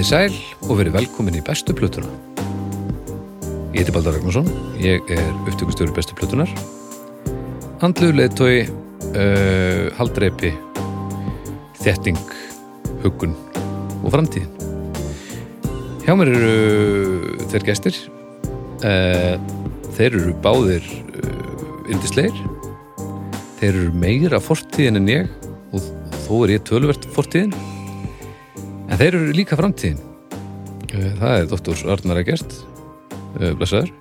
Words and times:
Komið 0.00 0.08
í 0.08 0.16
sæl 0.16 0.36
og 0.64 0.78
verið 0.78 0.94
velkomin 0.94 1.34
í 1.36 1.40
bestu 1.44 1.74
plötuna. 1.76 2.08
Ég 3.74 3.82
heiti 3.82 3.92
Baldur 3.92 4.14
Ragnarsson, 4.16 4.46
ég 4.80 5.10
er 5.12 5.26
upptökustjóri 5.42 5.92
bestu 5.92 6.14
plötunar. 6.16 6.48
Andluður 7.84 8.16
leiðtói, 8.16 8.54
uh, 9.10 9.90
haldreipi, 9.98 10.54
þetting, 11.82 12.16
huggun 13.02 13.36
og 14.00 14.08
framtíðin. 14.14 14.48
Hjá 16.06 16.16
mér 16.16 16.32
eru 16.32 17.44
þeir 17.52 17.66
gestir. 17.68 17.98
Uh, 18.80 19.36
þeir 19.98 20.16
eru 20.16 20.32
báðir 20.40 20.86
uh, 21.20 21.90
yndisleir. 21.92 22.40
Þeir 23.60 23.74
eru 23.74 23.92
meira 24.00 24.40
fortíðin 24.40 25.02
en 25.02 25.12
ég 25.12 25.28
og 25.76 25.92
þó 26.24 26.46
er 26.46 26.54
ég 26.56 26.64
tölvert 26.72 27.04
fortíðin. 27.12 27.52
En 28.90 28.98
þeir 28.98 29.14
eru 29.16 29.34
líka 29.36 29.58
framtíðin. 29.58 30.00
Uh, 30.90 31.10
Það 31.20 31.34
er 31.36 31.48
doktor 31.50 31.82
Arnar 31.94 32.20
Egert, 32.22 32.56
uh, 33.38 33.52
blessaður. 33.58 33.92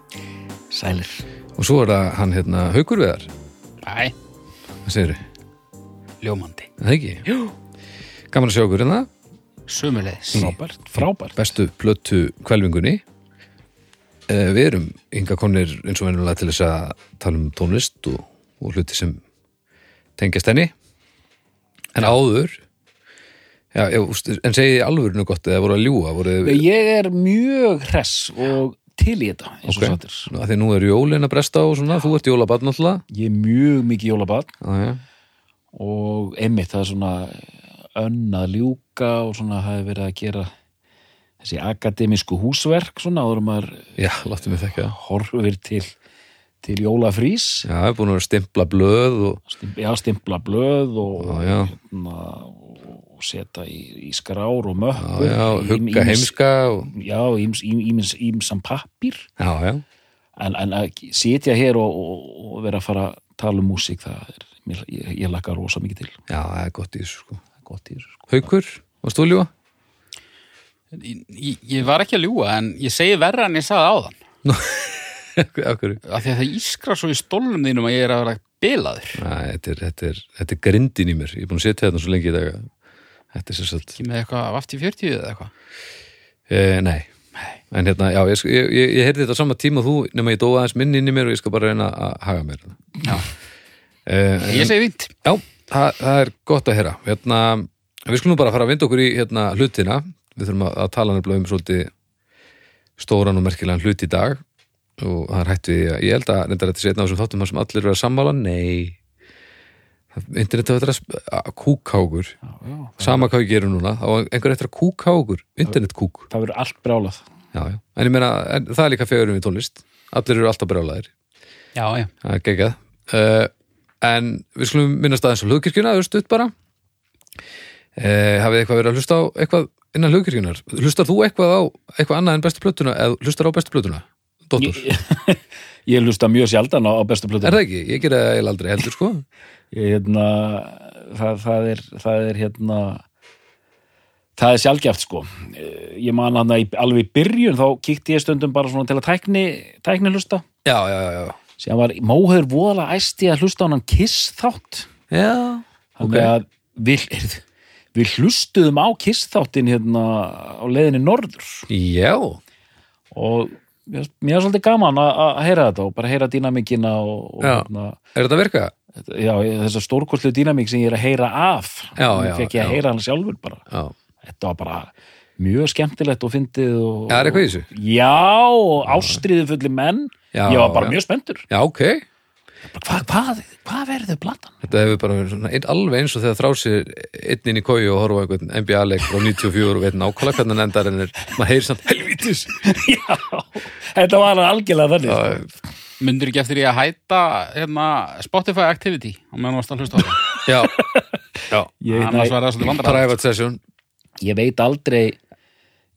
Sælir 0.74 1.10
Og 1.60 1.66
svo 1.68 1.82
er 1.84 1.90
það 1.92 2.08
hann 2.20 2.34
hérna 2.34 2.66
Haukur 2.76 3.02
Viðar. 3.02 3.24
Æ, 3.86 4.10
Hvað 4.86 4.94
segir 4.96 5.14
þau? 5.16 5.26
ljómandi 6.24 6.66
Það 6.80 6.94
ekki? 6.96 7.12
Jú. 7.28 7.38
Gaman 8.34 8.50
að 8.52 8.56
sjá 8.56 8.64
okkur 8.66 8.84
hérna. 8.84 9.00
Sumulegis 9.70 10.32
Frábært, 10.42 10.88
frábært 10.90 11.36
Bestu 11.38 11.68
plötu 11.80 12.20
kvelvingunni. 12.48 12.96
Uh, 14.30 14.50
við 14.56 14.64
erum 14.70 14.88
ynga 15.16 15.38
konir 15.42 15.72
eins 15.86 16.02
og 16.04 16.10
venjulega 16.10 16.42
til 16.42 16.50
þess 16.52 16.66
að 16.66 17.06
tala 17.22 17.42
um 17.42 17.50
tónlist 17.58 18.10
og, 18.12 18.20
og 18.62 18.76
hluti 18.78 18.98
sem 18.98 19.16
tengjast 20.22 20.50
henni. 20.52 20.68
En 21.98 22.06
áður, 22.06 22.52
já, 23.76 23.84
en 23.94 24.56
segið 24.58 24.84
alvörinu 24.86 25.26
gott 25.30 25.48
eða 25.50 25.62
voru 25.66 25.78
að 25.78 25.84
ljúga, 25.86 26.14
voru 26.18 26.38
Ég 26.56 26.92
er 27.00 27.10
mjög 27.14 27.84
hress 27.92 28.32
og 28.36 28.76
til 29.00 29.16
í 29.24 29.30
þetta 29.32 29.52
eins 29.64 29.78
og 29.78 29.84
Ok. 29.84 29.86
sattir 29.88 30.16
því 30.50 30.58
nú 30.60 30.72
er 30.76 30.88
jólin 30.90 31.24
að 31.24 31.32
bresta 31.32 31.62
og 31.64 31.78
svona, 31.80 32.00
þú 32.04 32.16
ert 32.18 32.28
jólabarn 32.28 32.68
alltaf. 32.74 33.02
Ég 33.16 33.30
er 33.30 33.36
mjög 33.38 33.86
mikið 33.94 34.12
jólabad 34.14 34.50
Já, 34.60 34.74
já. 34.84 34.96
og 35.80 36.36
einmitt 36.40 36.72
það 36.74 36.82
er 36.84 36.90
svona 36.94 37.14
önn 38.00 38.34
að 38.38 38.56
ljúka 38.58 39.12
og 39.28 39.36
svona 39.38 39.62
það 39.66 39.80
er 39.80 39.88
verið 39.90 40.06
að 40.10 40.18
gera 40.20 40.44
þessi 41.40 41.60
akademísku 41.64 42.38
húsverk 42.42 43.00
svona 43.00 43.24
áður 43.24 43.42
maður 43.48 43.70
Já, 44.00 44.12
láttu 44.28 44.52
mig 44.52 44.60
þekka 44.60 44.84
það. 44.84 45.00
horfir 45.08 45.58
til 45.64 45.86
til 46.62 46.76
jólafrís 46.84 47.64
Já, 47.64 47.72
ég 47.86 47.94
er 47.94 47.96
búin 47.96 48.12
að 48.12 48.26
stimpla 48.26 48.66
blöð 48.68 49.20
og 49.30 49.38
Stim, 49.48 49.72
já, 49.80 49.94
stimpla 49.96 50.42
blöð 50.44 50.98
og, 51.00 51.22
Já, 51.24 51.38
já. 51.48 51.60
Hérna, 51.70 52.18
og 53.20 53.26
setja 53.28 53.66
í, 53.68 53.78
í 54.08 54.12
skrár 54.16 54.70
og 54.72 54.74
já, 54.74 54.80
möppur 54.86 55.28
já, 55.28 55.46
í- 55.60 55.68
hugga 55.74 56.04
heimska 56.08 56.50
og, 56.72 56.86
já, 57.04 57.20
íms, 57.44 57.62
íms, 57.68 58.14
ímsam 58.16 58.62
pappír. 58.66 59.18
Já, 59.40 59.52
já, 59.68 59.74
en, 60.40 60.56
en 60.56 60.76
að 60.80 61.04
sitja 61.12 61.56
hér 61.60 61.78
og, 61.80 61.92
og, 62.00 62.26
og 62.56 62.64
vera 62.64 62.80
að 62.80 62.88
fara 62.88 63.06
að 63.12 63.20
tala 63.40 63.60
um 63.64 63.68
músík 63.74 64.02
það 64.08 64.34
er, 64.34 64.48
mér, 64.72 64.84
ég, 64.88 65.14
ég 65.26 65.32
lakka 65.34 65.54
rosa 65.58 65.84
mikið 65.84 66.02
til. 66.06 66.10
Já, 66.32 66.40
það 66.48 66.64
er 66.66 66.74
gott 66.80 66.96
í 66.96 67.04
þessu 67.04 67.22
sko. 67.26 67.40
Það 67.44 67.60
er 67.60 67.66
gott 67.74 67.92
í 67.92 67.98
þessu 68.00 68.14
sko. 68.16 68.30
Haukur, 68.34 68.70
varst 69.04 69.20
þú 69.20 69.26
að 69.28 69.32
ljúga? 69.34 69.48
ég, 71.04 71.58
ég 71.70 71.84
var 71.88 72.02
ekki 72.04 72.18
að 72.18 72.24
ljúga 72.26 72.56
en 72.60 72.72
ég 72.82 72.94
segi 72.94 73.18
verra 73.22 73.46
en 73.50 73.60
ég 73.60 73.66
sagði 73.68 73.92
áðan. 73.94 74.16
Akkur, 75.70 75.98
af 76.16 76.24
því 76.26 76.32
að 76.34 76.40
það 76.42 76.54
ískra 76.58 76.96
svo 77.00 77.10
í 77.14 77.18
stólnum 77.18 77.64
þínum 77.68 77.88
að 77.90 77.96
ég 77.96 78.06
er 78.08 78.14
að 78.16 78.24
vera 78.24 78.40
bilaður. 78.64 79.12
Næ, 79.24 79.36
þetta 79.54 79.72
er, 79.74 79.82
þetta, 79.86 80.10
er, 80.14 80.22
þetta 80.40 80.56
er 80.58 80.62
grindin 80.68 81.12
í 81.14 81.16
mér. 81.20 81.36
Ég 81.38 81.46
er 81.46 81.52
búin 81.52 81.62
að 81.62 81.68
setja 81.68 81.88
þetta 81.90 82.02
svo 82.04 82.14
lengi 82.16 82.32
í 82.32 82.36
dag 82.36 82.50
að 82.56 82.66
Þetta 83.36 83.54
er 83.54 83.60
sér 83.60 83.70
svolít 83.70 83.94
ekki 83.94 84.08
með 84.10 84.22
eitthvað 84.24 84.60
afti 84.60 84.82
40 84.82 85.16
eða 85.16 85.32
eitthvað? 85.32 85.72
E, 86.50 86.62
Nei, 86.86 87.00
en 87.78 87.90
hérna, 87.92 88.12
já, 88.16 88.22
ég, 88.32 88.44
ég, 88.50 88.70
ég, 88.74 88.94
ég 88.98 89.10
heyrði 89.10 89.26
þetta 89.26 89.38
á 89.38 89.42
sama 89.42 89.58
tíma 89.60 89.84
þú 89.86 89.96
nema 90.18 90.34
ég 90.34 90.42
dóa 90.42 90.64
aðeins 90.64 90.78
minn 90.82 90.98
inn 90.98 91.12
í 91.12 91.14
mér 91.14 91.30
og 91.30 91.36
ég 91.36 91.42
skal 91.42 91.54
bara 91.54 91.70
reyna 91.70 91.92
að 91.94 92.16
haga 92.26 92.46
mér. 92.48 92.64
Já. 93.06 93.18
e, 94.10 94.18
en, 94.18 94.48
ég 94.58 94.70
segi 94.70 94.88
vint 94.88 95.06
Já, 95.14 95.34
það, 95.70 96.02
það 96.02 96.24
er 96.24 96.34
gott 96.50 96.72
að 96.72 96.80
heyra. 96.80 96.96
Hérna, 97.06 97.42
Við 98.08 98.22
skulum 98.22 98.38
bara 98.40 98.52
fara 98.54 98.66
að 98.66 98.72
vinda 98.74 98.88
okkur 98.88 99.02
í 99.04 99.10
hérna, 99.18 99.50
hlutina. 99.60 99.98
Við 100.34 100.48
þurfum 100.48 100.68
að, 100.70 100.76
að 100.82 100.92
tala 100.96 101.16
nefnilega 101.16 101.42
um 101.42 101.50
svolítið 101.50 101.82
stóran 103.00 103.40
og 103.40 103.44
merkilegan 103.46 103.84
hlut 103.84 104.06
í 104.06 104.10
dag. 104.10 104.40
Og 105.04 105.28
það 105.28 105.42
er 105.42 105.52
hætt 105.52 105.70
við 105.72 105.82
ég 106.08 106.16
held 106.16 106.32
að 106.34 106.56
þetta 106.56 106.80
sé 106.80 106.92
einn 106.92 107.02
af 107.02 107.06
þessum 107.06 107.20
þáttum 107.20 107.44
sem 107.50 107.62
allir 107.64 107.90
að 107.92 108.00
sammála. 108.00 108.34
Nei 108.36 108.99
internet 110.18 110.72
að 110.74 110.80
vera 110.80 110.96
að 111.40 111.52
kúkákur 111.60 112.32
sama 113.02 113.30
hvað 113.30 113.44
við 113.44 113.52
gerum 113.54 113.76
núna 113.76 113.96
þá 114.00 114.08
er 114.16 114.30
einhver 114.34 114.56
eftir 114.56 114.70
að 114.70 114.76
kúkákur 114.80 115.44
internetkúk. 115.60 116.26
það 116.32 116.46
verður 116.46 116.62
allt 116.64 116.82
brálað 116.86 117.22
já, 117.54 117.62
já. 117.62 117.78
en 117.78 118.10
ég 118.10 118.14
meina, 118.14 118.32
en 118.58 118.70
það 118.72 118.84
er 118.86 118.94
líka 118.96 119.10
fegurum 119.10 119.38
við 119.38 119.46
tónlist. 119.48 119.84
Allir 120.10 120.40
eru 120.40 120.50
alltaf 120.50 120.70
brjálæðir 120.70 121.10
já, 121.78 121.86
já, 122.02 122.06
það 122.24 122.36
er 122.36 122.46
geggjað. 122.48 122.78
Uh, 123.10 123.46
en 124.10 124.32
við 124.58 124.72
skulum 124.72 124.96
minnast 125.04 125.26
aðeins 125.26 125.46
á 125.46 125.50
hlugkirkjuna, 125.50 125.98
er 125.98 126.08
stutt 126.08 126.30
bara. 126.32 126.50
Uh, 128.00 128.38
hafið 128.42 128.64
eitthvað 128.64 128.82
verið 128.82 128.92
að 128.92 129.00
hlusta 129.00 129.20
á 129.20 129.24
eitthvað 129.38 129.70
innan 129.98 130.14
hlugkirkjunar 130.14 130.60
hlustar 130.78 131.08
þú 131.10 131.24
eitthvað 131.26 131.54
á 131.54 131.62
eitthvað 131.98 132.20
annað 132.20 132.38
en 132.38 132.44
bestu 132.46 132.64
plötuna 132.64 132.94
eða 132.94 133.18
hlustar 133.26 133.50
á 133.50 133.52
bestu 133.56 133.74
plötuna, 133.74 134.02
dóttur 134.52 134.78
ég, 135.90 136.04
hlusta 136.04 136.30
mjög 136.30 136.52
sjaldan 136.52 136.86
á, 136.86 136.94
bestu 137.10 137.30
plötu 137.32 137.50
er 137.50 137.58
það 137.58 137.66
ekki, 137.66 137.82
ég 137.90 138.04
gera 138.04 138.20
það 138.22 138.36
eiginlega 138.36 138.54
aldrei 138.54 138.72
heldur 138.74 138.96
sko 138.96 139.10
hérna, 139.76 140.26
það, 141.18 141.40
það, 141.44 141.70
er, 141.74 141.84
það 142.04 142.28
er 142.30 142.42
hérna 142.44 142.80
það 144.40 144.56
er 144.56 144.64
sjálfgjaft 144.64 145.04
sko. 145.04 145.24
Eh, 145.54 145.98
ég 146.06 146.16
man 146.16 146.38
hann 146.40 146.54
að 146.56 146.78
alveg 146.80 147.08
í 147.08 147.12
byrjun 147.20 147.60
þá 147.60 147.68
kíkti 147.86 148.16
ég 148.16 148.24
stundum 148.24 148.56
bara 148.56 148.72
svona 148.72 148.88
til 148.90 148.98
að 149.00 149.08
tækni, 149.10 149.46
tækni 149.86 150.14
hlusta 150.14 150.42
já, 150.68 150.78
já, 150.90 151.00
já, 151.16 151.54
sem 151.60 151.80
var 151.80 151.94
móður 152.00 152.48
voðalega 152.50 152.98
æsti 153.00 153.30
að 153.32 153.44
hlusta 153.44 153.68
á 153.68 153.72
hann 153.72 153.86
kiss 153.90 154.32
þátt 154.40 154.86
já 155.12 155.34
þannig 156.00 156.24
að 156.24 156.46
við, 156.80 157.08
heyrðu, 157.12 157.42
við 158.00 158.14
hlustuðum 158.18 158.80
á 158.80 158.88
kiss 159.02 159.32
þáttin 159.32 159.72
hérna 159.72 160.04
á 160.62 160.66
leiðinni 160.70 161.04
norður. 161.04 161.50
Já, 161.74 162.16
og 163.16 163.52
mér 163.90 164.38
er 164.38 164.44
svolítið 164.44 164.66
gaman 164.68 165.00
að 165.02 165.40
heyra 165.48 165.70
þetta 165.72 165.86
og 165.88 165.96
bara 165.98 166.12
heyra 166.12 166.30
og 166.30 167.42
Já. 167.42 167.56
hérna, 167.58 167.86
er 168.14 168.26
þetta 168.26 168.36
að 168.36 168.44
virka? 168.44 168.66
Já, 169.08 169.34
þessa 169.66 169.82
stórkostlu 169.86 170.32
dýnamik 170.36 170.70
sem 170.72 170.82
ég 170.84 170.92
er 170.92 170.98
að 170.98 171.06
heyra 171.06 171.30
af. 171.54 171.72
Já, 171.98 172.10
fekk 172.40 172.58
ég 172.60 172.66
að 172.66 172.76
heyra 172.76 172.94
hann 172.94 173.02
sjálfur 173.04 173.40
bara. 173.42 173.60
Já, 173.72 173.84
þetta 174.30 174.52
var 174.52 174.60
bara 174.60 174.80
mjög 175.40 175.72
skemmtilegt 175.72 176.24
og 176.28 176.34
fyndið 176.36 176.78
og, 176.84 177.02
Já, 177.10 177.16
er 177.22 177.30
eitthvað 177.30 177.46
í 177.46 177.50
þessu? 177.50 177.82
já, 177.96 178.14
og 178.52 178.94
ástriðu 178.98 179.48
fulli 179.54 179.72
menn. 179.72 180.06
Já, 180.36 180.46
ég 180.52 180.60
var 180.62 180.74
bara 180.76 180.90
já. 180.90 180.94
mjög 180.98 181.06
spenntur. 181.08 181.44
Já, 181.50 181.60
ok. 181.64 181.84
Hvað 182.60 183.06
hva, 183.08 183.22
hva 183.70 183.82
verður 183.88 184.18
platan? 184.20 184.52
þetta 184.60 184.82
hefur 184.84 184.98
bara 185.00 185.16
verið 185.16 185.30
svona 185.32 185.52
ein, 185.56 185.66
alveg 185.72 186.02
eins 186.02 186.16
og 186.20 186.26
þegar 186.26 186.38
þrásir 186.42 186.90
einn 187.24 187.48
inn 187.54 187.60
í 187.62 187.64
kói 187.64 187.86
og 187.88 188.02
horfa 188.02 188.20
á 188.20 188.22
einhvern 188.26 188.52
NBA-leik 188.66 189.06
frá 189.06 189.22
94 189.24 189.70
og 189.78 189.80
veit 189.86 189.96
nákvæmlega 189.96 190.36
hvernig 190.42 190.58
hann 190.58 190.64
endar 190.66 190.90
en 190.92 191.06
er, 191.06 191.14
maður 191.38 191.52
heyrir 191.54 191.68
samt 191.70 191.86
helvítis. 191.88 192.42
Já, 192.98 193.16
þetta 193.96 194.20
var 194.20 194.42
algjörlega 194.50 194.92
þannig 194.98 195.16
sko. 195.16 195.72
Myndur 196.06 196.32
ekki 196.32 196.42
eftir 196.44 196.62
ég 196.62 196.70
að 196.70 196.80
hætta 196.80 197.22
hérna, 197.56 197.88
Spotify 198.26 198.68
Activity? 198.68 199.16
Og 199.34 199.42
meðan 199.42 199.60
varst 199.60 199.74
að 199.74 199.84
hlusta 199.84 200.00
á 200.00 200.04
það. 200.04 200.20
Já, 200.50 200.60
já. 201.50 201.62
ég, 201.86 202.06
annars 202.10 202.30
næ, 202.30 202.36
var 202.36 202.46
það 202.48 202.56
svolítið 202.58 203.26
session. 203.26 203.58
Ég 204.26 204.36
veit 204.40 204.64
aldrei 204.64 205.04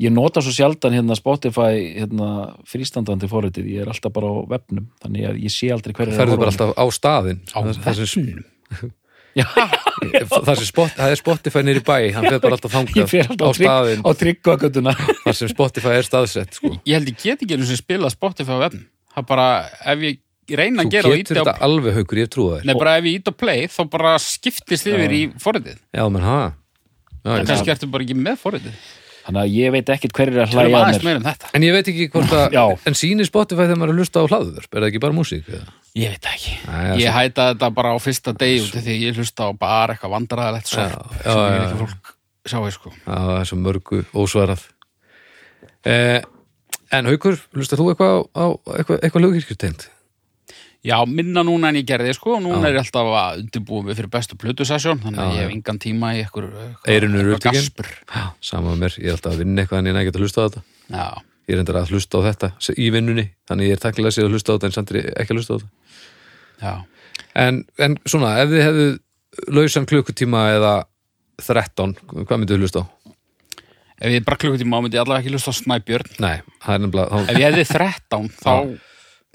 ég 0.02 0.12
nota 0.14 0.42
svo 0.42 0.52
sjaldan 0.54 0.96
hérna 0.96 1.16
Spotify 1.18 1.84
hérna, 1.98 2.30
frístandandi 2.68 3.28
forritið, 3.30 3.68
ég 3.76 3.84
er 3.84 3.92
alltaf 3.92 4.14
bara 4.14 4.30
á 4.30 4.36
vefnum 4.56 4.88
þannig 5.02 5.28
að 5.28 5.38
ég 5.44 5.54
sé 5.54 5.70
aldrei 5.74 5.94
hverju 5.96 6.16
ferðu 6.16 6.40
bara 6.40 6.52
alltaf 6.54 6.74
á 6.74 6.84
staðinn. 6.94 7.42
Á 7.52 7.58
það 7.84 8.02
sem, 8.02 8.30
já, 9.40 9.46
það 10.32 10.64
spot, 10.66 10.96
það 10.96 11.14
er 11.14 11.20
Spotify 11.20 11.64
nýri 11.66 11.84
bæ. 11.86 11.96
Hann 12.16 12.28
fer 12.28 12.40
bara 12.42 12.58
alltaf 12.58 12.74
þangað 12.74 12.98
á 12.98 13.06
á, 13.06 13.36
trygg, 13.36 13.60
staðinn. 13.60 14.02
á 14.02 14.10
tryggvakutuna 14.24 14.96
þar 14.96 15.38
sem 15.38 15.52
Spotify 15.52 15.94
er 15.98 16.08
staðsett 16.08 16.58
sko. 16.58 16.74
ég 16.88 16.98
held 16.98 17.12
ég 17.12 17.20
get 17.22 17.44
ekki 17.46 17.58
einu 17.58 17.68
sem 17.68 17.80
spila 17.80 18.10
Spotify 18.12 18.58
á 18.58 18.62
vefn 18.66 18.86
það 19.16 19.26
bara, 19.32 19.46
ef 19.92 20.06
ég 20.08 20.56
reyna 20.58 20.82
þú 20.82 20.86
að 20.88 20.94
gera 20.96 21.08
og 21.12 21.14
getur 21.16 21.20
íti 21.22 21.38
á 21.38 21.44
þetta 21.44 21.54
alveg 21.68 21.94
haukur, 22.00 22.18
ég 22.22 22.32
trúa 22.32 22.56
þér 22.58 22.66
Nei, 22.70 22.74
bara 22.80 22.96
ef 22.98 23.04
ég 23.10 23.20
ít 23.20 23.30
á 23.30 23.32
play, 23.42 23.60
þá 23.72 23.80
bara 23.92 24.16
skiptist 24.22 24.88
yfir 24.90 25.14
í 25.14 25.22
forritið. 25.42 25.78
já, 25.94 26.02
menn 26.08 26.26
ha 26.26 26.40
já, 27.22 27.36
En 27.38 27.46
kannski 27.46 27.72
ertu 27.76 27.88
bara 27.92 28.04
ekki 28.06 28.16
með 28.18 28.40
forritið. 28.42 28.74
þannig 29.22 29.42
að 29.44 29.52
ég 29.54 29.70
veit 29.76 29.90
ekkit 29.94 30.12
hverju 30.18 30.34
er 30.34 30.42
að 30.42 30.54
Hlæja 30.56 30.64
hlæja 30.66 30.74
að 30.74 30.82
aðeins 30.82 30.98
mér 30.98 31.06
meira 31.06 31.20
en 31.20 31.26
þetta. 31.28 31.50
en 31.54 31.62
ég 31.68 31.76
veit 31.76 31.90
ekki 31.92 32.08
hvort 32.10 32.32
að 32.34 32.56
en 32.90 32.96
sýnir 32.98 33.28
Spotify 33.28 33.68
þegar 33.68 33.78
maður 33.78 33.92
er 33.92 33.94
að 33.94 34.02
hlusta 34.02 34.18
á 34.18 34.30
hlaðvörp 34.32 34.72
er 34.74 34.82
það 34.82 34.88
ekki 34.90 35.02
bara 35.04 35.16
músík 35.20 35.52
eða? 35.52 35.68
ég 35.94 36.10
veit 36.16 36.24
það 36.26 36.34
ekki 36.34 36.54
Æ, 36.58 36.72
það 36.72 37.02
Ég 37.04 37.14
hætta 37.14 37.46
þetta 37.52 37.70
bara 37.78 37.92
á 37.94 37.98
fyrsta 38.02 38.34
degi 38.42 38.64
út 38.64 38.74
af 38.80 38.82
því 38.88 38.96
ég 38.98 39.20
hlusta 39.22 39.46
á 39.46 39.50
bara 39.54 39.94
eitthvað 39.94 40.16
Já, 40.72 40.82
já, 40.82 41.30
sem 41.30 41.46
ég 41.52 41.62
ekki 41.62 41.80
fólk 41.84 42.12
sjáu 42.50 42.70
sko. 42.74 42.90
Já, 42.90 43.14
það 43.14 43.36
er 43.38 43.46
svo 43.52 43.58
mörgu 43.62 43.98
ósvarað 44.18 44.62
eh, 45.86 46.20
En 46.92 47.08
Haukur, 47.08 47.38
hlustar 47.56 47.80
þú 47.80 47.90
eitthvað 47.92 48.22
á, 48.36 48.44
eitthvað, 48.76 48.98
eitthvað 49.00 49.24
lögkirkjur 49.26 49.60
tegnd? 49.62 49.88
Já, 50.82 50.96
minna 51.06 51.44
núna 51.46 51.70
en 51.70 51.78
ég 51.78 51.86
gerði, 51.86 52.12
sko. 52.18 52.40
Núna 52.42 52.66
Já. 52.66 52.68
er 52.68 52.76
ég 52.76 52.82
alltaf 52.82 53.10
að 53.14 53.42
undirbúa 53.44 53.84
mig 53.86 53.96
fyrir 53.96 54.10
bestu 54.10 54.36
plötusessjón, 54.36 54.98
þannig 55.04 55.20
Já, 55.20 55.24
að 55.24 55.32
ég 55.36 55.38
já. 55.38 55.44
hef 55.46 55.52
engan 55.54 55.78
tíma 55.78 56.10
í 56.18 56.22
eru 57.22 57.30
eitthvað 57.30 57.36
upptekin. 57.38 57.60
gaspur. 57.60 57.90
sama 58.42 58.72
með 58.72 58.80
mér, 58.82 58.96
ég 58.98 59.06
er 59.06 59.16
alltaf 59.16 59.32
að 59.32 59.42
vinna 59.44 59.62
eitthvað 59.62 59.78
en 59.78 59.86
ég 59.86 59.94
næ 59.94 60.00
ekki 60.02 60.12
að 60.12 60.24
hlusta 60.24 60.42
á 60.42 60.46
þetta 60.48 60.62
Já, 60.92 61.06
ég 61.46 61.54
er 61.54 61.62
endur 61.62 61.78
að 61.78 61.92
hlusta 61.94 62.18
á 62.18 62.20
þetta 62.26 62.50
í 62.76 62.88
vinnunni 62.96 63.26
þannig 63.48 63.70
ég 63.70 63.76
er 63.78 63.82
takkilega 63.86 64.16
sér 64.16 64.26
að 64.26 64.34
hlusta 64.34 64.50
á 64.50 64.54
þetta 64.56 64.66
en 64.68 64.76
samt 64.76 64.90
er 64.92 64.98
ég 64.98 65.08
ekki 65.22 65.32
að 65.32 65.38
hlusta 65.38 65.54
á 65.54 65.58
þetta 65.62 66.66
já. 66.66 66.74
en, 67.46 67.62
en 67.78 67.96
svona, 68.06 68.34
ef 68.42 68.50
þið 68.52 68.64
hefðu 68.66 68.88
lausan 69.54 69.86
klukkutíma 69.86 70.42
eða 70.58 70.74
13, 71.42 71.94
hvað 72.26 72.42
myndið 72.42 72.62
hlusta 72.66 72.82
á? 72.82 72.84
Ef 74.02 74.10
ég 74.10 74.24
bara 74.26 74.38
klukkutíma 74.42 74.78
á 74.78 74.82
myndi 74.82 74.98
ég 74.98 75.04
allavega 75.04 75.22
ekki 75.22 75.32
lusta 75.36 75.52
á 75.54 75.60
Snæbjörn. 75.60 76.08
Nei, 76.24 76.40
það 76.64 76.74
er 76.74 76.80
nefnilega 76.82 77.08
þá, 77.12 77.30
Ef 77.30 77.38
ég 77.38 77.46
hefði 77.46 77.64
13, 77.70 78.28
þá 78.42 78.52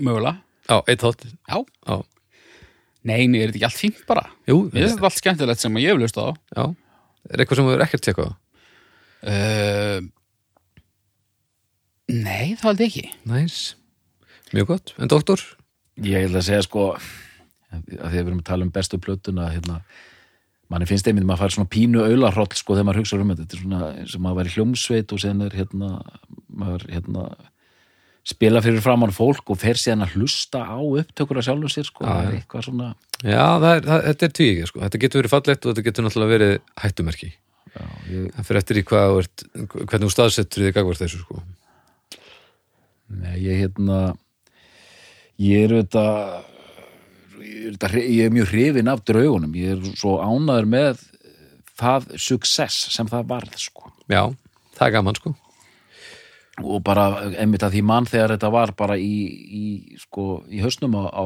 mögulega. 0.04 0.42
Já, 0.68 0.78
eitt 0.92 1.06
þátt 1.06 1.24
Já. 1.32 1.60
Já, 1.88 1.98
Nei, 3.08 3.22
nei, 3.32 3.40
er 3.40 3.48
þetta 3.54 3.56
ekki 3.62 3.68
allt 3.70 3.80
fínt 3.80 4.02
bara? 4.10 4.26
jú, 4.50 4.58
Ég 4.68 4.74
finnst 4.84 4.98
þetta 4.98 5.08
allt 5.08 5.22
skemmtilegt 5.22 5.62
sem 5.64 5.78
ég 5.80 5.94
hef 5.94 6.02
lusta 6.02 6.26
á. 6.28 6.30
já 6.58 6.66
Er 7.32 7.40
eitthvað 7.44 7.60
sem 7.62 7.68
þú 7.70 7.76
er 7.78 7.84
ekkert 7.86 8.04
tjekkað 8.08 8.28
á? 8.28 8.34
Uh, 9.28 10.00
nei, 12.12 12.56
það 12.60 12.68
held 12.70 12.84
ég 12.84 12.90
ekki. 12.92 13.06
Næs, 13.28 13.56
mjög 14.56 14.70
gott 14.74 14.94
En 15.02 15.10
doktor? 15.12 15.42
Ég 16.04 16.28
held 16.28 16.38
að 16.38 16.46
segja 16.50 16.66
sko 16.68 16.90
að 16.94 17.08
því 17.88 17.98
að 18.00 18.12
við 18.14 18.20
erum 18.22 18.42
að 18.44 18.48
tala 18.52 18.68
um 18.68 18.72
bestu 18.76 19.00
plötuna 19.04 19.48
hérna, 19.52 19.80
manni 20.72 20.88
finnst 20.90 21.08
einmitt 21.08 21.28
maður 21.28 21.46
fær 21.46 21.56
svona 21.56 21.72
pínu 21.72 22.02
aularhroll 22.04 22.50
sko 22.58 22.76
þegar 22.76 22.88
maður 22.90 23.04
hugsa 23.04 23.20
um 23.22 23.30
þetta 23.32 23.46
þetta 23.46 23.58
er 23.58 23.62
svona 23.64 23.92
eins 24.02 24.16
og 24.18 24.24
maður 24.24 24.40
væri 24.42 24.56
hljómsveit 24.56 25.14
og 25.16 25.22
sen 25.24 25.46
er 25.46 25.56
hérna 25.56 25.92
maður 26.48 26.88
hérna 26.92 27.28
spila 28.28 28.62
fyrir 28.64 28.84
framann 28.84 29.14
fólk 29.16 29.54
og 29.54 29.60
fer 29.62 29.80
síðan 29.80 30.04
að 30.04 30.18
hlusta 30.18 30.64
á 30.68 30.80
upptökur 30.84 31.40
af 31.40 31.48
sjálfum 31.48 31.72
sér 31.72 31.88
sko, 31.88 32.04
það 32.04 32.26
er 32.26 32.40
eitthvað 32.42 32.66
svona 32.68 32.90
Já, 33.24 33.44
það 33.64 33.70
er, 33.72 33.86
það, 33.88 34.02
þetta 34.06 34.28
er 34.28 34.34
tvíegi 34.38 34.66
sko. 34.70 34.80
Þetta 34.84 35.00
getur 35.02 35.22
verið 35.22 35.34
fallegt 35.34 35.64
og 35.64 35.72
þetta 35.72 35.86
getur 35.88 36.06
náttúrulega 36.06 36.34
verið 36.36 36.52
hættumerki 36.84 37.30
já, 37.32 37.86
ég, 38.12 38.28
Það 38.36 38.50
fyrir 38.50 38.62
eftir 38.62 38.80
í 38.80 38.84
hvað 38.92 39.16
hvernig 39.64 40.04
þú 40.04 40.12
staðsettur 40.14 40.68
þig 40.68 40.76
gagvart 40.76 41.02
þessu 41.02 41.22
sko. 41.24 41.42
nei, 43.08 43.38
ég 43.46 43.64
hérna 43.64 44.02
ég 45.40 45.66
er 45.66 45.78
auðvitað 45.78 46.54
ég 47.58 48.26
er, 48.26 48.34
mjög 48.34 48.52
hrifin 48.52 48.92
af 48.92 49.04
draugunum 49.08 49.56
ég 49.58 49.76
er 49.76 49.98
svo 49.98 50.18
ánæður 50.22 50.70
með 50.72 51.04
það 51.78 52.14
success 52.22 52.88
sem 52.94 53.10
það 53.10 53.28
varð 53.34 53.58
sko 53.62 53.92
Já, 54.08 54.24
það 54.78 54.86
er 54.88 54.96
gaman 54.96 55.18
sko. 55.20 55.34
og 56.64 56.80
bara 56.86 57.08
einmitt 57.38 57.66
að 57.66 57.78
því 57.78 57.84
mann 57.90 58.08
þegar 58.10 58.36
þetta 58.36 58.54
var 58.54 58.74
bara 58.78 58.98
í, 58.98 59.18
í, 59.62 59.66
sko, 60.02 60.44
í 60.50 60.62
hausnum 60.64 60.96
á, 60.98 61.06
á, 61.12 61.24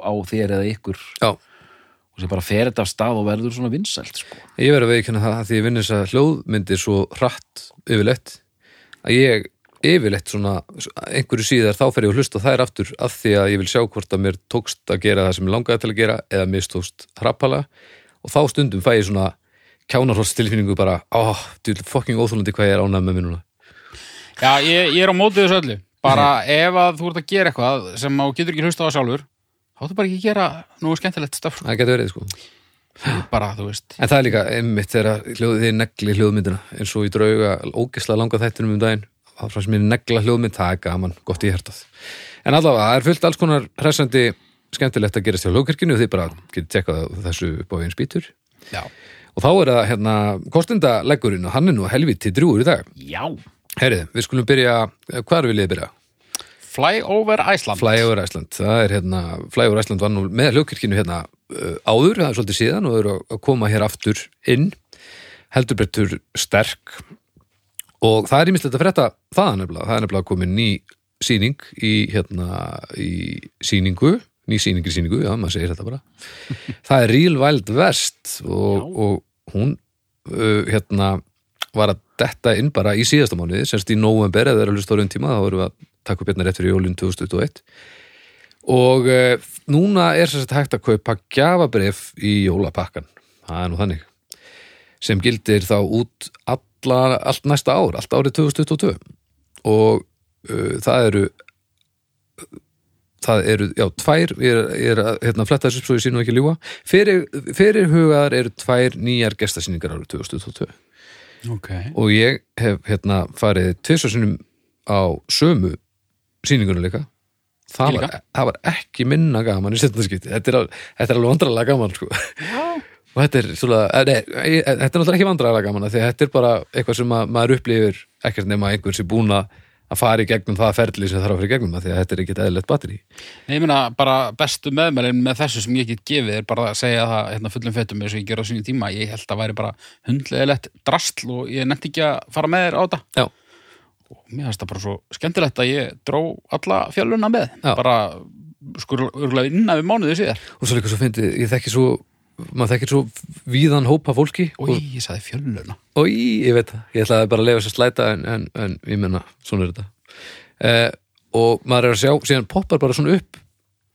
á 0.00 0.12
þér 0.30 0.56
eða 0.58 0.70
ykkur 0.72 1.00
Já, 1.20 1.34
og 1.34 2.22
sem 2.22 2.30
bara 2.30 2.44
fer 2.46 2.70
þetta 2.70 2.84
af 2.86 2.92
stað 2.92 3.20
og 3.20 3.28
verður 3.28 3.56
svona 3.56 3.72
vinsælt 3.72 4.22
sko. 4.22 4.38
ég 4.60 4.72
verið 4.76 4.88
að 4.88 4.94
veikina 4.94 5.24
það 5.24 5.36
að 5.40 5.50
því 5.50 5.58
ég 5.58 5.66
vinn 5.66 5.80
þess 5.82 5.96
að 5.96 6.14
hljóðmyndir 6.14 6.80
svo 6.80 7.00
hratt 7.18 7.66
yfirleitt 7.84 8.38
að 9.04 9.18
ég 9.18 9.50
yfirleitt 9.84 10.32
svona 10.32 10.56
einhverju 11.08 11.46
síðar 11.48 11.78
þá 11.78 11.86
fer 11.94 12.06
ég 12.06 12.12
að 12.12 12.20
hlusta 12.20 12.42
þær 12.42 12.64
aftur 12.64 12.92
af 12.98 13.16
því 13.20 13.32
að 13.40 13.50
ég 13.52 13.62
vil 13.62 13.70
sjá 13.70 13.80
hvort 13.84 14.16
að 14.16 14.22
mér 14.26 14.38
tókst 14.52 14.82
að 14.90 15.02
gera 15.04 15.26
það 15.28 15.38
sem 15.38 15.48
ég 15.48 15.54
langaði 15.54 15.82
til 15.82 15.90
að 15.92 15.98
gera 16.00 16.18
eða 16.32 16.50
mistókst 16.50 17.08
hrappala 17.20 17.64
og 18.24 18.32
þá 18.32 18.40
stundum 18.52 18.84
fæ 18.84 18.92
ég 18.96 19.08
svona 19.08 19.32
kjánarhólstilfinningu 19.92 20.76
bara, 20.78 21.02
ó, 21.12 21.36
þú 21.60 21.74
vil 21.74 21.84
fucking 21.88 22.20
óþólandi 22.20 22.54
hvað 22.56 22.70
ég 22.70 22.78
er 22.78 22.84
ánægð 22.84 23.04
með 23.04 23.18
mér 23.18 23.26
núna 23.28 23.42
Já, 24.40 24.58
ég, 24.64 24.90
ég 24.96 25.04
er 25.04 25.12
á 25.12 25.16
mótið 25.16 25.44
þessu 25.44 25.60
öllu. 25.60 25.78
Bara 26.04 26.26
ef 26.50 26.76
að 26.80 26.98
þú 26.98 27.10
ert 27.10 27.20
að 27.20 27.28
gera 27.30 27.50
eitthvað 27.52 27.86
sem 28.02 28.18
þú 28.18 28.26
getur 28.34 28.54
ekki 28.54 28.66
hlusta 28.66 28.82
á 28.82 28.86
það 28.86 28.96
sjálfur, 28.96 29.22
þá 29.78 29.84
þú 29.84 29.96
bara 30.00 30.10
ekki 30.10 30.18
að 30.18 30.26
gera 30.26 30.48
nú 30.82 30.96
skemmtilegt 30.98 31.38
stöf. 31.38 31.60
Það 31.62 31.80
getur 31.80 31.98
verið 31.98 32.12
sko 32.12 32.26
Bara, 33.32 33.48
þú 33.58 33.64
veist. 33.70 33.96
En 33.98 34.06
það 34.10 34.18
er 34.18 34.26
líka 34.28 34.42
einmitt 34.54 34.92
þegar 34.92 35.24
hljóð, 35.26 35.54
þið 35.64 35.72
negli 35.80 36.14
hljóðmyndina 36.14 36.60
eins 36.76 36.92
og 36.94 37.08
í 37.08 37.10
drauga 37.14 37.56
ógesla 37.74 38.18
langa 38.20 38.38
þættinum 38.38 38.76
um 38.76 38.82
daginn 38.82 39.02
það 39.40 39.54
frá 39.54 39.64
sem 39.64 39.76
er 39.76 39.84
negla 39.84 40.22
hljóðmynd, 40.24 40.56
það 40.56 40.74
er 40.74 40.80
gaman, 40.84 41.16
gott 41.26 41.44
í 41.44 41.52
hjartað 41.52 41.82
En 42.44 42.56
allavega, 42.58 42.86
það 42.90 42.98
er 42.98 43.06
fullt 43.08 43.26
alls 43.28 43.40
konar 43.40 43.66
hressandi 43.80 44.24
skemmtilegt 44.74 45.18
að 45.18 45.26
gerast 45.28 45.46
hjá 45.46 45.52
hljóðkirkjunu 45.54 45.96
og 45.96 46.00
þið 46.02 46.12
bara 46.12 46.28
getið 46.52 46.70
tekkað 46.74 47.02
á 47.02 47.18
þessu 47.28 47.50
upp 47.62 47.74
á 47.74 47.76
einn 47.80 47.94
spýtur 47.94 48.30
Já. 48.72 48.82
og 48.84 49.44
þá 49.44 49.50
er 49.50 49.72
það 49.72 49.82
hérna 49.92 50.14
kostendaleggurinn 50.54 51.48
og 51.48 51.54
hann 51.54 51.70
er 51.70 51.76
nú 51.76 51.90
helviti 51.90 52.32
drúur 52.34 52.64
í 52.64 52.68
dag 52.68 52.88
Já, 52.98 53.24
Herrið, 53.80 54.06
við 54.14 54.26
skulum 54.26 54.46
byrja, 54.46 54.74
hvar 55.26 55.48
vil 55.48 55.58
ég 55.58 55.70
byrja? 55.70 55.90
Fly 56.74 57.04
over 57.06 57.38
Iceland. 57.38 57.78
Fly 57.78 58.00
over 58.02 58.20
Iceland, 58.22 58.50
það 58.54 58.80
er 58.82 58.94
hérna 58.96 59.20
Fly 59.54 59.68
over 59.70 59.80
Iceland 59.82 60.02
var 60.02 60.10
nú 60.10 60.24
með 60.26 60.56
hljóðkirkjunu 60.56 60.98
hérna 60.98 61.20
uh, 61.24 61.76
áður, 61.86 62.18
það 62.18 62.28
er 62.28 62.38
svolítið 62.38 62.58
síðan 62.58 62.88
og 62.90 62.96
eru 62.98 63.18
að 63.30 63.42
koma 63.46 63.70
hér 63.70 63.86
aftur 63.86 64.24
inn 64.50 64.72
heldur 65.54 65.78
betur 65.78 66.16
sterk 66.38 66.96
og 68.04 68.28
það 68.28 68.40
er 68.40 68.52
ímislegt 68.52 68.76
að 68.76 68.84
frétta 68.84 69.08
það 69.34 69.50
er 69.50 69.58
nefnilega, 69.62 69.88
það 69.88 69.96
er 69.96 70.04
nefnilega 70.04 70.28
komin 70.30 70.54
ný 70.56 70.68
sýning 71.24 71.68
í 71.80 71.92
hérna 72.12 72.48
í 73.00 73.12
sýningu, 73.64 74.16
ný 74.50 74.60
sýning 74.60 74.86
í 74.86 74.92
sýningu 74.92 75.22
já, 75.22 75.32
maður 75.38 75.56
segir 75.56 75.72
þetta 75.72 75.86
bara. 75.86 76.00
Það 76.88 77.04
er 77.04 77.12
Real 77.14 77.38
Wild 77.40 77.70
West 77.78 78.34
og, 78.44 78.98
og 79.06 79.54
hún 79.54 79.76
uh, 80.28 80.62
hérna 80.68 81.14
var 81.74 81.94
að 81.94 82.02
detta 82.20 82.54
inn 82.58 82.70
bara 82.74 82.92
í 82.94 83.06
síðasta 83.08 83.38
mánuði 83.38 83.64
semst 83.66 83.90
í 83.90 83.98
november 83.98 84.46
eða 84.46 84.60
það 84.60 84.66
er 84.66 84.72
að 84.74 84.84
á 84.86 84.94
raun 85.00 85.10
tíma 85.10 85.32
þá 85.32 85.40
vorum 85.42 85.62
við 85.62 85.66
að 85.66 85.88
taka 86.06 86.22
upp 86.22 86.30
hérna 86.30 86.46
rétt 86.46 86.60
fyrir 86.60 86.74
jólinn 86.74 86.98
2021 87.00 87.62
og 88.74 89.08
uh, 89.10 89.48
núna 89.72 90.12
er 90.18 90.30
sem 90.30 90.44
sagt 90.44 90.54
hægt 90.54 90.76
að 90.76 90.84
kaupa 90.90 91.16
gjafabrif 91.34 92.04
í 92.20 92.36
jólapakkan 92.44 93.08
það 93.48 93.62
er 93.62 93.72
nú 93.72 93.80
þannig. 93.80 94.04
Sem 95.04 95.20
gildir 95.20 95.66
þá 95.66 95.78
út 95.82 96.30
alla, 96.84 97.16
allt 97.18 97.48
næsta 97.48 97.74
ár, 97.76 97.96
allt 97.98 98.16
árið 98.16 98.36
2022 98.40 98.94
og 99.64 100.04
uh, 100.04 100.76
það 100.84 101.08
eru 101.08 101.24
það 103.24 103.46
eru, 103.54 103.68
já, 103.78 103.86
tvær 104.02 104.34
ég 104.36 104.50
er, 104.50 104.62
ég 104.76 104.90
er 104.94 105.02
að 105.02 105.14
hérna, 105.24 105.46
fletta 105.48 105.70
þessu 105.70 105.84
svo 105.84 105.96
ég 105.98 106.04
sínu 106.04 106.20
ekki 106.22 106.34
ljúga. 106.36 106.56
Fyrir, 106.88 107.24
fyrir 107.56 107.88
hugaðar 107.92 108.36
eru 108.36 108.52
tvær 108.60 108.98
nýjar 109.00 109.36
gestasýningar 109.40 109.94
árið 109.96 110.10
2022 110.18 110.68
Ok. 111.54 111.70
og 111.92 112.12
ég 112.12 112.40
hef 112.60 112.84
hérna 112.88 113.24
farið 113.36 113.74
tvisvarsinnum 113.84 114.38
á 114.88 115.12
sömu 115.32 115.74
sýningunum 116.44 116.84
líka. 116.84 117.04
Það 117.74 118.04
það 118.04 118.48
var 118.50 118.58
ekki 118.70 119.06
minna 119.08 119.42
gaman 119.44 119.74
í 119.74 119.80
setnaskipti 119.80 120.30
þetta 120.30 120.52
er, 120.52 120.58
alveg 121.08 121.30
vandrarlega 121.32 121.72
gaman 121.72 121.94
sko. 121.96 122.08
Og 123.14 123.20
þetta 123.22 123.40
er 123.40 123.50
svona, 123.58 123.82
eh, 123.90 124.04
nei, 124.04 124.16
eh, 124.18 124.62
þetta 124.62 124.84
er 124.84 124.90
náttúrulega 124.90 125.18
ekki 125.18 125.30
vandrarlega 125.30 125.68
gaman 125.68 125.84
af 125.84 125.92
því 125.94 126.00
að 126.02 126.08
þetta 126.12 126.26
er 126.26 126.32
bara 126.34 126.54
eitthvað 126.72 126.96
sem 127.00 127.14
að, 127.18 127.28
maður 127.36 127.56
upplifir 127.58 128.00
ekkert 128.24 128.50
nema 128.50 128.72
einhver 128.72 128.94
sem 128.94 129.08
búin 129.08 129.30
að 129.30 129.46
að 129.92 130.00
fara 130.00 130.24
í 130.24 130.28
gegnum 130.28 130.56
það 130.58 130.76
ferli 130.78 131.08
sem 131.10 131.20
þarf 131.20 131.34
að 131.34 131.38
fara 131.38 131.46
í 131.46 131.52
gegnum 131.52 131.76
af 131.76 131.84
því 131.84 131.92
að 131.92 131.98
þetta 132.00 132.14
er 132.14 132.22
ekki 132.22 132.34
eðlilegt 132.34 132.68
batteri 132.70 132.98
Nei, 133.46 133.54
ég 133.54 133.62
meina 133.64 133.78
bara 133.98 134.16
bestu 134.38 134.72
meðmælin 134.74 135.20
með 135.24 135.40
þessu 135.42 135.64
sem 135.64 135.78
ég 135.78 135.90
get 135.90 136.04
gefið 136.08 136.38
er 136.38 136.46
bara 136.48 136.68
að 136.70 136.78
segja 136.80 137.06
það 137.10 137.30
hérna, 137.34 137.52
fullum 137.54 137.76
fettum 137.76 138.04
eins 138.04 138.14
og 138.14 138.20
ég 138.20 138.28
gera 138.30 138.44
á 138.44 138.48
sinni 138.48 138.64
tíma. 138.64 138.90
Ég 138.94 139.12
held 139.12 139.34
að 139.34 139.42
væri 139.42 139.56
bara 139.60 139.74
hundlegilegt 140.08 140.70
drastl 140.88 141.34
og 141.34 141.52
ég 141.52 141.68
nefndi 141.68 141.92
ekki 141.92 142.06
að 142.06 142.16
fara 142.34 142.50
með 142.54 142.64
þér 142.66 142.78
á 142.78 142.82
þetta. 142.84 143.00
Já. 143.20 143.26
Og 144.14 144.22
mér 144.30 144.48
finnst 144.48 144.64
það 144.64 144.72
bara 144.72 144.84
svo 144.86 144.96
skemmtilegt 145.18 145.60
að 145.60 145.70
ég 145.70 146.00
dró 146.08 146.22
alla 146.56 146.80
fjöluna 146.94 147.30
með. 147.34 147.46
Já. 147.60 147.70
Bara 147.74 147.98
skur 148.80 149.06
örgulega 149.10 149.52
innan 149.52 149.82
við 149.82 149.88
mánuði 149.90 150.18
síðar. 150.22 150.42
og 150.58 150.68
svo 150.68 150.78
líka 150.78 150.88
svo 150.88 151.00
fyndi, 151.00 151.28
ég 151.42 151.50
þekki 151.52 151.72
svo 151.74 151.88
maður 152.50 152.72
þekkir 152.74 152.92
svo 152.92 153.00
víðan 153.50 153.88
hópa 153.88 154.14
fólki. 154.16 154.48
Og 154.62 154.72
ég 154.74 155.04
sagði 155.04 155.24
fjöluna. 155.28 155.78
og 155.94 156.10
ég 156.10 156.56
veit 156.56 156.72
það, 156.72 156.82
ég 156.96 157.06
ætlaði 157.06 157.30
bara 157.32 157.44
að 157.44 157.48
lefa 157.50 157.64
sér 157.64 157.74
slæta 157.74 158.10
en, 158.14 158.26
en, 158.26 158.46
en 158.58 158.76
ég 158.90 159.00
menna, 159.00 159.22
svona 159.46 159.66
er 159.66 159.72
þetta. 159.72 159.86
Eh, 160.64 160.90
og 161.34 161.64
maður 161.66 161.90
er 161.90 161.96
að 161.96 162.02
sjá 162.02 162.28
síðan 162.30 162.50
poppar 162.50 162.82
bara 162.82 162.96
svona 162.96 163.16
upp 163.18 163.40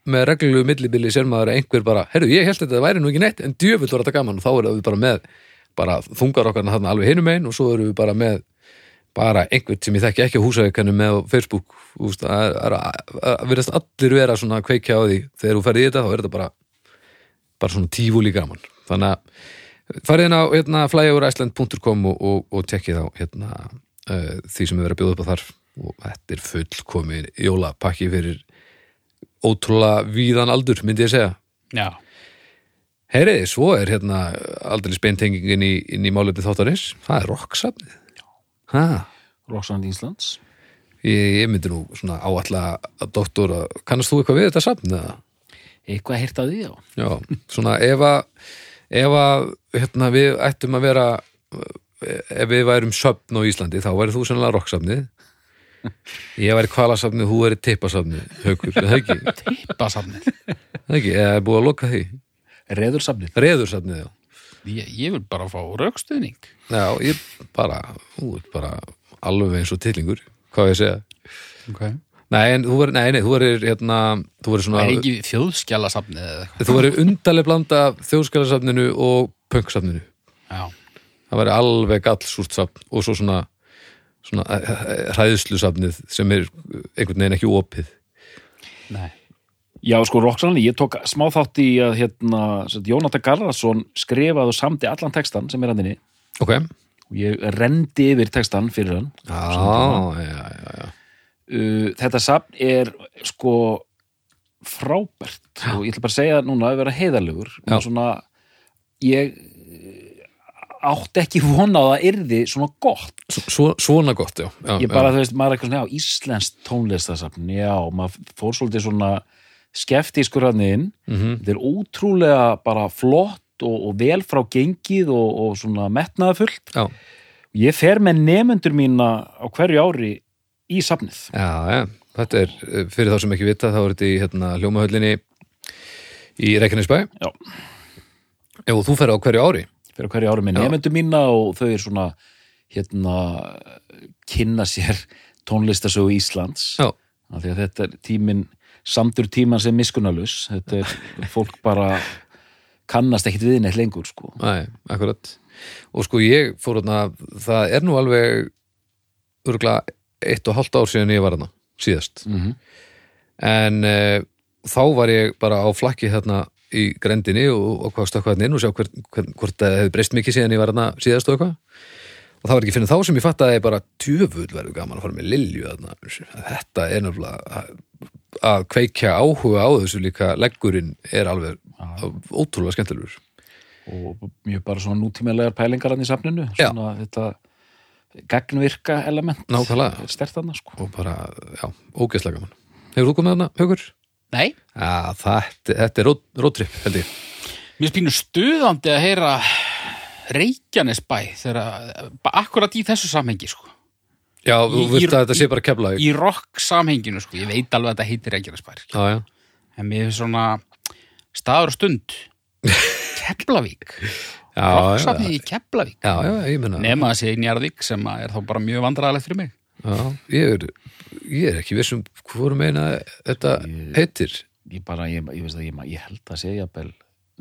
með 0.09 0.25
reglulegu 0.31 0.67
millibili 0.67 1.11
sér 1.13 1.27
maður 1.29 1.53
að 1.53 1.59
einhver 1.59 1.85
bara 1.85 2.05
heyrðu, 2.13 2.31
ég 2.33 2.47
held 2.47 2.61
þetta 2.63 2.83
væri 2.83 3.01
nú 3.03 3.11
ekki 3.11 3.23
neitt, 3.23 3.43
en 3.43 3.55
djöfull 3.59 3.91
var 3.91 4.03
þetta 4.03 4.15
gaman. 4.15 4.39
Og 4.39 4.45
þá 4.45 4.51
er 4.53 4.69
við 4.69 4.85
bara 4.87 5.01
með 5.03 5.27
bara 5.79 5.99
þungar 6.03 6.49
okkar 6.51 6.67
þarna 6.67 6.93
alveg 6.93 7.11
hinum 7.13 7.29
einn 7.31 7.47
og 7.47 7.55
svo 7.55 7.73
erum 7.73 7.91
við 7.91 7.97
bara 7.99 8.15
með 8.17 8.41
bara 9.15 9.45
einhvern 9.49 9.79
sem 9.83 9.95
ég 9.97 10.03
þekki 10.03 10.23
ekki 10.25 10.39
á 10.39 10.45
húsavíkanu 10.45 10.93
með 10.95 11.19
Facebook. 11.31 11.75
Úst, 11.99 12.23
að, 12.23 12.55
að, 12.61 12.75
að, 12.77 13.21
að 13.31 13.51
virðast 13.51 13.73
allir 13.75 14.15
vera 14.19 14.37
svona 14.39 14.59
að 14.59 14.67
kveikja 14.69 14.99
á 14.99 15.01
því. 15.03 15.19
Þegar 15.41 15.57
þú 15.57 15.63
ferði 15.65 15.81
í 15.81 15.87
þetta 15.89 16.03
þá 16.03 16.09
er 16.09 16.21
þetta 16.21 16.33
bara 16.35 16.49
bara 17.61 17.75
svona 17.75 17.91
tífúli 17.93 18.33
gaman. 18.35 18.61
Þannig 18.89 19.15
að 19.15 20.03
farið 20.07 20.29
inn 20.29 20.37
á 20.37 20.43
hérna, 20.53 20.83
flyoverisland.com 20.91 22.09
og, 22.11 22.19
og, 22.31 22.43
og 22.53 22.67
tekkið 22.69 23.01
á 23.01 23.05
hérna, 23.19 23.53
uh, 24.09 24.35
því 24.49 24.69
sem 24.69 24.79
er 24.79 24.87
verið 24.87 24.97
að 24.97 25.01
bjóða 25.03 25.15
upp 25.15 25.23
á 25.23 25.29
þar. 25.31 25.47
Og 25.79 25.95
þetta 26.03 26.35
er 26.35 26.43
fullkomin 26.43 27.29
jólapakki 27.39 28.09
fyrir 28.11 28.43
ótrúlega 29.45 30.03
víðan 30.11 30.51
aldur, 30.51 30.81
myndi 30.83 31.05
ég 31.05 31.13
segja. 31.13 31.33
Já. 31.75 31.87
Heyriði, 33.09 33.47
svo 33.49 33.71
er 33.77 33.89
hérna 33.89 34.27
aldrei 34.67 34.93
speintengingin 34.93 35.63
í, 35.65 35.73
inn 35.95 36.05
í 36.05 36.11
málefni 36.13 36.43
þáttarins. 36.45 36.91
Það 37.05 37.21
er 37.21 37.31
rocksafnið 37.31 37.95
ha, 38.73 39.05
Roxanne 39.49 39.89
Íslands. 39.89 40.37
Ég, 41.05 41.41
ég 41.41 41.49
myndi 41.49 41.71
nú 41.71 41.85
svona 41.95 42.19
áalla 42.19 42.63
að 42.99 43.11
doktor 43.15 43.53
að 43.61 43.81
kannast 43.87 44.11
þú 44.11 44.21
eitthvað 44.21 44.39
við 44.39 44.49
þetta 44.49 44.63
safn 44.65 44.95
eða? 44.97 45.13
Eitthvað 45.95 46.21
heyrt 46.23 46.41
að 46.43 46.51
því 46.53 46.59
já. 46.63 46.71
Já, 46.99 47.09
svona 47.55 47.77
ef 47.85 48.03
að 48.05 48.19
ef 49.03 49.15
að 49.21 49.47
hérna, 49.77 50.09
við 50.15 50.29
ættum 50.49 50.77
að 50.79 50.85
vera 50.87 51.07
ef 52.29 52.49
við 52.49 52.63
værum 52.69 52.93
söfn 52.95 53.37
á 53.37 53.41
Íslandi 53.49 53.81
þá 53.83 53.89
væri 53.97 54.13
þú 54.15 54.23
sennilega 54.29 54.55
rocksafnið 54.55 55.07
ég 56.43 56.55
væri 56.57 56.69
kvalasafnið, 56.73 57.27
þú 57.29 57.37
væri 57.43 57.57
tippasafnið 57.63 58.31
haukur, 58.45 58.71
er 58.75 58.87
það 58.89 58.95
ekki, 58.99 59.15
Tippasafnið. 59.43 60.25
það 60.89 60.97
ekki, 60.99 61.13
eða 61.15 61.35
er 61.37 61.43
búið 61.47 61.59
að 61.61 61.67
loka 61.69 61.89
því 61.91 62.01
Reðursafnið. 62.79 63.29
reðursafnið, 63.45 64.01
já 64.05 64.09
Ég, 64.69 64.89
ég 64.91 65.13
vil 65.15 65.21
bara 65.23 65.45
fá 65.49 65.61
raukstuðning. 65.79 66.35
já, 66.69 66.83
ég 66.99 67.21
bara, 67.55 67.77
ert 68.19 68.49
bara 68.53 68.73
alveg 69.23 69.55
eins 69.61 69.71
og 69.71 69.79
tillingur, 69.81 70.19
hvað 70.53 70.67
á 70.67 70.69
ég 70.73 70.79
segja 70.81 70.97
Okay. 71.69 71.93
Nei, 72.33 72.45
en 72.55 72.65
þú 72.67 72.79
verður, 72.81 72.93
nei, 72.99 73.11
nei, 73.15 73.21
þú 73.25 73.31
verður 73.35 73.63
hérna, 73.69 73.99
þú 74.45 74.53
verður 74.53 74.65
Það 74.65 74.67
svona 74.69 74.83
er 74.85 74.95
ekki 74.97 75.13
þjóðskjalasafnið 75.29 76.23
eða 76.25 76.41
eitthvað. 76.45 76.67
þú 76.69 76.75
verður 76.79 76.99
undarleg 77.03 77.47
blanda 77.47 77.79
af 77.89 78.01
þjóðskjalasafninu 78.09 78.87
og 79.09 79.31
punksafninu 79.53 80.01
Já. 80.49 80.63
það 81.29 81.41
væri 81.43 81.55
alveg 81.55 82.03
gallsúrt 82.05 82.53
safn 82.57 82.83
og 82.89 83.05
svo 83.05 83.15
svona, 83.17 83.39
svona 84.25 84.45
hræðslusafnið 85.17 86.01
sem 86.09 86.35
er 86.37 86.45
einhvern 86.97 87.23
veginn 87.23 87.37
ekki 87.39 87.49
opið 87.49 87.89
Nei. 88.89 89.09
Já, 89.85 89.95
sko, 90.03 90.19
Roxanne, 90.19 90.59
ég 90.59 90.73
tók 90.75 90.97
smá 91.07 91.27
þátt 91.31 91.59
í 91.63 91.67
að 91.79 91.93
hérna, 92.01 92.39
sem 92.67 92.81
sagt, 92.81 92.89
Jónatan 92.89 93.21
Garðarsson 93.23 93.83
skrifaði 93.95 94.51
og 94.51 94.57
samdi 94.57 94.89
allan 94.89 95.13
textan 95.15 95.47
sem 95.51 95.63
er 95.63 95.71
hann 95.71 95.79
inni 95.85 95.93
ok, 96.43 96.51
og 97.09 97.19
ég 97.21 97.37
rendi 97.55 98.09
yfir 98.15 98.31
textan 98.33 98.67
fyrir 98.75 98.97
hann 98.97 99.11
já, 99.23 99.39
já, 100.19 100.41
já, 100.51 100.73
já. 100.81 100.89
Uh, 101.51 101.89
þetta 101.99 102.19
safn 102.23 102.57
er 102.59 102.91
sko 103.27 103.53
frábært 104.65 105.61
og 105.75 105.85
ég 105.87 105.93
ætla 105.93 106.03
bara 106.03 106.11
að 106.11 106.17
segja 106.19 106.39
núna 106.43 106.69
að 106.73 106.79
vera 106.81 106.93
heiðarlegur 106.97 107.51
Já. 107.63 107.75
og 107.77 107.83
svona 107.85 108.07
ég 109.05 109.29
eh, 109.37 110.25
átti 110.83 111.21
ekki 111.23 111.41
vona 111.43 111.81
að 111.93 112.03
yrði 112.09 112.41
svona 112.51 112.67
gott 112.83 113.15
Svo, 113.31 113.69
svona 113.79 114.13
gott, 114.17 114.39
já, 114.43 114.49
já 114.65 114.75
ég 114.83 114.91
bara, 114.91 115.11
já. 115.11 115.15
þú 115.15 115.21
veist, 115.23 115.35
maður 115.39 115.51
er 115.51 115.57
eitthvað 115.57 115.69
svona, 115.71 115.81
já, 115.85 115.93
íslenskt 115.99 116.57
tónlistasafn, 116.67 117.49
já, 117.55 117.73
maður 117.95 118.33
fór 118.39 118.57
svolítið 118.57 118.85
svona 118.87 119.11
skeftískur 119.79 120.47
hann 120.49 120.61
inn, 120.65 120.85
Mhm. 121.07 121.35
þetta 121.43 121.51
er 121.55 121.59
ótrúlega 121.61 122.45
bara 122.65 122.87
flott 122.89 123.63
og, 123.63 123.75
og 123.89 123.97
vel 123.99 124.23
frá 124.25 124.41
gengið 124.49 125.11
og, 125.13 125.29
og 125.43 125.57
svona 125.59 125.89
metnaðafullt. 125.93 126.71
Já. 126.73 126.87
Ég 127.59 127.75
fer 127.75 127.99
með 127.99 128.21
nemyndur 128.23 128.73
mína 128.73 129.09
á 129.29 129.45
hverju 129.51 129.83
ári 129.83 130.11
í 130.69 130.83
safnið. 130.85 131.19
já, 131.33 131.49
já, 131.73 131.81
þetta 132.19 132.43
er 132.43 132.53
eh, 132.67 132.85
fyrir 132.93 133.13
þá 133.13 133.23
sem 133.23 133.35
ekki 133.37 133.49
vita, 133.49 133.73
þá 133.73 133.79
er 133.81 133.95
þetta 133.95 134.09
í 134.09 134.19
hérna, 134.23 134.53
hljómahöllinni 134.61 135.13
í 136.39 136.55
Reykjanesbæ 136.61 136.97
Já. 137.19 137.29
Og 138.69 138.83
þú 138.85 138.95
fer 138.99 139.11
á 139.11 139.17
hverju 139.17 139.41
ári 139.43 139.65
Fer 139.95 140.07
á 140.07 140.11
hverju 140.13 140.31
ári 140.31 140.45
með 140.45 140.59
Já. 140.59 140.63
nemyndur 140.67 140.93
mína 140.95 141.25
og 141.33 141.57
þau 141.59 141.67
er 141.73 141.81
svona, 141.83 142.05
hérna, 142.71 143.15
kynna 144.29 144.65
sér 144.69 144.95
tónlistasögu 145.49 146.13
Íslands. 146.13 146.75
Já, 146.79 146.91
því 147.33 147.51
að 147.51 147.61
þetta 147.63 147.85
er 147.87 147.95
tíminn, 148.05 148.45
samdur 148.85 149.27
tíman 149.27 149.61
sem 149.63 149.75
miskunnalus. 149.75 150.43
Þetta 150.51 150.83
er 150.83 151.29
fólk 151.33 151.57
bara 151.65 151.97
kannast 152.89 153.27
ekkit 153.29 153.45
við 153.47 153.59
neitt 153.65 153.77
lengur, 153.77 154.07
sko. 154.07 154.31
næ, 154.39 154.69
akkurat 154.89 155.35
og 155.91 156.05
sko 156.07 156.21
ég 156.23 156.53
fór 156.61 156.79
hérna 156.79 157.09
það 157.43 157.73
er 157.75 157.83
nú 157.85 157.97
alveg 157.99 158.47
örgulega 159.49 159.97
eitt 160.25 160.47
og 160.47 160.57
hálft 160.57 160.75
ár 160.75 160.89
síðan 160.89 161.15
ég 161.15 161.23
var 161.23 161.37
hérna 161.37 161.51
síðast. 161.79 162.25
Mm 162.27 162.53
en 163.39 163.83
uh, 163.87 164.19
þá 164.67 164.81
var 164.97 165.11
ég 165.11 165.35
bara 165.41 165.61
á 165.63 165.69
flakki 165.75 166.09
hérna 166.11 166.45
í 166.75 166.91
grendinni 167.01 167.47
og, 167.49 167.85
og 167.87 167.95
hvað 167.95 168.11
stökkvað 168.11 168.43
inn 168.45 168.57
og 168.57 168.61
sjá 168.61 168.69
hver, 168.75 168.89
hver, 169.09 169.29
hvort 169.39 169.55
það 169.57 169.77
hefði 169.79 169.93
breyst 169.95 170.15
mikið 170.17 170.35
síðan 170.35 170.53
ég 170.53 170.61
var 170.61 170.73
hérna 170.73 170.89
síðast 171.01 171.29
og 171.29 171.37
eitthvað. 171.37 171.55
Og 172.39 172.47
það 172.47 172.55
var 172.55 172.65
ekki 172.65 172.73
fyrir 172.75 172.91
þá 172.91 172.97
sem 173.03 173.17
ég 173.19 173.25
fattaði 173.25 173.61
bara 173.63 173.79
tjöfull 173.99 174.51
verður 174.53 174.75
gaman 174.75 174.99
að 174.99 175.05
fara 175.07 175.17
með 175.17 175.31
Lilju 175.33 175.63
þarna. 175.65 175.95
þetta 176.51 176.85
er 176.85 177.01
náttúrulega 177.03 177.57
að, 177.59 177.71
að 178.51 178.67
kveikja 178.75 179.15
áhuga 179.17 179.65
á 179.65 179.69
þessu 179.81 180.03
líka. 180.05 180.29
Leggurinn 180.39 180.93
er 181.11 181.31
alveg 181.31 181.57
ótrúlega 182.31 182.77
skemmtilegur. 182.77 183.17
Og 183.89 184.29
mjög 184.47 184.63
bara 184.69 184.83
svona 184.83 185.01
nútímelegar 185.01 185.57
pælingar 185.57 185.95
hann 185.95 186.05
í 186.05 186.07
safninu. 186.07 186.47
Já. 186.53 186.69
svona 186.69 186.93
þetta 187.01 187.25
gagnvirka 188.29 189.03
element 189.09 189.41
Nákvæmlega. 189.51 190.03
er 190.03 190.13
stert 190.13 190.33
þarna 190.35 190.55
sko 190.57 190.75
og 190.81 190.91
bara, 190.95 191.15
já, 191.59 191.67
ógeðslega 191.95 192.39
gaman 192.39 192.55
Hefur 192.95 193.11
þú 193.11 193.15
komið 193.19 193.35
þarna, 193.35 193.49
Haukur? 193.59 193.81
Nei. 194.33 194.47
Já, 194.73 194.93
þetta, 195.19 195.75
þetta 195.77 196.01
er 196.01 196.07
rótrip, 196.41 196.79
held 196.85 196.97
ég 197.01 197.11
Mér 197.79 197.93
pínu 197.95 198.11
stuðandi 198.13 198.91
að 198.91 199.03
heyra 199.05 199.33
Reykjanesbæ 200.35 201.17
þegar, 201.39 201.59
akkurat 202.37 202.75
í 202.77 202.83
þessu 202.85 203.07
samhengi 203.09 203.47
sko. 203.49 203.65
Já, 204.45 204.57
þú 204.69 204.83
vilt 204.91 205.13
að 205.13 205.23
þetta 205.23 205.37
sé 205.39 205.47
bara 205.51 205.63
kefla 205.65 205.93
í 205.99 206.09
rock 206.15 206.61
samhenginu 206.61 207.21
sko. 207.23 207.37
ég 207.39 207.49
veit 207.49 207.73
alveg 207.73 207.91
að 207.91 207.95
þetta 207.95 208.07
heitir 208.09 208.35
Reykjanesbær 208.35 208.83
sko. 208.83 208.91
Já, 208.93 209.15
já, 209.15 209.55
en 209.79 209.89
mér 209.89 210.05
finnst 210.05 210.21
svona 210.21 210.43
staður 211.35 211.73
og 211.73 211.77
stund 211.77 212.17
Keflavík 213.19 213.95
rocksafnið 214.63 215.35
í 215.37 215.39
Keflavík. 215.51 215.97
Ég 216.03 216.67
nema 216.79 217.11
að 217.13 217.17
sé 217.21 217.33
í 217.33 217.39
Njarðvík 217.41 217.83
sem 217.85 218.05
að 218.11 218.25
er 218.27 218.35
þá 218.35 218.39
bara 218.51 218.63
mjög 218.67 218.85
vandræðalegt 218.87 219.27
fyrir 219.29 219.41
mig. 219.43 219.55
Já, 219.79 219.97
ég 220.35 220.55
er, 220.57 220.65
ég 221.31 221.51
er 221.53 221.59
ekki 221.61 221.77
vissum 221.79 222.01
hvorum 222.27 222.59
meina 222.59 222.87
þetta 223.27 223.59
heitir. 223.95 224.33
Ég 224.69 224.83
bara, 224.85 225.07
ég, 225.09 225.23
ég 225.33 225.45
veist 225.45 225.57
að 225.57 225.69
ég, 225.69 225.77
ég 225.89 226.01
held 226.03 226.19
að 226.35 226.41
segja 226.43 226.59
jafnvel, 226.65 226.89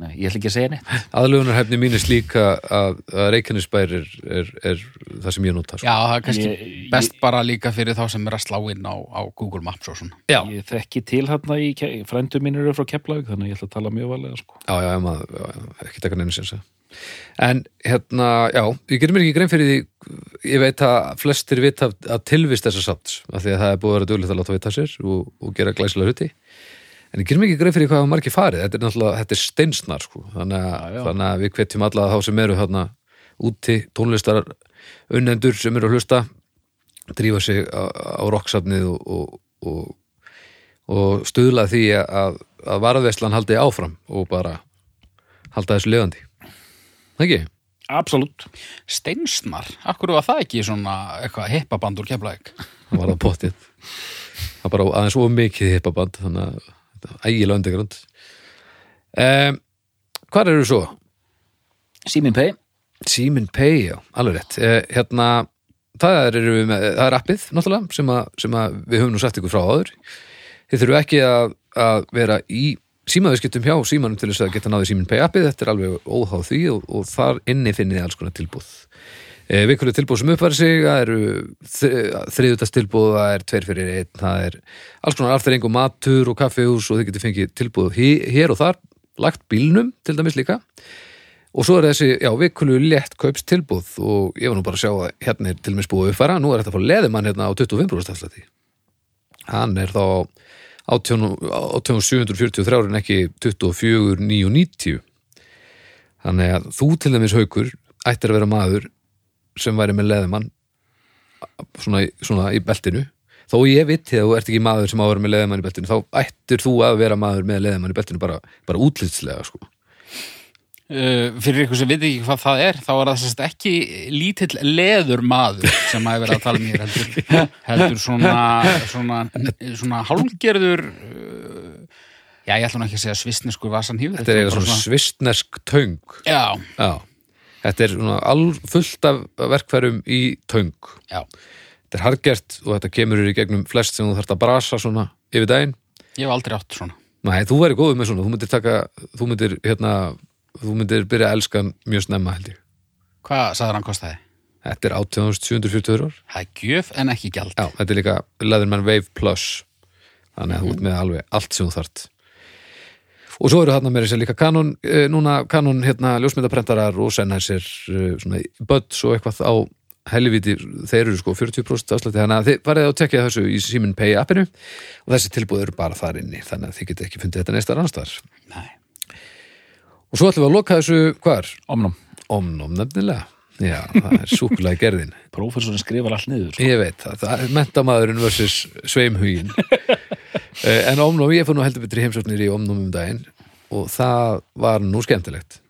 nei, 0.00 0.12
ég 0.14 0.30
ætla 0.30 0.38
ekki 0.38 0.48
að 0.48 0.54
segja 0.54 0.70
neitt. 0.72 0.92
Aðlugunarhefni 1.18 1.80
mín 1.82 1.96
er 1.98 2.00
slíka 2.00 2.44
að, 2.62 3.02
að 3.12 3.26
Reykjanesbær 3.34 3.92
er, 3.98 4.06
er, 4.38 4.52
er 4.70 4.86
það 5.26 5.34
sem 5.36 5.48
ég 5.50 5.56
nota 5.58 5.80
sko. 5.80 5.90
já, 5.90 5.92
það 6.06 6.14
er 6.14 6.24
kannski 6.28 6.46
Ég- 6.46 6.88
best 6.94 7.18
bara 7.20 7.42
líka 7.44 7.74
fyrir 7.74 7.98
þá 7.98 8.04
sem 8.14 8.30
er 8.30 8.38
að 8.38 8.44
slá 8.46 8.58
inn 8.72 8.86
á, 8.88 8.94
á 8.96 9.20
Google 9.34 9.64
Maps 9.66 9.90
og 9.92 9.98
svona. 10.00 10.16
Já, 10.30 10.40
ég 10.54 10.64
þekki 10.70 11.04
til 11.10 11.26
hérna 11.28 11.58
í, 11.60 11.74
mínir 12.46 12.64
eru 12.64 12.78
frá 12.78 12.86
Keflavík 12.94 13.28
þannig 13.28 13.50
að 13.50 13.52
ég 13.52 13.58
ætla 13.60 13.68
að 13.68 13.76
tala 13.76 13.94
mjög 13.98 14.14
valega 14.14 14.40
sko. 14.40 14.62
Já, 14.64 14.76
já, 14.86 14.92
maður, 15.04 15.36
já, 15.42 15.68
ekki 15.90 16.06
taka 16.06 16.22
neina 16.22 16.38
sinsa 16.38 16.62
en 17.38 17.62
hérna, 17.84 18.28
já, 18.54 18.62
ég 18.90 19.02
getur 19.02 19.14
mér 19.14 19.26
ekki 19.26 19.36
grein 19.36 19.52
fyrir 19.52 19.68
því 19.68 19.78
ég 20.48 20.62
veit 20.62 20.82
að 20.84 21.20
flestir 21.20 21.60
vita 21.62 21.90
að 21.90 22.24
tilvist 22.28 22.66
þessa 22.66 22.84
satt 22.84 23.14
af 23.32 23.44
því 23.44 23.54
að 23.54 23.62
það 23.62 23.72
er 23.74 23.80
búið 23.82 23.92
að 23.92 23.98
vera 23.98 24.10
duglegt 24.12 24.32
að 24.34 24.40
láta 24.40 24.56
vita 24.56 24.74
sér 24.74 24.94
og, 25.04 25.28
og 25.42 25.54
gera 25.58 25.74
glæsilega 25.76 26.12
hluti 26.12 26.28
en 26.28 27.22
ég 27.22 27.28
getur 27.28 27.42
mér 27.42 27.50
ekki 27.50 27.60
grein 27.62 27.76
fyrir 27.76 27.90
hvað 27.90 28.02
hafa 28.02 28.12
margir 28.12 28.34
farið 28.34 28.64
þetta 28.64 28.78
er 28.78 28.84
náttúrulega, 28.84 29.20
þetta 29.22 29.36
er 29.36 29.42
steinsnar 29.42 30.04
sko. 30.04 30.24
þannig, 30.34 30.64
að, 30.64 30.72
Já, 30.72 30.96
já. 30.96 31.02
þannig 31.08 31.28
að 31.28 31.44
við 31.44 31.54
hvetjum 31.58 31.86
alla 31.88 32.08
þá 32.12 32.18
sem 32.28 32.42
eru 32.44 32.58
þarna 32.58 32.84
úti 33.48 33.78
tónlistar 33.94 34.42
unnendur 35.14 35.56
sem 35.56 35.78
eru 35.78 35.88
að 35.88 35.96
hlusta 35.96 36.22
drífa 37.16 37.40
sig 37.40 37.64
á, 37.72 37.82
á 37.88 38.24
rocksafnið 38.28 38.88
og, 38.90 39.08
og, 39.08 39.38
og, 39.64 39.82
og 40.92 41.28
stuðla 41.28 41.68
því 41.70 41.84
að, 42.02 42.40
að 42.66 42.82
varðveislan 42.84 43.36
haldi 43.36 43.60
áfram 43.60 43.96
og 44.08 44.28
bara 44.28 44.58
halda 45.56 45.78
þessu 45.78 45.94
lifandi 45.94 46.24
Það 46.24 46.27
ekki? 47.26 47.40
absolutt, 47.88 48.44
Steinsnar, 48.84 49.68
akkur 49.88 50.12
var 50.12 50.26
það 50.26 50.42
ekki 50.44 50.64
svona 50.66 50.94
eitthvað 51.22 51.52
hippaband 51.54 52.02
úr 52.02 52.08
Keflavík? 52.10 52.50
Það 52.90 53.00
var 53.00 53.12
það 53.12 53.20
pottið. 53.24 53.68
Það 54.42 54.66
var 54.66 54.74
bara 54.74 54.86
aðeins 55.00 55.16
of 55.16 55.32
mikið 55.32 55.72
hippaband 55.72 56.18
þannig 56.20 56.42
að 56.44 56.68
þetta 56.68 57.14
er 57.14 57.30
ægilega 57.30 57.58
undirgrund 57.58 57.98
um, 59.24 59.60
Hvar 60.28 60.50
eru 60.52 60.66
svo? 60.68 60.80
Símin 62.08 62.36
Pay 62.36 62.52
Simin 63.08 63.46
Pay, 63.54 63.86
já, 63.88 63.96
alveg 64.18 64.36
rétt. 64.40 64.58
Eh, 64.58 64.82
Hérna, 64.90 65.46
það 66.02 66.18
er, 66.26 66.38
við 66.42 66.64
með, 66.68 66.86
það 66.98 67.04
er 67.06 67.16
appið 67.18 67.44
náttúrulega 67.54 67.96
sem, 67.96 68.10
að, 68.10 68.32
sem 68.42 68.58
að 68.58 68.78
við 68.84 69.02
höfum 69.02 69.14
nú 69.14 69.22
sagt 69.22 69.38
ykkur 69.40 69.54
frá 69.54 69.60
áður. 69.62 69.92
Þið 70.68 70.82
þurfum 70.82 70.98
ekki 70.98 71.20
að, 71.24 71.54
að 71.78 72.08
vera 72.18 72.40
í 72.50 72.64
símaðurskiptum 73.12 73.64
hjá 73.64 73.74
símanum 73.88 74.18
til 74.18 74.30
þess 74.32 74.44
að 74.46 74.52
geta 74.56 74.72
náði 74.72 74.90
Simin 74.90 75.08
Pay 75.08 75.22
appið, 75.24 75.48
þetta 75.50 75.64
er 75.64 75.72
alveg 75.72 75.90
óháð 76.04 76.44
því 76.50 76.60
og, 76.74 76.84
og 76.88 77.08
þar 77.08 77.40
inni 77.48 77.74
finnið 77.76 77.98
þið 77.98 78.04
alls 78.04 78.18
konar 78.20 78.36
tilbúð 78.36 78.68
e, 79.48 79.64
Vikulega 79.70 79.98
tilbúð 79.98 80.20
sem 80.22 80.32
uppfæri 80.34 80.58
sig 80.58 80.84
það 80.84 81.02
eru 81.04 81.18
þriðutast 82.36 82.76
tilbúð 82.76 83.08
það 83.16 83.34
er 83.34 83.46
tveir 83.52 83.68
fyrir 83.68 83.92
einn, 83.96 84.12
það 84.20 84.46
er 84.48 84.60
alls 85.02 85.18
konar 85.18 85.36
afturreng 85.36 85.64
og 85.68 85.74
matur 85.78 86.32
og 86.32 86.38
kaffihús 86.38 86.90
og 86.92 87.00
þið 87.00 87.10
getur 87.10 87.24
fengið 87.26 87.54
tilbúð 87.62 87.88
hér 87.98 88.54
og 88.54 88.60
þar 88.60 88.80
lagt 89.18 89.42
bílnum 89.50 89.92
til 90.06 90.16
dæmis 90.18 90.36
líka. 90.38 90.60
Og 91.58 91.64
svo 91.66 91.78
er 91.80 91.88
þessi, 91.88 92.18
já, 92.22 92.30
vikulu 92.38 92.76
létt 92.78 93.16
kaups 93.18 93.42
tilbúð 93.48 93.86
og 94.04 94.36
ég 94.38 94.52
var 94.52 94.56
nú 94.58 94.62
bara 94.62 94.76
að 94.76 94.82
sjá 94.84 94.92
að 94.92 95.14
hérna 95.24 95.50
er 95.50 95.56
til 95.64 95.74
mér 95.74 95.88
búið 95.90 96.04
að 96.04 96.12
uppfæra, 96.12 96.36
nú 96.38 96.52
er 96.52 96.60
þetta 96.62 96.76
að 100.88 101.02
fá 101.02 101.08
leðimann 101.08 101.12
hérna 101.12 101.28
á 101.52 101.78
25% 101.84 101.98
afslætti 101.98 102.62
hann 102.62 102.62
er 102.62 102.66
þá 102.66 102.78
18.743 102.78 102.88
en 102.88 103.00
ekki 103.00 103.18
24.990 103.44 105.02
þannig 106.24 106.54
að 106.56 106.70
þú 106.78 106.88
til 106.96 107.12
dæmis 107.14 107.36
haukur 107.36 107.74
ættir 108.08 108.32
að 108.32 108.38
vera 108.38 108.50
maður 108.50 108.88
sem 109.58 109.78
væri 109.78 109.94
með 109.96 110.10
leðimann 110.12 110.50
svona, 111.78 112.04
svona 112.24 112.52
í 112.54 112.60
beltinu 112.64 113.04
þó 113.48 113.58
ég 113.68 113.88
viti 113.88 114.18
að 114.18 114.28
þú 114.28 114.36
ert 114.36 114.50
ekki 114.50 114.62
maður 114.64 114.90
sem 114.92 115.00
á 115.00 115.04
að 115.04 115.12
vera 115.12 115.24
með 115.24 115.34
leðamann 115.34 115.62
í 115.62 115.66
beltinu 115.66 115.88
þá 115.88 115.98
ættir 116.20 116.64
þú 116.64 116.74
að 116.84 117.00
vera 117.02 117.18
maður 117.20 117.48
með 117.48 117.62
leðamann 117.64 117.94
í 117.94 117.96
beltinu 117.96 118.22
bara, 118.22 118.38
bara 118.68 118.82
útlitslega 118.84 119.46
sko. 119.46 119.60
Uh, 120.88 121.34
fyrir 121.44 121.66
ykkur 121.66 121.76
sem 121.76 121.88
veit 121.90 122.00
ekki 122.00 122.22
hvað 122.24 122.38
það 122.40 122.60
er 122.64 122.76
þá 122.80 122.92
er 122.94 123.08
það 123.12 123.40
ekki 123.44 123.72
lítill 124.08 124.54
leður 124.64 125.20
maður 125.20 125.74
sem 125.90 126.06
að 126.08 126.22
vera 126.22 126.36
að 126.38 126.44
tala 126.46 126.60
um 126.62 126.68
hér 126.70 126.80
heldur, 126.80 127.10
heldur 127.68 127.98
svona, 128.00 128.36
svona, 128.88 129.18
svona 129.76 129.98
hálgerður 130.08 130.86
uh, 130.88 131.98
já 132.48 132.54
ég 132.56 132.64
ætla 132.64 132.80
nú 132.80 132.86
ekki 132.86 132.96
að 132.96 133.02
segja 133.02 133.16
svissneskur 133.20 133.72
vasan 133.74 134.00
hýf 134.00 134.16
þetta 134.16 134.36
er 134.40 134.48
svona 134.54 134.78
svistnesk 134.80 135.58
töng. 135.68 135.98
Já, 136.24 136.56
Já, 136.78 136.94
þetta 137.66 137.84
er 137.84 137.96
fullt 138.72 139.08
af 139.10 139.18
verkfærum 139.52 139.98
í 140.08 140.20
töng. 140.48 140.72
Já, 141.12 141.20
þetta 141.84 141.98
er 142.00 142.04
hargert 142.06 142.60
og 142.64 142.78
þetta 142.78 142.92
kemur 142.96 143.20
í 143.28 143.34
gegnum 143.36 143.66
flest 143.68 143.98
sem 143.98 144.08
þú 144.08 144.16
þarft 144.22 144.32
að 144.32 144.40
brasa 144.46 144.80
svona 144.80 145.10
yfir 145.34 145.50
daginn. 145.52 145.76
Ég 146.16 146.24
hef 146.24 146.32
aldrei 146.32 146.56
átt 146.56 146.80
svona. 146.80 146.96
Nei, 147.28 147.42
þú 147.44 147.60
væri 147.60 147.76
góður 147.76 148.00
með 148.00 148.08
svona, 148.08 148.24
þú 148.24 148.32
myndir 148.32 148.50
taka 148.54 148.78
þú 149.18 149.28
myndir, 149.28 149.58
hérna, 149.66 149.92
þú 150.58 150.78
myndir 150.78 151.06
byrja 151.10 151.30
að 151.30 151.38
elska 151.38 151.62
hann 151.62 151.74
mjög 151.86 152.06
snemma 152.08 152.34
held 152.36 152.50
ég. 152.54 152.58
Hvað 153.28 153.48
sagður 153.60 153.78
hann 153.78 153.88
kostaði? 153.88 154.20
Þetta 154.68 154.88
er 154.88 154.94
8740 154.98 155.94
eurar 155.94 156.14
það 156.28 156.44
er 156.44 156.62
gjöf 156.68 156.92
en 156.98 157.12
ekki 157.14 157.32
gjald. 157.32 157.54
Já, 157.56 157.68
þetta 157.78 157.94
er 157.94 158.00
líka 158.00 158.20
Leatherman 158.44 158.86
Wave 158.86 159.12
Plus. 159.16 159.48
Þannig 160.38 160.56
að 160.56 160.64
þú 160.64 160.72
ert 160.74 160.86
með 160.86 160.96
alveg 160.98 161.36
allt 161.38 161.56
sem 161.56 161.68
þú 161.68 161.76
þart 161.78 162.08
og 163.38 163.52
svo 163.52 163.62
eru 163.62 163.74
þarna 163.74 163.90
með 163.94 164.04
þess 164.04 164.16
að 164.16 164.22
líka 164.24 164.36
Canon, 164.38 164.70
eh, 164.82 165.06
núna 165.10 165.40
Canon 165.50 165.82
hérna 165.86 166.16
ljósmyndaprentarar 166.22 166.96
og 166.98 167.12
Sennheiser 167.14 167.62
eh, 167.62 168.16
svona 168.18 168.40
buds 168.58 169.04
og 169.06 169.14
eitthvað 169.14 169.42
á 169.46 169.54
helviti, 170.08 170.56
þeir 170.88 171.10
eru 171.10 171.18
sko 171.20 171.34
40% 171.36 171.94
afslætti. 171.94 172.16
Þannig 172.16 172.38
að 172.38 172.48
þið 172.48 172.60
farið 172.64 172.88
að 172.88 172.96
tekja 173.02 173.24
þessu 173.26 173.44
í 173.44 173.60
Simin 173.60 173.94
Pay 173.98 174.16
appinu. 174.16 174.46
Og 175.04 175.14
þessi 175.14 175.32
tilbúð 175.36 175.66
eru 175.66 175.76
bara 175.76 175.98
þar 175.98 176.22
inni 176.22 176.40
þannig 176.44 176.72
að 176.72 176.78
þið 176.78 176.90
getið 176.92 177.08
ekki 177.08 177.22
fundið 177.24 177.44
þetta 177.44 177.56
neistar 177.58 177.82
annars 177.82 178.20
Nei. 178.48 178.77
Og 180.08 180.20
svo 180.20 180.30
ætlum 180.30 180.44
við 180.44 180.48
að 180.50 180.56
loka 180.58 180.78
þessu 180.80 181.00
hvar? 181.24 181.50
Omnum, 181.74 181.94
Omnum 182.32 182.76
nefnilega 182.78 183.26
Já, 183.58 183.80
það 183.90 184.12
er 184.20 184.30
súkulega 184.30 184.78
gerðin 184.78 185.14
prófessorinn 185.34 185.80
skrifar 185.82 186.14
allt 186.14 186.28
niður 186.30 186.52
sko. 186.54 186.62
Ég 186.62 186.78
veit 186.78 187.00
það, 187.02 187.24
er 187.34 187.54
mentamæðurinn 187.56 188.20
versus 188.22 188.60
sveimhugin 188.88 189.50
Eh, 190.66 190.88
En 190.90 190.98
Omnum, 190.98 191.30
ég 191.30 191.46
fór 191.46 191.54
nú 191.54 191.62
heldur 191.62 191.84
betri 191.84 192.02
heimsóknir 192.02 192.40
í 192.42 192.48
Omnum 192.50 192.80
um 192.82 192.88
daginn 192.92 193.20
og 193.74 193.86
það 193.92 194.40
var 194.58 194.82
nú 194.82 194.98
skemmtilegt 195.04 195.60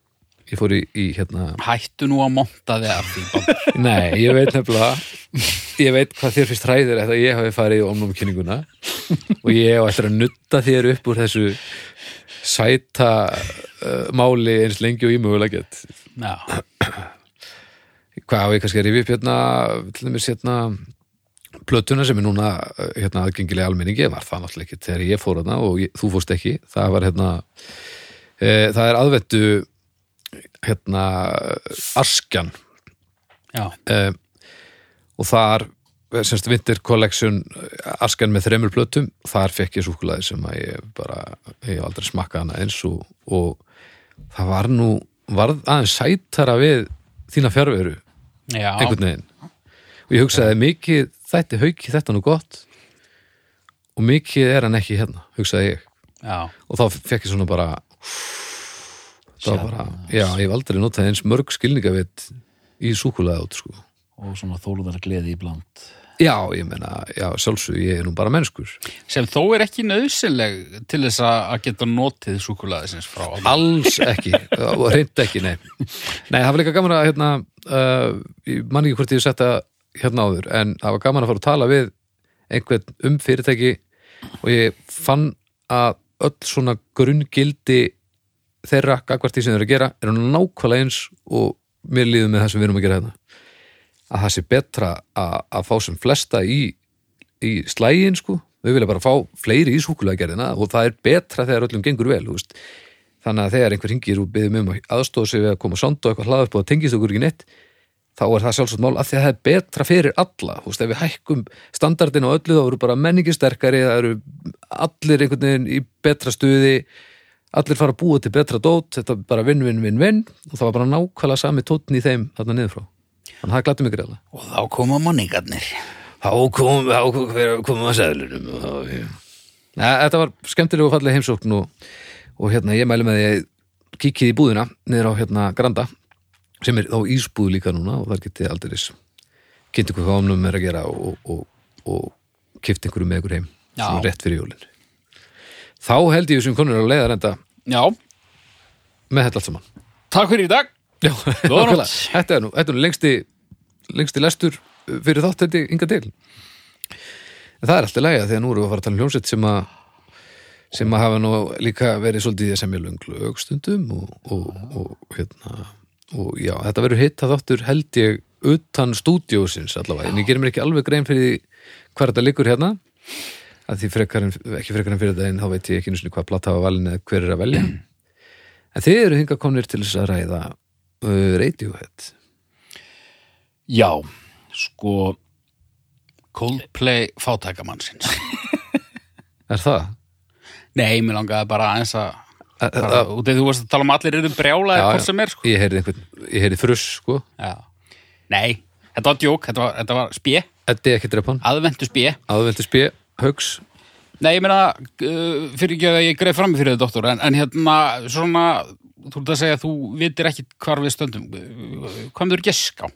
Ég 0.48 0.56
fór 0.56 0.72
í, 0.72 0.78
í 0.96 1.04
hérna 1.12 1.50
hættu 1.60 2.08
nú 2.08 2.22
að 2.24 2.30
monta 2.38 2.78
þig 2.80 2.92
af 2.94 3.10
því. 3.12 3.42
Nei, 3.84 4.16
ég 4.22 4.32
veit 4.36 4.54
nefnilega 4.56 4.94
Ég 5.84 5.92
veit 5.92 6.14
hvað 6.16 6.38
þér 6.38 6.48
finnst 6.48 6.64
hræðir 6.70 7.02
eftir 7.02 7.14
að 7.18 7.20
ég 7.20 7.36
hafi 7.36 7.52
farið 7.58 7.82
í 7.82 7.86
Omnum 7.90 8.14
kynninguna 8.16 8.56
og 9.42 9.52
ég 9.52 9.76
á 9.76 9.84
eftir 9.90 10.08
að 10.08 10.16
nutta 10.22 10.62
þér 10.64 10.88
upp 10.94 11.12
úr 11.12 11.20
þessu 11.20 11.44
sæta 12.48 13.10
uh, 13.28 14.08
máli 14.16 14.58
eins 14.64 14.80
lengi 14.84 15.08
og 15.08 15.14
ímögulega 15.14 15.60
get. 15.60 15.82
Já, 16.18 16.34
hvað 18.28 18.44
á 18.44 18.48
ég 18.54 18.62
kannski 18.62 18.80
að 18.80 18.88
rifja 18.88 19.04
upp 19.04 19.12
hérna 19.14 19.36
til 19.94 20.08
dæmis 20.08 20.28
hérna 20.30 20.56
plötuna 21.68 22.04
sem 22.06 22.18
er 22.20 22.26
núna 22.26 22.52
eh, 22.78 22.92
hérna 23.04 23.24
aðgengilega 23.26 23.68
almenningi? 23.70 24.08
Var 24.12 24.24
það 24.24 24.44
náttúrulega 24.44 24.68
ekki 24.68 24.86
þegar 24.86 25.04
ég 25.08 25.22
fór 25.22 25.40
hérna 25.40 25.58
og 25.64 25.82
ég, 25.82 25.92
þú 25.98 26.12
fórst 26.14 26.32
ekki. 26.34 26.54
Það 26.68 26.94
var 26.94 27.06
hérna 27.08 27.28
e, 28.38 28.48
það 28.76 28.84
er 28.84 29.00
aðvettu 29.00 29.42
hérna 30.68 31.04
Askjan. 32.00 32.52
Já, 33.56 33.64
e, 33.88 33.98
og 35.18 35.28
þar 35.28 35.66
semst 36.10 36.48
Winter 36.48 36.80
Collection 36.84 37.42
Askjan 38.00 38.32
með 38.32 38.48
þremur 38.48 38.72
plötum. 38.74 39.08
Þar 39.28 39.54
fekk 39.54 39.80
ég 39.80 39.86
súkulaði 39.86 40.28
sem 40.30 40.46
að 40.48 40.60
ég 40.60 40.86
bara 40.96 41.22
ég 41.68 41.82
aldrei 41.84 42.08
smakkað 42.08 42.46
hana 42.46 42.60
eins 42.62 42.78
og, 42.88 43.02
og 43.26 43.58
það 44.36 44.52
var 44.52 44.70
nú 44.72 44.88
varð 45.28 45.60
aðeins 45.68 45.96
sætara 45.98 46.56
við 46.60 46.86
þína 47.32 47.52
fjárveru 47.52 47.98
já, 48.54 48.70
einhvern 48.78 49.04
veginn. 49.04 49.26
Og 50.08 50.16
ég 50.16 50.24
hugsaði 50.24 50.56
mikið 50.62 51.12
þætti 51.28 51.60
hauki 51.60 51.92
þetta 51.92 52.16
nú 52.16 52.24
gott? 52.24 52.62
Og 53.98 54.06
mikið 54.08 54.54
er 54.54 54.64
hann 54.64 54.78
ekki 54.78 54.96
hérna 54.96 55.26
hugsaði 55.36 55.74
ég. 55.74 55.84
Já, 56.24 56.48
og 56.48 56.80
þá 56.80 56.84
fekk 56.96 57.28
ég 57.28 57.32
svona 57.34 57.46
bara 57.46 57.68
það 59.38 59.52
var 59.52 59.68
bara, 59.68 59.86
já, 60.10 60.24
ég 60.24 60.46
hef 60.46 60.54
aldrei 60.56 60.80
notað 60.82 61.10
eins 61.10 61.22
mörg 61.28 61.52
skilningavit 61.54 62.28
í 62.82 62.94
súkulega 62.98 63.44
át 63.44 63.58
sko. 63.58 63.74
og 64.18 64.34
svona 64.38 64.58
þóluðar 64.62 64.98
gleði 65.02 65.34
í 65.34 65.38
bland 65.38 65.84
já, 66.20 66.34
ég 66.56 66.66
meina, 66.68 67.02
já, 67.16 67.28
sjálfsög 67.40 67.78
ég 67.80 68.00
er 68.00 68.06
nú 68.06 68.12
bara 68.16 68.32
mennskur. 68.32 68.70
Sem 69.10 69.26
þó 69.30 69.40
er 69.56 69.64
ekki 69.66 69.84
nöðsynleg 69.86 70.84
til 70.90 71.02
þess 71.06 71.22
að 71.24 71.62
geta 71.68 71.88
notið 71.88 72.40
súkulaðisins 72.44 73.08
frá 73.10 73.38
alls 73.48 73.98
ekki, 74.04 74.34
og 74.74 74.88
reynd 74.94 75.24
ekki, 75.24 75.42
nei. 75.44 75.54
Nei, 76.32 76.40
það 76.40 76.50
var 76.50 76.60
líka 76.62 76.74
gaman 76.76 76.96
að 76.98 77.06
hérna, 77.10 77.30
uh, 77.68 78.10
ég 78.50 78.66
man 78.72 78.88
ekki 78.88 79.00
hvort 79.00 79.14
ég 79.16 79.24
setta 79.24 79.52
hérna 79.98 80.28
áður, 80.28 80.50
en 80.54 80.74
það 80.82 80.96
var 80.96 81.04
gaman 81.06 81.26
að 81.26 81.32
fara 81.32 81.42
að 81.42 81.48
tala 81.48 81.70
við 81.70 81.94
einhvern 82.48 82.98
um 83.04 83.18
fyrirtæki 83.22 83.76
og 84.42 84.50
ég 84.50 84.82
fann 84.90 85.30
að 85.72 85.98
öll 86.24 86.34
svona 86.46 86.74
grunngildi 86.98 87.80
þeirra 88.66 89.00
gagvart 89.06 89.36
því 89.36 89.44
sem 89.44 89.54
þeir 89.54 89.60
eru 89.60 89.66
að 89.68 89.72
gera 89.72 89.90
eru 90.02 90.14
nákvæmlega 90.18 90.86
eins 90.86 91.00
og 91.30 91.54
mér 91.88 92.08
líður 92.08 92.32
með 92.32 92.42
það 92.42 92.52
sem 92.52 92.60
við 92.60 92.68
erum 92.68 92.80
að 92.80 92.86
gera 92.86 92.98
hérna 92.98 93.17
að 94.08 94.24
það 94.24 94.34
sé 94.34 94.44
betra 94.48 94.90
að, 95.18 95.38
að 95.58 95.68
fá 95.68 95.74
sem 95.84 95.96
flesta 96.00 96.42
í, 96.42 96.60
í 97.44 97.52
slægin 97.68 98.18
sko, 98.18 98.38
við 98.64 98.78
vilja 98.78 98.90
bara 98.90 99.04
fá 99.04 99.12
fleiri 99.38 99.76
í 99.76 99.80
súkulega 99.84 100.52
og 100.54 100.68
það 100.72 100.90
er 100.90 100.98
betra 101.04 101.46
þegar 101.48 101.68
öllum 101.68 101.84
gengur 101.84 102.10
vel, 102.10 102.24
þú 102.26 102.36
veist. 102.38 102.58
Þannig 103.26 103.44
að 103.44 103.54
þegar 103.56 103.74
einhver 103.74 103.92
hringir 103.92 104.20
og 104.22 104.28
byggðum 104.34 104.60
um 104.60 104.68
að 104.72 104.92
aðstóða 104.94 105.30
sig 105.32 105.42
við 105.42 105.52
að 105.52 105.62
koma 105.64 105.78
sond 105.78 105.98
og 105.98 106.12
eitthvað 106.12 106.28
hlaða 106.30 106.46
upp 106.46 106.54
og 106.54 106.62
það 106.62 106.68
tengist 106.70 106.96
okkur 106.96 107.14
ekki 107.14 107.22
neitt 107.24 107.48
þá 108.18 108.24
er 108.26 108.44
það 108.44 108.56
sjálfsagt 108.56 108.82
mál 108.82 108.98
af 108.98 109.08
því 109.08 109.18
að 109.18 109.24
það 109.24 109.32
er 109.32 109.38
betra 109.48 109.86
fyrir 109.86 110.16
alla 110.18 110.56
þú 110.62 110.72
veist, 110.72 110.82
ef 110.82 110.90
við 110.90 111.00
hækkum 111.02 111.44
standardin 111.76 112.26
á 112.26 112.30
öllu 112.34 112.56
þá 112.56 112.62
eru 112.64 112.80
bara 112.82 112.98
menningi 112.98 113.34
sterkari 113.34 113.84
það 113.84 114.00
eru 114.02 114.12
allir 114.86 115.24
einhvern 115.24 115.46
veginn 115.46 115.70
í 115.70 115.80
betra 116.04 116.34
stuði 116.34 116.74
allir 117.58 117.80
fara 117.80 117.94
að 117.94 118.00
búa 118.02 118.22
til 118.22 118.34
betra 118.34 118.62
dót 118.62 118.98
þetta 118.98 119.14
er 119.14 119.26
bara 119.30 119.46
vinn, 119.46 119.64
vinn, 119.66 119.82
vinn, 119.84 120.02
vinn 120.02 120.22
og 120.50 120.56
það 120.56 120.66
var 120.66 120.78
bara 120.80 120.92
nákvæmlega 120.96 121.44
sami 121.44 121.66
tóttin 121.66 122.00
í 122.00 122.04
þeim 122.04 122.30
þarna 122.38 122.58
niður 122.58 122.74
frá 122.74 122.86
þannig 123.40 123.52
að 123.52 123.56
það 123.56 123.64
glætti 123.68 123.86
mig 123.86 123.94
greiðlega. 123.96 124.20
Og 124.34 124.44
þá 124.48 124.60
koma 124.74 125.00
manningarnir 125.02 125.70
þá 126.22 126.30
kom 126.54 126.88
já. 128.90 129.06
Nei, 129.78 129.90
þetta 130.02 130.20
var 130.22 130.32
skemmtilega 130.50 130.88
og 130.88 130.94
fallega 130.96 131.18
heimsókn 131.18 131.54
og, 131.54 131.90
og 132.38 132.52
hérna 132.52 132.74
ég 132.74 132.88
mæli 132.90 133.06
með 133.06 133.18
því 133.18 133.26
að 133.28 133.44
kíkið 134.02 134.32
í 134.32 134.36
búðina 134.38 134.64
niður 134.90 135.12
á 135.14 135.18
hérna 135.20 135.44
Granda 135.58 135.86
sem 136.66 136.78
er 136.80 136.88
þá 136.90 136.98
ísbúð 137.14 137.52
líka 137.54 137.74
núna 137.74 138.00
og 138.00 138.10
þar 138.10 138.24
getið 138.24 138.50
aldrei 138.50 138.78
kynnt 139.74 139.92
ykkur 139.92 140.06
hvað 140.06 140.20
ámnum 140.22 140.48
er 140.48 140.58
að 140.58 140.64
gera 140.64 140.82
og, 140.90 141.18
og, 141.28 141.44
og 141.86 142.62
kipt 142.64 142.86
einhverju 142.86 143.06
með 143.08 143.22
ykkur 143.22 143.36
heim 143.36 143.46
Já. 143.78 143.84
svona 143.84 144.02
rétt 144.08 144.24
fyrir 144.24 144.40
jólin. 144.40 144.66
Þá 145.78 145.96
held 146.16 146.32
ég 146.34 146.42
sem 146.42 146.56
konur 146.58 146.80
að 146.80 146.90
leiða 146.90 147.10
reynda 147.12 147.32
já, 147.68 147.82
með 149.14 149.28
þetta 149.28 149.38
allt 149.38 149.48
saman. 149.48 149.68
Takk 150.10 150.32
fyrir 150.32 150.48
í 150.48 150.50
dag 150.50 150.72
Já, 151.04 151.12
þetta 151.14 152.38
er 152.38 152.42
nú, 152.42 152.52
þetta 152.54 152.72
er 152.72 152.76
nú 152.76 152.84
lengsti 152.84 153.12
lengsti 153.94 154.22
lestur 154.22 154.58
fyrir 154.88 155.24
þátt 155.24 155.44
þetta 155.44 155.64
inga 155.72 155.88
til. 155.90 156.04
En 157.58 157.70
það 157.70 157.74
er 157.76 157.88
alltaf 157.88 158.04
lægja 158.04 158.28
þegar 158.28 158.42
nú 158.44 158.52
erum 158.52 158.62
við 158.62 158.66
að 158.66 158.72
fara 158.72 158.82
að 158.82 158.86
tala 158.86 158.94
um 158.94 159.02
hljómsveit 159.02 159.30
sem 159.30 159.48
að 159.48 159.60
sem 160.78 160.94
að 160.94 161.00
hafa 161.00 161.18
nú 161.22 161.32
líka 161.64 161.94
verið 162.02 162.24
svolítið 162.26 162.56
sem 162.60 162.74
ég 162.76 162.82
löng 162.84 163.04
lögstundum 163.08 163.86
og, 163.96 164.08
og, 164.28 164.48
og 164.76 165.16
hérna 165.16 165.64
og 166.18 166.40
já, 166.40 166.52
þetta 166.66 166.84
verður 166.84 167.02
hitt 167.02 167.24
að 167.24 167.32
þáttur 167.34 167.64
held 167.68 168.00
ég 168.00 168.20
utan 168.48 168.94
stúdíósins 168.96 169.74
allavega, 169.80 170.12
en 170.12 170.20
ég 170.20 170.28
gerir 170.28 170.42
mér 170.42 170.52
ekki 170.52 170.62
alveg 170.62 170.86
grein 170.86 171.08
fyrir 171.08 171.40
hvað 171.96 172.12
þetta 172.12 172.24
liggur 172.24 172.48
hérna. 172.48 172.70
Að 173.68 173.82
því 173.82 173.90
frekar 173.92 174.24
en, 174.24 174.32
ekki 174.60 174.76
frekar 174.76 174.94
en 174.94 175.00
fyrir 175.00 175.26
en 175.26 175.40
þá 175.42 175.48
veit 175.52 175.70
ég 175.72 175.82
ekki 175.82 175.92
sinni 175.96 176.12
hvað 176.14 176.28
platt 176.30 176.48
hafa 176.48 176.62
valin 176.62 176.88
eða 176.88 177.02
hver 177.10 177.26
er 177.26 177.34
að 177.34 177.42
velja. 177.42 177.64
En 178.76 178.84
þið 178.84 179.00
eru 179.02 179.18
hingað 179.18 179.40
komnir 179.42 179.68
til 179.68 179.82
þess 179.82 179.98
að 180.00 180.08
ræða 180.12 180.40
uh, 181.04 181.34
Radiohead? 181.40 182.10
Já, 183.68 183.90
sko 184.54 185.16
Coldplay 186.38 187.08
fátækamannsins. 187.20 188.06
Er 189.52 189.60
það? 189.62 189.86
nei, 190.78 191.00
mér 191.02 191.16
langaði 191.18 191.48
bara 191.50 191.72
aðeins 191.74 191.94
að 191.98 192.12
út 192.58 193.22
af 193.22 193.28
því 193.28 193.34
þú 193.38 193.46
varst 193.46 193.64
að 193.64 193.70
tala 193.72 193.84
um 193.86 193.92
allir 193.94 194.16
eru 194.18 194.30
brjálaði 194.34 194.80
Já, 194.82 194.86
hvort 194.90 195.06
sem 195.06 195.22
er 195.22 195.32
sko. 195.32 195.44
ég 195.48 195.60
heyrði 195.62 195.80
einhvern, 195.80 196.04
ég 196.26 196.44
heyrði 196.44 196.58
fruss 196.58 196.84
sko, 196.98 197.18
já. 197.38 197.52
nei, 198.34 198.58
þetta 198.96 199.06
var 199.12 199.20
djók 199.22 199.48
þetta 199.48 199.62
var, 199.64 199.76
þetta 199.80 199.96
var 200.00 200.16
spjö, 200.18 200.42
Eddi 200.68 200.92
ekki 200.98 201.08
drepa 201.08 201.32
hann. 201.32 201.40
Aðvendu 201.48 201.88
spjö 201.88 202.12
aðveldi 202.28 202.66
spjö, 202.66 202.90
haugs 203.22 203.50
Nei, 204.18 204.32
ég 204.34 204.42
meina, 204.42 204.72
uh, 204.74 205.44
fyrir 205.54 205.76
ekki 205.76 205.86
að 205.92 206.00
ég 206.02 206.16
greið 206.18 206.34
fram 206.34 206.54
fyrir 206.58 206.74
þið, 206.74 206.80
doktor, 206.82 207.06
en, 207.06 207.20
en 207.22 207.36
hérna, 207.38 207.74
svona, 208.10 208.44
þú 209.12 209.22
ert 209.22 209.34
að 209.34 209.42
segja 209.42 209.58
að 209.58 209.64
þú 209.66 209.74
vitir 210.00 210.30
ekki 210.30 210.46
hvar 210.64 210.82
við 210.84 210.94
stöndum. 210.94 211.28
Hvað 211.32 212.26
með 212.28 212.38
þú 212.38 212.48
gesk 212.48 212.86
á? 212.86 212.88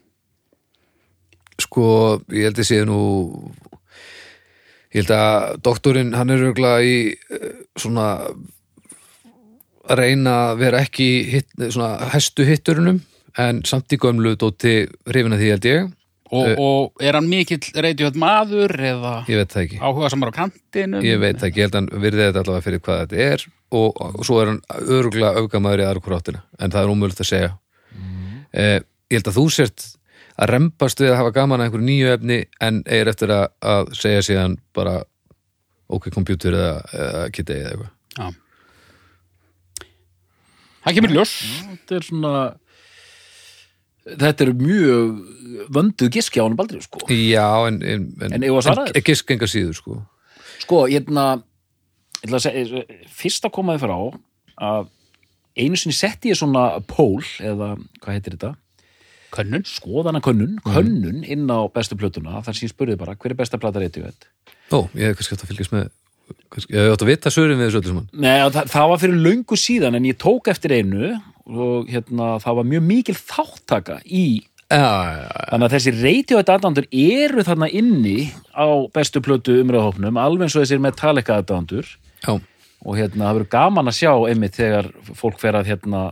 sko, 1.60 1.84
ég 2.32 2.48
held 2.48 2.60
að 2.62 2.68
séu 2.68 2.88
nú 2.88 3.02
Ég 4.92 5.06
held 5.06 5.12
að 5.16 5.54
doktorinn, 5.64 6.10
hann 6.12 6.28
er 6.28 6.42
örgulega 6.50 6.84
í 6.84 6.96
eh, 7.16 7.62
svona 7.80 8.10
að 9.88 9.94
reyna 9.96 10.34
að 10.50 10.58
vera 10.60 10.82
ekki 10.84 11.06
í 11.06 11.22
hit, 11.30 11.48
svona 11.62 12.10
hæstu 12.12 12.44
hitturunum 12.44 12.98
en 13.40 13.62
samt 13.64 13.94
í 13.96 13.98
gömlu 14.02 14.34
dóti 14.36 14.82
hrifina 15.08 15.38
því 15.40 15.48
held 15.54 15.68
ég, 15.70 15.88
Og, 16.32 16.46
Eh. 16.48 16.54
og 16.64 17.02
er 17.04 17.12
hann 17.18 17.26
mikill 17.28 17.60
reytjótt 17.84 18.14
maður 18.16 18.72
eða 18.72 19.10
ég 19.28 19.36
veit 19.42 19.50
það 19.52 19.62
ekki 19.66 19.80
áhuga 19.84 20.08
samar 20.14 20.30
á 20.32 20.38
kantinum? 20.38 21.02
ég 21.04 21.18
veit 21.20 21.36
það 21.36 21.48
ekki, 21.50 21.60
ég 21.60 21.66
held 21.66 21.74
að 21.76 21.80
hann 21.82 22.02
virði 22.06 22.22
þetta 22.30 22.40
allavega 22.40 22.64
fyrir 22.64 22.80
hvað 22.86 23.02
þetta 23.02 23.26
er 23.26 23.44
og, 23.72 24.00
og 24.00 24.24
svo 24.24 24.38
er 24.40 24.46
hann 24.48 24.62
örgulega 24.96 25.42
öfgamaður 25.42 25.82
í 25.82 25.84
aðra 25.90 26.00
hvort 26.06 26.16
áttina 26.22 26.40
en 26.58 26.72
það 26.72 26.86
er 26.86 26.92
ómögulegt 26.94 27.20
að 27.20 27.28
segja 27.28 27.50
eh, 28.56 28.78
ég 29.12 29.18
held 29.20 29.28
að 29.28 29.36
þú 29.42 29.44
sért 29.58 29.84
að 30.40 30.48
rembast 30.54 31.02
við 31.04 31.12
að 31.12 31.18
hafa 31.20 31.34
gaman 31.36 31.60
að 31.60 31.66
einhverju 31.68 31.88
nýju 31.90 32.12
efni 32.16 32.38
en 32.64 32.80
er 32.88 33.12
eftir 33.12 33.28
að, 33.36 33.44
að 33.60 33.92
segja 34.00 34.22
síðan 34.30 34.56
bara 34.72 35.02
ok, 35.92 36.08
kompjútur 36.16 36.56
eða, 36.56 36.78
eða 36.96 37.26
kitti 37.36 37.58
eða 37.60 37.74
eitthvað 37.74 37.92
Já. 38.16 38.32
Það 40.82 40.96
kemur 40.96 41.12
ljós. 41.14 41.32
þetta 41.68 41.94
er 42.00 42.06
svona 42.08 42.32
þetta 44.06 44.46
er 44.46 44.52
mjög 44.58 45.68
vönduð 45.72 46.12
giski 46.16 46.42
á 46.42 46.44
hann 46.44 46.56
Baldri 46.58 46.82
sko. 46.82 47.04
Já, 47.12 47.68
en, 47.68 47.78
en, 47.82 48.08
En 48.20 48.46
að 48.48 48.82
en, 48.88 49.04
gisk 49.06 49.30
enga 49.34 49.48
síður 49.50 49.78
sko. 49.78 50.00
Sko, 50.62 50.84
hérna 50.90 51.26
ég 52.22 52.28
ætla 52.28 52.38
að 52.38 52.44
segja, 52.46 52.82
fyrst 53.10 53.46
að 53.46 53.54
koma 53.58 53.76
þið 53.76 53.86
frá 53.86 53.96
að 54.62 54.90
einu 55.58 55.78
sinni 55.78 55.96
setti 55.96 56.32
ég 56.32 56.38
svona 56.38 56.66
pól 56.88 57.22
eða 57.42 57.74
hvað 58.02 58.14
heitir 58.16 58.36
þetta? 58.36 58.54
Könnun. 59.32 59.64
skoðana 59.64 60.20
könnun, 60.20 60.58
könnun 60.60 61.22
inn 61.24 61.48
á 61.48 61.64
bestu 61.72 61.96
plötuna. 61.96 62.42
Þar 62.44 62.56
sem 62.56 62.66
ég 62.68 62.74
spurði 62.74 62.98
bara 63.00 63.16
hver 63.16 63.32
er 63.32 63.38
besta 63.38 63.60
plata 63.60 63.80
reytið 63.80 64.10
Ó, 64.72 64.88
ég 64.92 65.08
hef 65.08 65.18
kannski 65.18 65.36
átt 65.36 65.44
að 65.44 65.52
fylgjast 65.52 65.72
með 65.72 65.86
kannski, 66.52 66.74
ég 66.74 66.84
hef 66.84 66.94
átt 66.94 67.04
að 67.04 67.10
vita 67.10 67.32
sörin 67.32 67.58
við 67.60 67.70
þessu 67.70 67.80
öllu 67.80 67.92
saman. 67.92 68.10
Nei, 68.12 68.36
það, 68.52 68.68
það 68.74 68.90
var 68.92 69.00
fyrir 69.02 69.22
löngu 69.26 69.58
síðan 69.60 69.98
en 69.98 70.08
ég 70.08 70.18
tók 70.20 70.52
eftir 70.52 70.76
einu 70.76 71.14
og 71.52 71.92
hérna, 71.92 72.36
það 72.42 72.58
var 72.60 72.70
mjög 72.72 72.88
mikil 72.88 73.18
þáttaka 73.18 74.00
í 74.06 74.26
Já, 74.72 74.78
já, 74.80 75.16
já, 75.20 75.40
þannig 75.50 75.66
að 75.66 75.72
þessi 75.74 75.92
reytið 75.98 76.38
aðdándur 76.40 76.86
eru 76.96 77.42
þarna 77.44 77.66
inni 77.76 78.30
á 78.56 78.66
bestu 78.94 79.20
plötu 79.20 79.58
umræðahópnum 79.60 80.16
alveg 80.16 80.46
eins 80.46 80.56
og 80.56 80.62
þessir 80.64 80.80
Metallica 80.80 81.36
aðdándur 81.42 81.90
og 82.82 82.96
hérna, 82.96 83.26
það 83.26 83.36
verður 83.36 83.50
gaman 83.52 83.90
að 83.92 83.98
sjá 83.98 84.12
einmitt 84.30 84.56
þegar 84.56 84.88
fólk 85.18 85.42
fer 85.42 85.58
að 85.58 85.68
hérna 85.74 86.06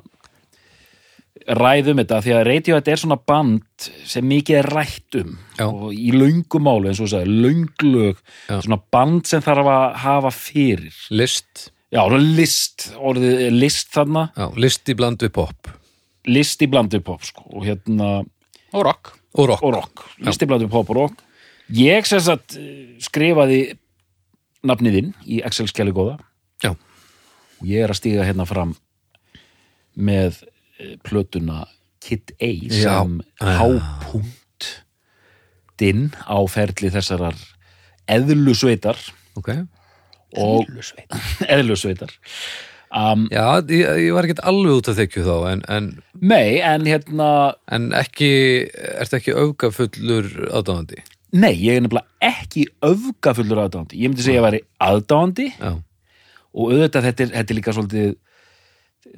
ræðum 1.57 2.01
þetta 2.03 2.21
því 2.25 2.35
að 2.37 2.45
Radiohead 2.51 2.91
er 2.93 3.01
svona 3.01 3.19
band 3.31 3.89
sem 4.09 4.27
mikið 4.29 4.59
er 4.61 4.69
rætt 4.75 5.19
um. 5.23 5.35
Og 5.65 5.87
í 5.97 6.13
löngu 6.15 6.61
máli 6.63 6.91
eins 6.91 7.01
og 7.01 7.09
þú 7.09 7.13
sagði, 7.15 7.37
lönglög 7.47 8.21
Já. 8.21 8.59
svona 8.61 8.81
band 8.93 9.31
sem 9.31 9.45
þarf 9.45 9.71
að 9.73 9.85
hafa 10.05 10.33
fyrir. 10.37 11.01
List 11.17 11.71
já, 11.93 12.03
list, 12.17 12.91
orðið 12.97 13.47
er 13.49 13.57
list 13.57 13.91
þarna. 13.95 14.29
Já, 14.37 14.47
list 14.57 14.89
í 14.93 14.97
bland 14.99 15.23
við 15.25 15.33
pop. 15.37 15.71
List 16.31 16.61
í 16.63 16.69
blandu 16.71 17.01
pop 17.01 17.23
sko, 17.25 17.47
og 17.57 17.65
hérna, 17.65 18.11
Og 18.77 18.85
rock. 18.87 19.15
og 19.35 19.49
rock, 19.49 19.63
og 19.65 19.73
rock. 19.75 20.03
List 20.27 20.43
í 20.43 20.47
blandu 20.47 20.69
pop 20.71 20.91
og 20.93 20.97
rock. 20.97 21.23
Ég 21.73 22.07
sem 22.07 22.21
sagt 22.21 22.57
skrifaði 23.03 23.77
nafnið 24.67 24.99
inn 25.01 25.13
í 25.25 25.41
Excel-skjali 25.47 25.93
góða. 25.97 26.19
Já. 26.63 26.75
og 26.75 27.67
ég 27.69 27.85
er 27.85 27.93
að 27.93 27.97
stíga 28.01 28.25
hérna 28.29 28.45
fram 28.49 28.75
með 29.97 30.43
eh, 30.79 30.97
plötuna 31.05 31.67
Kid 32.01 32.33
A 32.41 32.51
sem 32.73 33.15
hápunkt 33.41 34.69
dinn 35.81 36.11
á 36.29 36.37
ferli 36.49 36.91
þessarar 36.93 37.37
eðlusveitar 38.09 38.97
ok. 39.37 39.49
Eðlusveit. 39.49 39.80
Eðlusveitar 40.37 42.15
um, 43.01 43.27
Já, 43.33 43.45
ég, 43.71 43.87
ég 44.07 44.13
var 44.17 44.27
ekkert 44.29 44.43
alveg 44.51 44.79
út 44.81 44.91
að 44.93 45.01
þekju 45.03 45.27
þá 45.27 45.35
en, 45.53 45.63
en, 45.77 45.91
nei, 46.21 46.59
en 46.65 46.87
hérna 46.89 47.31
en 47.71 47.91
ekki, 47.99 48.31
ertu 49.01 49.19
ekki 49.21 49.37
öfgafullur 49.45 50.31
aðdáðandi 50.51 51.03
nei, 51.31 51.53
ég 51.63 51.77
er 51.79 51.85
nefnilega 51.85 52.09
ekki 52.33 52.65
öfgafullur 52.83 53.61
aðdáandi, 53.63 54.01
ég 54.03 54.11
myndi 54.11 54.25
segja 54.25 54.41
að 54.41 54.43
ég 54.43 54.47
væri 54.49 54.61
aðdáandi. 54.83 55.45
Já, 55.61 55.71
og 56.51 56.73
auðvitað 56.75 57.05
þetta 57.07 57.23
er, 57.23 57.31
þetta 57.37 57.53
er 57.55 57.59
líka 57.61 57.75
svolítið 57.77 58.09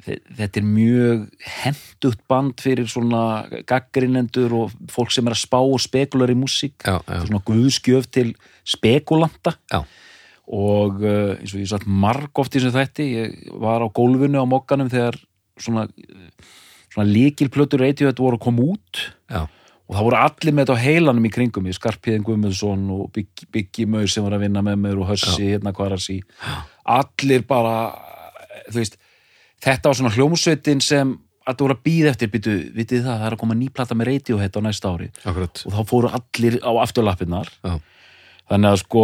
þe- 0.05 0.19
þetta 0.37 0.61
er 0.61 0.67
mjög 0.67 1.23
hendugt 1.63 2.21
band 2.29 2.61
fyrir 2.61 2.91
svona 2.93 3.23
gaggrinendur 3.69 4.53
og 4.59 4.75
fólk 4.93 5.09
sem 5.15 5.25
er 5.25 5.33
að 5.33 5.41
spá 5.41 5.57
og 5.65 5.81
spekular 5.81 6.29
í 6.29 6.37
músík. 6.37 6.77
Já, 6.85 6.99
Þetta 7.01 7.17
já, 7.17 7.25
svona 7.31 7.41
guðskjöf 7.49 8.07
til 8.13 8.27
spekulanta. 8.75 9.55
Já, 9.73 9.81
og 10.43 11.01
uh, 11.03 11.33
eins 11.37 11.53
og 11.55 11.61
ég 11.61 11.71
satt 11.71 11.87
margóft 11.87 12.55
í 12.55 12.59
þessu 12.59 12.73
þætti, 12.75 13.09
ég 13.13 13.57
var 13.63 13.83
á 13.83 13.87
gólfinu 13.87 14.43
á 14.43 14.45
mokkanum 14.49 14.91
þegar 14.91 15.17
svona, 15.61 15.87
svona 16.91 17.09
líkilplötur 17.09 17.83
reytið 17.83 18.15
voru 18.19 18.39
að 18.39 18.45
koma 18.47 18.71
út. 18.73 19.05
Já, 19.31 19.45
og 19.83 19.97
það 19.97 20.07
voru 20.07 20.19
allir 20.19 20.55
með 20.55 20.65
þetta 20.65 20.75
á 20.79 20.83
heilanum 20.83 21.27
í 21.27 21.31
kringum 21.33 21.67
ég 21.67 21.77
Skarpiðin 21.77 22.23
Guðmundsson 22.25 22.85
og 22.95 23.09
Biggi, 23.15 23.47
Biggi 23.51 23.87
Maur 23.89 24.07
sem 24.11 24.23
var 24.25 24.37
að 24.37 24.45
vinna 24.45 24.63
með 24.65 24.79
mér 24.85 25.01
og 25.03 25.09
Hössi 25.11 25.49
hérna 25.51 25.73
Kvarasi 25.75 26.21
allir 26.95 27.43
bara 27.47 27.75
þú 28.69 28.79
veist, 28.79 28.97
þetta 29.63 29.89
var 29.89 29.99
svona 29.99 30.13
hljómsveitin 30.15 30.83
sem 30.83 31.13
að 31.43 31.57
það 31.57 31.65
voru 31.65 31.75
að 31.75 31.83
býða 31.87 32.13
eftir. 32.13 32.31
Býtu, 32.31 32.55
vitið 32.75 33.03
það, 33.03 33.17
það 33.19 33.27
er 33.27 33.35
að 33.35 33.41
koma 33.43 33.59
nýplata 33.59 33.97
með 33.99 34.09
Radiohead 34.11 34.59
á 34.59 34.61
næsta 34.63 34.93
ári. 34.93 35.09
Akkurat. 35.23 35.63
Og 35.67 35.75
þá 35.75 35.81
fóru 35.89 36.11
allir 36.19 36.59
á 36.63 36.71
afturlappirnar. 36.85 37.51
Já. 37.63 37.75
þannig 38.51 38.69
að 38.73 38.81
sko 38.81 39.03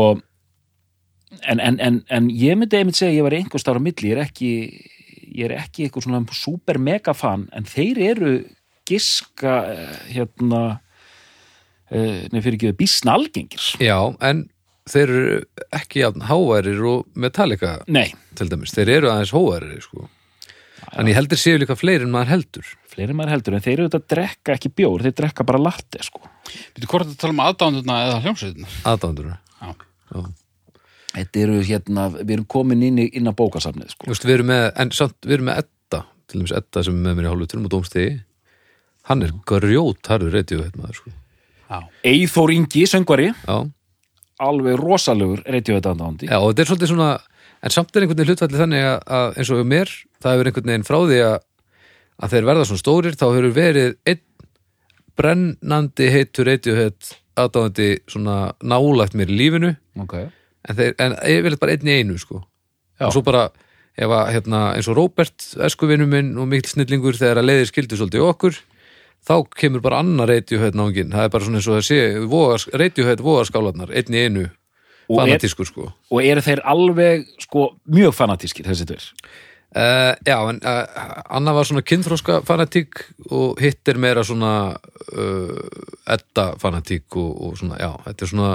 en, 1.48 1.60
en, 1.60 1.80
en, 1.80 2.00
en 2.10 2.30
ég 2.34 2.58
myndi 2.60 2.80
einmitt 2.80 3.00
segja 3.00 3.14
að 3.14 3.20
ég 3.20 3.28
var 3.28 3.38
einhver 3.38 3.64
starf 3.64 3.82
á 3.82 3.84
milli, 3.84 4.12
ég 4.12 4.18
er 4.18 4.24
ekki 4.26 4.52
ég 5.30 5.48
er 5.48 5.56
ekki 5.60 5.86
eitthvað 5.86 6.08
svona 6.08 6.22
super 6.36 6.80
mega 6.82 7.14
fan 7.18 7.48
en 7.56 7.68
þeir 7.70 8.02
eru 8.12 8.36
giska 8.90 9.58
eh, 9.70 9.98
hérna 10.16 10.62
eh, 11.92 12.26
nefnir 12.30 12.46
fyrir 12.46 12.60
ekki 12.60 12.78
bísna 12.80 13.18
algengir 13.18 13.68
Já, 13.84 13.98
en 14.26 14.48
þeir 14.90 15.14
eru 15.16 15.40
ekki 15.78 16.04
jafn 16.04 16.26
háværir 16.30 16.82
og 16.90 17.06
Metallica 17.20 17.78
nei, 17.88 18.10
til 18.40 18.50
dæmis, 18.50 18.74
þeir 18.74 18.96
eru 18.98 19.14
aðeins 19.14 19.36
hóværir 19.36 19.86
sko. 19.86 20.10
en 20.98 21.10
ég 21.12 21.18
heldur 21.20 21.40
séu 21.40 21.62
líka 21.62 21.78
fleiri 21.78 22.08
en 22.08 22.14
maður 22.16 22.34
heldur 22.36 22.76
fleiri 22.90 23.16
maður 23.16 23.36
heldur 23.36 23.56
en 23.56 23.64
þeir 23.64 23.76
eru 23.78 23.88
þetta 23.88 24.02
að 24.02 24.10
drekka 24.16 24.58
ekki 24.58 24.74
bjór, 24.76 25.06
þeir 25.06 25.16
drekka 25.22 25.46
bara 25.48 25.62
latte 25.62 26.02
sko. 26.04 26.24
Býtu 26.76 26.90
hvort 26.90 27.08
að 27.08 27.18
tala 27.22 27.36
um 27.36 27.42
aðdándurna 27.46 27.98
eða 28.08 28.20
hljómsveitina? 28.26 28.72
aðdándur 28.90 29.30
Já. 29.30 29.74
Þetta 31.20 31.44
eru 31.46 31.60
hérna, 31.66 32.08
við 32.18 32.36
erum 32.38 32.48
komin 32.50 32.86
inn, 32.88 33.00
í, 33.02 33.10
inn 33.20 33.30
á 33.30 33.34
bókasafnið 33.36 33.94
sko. 33.94 34.10
Just, 34.12 34.26
við 34.28 34.40
erum 34.40 34.52
með, 34.52 34.66
en 34.82 34.94
samt, 34.96 35.18
við 35.26 35.40
erum 35.40 35.50
með 35.52 35.64
Edda 35.64 36.04
til 36.30 36.42
dæmis 36.42 36.56
Edda 36.60 36.86
sem 36.86 36.98
er 36.98 37.06
með 37.08 37.18
mér 37.18 37.28
í 37.28 37.32
hálfuturum 37.34 37.68
og 37.68 37.74
dómstegi 37.74 38.14
hann 39.10 39.26
er 39.26 39.34
grjót 39.50 40.12
harður 40.12 40.38
reytið 40.38 40.64
maður 40.78 41.02
sko. 41.02 41.14
Já. 41.70 41.80
Eithór 42.10 42.54
Ingi, 42.54 42.86
söngvari 42.90 43.30
já, 43.34 43.58
alveg 44.40 44.80
rosalegur 44.80 45.44
reytjöfetandandi 45.46 46.30
já, 46.30 46.38
og 46.40 46.52
þetta 46.52 46.64
er 46.64 46.72
svolítið 46.72 46.92
svona 46.94 47.12
en 47.60 47.76
samt 47.76 47.94
er 47.94 48.06
einhvern 48.06 48.22
veginn 48.22 48.34
hlutfalli 48.34 48.62
þannig 48.62 48.88
að, 48.88 48.98
að 49.20 49.38
eins 49.38 49.52
og 49.54 49.62
mér, 49.68 49.94
það 50.24 50.36
hefur 50.36 50.50
einhvern 50.50 50.72
veginn 50.72 50.88
frá 50.88 50.98
því 51.02 51.22
að, 51.28 51.38
að 52.20 52.36
þeir 52.36 52.50
verða 52.50 52.68
svona 52.70 52.84
stórir 52.84 53.18
þá 53.20 53.26
hefur 53.28 53.50
verið 53.58 53.96
einn 54.10 54.26
brennandi 55.20 56.12
heitur 56.14 56.48
reytið 56.48 56.82
aðdáðandi 57.40 57.90
svona 58.10 58.38
nálægt 58.64 59.16
mér 59.18 59.32
í 59.32 59.40
lífinu 59.40 59.74
okay. 60.00 60.30
En, 60.70 60.78
þeir, 60.78 60.96
en 61.02 61.18
vil 61.48 61.58
bara 61.62 61.76
einn 61.76 61.90
í 61.90 61.98
einu 62.04 62.18
sko. 62.22 62.44
Og 63.00 63.14
svo 63.16 63.24
bara 63.26 63.48
ef 64.00 64.08
að, 64.12 64.30
hérna, 64.36 64.60
eins 64.78 64.88
og 64.92 64.96
Róbert, 65.00 65.44
eskuvinu 65.66 66.06
minn 66.08 66.36
og 66.40 66.48
mikil 66.52 66.72
snillingur 66.72 67.18
þegar 67.20 67.42
að 67.42 67.50
leiðir 67.50 67.72
skildu 67.72 67.98
svolítið 68.00 68.28
okkur 68.30 68.60
þá 69.28 69.34
kemur 69.60 69.82
bara 69.84 70.00
annar 70.00 70.30
reytjuhætt 70.32 70.78
náungin 70.80 71.12
það 71.12 71.26
er 71.26 71.32
bara 71.34 71.44
svona 71.44 71.60
eins 71.60 71.68
og 71.68 71.76
það 71.76 71.88
sé 71.90 72.78
reytjuhætt 72.80 73.24
vogaskálarnar, 73.26 73.92
einn 73.92 74.16
í 74.16 74.22
einu 74.24 74.46
Og 75.10 75.18
er- 75.18 75.26
fanatískur 75.26 75.68
sko. 75.68 75.90
og 76.12 76.20
eru 76.24 76.42
þeir 76.46 76.62
alveg 76.64 77.26
sko, 77.44 77.66
mjög 77.90 78.14
fanatískir 78.16 78.68
þessi 78.70 78.86
tveir? 78.88 79.08
Uh, 79.70 80.16
já, 80.26 80.38
en 80.50 80.62
uh, 80.66 80.86
Anna 81.30 81.52
var 81.54 81.68
svona 81.68 81.84
kynþróska 81.86 82.40
fanatík 82.48 83.04
og 83.30 83.60
hitt 83.62 83.86
er 83.92 84.00
meira 84.02 84.24
svona 84.26 84.54
uh, 85.14 85.60
edda 86.10 86.54
fanatík 86.62 87.18
og, 87.20 87.36
og 87.50 87.60
svona, 87.60 87.78
já, 87.78 87.92
þetta 88.08 88.26
er 88.26 88.32
svona 88.32 88.54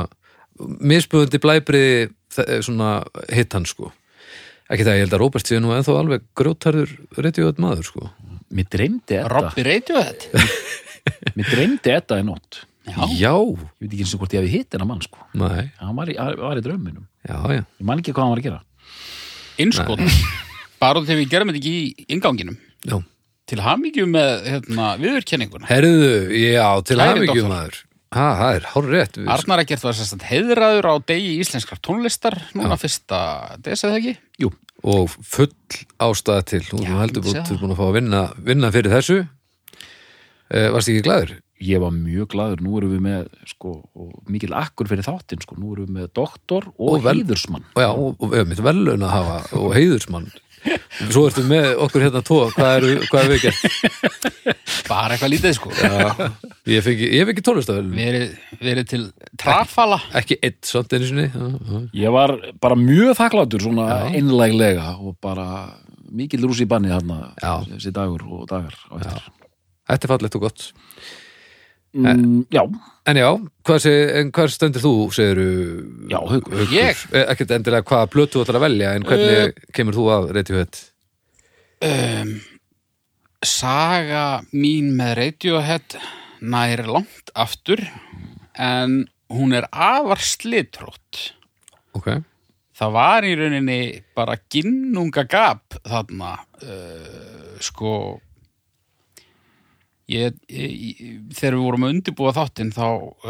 misbúðandi 0.61 1.41
blæbriði 1.43 1.95
þe- 2.35 2.61
svona 2.67 2.91
hitt 3.35 3.53
hann 3.57 3.67
sko 3.69 3.91
ekki 4.71 4.85
það, 4.87 4.95
ég 4.97 5.03
held 5.05 5.17
að 5.17 5.23
Róbert 5.25 5.49
sé 5.51 5.59
nú 5.61 5.73
ennþá 5.77 5.97
alveg 6.01 6.23
grjótarður 6.39 6.93
reytjuhætt 7.19 7.59
maður 7.63 7.89
sko 7.89 8.11
mér 8.55 8.69
dreymdi 8.71 9.17
þetta 9.19 9.33
Robby 9.33 9.65
Radiohead. 9.67 10.29
mér 11.37 11.51
dreymdi 11.51 11.91
þetta 11.91 12.21
í 12.23 12.27
nótt 12.29 12.63
Já. 12.85 13.01
já, 13.17 13.33
ég 13.33 13.61
veit 13.81 13.93
ekki 13.95 14.03
eins 14.05 14.11
og 14.13 14.21
hvort 14.21 14.35
ég 14.37 14.43
hafi 14.45 14.51
hitt 14.59 14.75
hennar 14.77 14.89
mann 14.91 15.01
sko. 15.01 15.17
nei, 15.41 15.71
hann 15.81 15.97
var 15.97 16.11
í, 16.13 16.17
var 16.21 16.59
í 16.61 16.65
drauminum 16.65 17.07
já, 17.25 17.37
já 17.49 17.61
ég 17.65 17.87
man 17.89 18.03
ekki 18.03 18.13
hvað 18.13 18.27
hann 18.27 18.35
var 18.35 18.43
að 18.43 18.49
gera 18.51 18.61
Innskot. 19.65 20.01
Bara 20.83 21.01
þegar 21.07 21.21
við 21.23 21.29
gerum 21.31 21.51
þetta 21.53 21.61
ekki 21.63 21.73
í 21.79 22.07
inganginum. 22.17 22.57
Já, 22.85 22.97
Til 23.49 23.61
hamingju 23.63 24.05
með 24.11 24.47
hérna, 24.51 24.87
viðurkenninguna. 25.01 25.69
herðu, 25.69 26.09
já, 26.35 26.67
til 26.85 26.97
doktor. 26.99 27.49
maður 27.49 27.79
það 28.15 28.57
er 28.59 28.67
hár 28.73 28.89
rétt. 28.95 29.17
Við- 29.21 29.31
Arnar 29.35 29.63
Ekkert 29.65 29.83
var 29.87 29.97
sérst 29.99 30.23
heiðraður 30.31 30.89
á 30.91 30.95
degi 31.07 31.33
íslenskar 31.43 31.81
tónlistar 31.85 32.37
núna 32.55 32.77
fyrsta 32.81 33.21
des 33.65 33.83
eða 33.85 33.99
ekki 34.01 34.17
Jú, 34.45 34.53
Og 34.85 35.09
full 35.25 35.49
ástæða 35.99 36.43
til. 36.45 36.61
Þú 36.61 36.83
Já, 36.85 36.99
heldur 37.01 37.23
búin, 37.25 37.37
er 37.41 37.71
að 37.73 37.79
fá 37.79 37.85
að 37.89 37.95
vinna, 37.97 38.21
vinna 38.45 38.71
fyrir 38.75 38.93
þessu. 38.93 39.17
Eh, 40.53 40.69
varst 40.75 40.91
ekki 40.93 41.05
glæður? 41.07 41.41
ég 41.65 41.81
var 41.81 41.95
mjög 41.95 42.27
glaður, 42.35 42.61
nú 42.61 42.75
erum 42.77 42.91
við 42.93 43.01
með 43.01 43.29
sko, 43.49 43.71
og 43.97 44.29
mikil 44.29 44.51
akkur 44.59 44.89
fyrir 44.91 45.07
þáttinn 45.07 45.41
sko, 45.41 45.55
nú 45.57 45.71
erum 45.73 45.87
við 45.87 45.95
með 45.97 46.09
doktor 46.19 46.67
og, 46.75 46.99
Og 46.99 47.05
vel- 47.07 47.23
heiðursmann 47.23 47.63
Og 47.73 47.81
já, 47.81 47.89
og, 47.95 48.17
og 48.21 48.33
við 48.35 48.41
höfum 48.43 48.51
mitt 48.51 48.63
velun 48.67 49.05
að 49.07 49.13
hafa 49.15 49.37
og 49.63 49.71
heiðursmann. 49.73 50.27
Svo 51.11 51.27
ertu 51.29 51.43
með 51.49 51.67
okkur 51.85 52.05
hérna 52.07 52.23
tvo, 52.25 52.39
hvað 52.55 52.77
er, 52.79 53.03
hvað 53.11 53.25
er 53.25 53.33
við 53.35 53.43
gert? 53.45 54.55
bara 54.89 55.15
eitthvað 55.17 55.33
lítið 55.35 55.55
sko 55.59 55.73
Já, 55.77 56.29
ég 56.75 56.85
fengi, 56.87 57.09
ég 57.19 57.27
fengi 57.29 57.45
tónlistavelun. 57.45 57.93
verið, 57.99 58.35
verið 58.63 58.89
til 58.91 59.03
trafala 59.41 59.99
Ekki 60.21 60.39
eitt 60.45 60.65
samt 60.69 60.93
einu 60.97 61.09
sinni. 61.11 61.27
Já. 61.33 61.81
Ég 62.05 62.15
var 62.15 62.35
bara 62.63 62.79
mjög 62.81 63.15
þakklátur 63.21 63.65
svona 63.67 63.89
Já. 63.91 64.13
einlæglega 64.21 64.95
og 65.01 65.17
bara 65.25 65.47
mikil 66.15 66.45
rús 66.47 66.61
í 66.65 66.69
banni 66.71 66.93
þarna 66.93 67.21
Já. 67.43 67.55
þessi 67.75 67.93
dagur 67.95 68.23
og 68.29 68.47
dagar 68.51 68.77
á 68.89 68.95
eftir. 69.01 69.31
Þetta 69.85 70.07
er 70.09 70.13
fallegt 70.15 70.37
og 70.39 70.45
gott. 70.47 70.69
Mm, 71.95 72.47
já, 72.51 72.63
En 73.07 73.17
já, 73.21 73.29
hvað, 73.69 73.85
hvað 74.35 74.49
stendur 74.51 74.83
þú, 74.83 74.93
segirðu? 75.15 75.51
Já, 76.11 76.19
Haukur. 76.27 76.65
Ég? 76.73 77.03
Eh, 77.13 77.27
Ekkert 77.31 77.53
endilega 77.55 77.87
hvaða 77.87 78.09
blötu 78.11 78.41
þú 78.41 78.45
ætlar 78.47 78.59
að 78.59 78.65
velja, 78.65 78.95
en 78.97 79.05
hvernig 79.07 79.61
kemur 79.77 79.95
þú 79.99 80.07
að 80.15 80.27
Radiohead? 80.35 80.81
um, 81.85 82.33
Saga 83.45 84.25
mín 84.57 84.95
með 84.97 85.15
Radiohead 85.21 85.97
nær 86.45 86.83
langt 86.89 87.31
aftur 87.37 87.83
en 88.57 89.03
hún 89.33 89.53
er 89.57 89.67
afar 89.73 90.21
slitrótt 90.25 91.31
Ok, 91.95 92.09
það 92.75 92.95
var 92.97 93.27
í 93.29 93.35
rauninni 93.39 93.79
bara 94.17 94.35
ginnunga 94.51 95.27
gap 95.31 95.77
þarna 95.87 96.33
uh, 96.65 97.55
sko 97.63 97.93
ég, 100.11 100.37
ég, 100.49 101.03
þegar 101.33 101.57
við 101.57 101.65
vorum 101.65 101.87
að 101.87 101.95
undirbúa 101.95 102.35
þáttinn 102.37 102.73
þá 102.75 102.87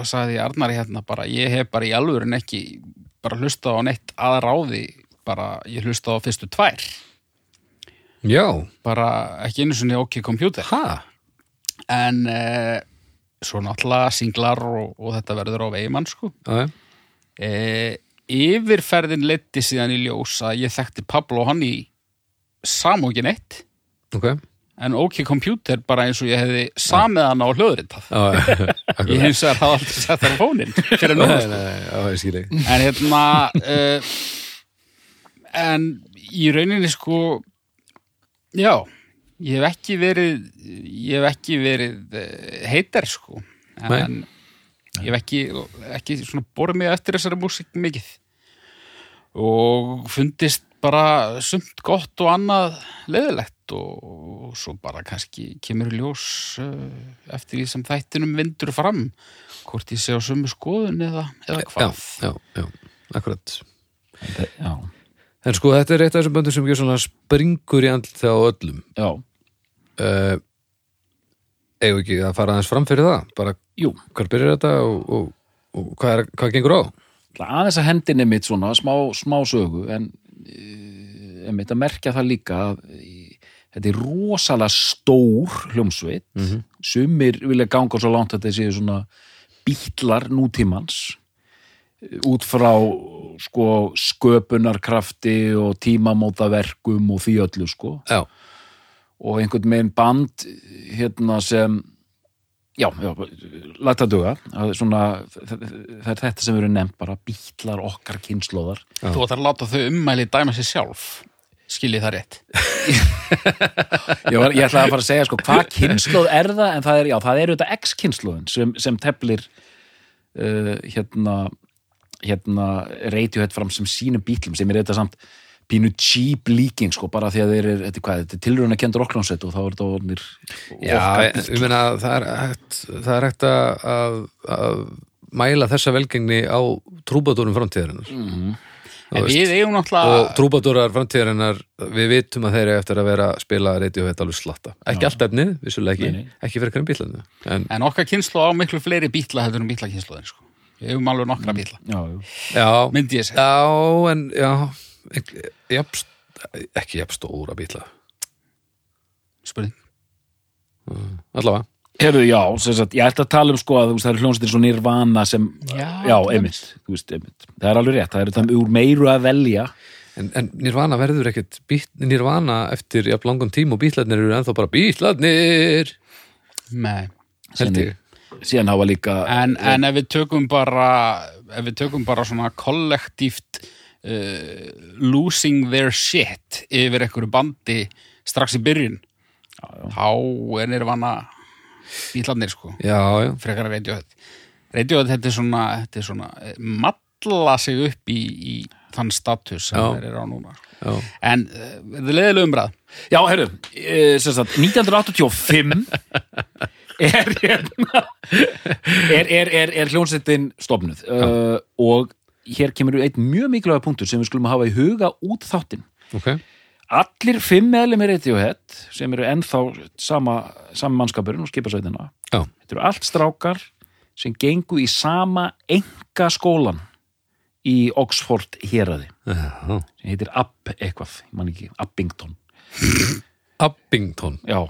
sagði 0.06 0.38
ég 0.38 0.44
Arnari 0.44 0.78
hérna 0.78 1.04
bara 1.06 1.26
ég 1.30 1.52
hef 1.52 1.70
bara 1.74 1.88
í 1.88 1.94
alvörin 1.96 2.36
ekki 2.36 2.62
bara 3.24 3.38
hlustað 3.40 3.78
á 3.78 3.82
neitt 3.86 4.14
að 4.20 4.38
ráði 4.44 4.84
bara 5.24 5.48
ég 5.70 5.86
hlustað 5.86 6.20
á 6.20 6.24
fyrstu 6.26 6.48
tvær 6.52 6.82
já, 8.24 8.46
bara 8.84 9.08
ekki 9.46 9.64
einu 9.64 9.76
sinni 9.76 9.96
OK 9.98 10.20
Computer 10.24 10.66
ha? 10.72 11.04
en 11.90 12.24
uh, 12.28 12.78
svo 13.44 13.60
náttúrulega 13.64 14.10
singlar 14.14 14.62
og, 14.64 14.94
og 14.98 15.14
þetta 15.18 15.38
verður 15.40 15.66
á 15.68 15.74
veimann 15.76 16.08
sko 16.08 16.32
Já, 16.48 16.64
já. 16.64 16.66
e, 17.38 17.50
yfirferðin 18.32 19.26
leiddi 19.28 19.60
síðan 19.64 19.92
í 19.92 20.00
ljós 20.06 20.38
að 20.46 20.62
ég 20.64 20.72
þekkti 20.72 21.04
Pablo 21.08 21.42
og 21.44 21.50
hann 21.52 21.60
í 21.64 21.74
samókin 22.64 23.28
eitt 23.28 23.62
ok. 24.16 24.30
En 24.82 24.96
OK 24.98 25.20
Computer 25.28 25.78
bara 25.86 26.08
eins 26.08 26.22
og 26.24 26.30
ég 26.32 26.40
hefði 26.42 26.64
samið 26.80 27.28
hann 27.28 27.44
á 27.44 27.48
akkurat. 27.54 27.94
ég 29.06 29.22
hins 29.22 29.42
vegar 29.44 29.60
hafði 29.60 29.76
aldrei 29.76 29.94
sett 30.00 30.24
það 30.24 30.34
á 30.34 30.40
fónin 30.40 30.74
fyrir 30.98 31.14
nú 31.18 31.28
Nei, 31.28 31.46
nei, 31.52 32.42
en 32.64 32.84
hérna 32.88 33.22
uh, 33.60 34.12
en 35.54 35.88
í 36.34 36.50
rauninni 36.54 36.90
sko 36.90 37.20
já 38.54 38.82
ég 39.44 39.58
hef 39.58 39.66
ekki 39.70 39.96
verið 40.00 40.44
ég 40.64 41.18
hef 41.18 41.26
ekki 41.32 41.58
verið 41.62 42.18
heitar 42.70 43.06
sko. 43.08 43.40
En 43.82 44.20
ég 45.02 45.08
hef 45.10 45.16
ekki, 45.18 45.40
ekki 45.96 46.18
borðið 46.56 46.78
mig 46.80 46.92
eftir 46.92 47.18
þessari 47.18 47.38
músík 47.42 47.70
mikið. 47.74 48.06
Og 49.34 50.04
fundist 50.14 50.64
bara 50.84 51.40
sumt 51.44 51.80
gott 51.86 52.20
og 52.20 52.28
annað 52.34 52.76
leðilegt 53.10 53.72
og 53.74 54.52
svo 54.60 54.74
bara 54.84 55.00
kannski 55.06 55.54
kemur 55.64 55.88
ljós 55.96 56.24
uh, 56.60 56.74
eftir 57.32 57.62
því 57.62 57.66
sem 57.72 57.84
þættinum 57.88 58.34
vindur 58.36 58.72
fram 58.76 59.06
hvort 59.64 59.94
ég 59.94 60.02
sé 60.02 60.12
á 60.12 60.20
sömu 60.20 60.50
skoðun 60.52 61.00
eða, 61.06 61.24
eða 61.48 61.62
Já, 61.64 61.68
hvað 61.72 62.02
já, 62.20 62.32
já, 62.60 62.66
akkurat. 63.16 63.54
já, 64.60 64.74
En 65.44 65.52
sko, 65.56 65.72
þetta 65.76 65.92
er 65.96 66.02
eitt 66.06 66.14
af 66.14 66.22
þessum 66.22 66.34
böndum 66.38 66.54
sem 66.56 66.64
ekki 66.68 66.76
svona 66.80 66.94
springur 67.02 67.84
í 67.84 67.88
andl 67.92 68.12
á 68.28 68.36
öllum. 68.50 68.82
já, 68.96 69.08
Uh, 69.94 70.40
eigum 71.78 72.00
við 72.00 72.02
ekki 72.02 72.16
að 72.26 72.32
fara 72.34 72.54
aðeins 72.56 72.66
fram 72.66 72.86
fyrir 72.88 73.06
það? 73.06 73.28
Bara, 73.38 73.52
jú 73.78 73.92
hvar 74.10 74.26
byrjar 74.32 74.56
þetta 74.56 74.70
og, 74.82 74.96
og, 75.06 75.28
og 75.78 75.92
hvað, 76.00 76.14
er, 76.16 76.22
hvað 76.40 76.54
gengur 76.56 76.74
á? 76.74 76.80
Aðeins 77.42 77.78
að 77.80 77.88
hendinni 77.88 78.26
mitt 78.28 78.46
svona 78.46 78.70
smá, 78.76 78.92
smá 79.16 79.40
sögu 79.48 79.88
en 79.90 80.10
uh, 80.10 81.50
mitt 81.54 81.72
að 81.72 81.80
merkja 81.80 82.14
það 82.14 82.30
líka 82.30 82.60
að 82.70 82.82
þetta 83.74 83.90
er 83.90 83.98
rosalega 83.98 84.70
stór 84.70 85.58
hljómsveit. 85.74 86.26
Mhm. 86.38 86.62
sumir 86.84 87.40
vilja 87.40 87.66
ganga 87.66 87.98
svo 87.98 88.12
langt 88.12 88.34
að 88.34 88.44
þetta 88.44 88.56
séu 88.56 88.72
svona 88.72 89.06
bítlar 89.64 90.28
nútímans 90.28 91.16
eh, 92.02 92.20
út 92.28 92.44
frá 92.44 92.70
sko 93.40 93.94
sköpunarkrafti 93.96 95.54
og 95.58 95.78
tímamótaverkum 95.80 97.10
og 97.10 97.20
því 97.24 97.38
öllu 97.48 97.66
sko. 97.66 98.02
Já, 98.08 98.26
og 99.24 99.40
einhvern 99.40 99.68
megin 99.68 99.90
band 99.90 100.46
hérna 100.92 101.40
sem 101.40 101.82
já, 102.80 102.88
já, 102.90 103.10
læta 103.84 104.08
duga. 104.10 104.34
Að 104.52 104.72
svona, 104.78 105.02
það 105.34 106.10
er 106.14 106.22
þetta 106.22 106.46
sem 106.46 106.58
erum 106.58 106.74
nefnt 106.74 106.96
bara 107.00 107.18
bítlar 107.26 107.82
okkar 107.84 108.18
kynnslóðar 108.24 108.82
Þú 109.00 109.26
ætlar 109.26 109.38
að 109.38 109.46
láta 109.46 109.70
þau 109.70 109.80
ummæli 109.86 110.26
dæma 110.30 110.56
sér 110.56 110.68
sjálf. 110.70 111.06
Skiljið 111.74 112.04
það 112.04 112.16
rétt? 112.18 112.40
Ég, 114.32 114.36
var, 114.36 114.52
ég 114.52 114.66
ætlaði 114.66 114.84
að 114.84 114.92
fara 114.92 115.00
að 115.00 115.06
segja 115.06 115.24
sko 115.26 115.36
hvað 115.40 115.62
kynnslóð 115.72 116.26
er 116.32 116.48
það? 116.52 116.70
En 116.70 116.84
það 116.84 116.98
er, 117.00 117.08
já, 117.08 117.14
það 117.24 117.38
er 117.40 117.50
auðvitað 117.50 117.70
X-kynnslóðin 117.78 118.50
sem, 118.52 118.74
sem 118.84 118.98
teflir 119.00 119.44
uh, 119.44 120.74
hérna 120.84 121.36
hérna 122.24 122.66
Radiohead 123.12 123.54
fram 123.54 123.72
sem 123.72 123.88
sínum 123.88 124.22
bítlum 124.24 124.56
sem 124.56 124.70
er 124.70 124.80
þetta 124.82 124.96
samt 124.96 125.16
pínu 125.70 125.90
cheap 126.00 126.50
líking 126.52 126.92
sko 126.94 127.08
bara 127.12 127.30
því 127.32 127.42
að 127.44 127.54
þeir 127.54 127.68
eru, 127.70 127.84
þetta 127.86 128.00
er 128.00 128.04
hvað, 128.08 128.20
þetta 128.24 128.36
er 128.38 128.42
tilruna 128.48 128.76
kendur 128.80 129.04
okklónsett 129.06 129.46
og 129.48 129.54
þá 129.54 129.60
er 129.62 129.74
þetta 129.76 129.88
orðnir 129.98 130.22
já 130.84 131.00
ég 131.48 131.62
meina 131.64 131.80
það 132.02 132.14
er 132.18 132.28
hægt, 132.42 132.78
það 132.90 133.16
er 133.16 133.26
hægt 133.30 133.48
að, 133.48 133.88
að, 133.94 134.20
að 134.58 134.84
mæla 135.34 135.70
þessa 135.72 135.94
velgengni 135.96 136.44
á 136.46 136.60
trúbadórum 137.08 137.56
framtíðarinnar. 137.56 138.10
Mhm. 138.14 138.54
Þú 139.14 139.18
En 139.20 139.26
við 139.28 139.50
eigum 139.54 139.74
náttúrulega 139.76 140.14
og 140.14 140.28
trúbadórar 140.34 140.90
framtíðarinnar 140.90 141.58
við 141.94 142.08
vitum 142.10 142.46
að 142.48 142.54
þeir 142.56 142.62
eru 142.64 142.78
eftir 142.80 142.98
að 142.98 143.04
vera 143.10 143.26
að 143.30 143.42
spila 143.44 143.74
Radiohead 143.78 144.22
alveg 144.24 144.38
slatta. 144.38 144.72
Ekki 144.90 145.06
allt 145.06 145.24
efnið, 145.28 145.50
vissulega 145.62 145.94
ekki, 145.94 146.08
Nei, 146.10 146.22
nei. 146.24 146.32
ekki 146.48 146.62
fyrir 146.62 146.72
hverjum 146.74 146.88
bílanu 146.88 147.20
en 147.54 147.66
En 147.70 147.84
okkar 147.86 148.08
kynslu 148.10 148.42
á 148.42 148.50
miklu 148.56 148.80
fleiri 148.82 149.10
bítla 149.12 149.44
heldur 149.44 149.62
en 149.62 149.68
bítla 149.70 149.90
kynsluðin 149.92 150.26
sko. 150.26 150.40
Við 150.80 150.94
eigum 150.96 151.12
alveg 151.12 151.28
nokkra 151.30 151.54
bítla 151.54 151.78
já, 151.86 152.00
já. 152.00 152.18
já, 152.58 152.66
Myndi 152.96 153.20
ég 153.20 153.28
segja 153.28 153.44
já, 153.44 154.10
en 154.10 154.24
já 154.34 154.50
ekki, 155.12 155.44
jafnst, 155.74 156.08
ekki 156.76 157.00
jafnstóra 157.02 157.56
bíla. 157.58 157.84
Spurning. 159.44 159.74
Allavega. 161.34 161.64
Herðu, 162.02 162.24
já, 162.26 162.40
sem 162.58 162.74
sagt, 162.74 162.94
ég 162.98 163.06
ætti 163.06 163.22
að 163.22 163.30
tala 163.30 163.54
um 163.54 163.58
sko 163.60 163.76
að 163.78 163.92
þú 163.92 163.98
veist, 163.98 164.06
það 164.06 164.14
er 164.16 164.22
hljónstir 164.24 164.50
svo 164.50 164.60
nirvana 164.64 165.22
sem, 165.30 165.44
Já, 165.70 165.90
já 166.08 166.16
einmitt, 166.34 166.62
veist, 166.90 167.12
einmitt, 167.14 167.46
það 167.54 167.68
er 167.70 167.78
alveg 167.80 167.94
rétt, 168.00 168.10
það 168.10 168.24
er 168.24 168.32
þetta 168.32 168.56
úr 168.58 168.72
meiru 168.74 169.10
að 169.12 169.28
velja, 169.28 169.68
En, 170.14 170.30
en 170.38 170.50
Nirvana 170.62 170.94
verður 170.98 171.26
ekkert 171.32 171.58
Nirvana 171.98 172.68
eftir 172.74 173.08
jafn 173.10 173.32
langan 173.32 173.50
tím 173.54 173.74
og 173.74 173.80
bítlarnir 173.82 174.20
eru 174.22 174.34
ennþá 174.36 174.54
bara 174.54 174.70
bítlarnir 174.70 175.90
Nei. 176.70 177.08
held 177.58 177.80
ég. 177.80 177.96
síðan 178.42 178.70
hafa 178.70 178.86
líka, 178.86 179.16
En, 179.30 179.56
en 179.58 179.86
ef 179.88 179.96
við 179.98 180.06
tökum 180.14 180.46
bara 180.50 180.86
ef 181.50 181.66
við 181.66 181.78
tökum 181.82 182.06
bara 182.06 182.26
svona 182.26 182.52
kollektíft 182.54 183.64
uh, 184.04 184.68
losing 185.00 185.70
their 185.72 185.92
shit 185.94 186.64
yfir 186.68 187.06
einhverju 187.06 187.30
bandi 187.32 187.82
strax 188.24 188.56
í 188.58 188.62
byrjun. 188.64 189.00
Þá 189.94 190.08
er 190.60 190.70
nirvana 190.72 191.14
bítlarnir 192.12 192.52
sko. 192.52 192.74
Já, 192.82 192.98
já, 193.24 193.34
frekar 193.40 193.68
að 193.68 193.78
Radiohead. 193.78 194.16
Radiohead 194.74 195.12
þetta 195.12 195.30
er 195.30 195.36
svona, 195.36 195.64
þetta 195.82 196.00
er 196.00 196.06
svona 196.08 196.30
eh, 196.42 196.56
malla 196.58 197.58
sig 197.62 197.84
upp 197.88 198.12
í, 198.12 198.20
í 198.54 198.56
þann 198.94 199.10
status 199.14 199.70
sem 199.70 199.80
Já. 199.80 199.86
þeir 199.96 200.08
eru 200.10 200.22
á 200.22 200.26
núna 200.28 200.54
já, 200.54 200.92
en 201.32 201.44
uh, 201.50 201.70
þetta 201.96 202.12
er 202.12 202.18
leðileg 202.18 202.48
umræð 202.48 202.74
já, 203.10 203.20
herru, 203.26 203.46
e, 203.74 203.96
sem 204.22 204.36
sagt, 204.36 204.58
1985 204.60 205.86
er 207.08 207.32
hérna, 207.40 208.04
er, 209.10 209.26
er, 209.26 209.50
er, 209.50 209.72
er 209.82 209.90
hljónsettin 209.90 210.52
stofnuð 210.62 211.02
uh, 211.10 211.56
og 211.82 212.14
hér 212.46 212.72
kemur 212.76 212.98
einn 213.00 213.16
mjög 213.30 213.50
mikilvæga 213.54 213.84
punktur 213.84 214.06
sem 214.10 214.20
við 214.20 214.28
skulum 214.30 214.48
hafa 214.50 214.66
í 214.68 214.74
huga 214.76 215.12
út 215.24 215.46
þáttinn. 215.48 215.84
ok 216.14 216.34
Allir 216.94 217.38
fimm 217.40 217.70
meðlum 217.72 218.02
er 218.04 218.10
Radiohead 218.12 218.74
sem 218.92 219.12
eru 219.16 219.24
ennþá 219.24 219.60
sama, 219.98 220.34
sama 220.76 220.98
mannskapurinn 221.00 221.40
og 221.42 221.48
skipasveitina 221.48 222.10
Já, 222.30 222.42
Þetta 222.44 222.74
eru 222.76 222.82
allt 222.84 223.06
strákar 223.08 223.62
sem 224.14 224.34
gengu 224.38 224.76
í 224.78 224.84
sama 224.90 225.48
enga 225.68 226.28
skólan 226.30 226.82
í 227.64 227.88
Oxford 227.96 228.58
héraði 228.62 229.08
Já. 229.24 229.80
sem 229.96 230.10
heitir 230.12 230.28
Abb 230.36 230.74
eitthvað, 230.76 231.16
ég 231.24 231.32
man 231.40 231.48
ekki, 231.48 231.70
Abbington 231.80 232.36
Abington. 233.64 234.38
já, 234.44 234.60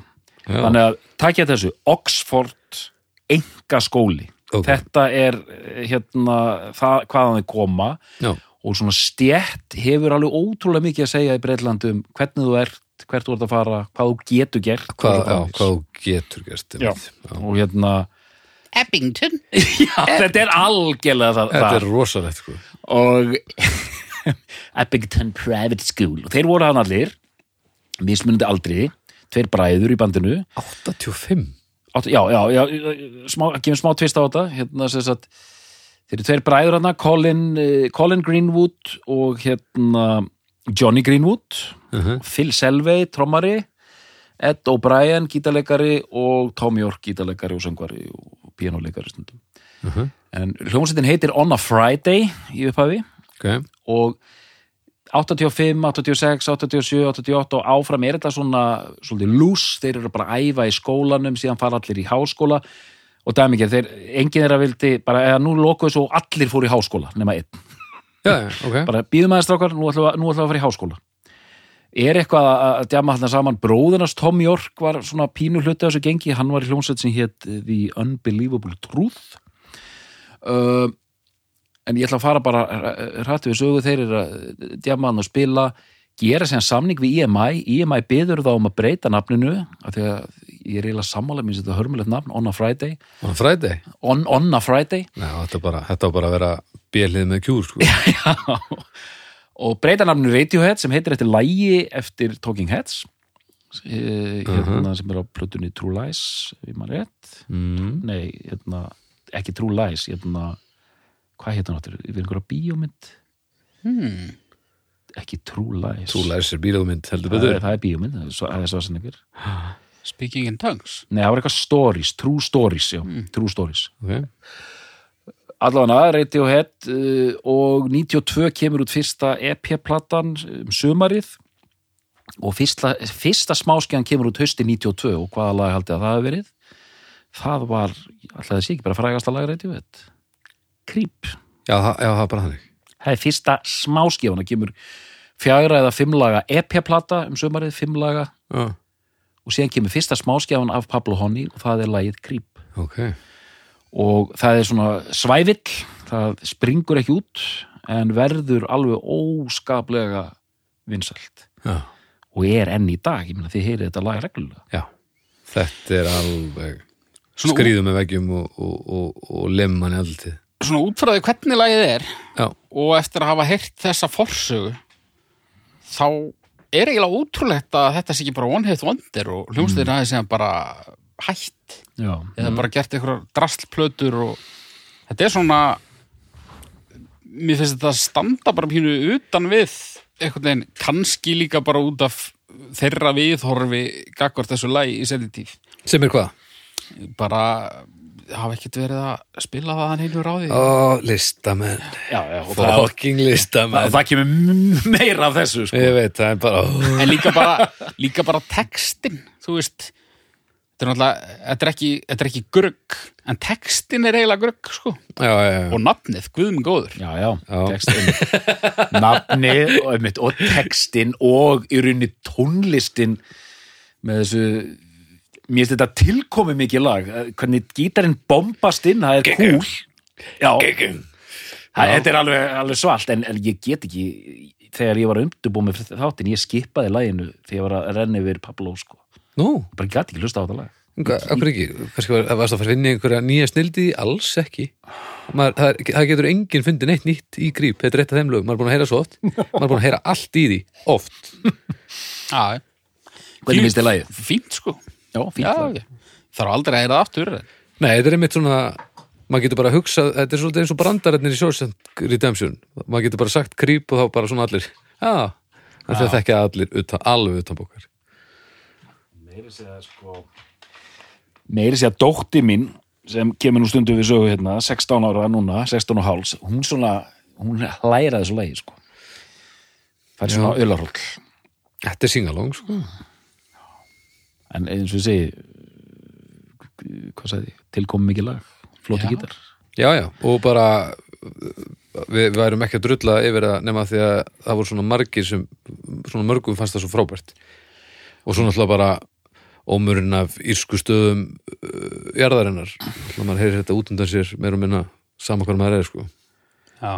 Já. 0.47 0.61
þannig 0.61 0.83
að 0.87 0.97
takja 1.19 1.47
þessu 1.51 1.73
Oxford 1.89 2.81
enga 3.33 3.81
skóli 3.83 4.29
Ok. 4.55 4.67
þetta 4.71 5.05
er 5.11 5.39
eh, 5.59 5.83
hérna 5.91 6.37
það, 6.79 7.05
hvaðan 7.13 7.39
þau 7.41 7.47
koma 7.55 7.89
Já. 8.23 8.33
og 8.65 8.79
svona 8.79 8.95
stjætt 8.97 9.77
hefur 9.85 10.15
alveg 10.17 10.37
ótrúlega 10.41 10.87
mikið 10.89 11.07
að 11.07 11.13
segja 11.15 11.37
í 11.39 11.43
Breitland 11.45 11.87
um 11.91 12.03
hvernig 12.17 12.47
þú 12.49 12.57
ert, 12.63 12.81
hvert 13.11 13.27
þú 13.29 13.37
ert 13.37 13.47
að 13.47 13.53
fara 13.55 13.81
hvað 13.93 14.11
þú 14.13 14.29
getur 14.33 14.65
gert 14.65 14.91
já, 14.91 14.99
framvegis. 15.05 15.57
hvað 15.59 15.73
þú 15.73 16.05
getur 16.05 16.47
gerst. 16.49 16.79
Já. 16.81 16.93
og 17.41 17.57
hérna 17.59 17.95
Ebbington 18.75 19.37
já, 19.87 19.99
þetta 20.19 20.41
er 20.47 20.51
algjörlega 20.51 21.35
það, 21.37 21.53
Þetta 21.55 21.75
er 21.79 21.85
rosalegt, 21.91 22.41
sko. 22.43 22.55
og 22.91 23.37
Abington 24.83 25.31
Private 25.37 25.85
School 25.85 26.25
og 26.25 26.33
þeir 26.35 26.49
voru 26.49 26.67
hann 26.67 26.81
allir 26.81 27.13
mismunandi 28.03 28.47
aldri, 28.49 28.87
tveir 29.31 29.47
bræður 29.55 29.93
í 29.95 29.99
bandinu 30.01 30.39
85. 30.59 31.45
Átt, 31.95 32.07
já, 32.11 32.21
já, 32.31 32.41
já, 32.51 32.65
smá, 33.31 33.53
gefum 33.63 33.79
smá 33.79 33.95
tvist 33.95 34.19
á 34.19 34.23
þetta. 34.27 34.49
Hérna 34.51 34.89
sem 34.91 35.05
sagt 35.07 35.29
þeir 36.11 36.19
eru 36.19 36.27
tveir 36.27 36.43
bræður 36.47 36.79
hana, 36.79 36.95
Colin, 36.95 37.45
eh, 37.57 37.89
Colin 37.95 38.23
Greenwood 38.23 38.97
og 39.07 39.39
hérna 39.45 40.27
Johnny 40.69 41.03
Greenwood. 41.03 41.47
Uh 41.95 42.19
Phil 42.23 42.53
Selvey, 42.53 43.07
trommari. 43.07 43.63
Ed 44.43 44.67
O'Brien, 44.67 45.29
gítarleikari 45.31 46.03
og 46.11 46.57
Tom 46.59 46.79
York, 46.79 46.99
gítarleikari 47.07 47.55
og 47.55 47.63
söngvari 47.63 48.11
og 48.11 48.53
píanuleikari 48.59 49.09
stundum. 49.09 49.39
-huh. 49.85 50.09
en 50.33 50.55
hljómsveitin 50.61 51.09
heitir 51.09 51.33
On 51.35 51.53
a 51.53 51.59
Friday 51.61 52.29
í 52.55 52.69
upphafi. 52.69 53.03
Ok. 53.35 53.65
og 53.87 54.17
85, 55.15 55.79
86, 55.85 56.49
87, 56.51 57.05
88 57.13 57.61
og 57.61 57.69
áfram 57.77 58.05
er 58.09 58.19
þetta 58.19 58.33
svona 58.35 58.65
svolítið 59.05 59.37
lús, 59.39 59.67
þeir 59.83 60.01
eru 60.01 60.11
bara 60.15 60.27
að 60.35 60.49
æfa 60.51 60.67
í 60.67 60.75
skólanum 60.75 61.39
síðan 61.39 61.61
fara 61.61 61.79
allir 61.79 62.03
í 62.03 62.07
háskóla. 62.09 62.59
Og 63.25 63.33
dæmikið, 63.39 63.71
þeir, 63.73 63.87
enginn 64.21 64.43
þeirra 64.45 64.61
vildi 64.61 64.91
bara, 65.01 65.23
eða 65.31 65.41
nú 65.41 65.55
lokuðu 65.57 65.95
svo 65.95 66.03
og 66.09 66.17
allir 66.19 66.51
fóru 66.51 66.69
í 66.69 66.73
háskóla 66.73 67.13
nema 67.17 67.39
einn, 67.39 67.63
Já, 68.25 68.35
já, 68.43 68.49
ok. 68.69 68.77
bara 68.89 69.05
býðum 69.07 69.33
aðeins 69.37 69.49
strákar 69.49 69.73
nú 69.77 69.89
ætlum 69.89 70.27
við, 70.27 70.41
að 70.43 70.51
fara 70.51 70.61
í 70.61 70.65
háskóla. 70.65 70.99
Er 72.05 72.19
eitthvað 72.19 72.49
að 72.51 72.73
að 72.81 72.89
djama 72.91 73.15
þarna 73.15 73.31
saman? 73.31 73.59
Bróðunars 73.63 74.17
Tom 74.19 74.41
York 74.43 74.83
var 74.83 74.99
svona 75.07 75.29
pínu 75.31 75.63
hluti 75.63 75.87
á 75.87 75.89
þessu 75.89 76.03
gengi, 76.03 76.35
hann 76.35 76.51
var 76.51 76.67
í 76.67 76.69
hljómsveit 76.69 77.01
sem 77.01 77.15
hétt 77.15 77.47
The 77.47 77.79
Unbelievable 78.01 78.75
Truth. 78.83 79.39
Uh, 80.43 80.91
en 81.87 81.97
ég 82.01 82.07
ætla 82.09 82.19
að 82.21 82.25
fara 82.27 82.41
bara 82.45 82.63
hrættu 83.27 83.51
við 83.53 83.59
sögu 83.61 83.83
þeir 83.85 84.05
eru 84.07 84.21
að 84.21 84.79
djama 84.85 85.11
hann 85.11 85.21
og 85.21 85.27
spila 85.27 85.67
gera 86.21 86.47
sem 86.47 86.61
samning 86.63 87.01
við 87.03 87.25
EMI 87.25 87.65
EMI 87.81 88.01
byður 88.09 88.43
þá 88.47 88.53
um 88.55 88.69
að 88.71 88.77
breyta 88.79 89.11
nafninu 89.11 89.55
af 89.85 89.97
því 89.97 90.05
að 90.13 90.27
ég 90.65 90.79
er 90.81 90.87
eiginlega 90.89 91.09
sammála 91.11 91.43
minnst 91.45 91.61
þetta 91.65 91.77
hörmulegt 91.77 92.09
nafn, 92.09 92.31
On 92.33 92.47
a 92.49 92.53
Friday 92.57 92.95
On 93.23 93.33
a 93.33 93.37
Friday. 93.37 93.81
On, 94.01 94.23
on 94.31 94.47
a 94.55 94.61
Friday 94.65 95.03
Já, 95.19 95.27
þetta, 95.43 95.59
er 95.59 95.65
bara, 95.67 95.83
þetta 95.91 96.09
var 96.09 96.15
bara 96.21 96.31
að 96.31 96.37
vera 96.39 96.53
bjellið 96.95 97.27
með 97.33 97.43
kjúr, 97.49 97.67
sko. 97.69 97.83
Já. 98.15 98.33
og 99.65 99.77
breyta 99.83 100.07
nafninu 100.09 100.33
Radiohead 100.35 100.81
sem 100.83 100.95
heitir 100.95 101.15
eftir 101.19 101.29
lægi 101.31 101.83
eftir 101.95 102.39
Talking 102.43 102.71
Heads 102.73 103.03
eh, 103.85 104.41
hérna 104.47 104.95
sem 104.97 105.11
er 105.13 105.21
á 105.21 105.25
plötunni 105.27 105.73
True 105.75 105.95
Lies 105.99 106.23
ég 106.67 106.79
maður 106.79 107.01
rétt 107.03 107.11
Mm. 107.51 107.99
nei, 108.09 108.31
hérna, 108.47 108.87
ekki 109.37 109.53
True 109.53 109.75
Lies 109.77 110.07
hérna, 110.09 110.55
hvað 111.41 111.61
hann 111.61 111.79
áttur 111.79 111.97
við 112.05 112.21
einhverja 112.23 112.47
bíómynd? 112.53 113.13
Hmm. 113.85 114.31
ekki 115.15 115.39
True 115.47 115.79
Lies. 115.79 116.11
Þú 116.11 116.25
lærir 116.27 116.43
sér 116.49 116.59
bílóðmynd, 116.65 117.07
heldur 117.13 117.31
það, 117.31 117.35
betur. 117.39 117.55
er- 117.55 117.61
það 117.63 117.73
er 117.77 117.83
bíómynd, 117.85 118.15
það 118.19 118.27
er 118.27 118.37
svo- 118.39 118.53
er 118.53 118.67
svo 118.73 118.81
sem 118.83 118.97
ykkur 118.97 119.19
Speaking 120.05 120.47
in 120.47 120.59
tongues. 120.59 121.07
Nei, 121.11 121.23
það 121.23 121.31
var 121.31 121.39
eitthvað 121.41 121.55
Stories, 121.57 122.13
True 122.13 122.41
Stories 122.41 122.89
já, 122.93 123.01
True 123.33 123.49
Stories. 123.49 123.89
Ok. 124.05 124.27
allavega 125.65 126.11
Radiohead 126.13 126.89
uh, 126.93 127.33
og 127.49 127.87
92 127.89 128.51
kemur 128.53 128.83
út 128.85 128.93
fyrsta 128.93 129.37
EP-platan 129.41 130.35
um 130.37 130.71
sumarið. 130.75 131.31
Og 132.43 132.53
fyrsta, 132.57 132.95
fyrsta 133.07 133.55
smáskjan 133.57 134.05
kemur 134.05 134.29
út 134.33 134.39
hausti 134.43 134.65
92 134.65 135.15
og 135.15 135.31
hvaða 135.33 135.57
lag 135.57 135.73
haldið 135.77 135.95
að 135.97 136.05
það 136.05 136.15
hefur 136.15 136.27
verið? 136.29 136.51
Það 137.35 137.67
var, 137.69 137.91
alltaf 138.35 138.53
þessi 138.59 138.75
ekki 138.77 138.83
bara 138.87 138.95
frægasta 138.99 139.33
lag 139.35 139.49
Radiohead 139.49 140.05
Creep, 140.91 141.27
Já, 141.69 141.77
já, 141.81 142.11
það 142.13 142.23
er 142.25 142.31
bara 142.35 142.45
þannig. 142.47 142.65
það 143.05 143.13
er 143.15 143.21
fyrsta 143.23 143.59
smáskjafan 143.65 144.41
það 144.43 144.49
kemur 144.53 144.73
fjagra 145.45 145.79
eða 145.83 145.93
fimmlaga 145.97 146.43
EP-plata 146.49 147.23
um 147.29 147.37
sumarið, 147.41 147.75
fimmlaga 147.77 148.27
Já, 148.53 148.65
og 149.45 149.53
síðan 149.57 149.73
kemur 149.75 149.93
fyrsta 149.93 150.17
smáskjafan 150.21 150.73
af 150.73 150.89
Pablo 150.89 151.17
Honey 151.21 151.49
og 151.53 151.61
það 151.63 151.85
er 151.87 151.93
lagið 151.95 152.21
Creep 152.25 152.63
ok. 152.81 152.99
og 154.05 154.33
það 154.41 154.61
er 154.61 154.69
svona 154.71 154.89
svævill 155.15 155.77
það 156.09 156.37
springur 156.47 157.01
ekki 157.01 157.17
út 157.19 157.45
en 157.93 158.15
verður 158.17 158.65
alveg 158.73 159.03
óskaplega 159.05 160.27
vinsælt 160.89 161.49
Já, 161.65 161.81
og 162.37 162.45
er 162.49 162.69
enn 162.75 162.89
í 162.93 162.97
dag, 163.01 163.25
ég 163.29 163.37
meina 163.37 163.49
þið 163.53 163.67
heyrið 163.71 163.89
þetta 163.89 164.03
lag 164.05 164.21
reglulega 164.25 164.65
já. 164.75 164.83
Þetta 165.55 165.95
er 166.01 166.09
alveg 166.11 166.81
skrýðum 167.39 167.87
með 167.89 167.97
veggjum 168.01 168.31
og, 168.37 168.49
og, 168.59 168.75
og, 168.97 169.29
og 169.31 169.45
lemman 169.55 169.95
alltið. 169.97 170.35
Svona 170.65 170.83
útfræði 170.89 171.23
hvernig 171.27 171.61
lagið 171.61 171.85
er 171.87 172.07
Já, 172.35 172.47
og 172.51 172.91
eftir 172.99 173.25
að 173.25 173.31
hafa 173.33 173.47
heyrt 173.49 173.75
þessa 173.85 174.11
forsögu 174.11 174.73
þá 175.95 176.07
er 176.75 176.91
eiginlega 176.91 177.21
ótrúlegt 177.21 177.79
að 177.79 177.97
þetta 177.99 178.17
sé 178.17 178.25
ekki 178.25 178.37
bara 178.37 178.51
one 178.59 178.69
hit 178.69 178.85
wonder 178.87 179.33
og 179.37 179.51
hljómsveitir 179.55 179.87
mm. 179.89 179.95
aðeins 179.95 180.15
sem 180.15 180.31
bara 180.31 180.51
hætt 181.25 181.81
Já, 182.01 182.15
eða 182.37 182.55
bara 182.57 182.71
gert 182.75 182.95
eitthvað 182.95 183.27
drastlplötur 183.37 184.21
og 184.27 184.47
þetta 185.11 185.27
er 185.27 185.35
svona 185.35 185.59
mér 187.35 187.59
finnst 187.61 187.77
þetta 187.77 187.91
að 187.93 188.01
standa 188.01 188.55
bara 188.55 188.71
pínu 188.71 188.95
utan 189.17 189.51
við 189.51 189.75
einhvern 190.23 190.47
veginn 190.47 190.65
kannski 190.79 191.35
líka 191.39 191.63
bara 191.65 191.83
út 191.83 192.03
af 192.07 192.31
þeirra 192.79 193.15
viðhorfi 193.17 193.85
gagvart 194.19 194.53
þessu 194.53 194.71
lagi 194.71 195.01
í 195.03 195.31
tíð 195.35 195.55
sem 195.85 196.03
er 196.07 196.13
hvað? 196.13 196.33
bara 197.19 197.43
hafa 198.33 198.55
ekkert 198.57 198.79
verið 198.81 199.01
að 199.05 199.43
spila 199.45 199.75
það 199.79 199.91
hann 199.93 200.03
heilur 200.05 200.29
á 200.31 200.35
því 200.39 200.49
Ó, 200.55 200.63
listamenn. 201.11 201.83
já, 202.11 202.21
já 202.35 202.41
og 202.45 202.55
það, 202.57 202.77
Fucking 202.85 203.21
listamenn. 203.25 203.91
það 203.95 204.07
kemur 204.13 204.89
meira 204.95 205.27
af 205.29 205.37
þessu 205.41 205.67
sko. 205.69 205.83
Ég 205.83 205.93
veit, 205.99 206.15
það 206.17 206.31
er 206.33 206.41
bara... 206.47 206.63
en 207.05 207.11
líka 207.13 207.35
bara, 207.37 207.69
líka 208.01 208.25
bara 208.27 208.41
textin 208.51 209.21
þú 209.45 209.59
veist 209.59 209.91
þetta 210.75 210.85
er 210.85 210.91
náttúrulega, 210.91 211.35
þetta 211.49 211.65
er 211.67 211.71
ekki, 211.71 211.91
þetta 212.11 212.25
er 212.25 212.31
ekki 212.33 212.45
grugg 212.59 212.97
en 213.31 213.39
textin 213.41 214.09
er 214.11 214.17
eiginlega 214.19 214.43
grugg 214.43 214.71
sko. 214.75 214.93
Já, 215.15 215.31
já, 215.31 215.51
já. 215.55 215.69
og 215.73 215.83
nafnið, 215.85 216.27
guðum 216.35 216.63
góður 216.67 216.97
Já, 216.99 217.11
já, 217.23 217.29
Já. 217.47 217.61
textin 217.71 218.49
nafni 219.05 219.53
og, 219.85 220.09
og 220.27 220.41
textin 220.57 221.15
og 221.23 221.69
í 221.71 221.79
rauninni 221.85 222.11
tónlistin 222.27 223.19
með 224.05 224.25
þessu 224.25 224.43
mér 225.49 225.65
finnst 225.65 225.75
þetta 225.75 225.89
tilkomi 226.01 226.55
mikið 226.63 226.85
lag 226.85 227.09
hvernig 227.37 227.67
gítarinn 227.77 228.17
bombast 228.31 228.87
inn 228.91 229.05
það 229.05 229.21
er 229.21 229.31
cool 229.37 229.67
já, 230.41 230.53
það, 231.75 231.91
þetta 231.95 232.13
er 232.13 232.21
alveg, 232.21 232.45
alveg 232.63 232.81
svalt 232.81 233.11
en, 233.15 233.25
en 233.29 233.41
ég 233.45 233.59
get 233.65 233.85
ekki 233.89 234.07
þegar 234.75 234.99
ég 235.03 235.11
var 235.11 235.21
að 235.21 235.27
undirbúið 235.29 235.67
með 235.69 235.83
þáttin 236.01 236.31
ég 236.33 236.41
skipaði 236.43 236.95
laginu 236.95 237.29
þegar 237.47 237.59
ég 237.59 237.67
var 237.69 237.77
að 237.81 237.91
renna 238.01 238.23
yfir 238.23 238.41
Pablo 238.43 238.73
sko. 238.79 238.97
Nú, 239.39 239.51
bara 239.79 239.91
gæti 239.91 240.15
ekki 240.17 240.23
hlusta 240.25 240.43
á 240.43 240.45
þetta 240.47 240.57
lag 240.63 240.73
hvað, 240.95 241.25
akkur 241.35 241.51
ekki? 241.51 241.67
Kannski 241.95 242.13
var, 242.15 242.27
varst 242.39 242.55
að 242.55 242.61
fara 242.61 242.69
að 242.69 242.73
finna 242.75 242.91
einhverja 242.95 243.21
nýja 243.27 243.47
snildi? 243.51 243.85
Alls 243.99 244.29
ekki. 244.39 244.67
Maður, 245.35 245.57
það, 245.59 245.71
er- 245.73 245.89
það 245.97 246.09
getur 246.11 246.29
enginn 246.31 246.67
fundið 246.67 246.91
neitt 246.93 247.07
nýtt 247.09 247.39
í 247.43 247.49
gríp. 247.57 247.81
Þetta 247.83 247.99
er 247.99 248.03
eitt 248.05 248.13
af 248.15 248.21
þeim 248.21 248.31
lögum. 248.31 248.47
Maður 248.47 248.55
er 248.55 248.61
búin 248.63 248.71
að 248.71 248.77
heyra 248.77 248.87
svo 248.91 249.01
oft. 249.03 249.17
Maður 249.25 249.65
er 249.67 249.73
búin 249.73 249.81
að 249.81 249.87
heyra 249.89 249.99
allt 250.13 250.39
í 250.39 250.45
því. 250.53 250.59
Oft. 250.95 251.33
Já, 252.31 252.45
hvernig 253.43 253.67
finnst 253.67 253.81
þið 253.81 253.89
lagið? 253.89 254.13
fínt 254.31 254.59
sko 254.61 254.77
Já, 255.15 255.23
fínt 255.35 255.47
lag. 255.47 255.79
þarf 256.35 256.57
aldrei 256.57 256.77
að 256.79 256.83
heyra 256.83 256.99
það 256.99 257.07
aftur 257.07 257.33
Nei, 257.83 257.91
þetta 257.91 258.11
er 258.11 258.17
einmitt 258.17 258.37
svona 258.37 258.59
maður 259.31 259.47
getur 259.47 259.61
bara 259.61 259.73
hugsað, 259.75 260.11
þetta 260.19 260.37
er 260.37 260.43
svolítið 260.43 260.63
eins 260.63 260.73
og 260.75 260.79
brandararnir 260.81 261.35
í 261.35 261.39
Shawshank 261.39 262.03
Redemption. 262.05 262.55
Maður 262.85 263.07
getur 263.09 263.23
bara 263.25 263.33
sagt 263.35 263.57
creep 263.59 263.95
og 263.95 264.01
þá 264.01 264.13
bara 264.15 264.31
svona 264.31 264.47
allir 264.47 264.69
já, 264.69 265.33
það 265.87 265.91
fyrir 265.91 266.07
að 266.07 266.15
þekkja 266.15 266.41
allir 266.45 266.79
utan, 266.83 267.05
alveg 267.15 267.41
utan 267.43 267.59
bókar. 267.59 267.89
Meiri 269.25 269.55
segja 269.55 269.81
sko 269.85 270.21
meiri 271.51 271.81
segja 271.81 271.95
dótti 272.05 272.45
mín 272.45 272.69
sem 273.11 273.33
kemur 273.41 273.65
nú 273.65 273.69
stundu 273.69 273.97
við 273.99 274.09
sögu 274.09 274.31
hérna 274.31 274.57
16 274.65 275.09
ára 275.11 275.27
núna, 275.29 275.65
16 275.69 276.01
og 276.01 276.07
háls 276.07 276.37
hún 276.41 276.63
svona, 276.65 276.95
hún 277.41 277.61
hlæra 277.61 278.23
þessu 278.23 278.39
lagi 278.39 278.61
sko. 278.61 278.77
Það 280.15 280.29
er 280.29 280.37
svona 280.39 280.55
ölarhóll 280.63 280.95
Þetta 281.85 282.07
er 282.07 282.13
singalong, 282.13 282.55
sko 282.57 282.79
en 284.55 284.69
eins 284.71 284.93
og 284.93 285.01
ég 285.01 285.07
segi 285.09 285.27
hvað 287.17 287.31
sagði, 287.31 287.55
tilkomi 287.75 288.11
mikið 288.11 288.29
lag 288.29 288.53
flóti 288.85 289.09
gítar. 289.09 289.33
Já, 289.79 289.89
já, 289.97 290.07
og 290.23 290.41
bara 290.45 290.67
við 292.11 292.37
værum 292.37 292.63
ekki 292.67 292.79
að 292.79 292.87
drulla 292.89 293.17
yfir 293.25 293.47
það 293.49 293.67
nema 293.67 293.87
því 293.89 294.03
að 294.03 294.15
það 294.45 294.59
voru 294.59 294.71
svona 294.71 294.87
margir 294.87 295.27
sem 295.27 295.45
svona 296.11 296.27
mörgum 296.29 296.59
fannst 296.59 296.77
það 296.77 296.85
svo 296.85 296.93
frábært. 296.93 297.35
Og 298.25 298.37
svo 298.37 298.45
náttúrulega 298.45 298.73
bara 298.75 298.91
ómurinn 299.65 300.13
af 300.17 300.37
írsku 300.43 300.79
stöðum 300.81 301.25
uh, 301.57 302.13
jarðarinnar, 302.19 302.75
þannig 302.77 303.19
að 303.23 303.29
maður 303.31 303.43
heyrir 303.43 303.59
þetta 303.63 303.77
út 303.79 303.93
undan 303.95 304.11
sér 304.11 304.33
meir 304.41 304.57
og 304.57 304.61
minna 304.61 304.83
sama 305.21 305.47
hvað 305.47 305.61
maður 305.61 305.79
er 305.79 305.89
sko. 305.89 306.07
Já. 306.83 306.95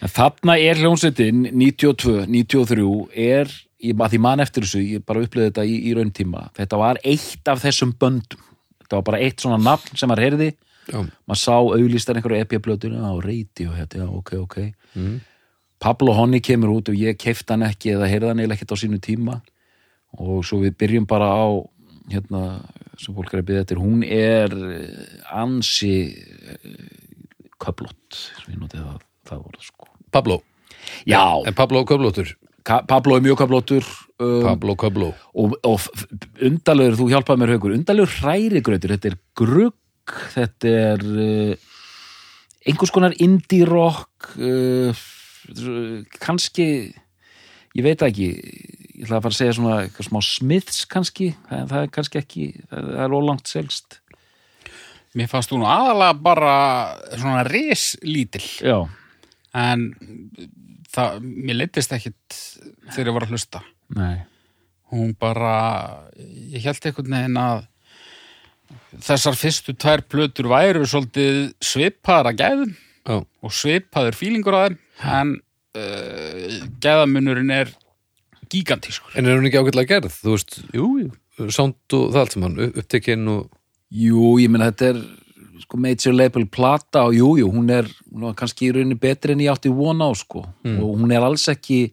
En 0.00 0.12
þarna 0.14 0.56
er 0.62 0.80
hljómsveitin 0.80 1.42
92, 1.50 2.22
93 2.30 2.86
er, 3.20 3.52
ég 3.80 3.96
maður 3.96 4.14
því 4.14 4.20
man 4.26 4.42
eftir 4.44 4.66
þessu 4.66 4.82
ég 4.84 5.04
bara 5.06 5.22
upplöði 5.24 5.50
þetta 5.50 5.64
í, 5.68 5.76
í 5.88 5.94
rauntíma 5.96 6.46
þetta 6.56 6.80
var 6.80 7.00
eitt 7.06 7.50
af 7.50 7.62
þessum 7.64 7.94
böndum. 8.00 8.44
Þetta 8.82 8.98
var 8.98 9.06
bara 9.06 9.22
eitt 9.24 9.42
svona 9.42 9.60
nafn 9.62 9.98
sem 9.98 10.10
maður 10.10 10.26
heyrði. 10.26 10.50
Maður 10.90 11.40
sá 11.40 11.54
auðlistar 11.54 12.18
einhverju 12.18 12.44
epjablötuna 12.44 13.12
á 13.12 13.14
reyti 13.22 13.68
og 13.70 13.76
hérna, 13.78 14.02
já, 14.02 14.08
ok, 14.20 14.32
ok. 14.40 14.56
Mm. 14.98 15.18
Pablo 15.80 16.14
Honey 16.18 16.42
kemur 16.44 16.74
út 16.74 16.90
og 16.90 16.98
ég 16.98 17.18
keift 17.20 17.48
hann 17.52 17.64
ekki 17.64 17.94
eða 17.94 18.08
heyrði 18.10 18.32
hann 18.32 18.42
ekkert 18.48 18.74
á 18.74 18.82
sínu 18.82 18.98
tíma. 19.02 19.38
Og 20.18 20.42
svo 20.44 20.58
við 20.64 20.74
byrjum 20.80 21.06
bara 21.08 21.30
á 21.30 21.46
hérna, 22.10 22.42
sem 22.98 23.14
fólk 23.14 23.32
er 23.32 23.44
að 23.44 23.48
byrja 23.52 23.64
eftir 23.64 23.80
hún 23.80 24.02
er 24.02 24.50
eh, 24.50 25.30
ansi 25.30 25.94
köflott 27.60 28.18
ég 28.48 28.58
notið 28.58 28.82
það, 28.82 29.04
það 29.30 29.44
voru 29.46 29.64
sko. 29.64 29.88
Pablo, 30.10 30.40
Já, 31.06 31.42
en 31.46 31.54
Pablo 31.54 31.84
Köflóttur 31.84 32.34
Pablo 32.64 33.16
er 33.16 33.24
mjög 33.24 33.40
köflóttur 33.40 33.86
um, 34.20 34.42
Pablo 34.44 34.76
Köfló 34.78 35.10
og, 35.34 35.56
og 35.64 35.86
undarlegur, 36.44 36.98
þú 36.98 37.10
hjálpaði 37.12 37.42
mér 37.42 37.54
haugur 37.56 37.76
undarlegur 37.76 38.16
hrærigrautur, 38.20 38.96
þetta 38.96 39.12
er 39.12 39.18
grugg 39.38 40.16
þetta 40.34 40.74
er 40.94 41.06
uh, 41.06 41.68
einhvers 42.68 42.92
konar 42.94 43.16
indie 43.22 43.68
rock 43.68 44.32
uh, 44.36 45.06
kannski 46.20 46.66
ég 47.76 47.86
veit 47.86 48.02
ekki 48.04 48.30
ég 49.00 49.06
ætla 49.06 49.16
að 49.18 49.24
fara 49.24 49.32
að 49.32 49.38
segja 49.38 49.56
svona 49.56 49.76
eitthvað 49.84 50.08
smá 50.10 50.20
Smiths 50.26 50.86
kannski, 50.90 51.30
það, 51.48 51.66
það 51.72 51.84
er 51.84 51.92
kannski 51.96 52.20
ekki 52.20 52.46
það, 52.68 52.88
það 52.90 53.04
er 53.06 53.16
ólangt 53.16 53.50
selst. 53.50 54.00
Mér 55.16 55.30
fannst 55.30 55.54
hún 55.54 55.64
aðalega 55.66 56.16
bara 56.22 56.56
svona 57.16 57.44
rislítil. 57.48 58.44
Já, 58.60 58.76
en 59.56 59.86
það, 60.94 61.20
mér 61.22 61.58
leittist 61.60 61.92
ekkit 61.96 62.38
þegar 62.90 63.10
ég 63.10 63.16
var 63.18 63.26
að 63.28 63.34
hlusta. 63.36 63.62
nei 63.96 64.18
Hún 64.90 65.12
bara, 65.14 65.50
ég 66.50 66.64
held 66.66 66.86
einhvern 66.88 67.12
veginn 67.14 67.36
að 67.38 67.60
þessar 69.06 69.36
fyrstu 69.38 69.74
tvær 69.78 70.02
plötur 70.10 70.48
væru 70.50 70.82
svolítið 70.88 71.36
svipaðar 71.62 72.32
að 72.32 72.40
gæðum 72.40 72.72
Já, 73.06 73.16
og 73.46 73.54
svipaður 73.54 74.18
fílingur 74.18 74.56
á 74.58 74.60
þeim 74.66 74.76
en 75.14 75.30
uh, 75.78 76.58
gæðamunurinn 76.82 77.54
er 77.54 77.70
gigantískur. 78.50 79.14
en 79.14 79.26
er 79.30 79.38
hún 79.38 79.46
ekki 79.48 79.62
ágætlega 79.62 79.94
gerð, 80.00 80.18
þú 80.24 80.34
veist 80.34 80.58
Jú, 80.74 80.88
jú. 81.04 81.48
sánd 81.54 81.96
og 81.96 82.10
það 82.10 82.20
allt 82.24 82.34
saman, 82.36 82.58
upptekinn 82.74 83.30
og 83.30 83.46
Jú, 83.90 84.36
ég 84.42 84.50
meina 84.52 84.68
þetta 84.70 84.90
er 84.92 85.00
sko 85.64 85.80
major 85.80 86.14
label 86.16 86.46
plata 86.46 87.04
og 87.08 87.14
jú, 87.16 87.34
jú, 87.40 87.50
hún 87.52 87.70
er, 87.74 87.88
var 88.12 88.34
kannski 88.38 88.68
í 88.68 88.72
rauninni 88.76 88.98
betri 89.00 89.36
en 89.36 89.44
ég 89.44 89.52
átti 89.52 89.72
von 89.74 90.00
á 90.02 90.10
sko. 90.16 90.44
Og 90.66 90.96
hún 91.00 91.12
er 91.14 91.24
alls 91.26 91.48
ekki 91.52 91.90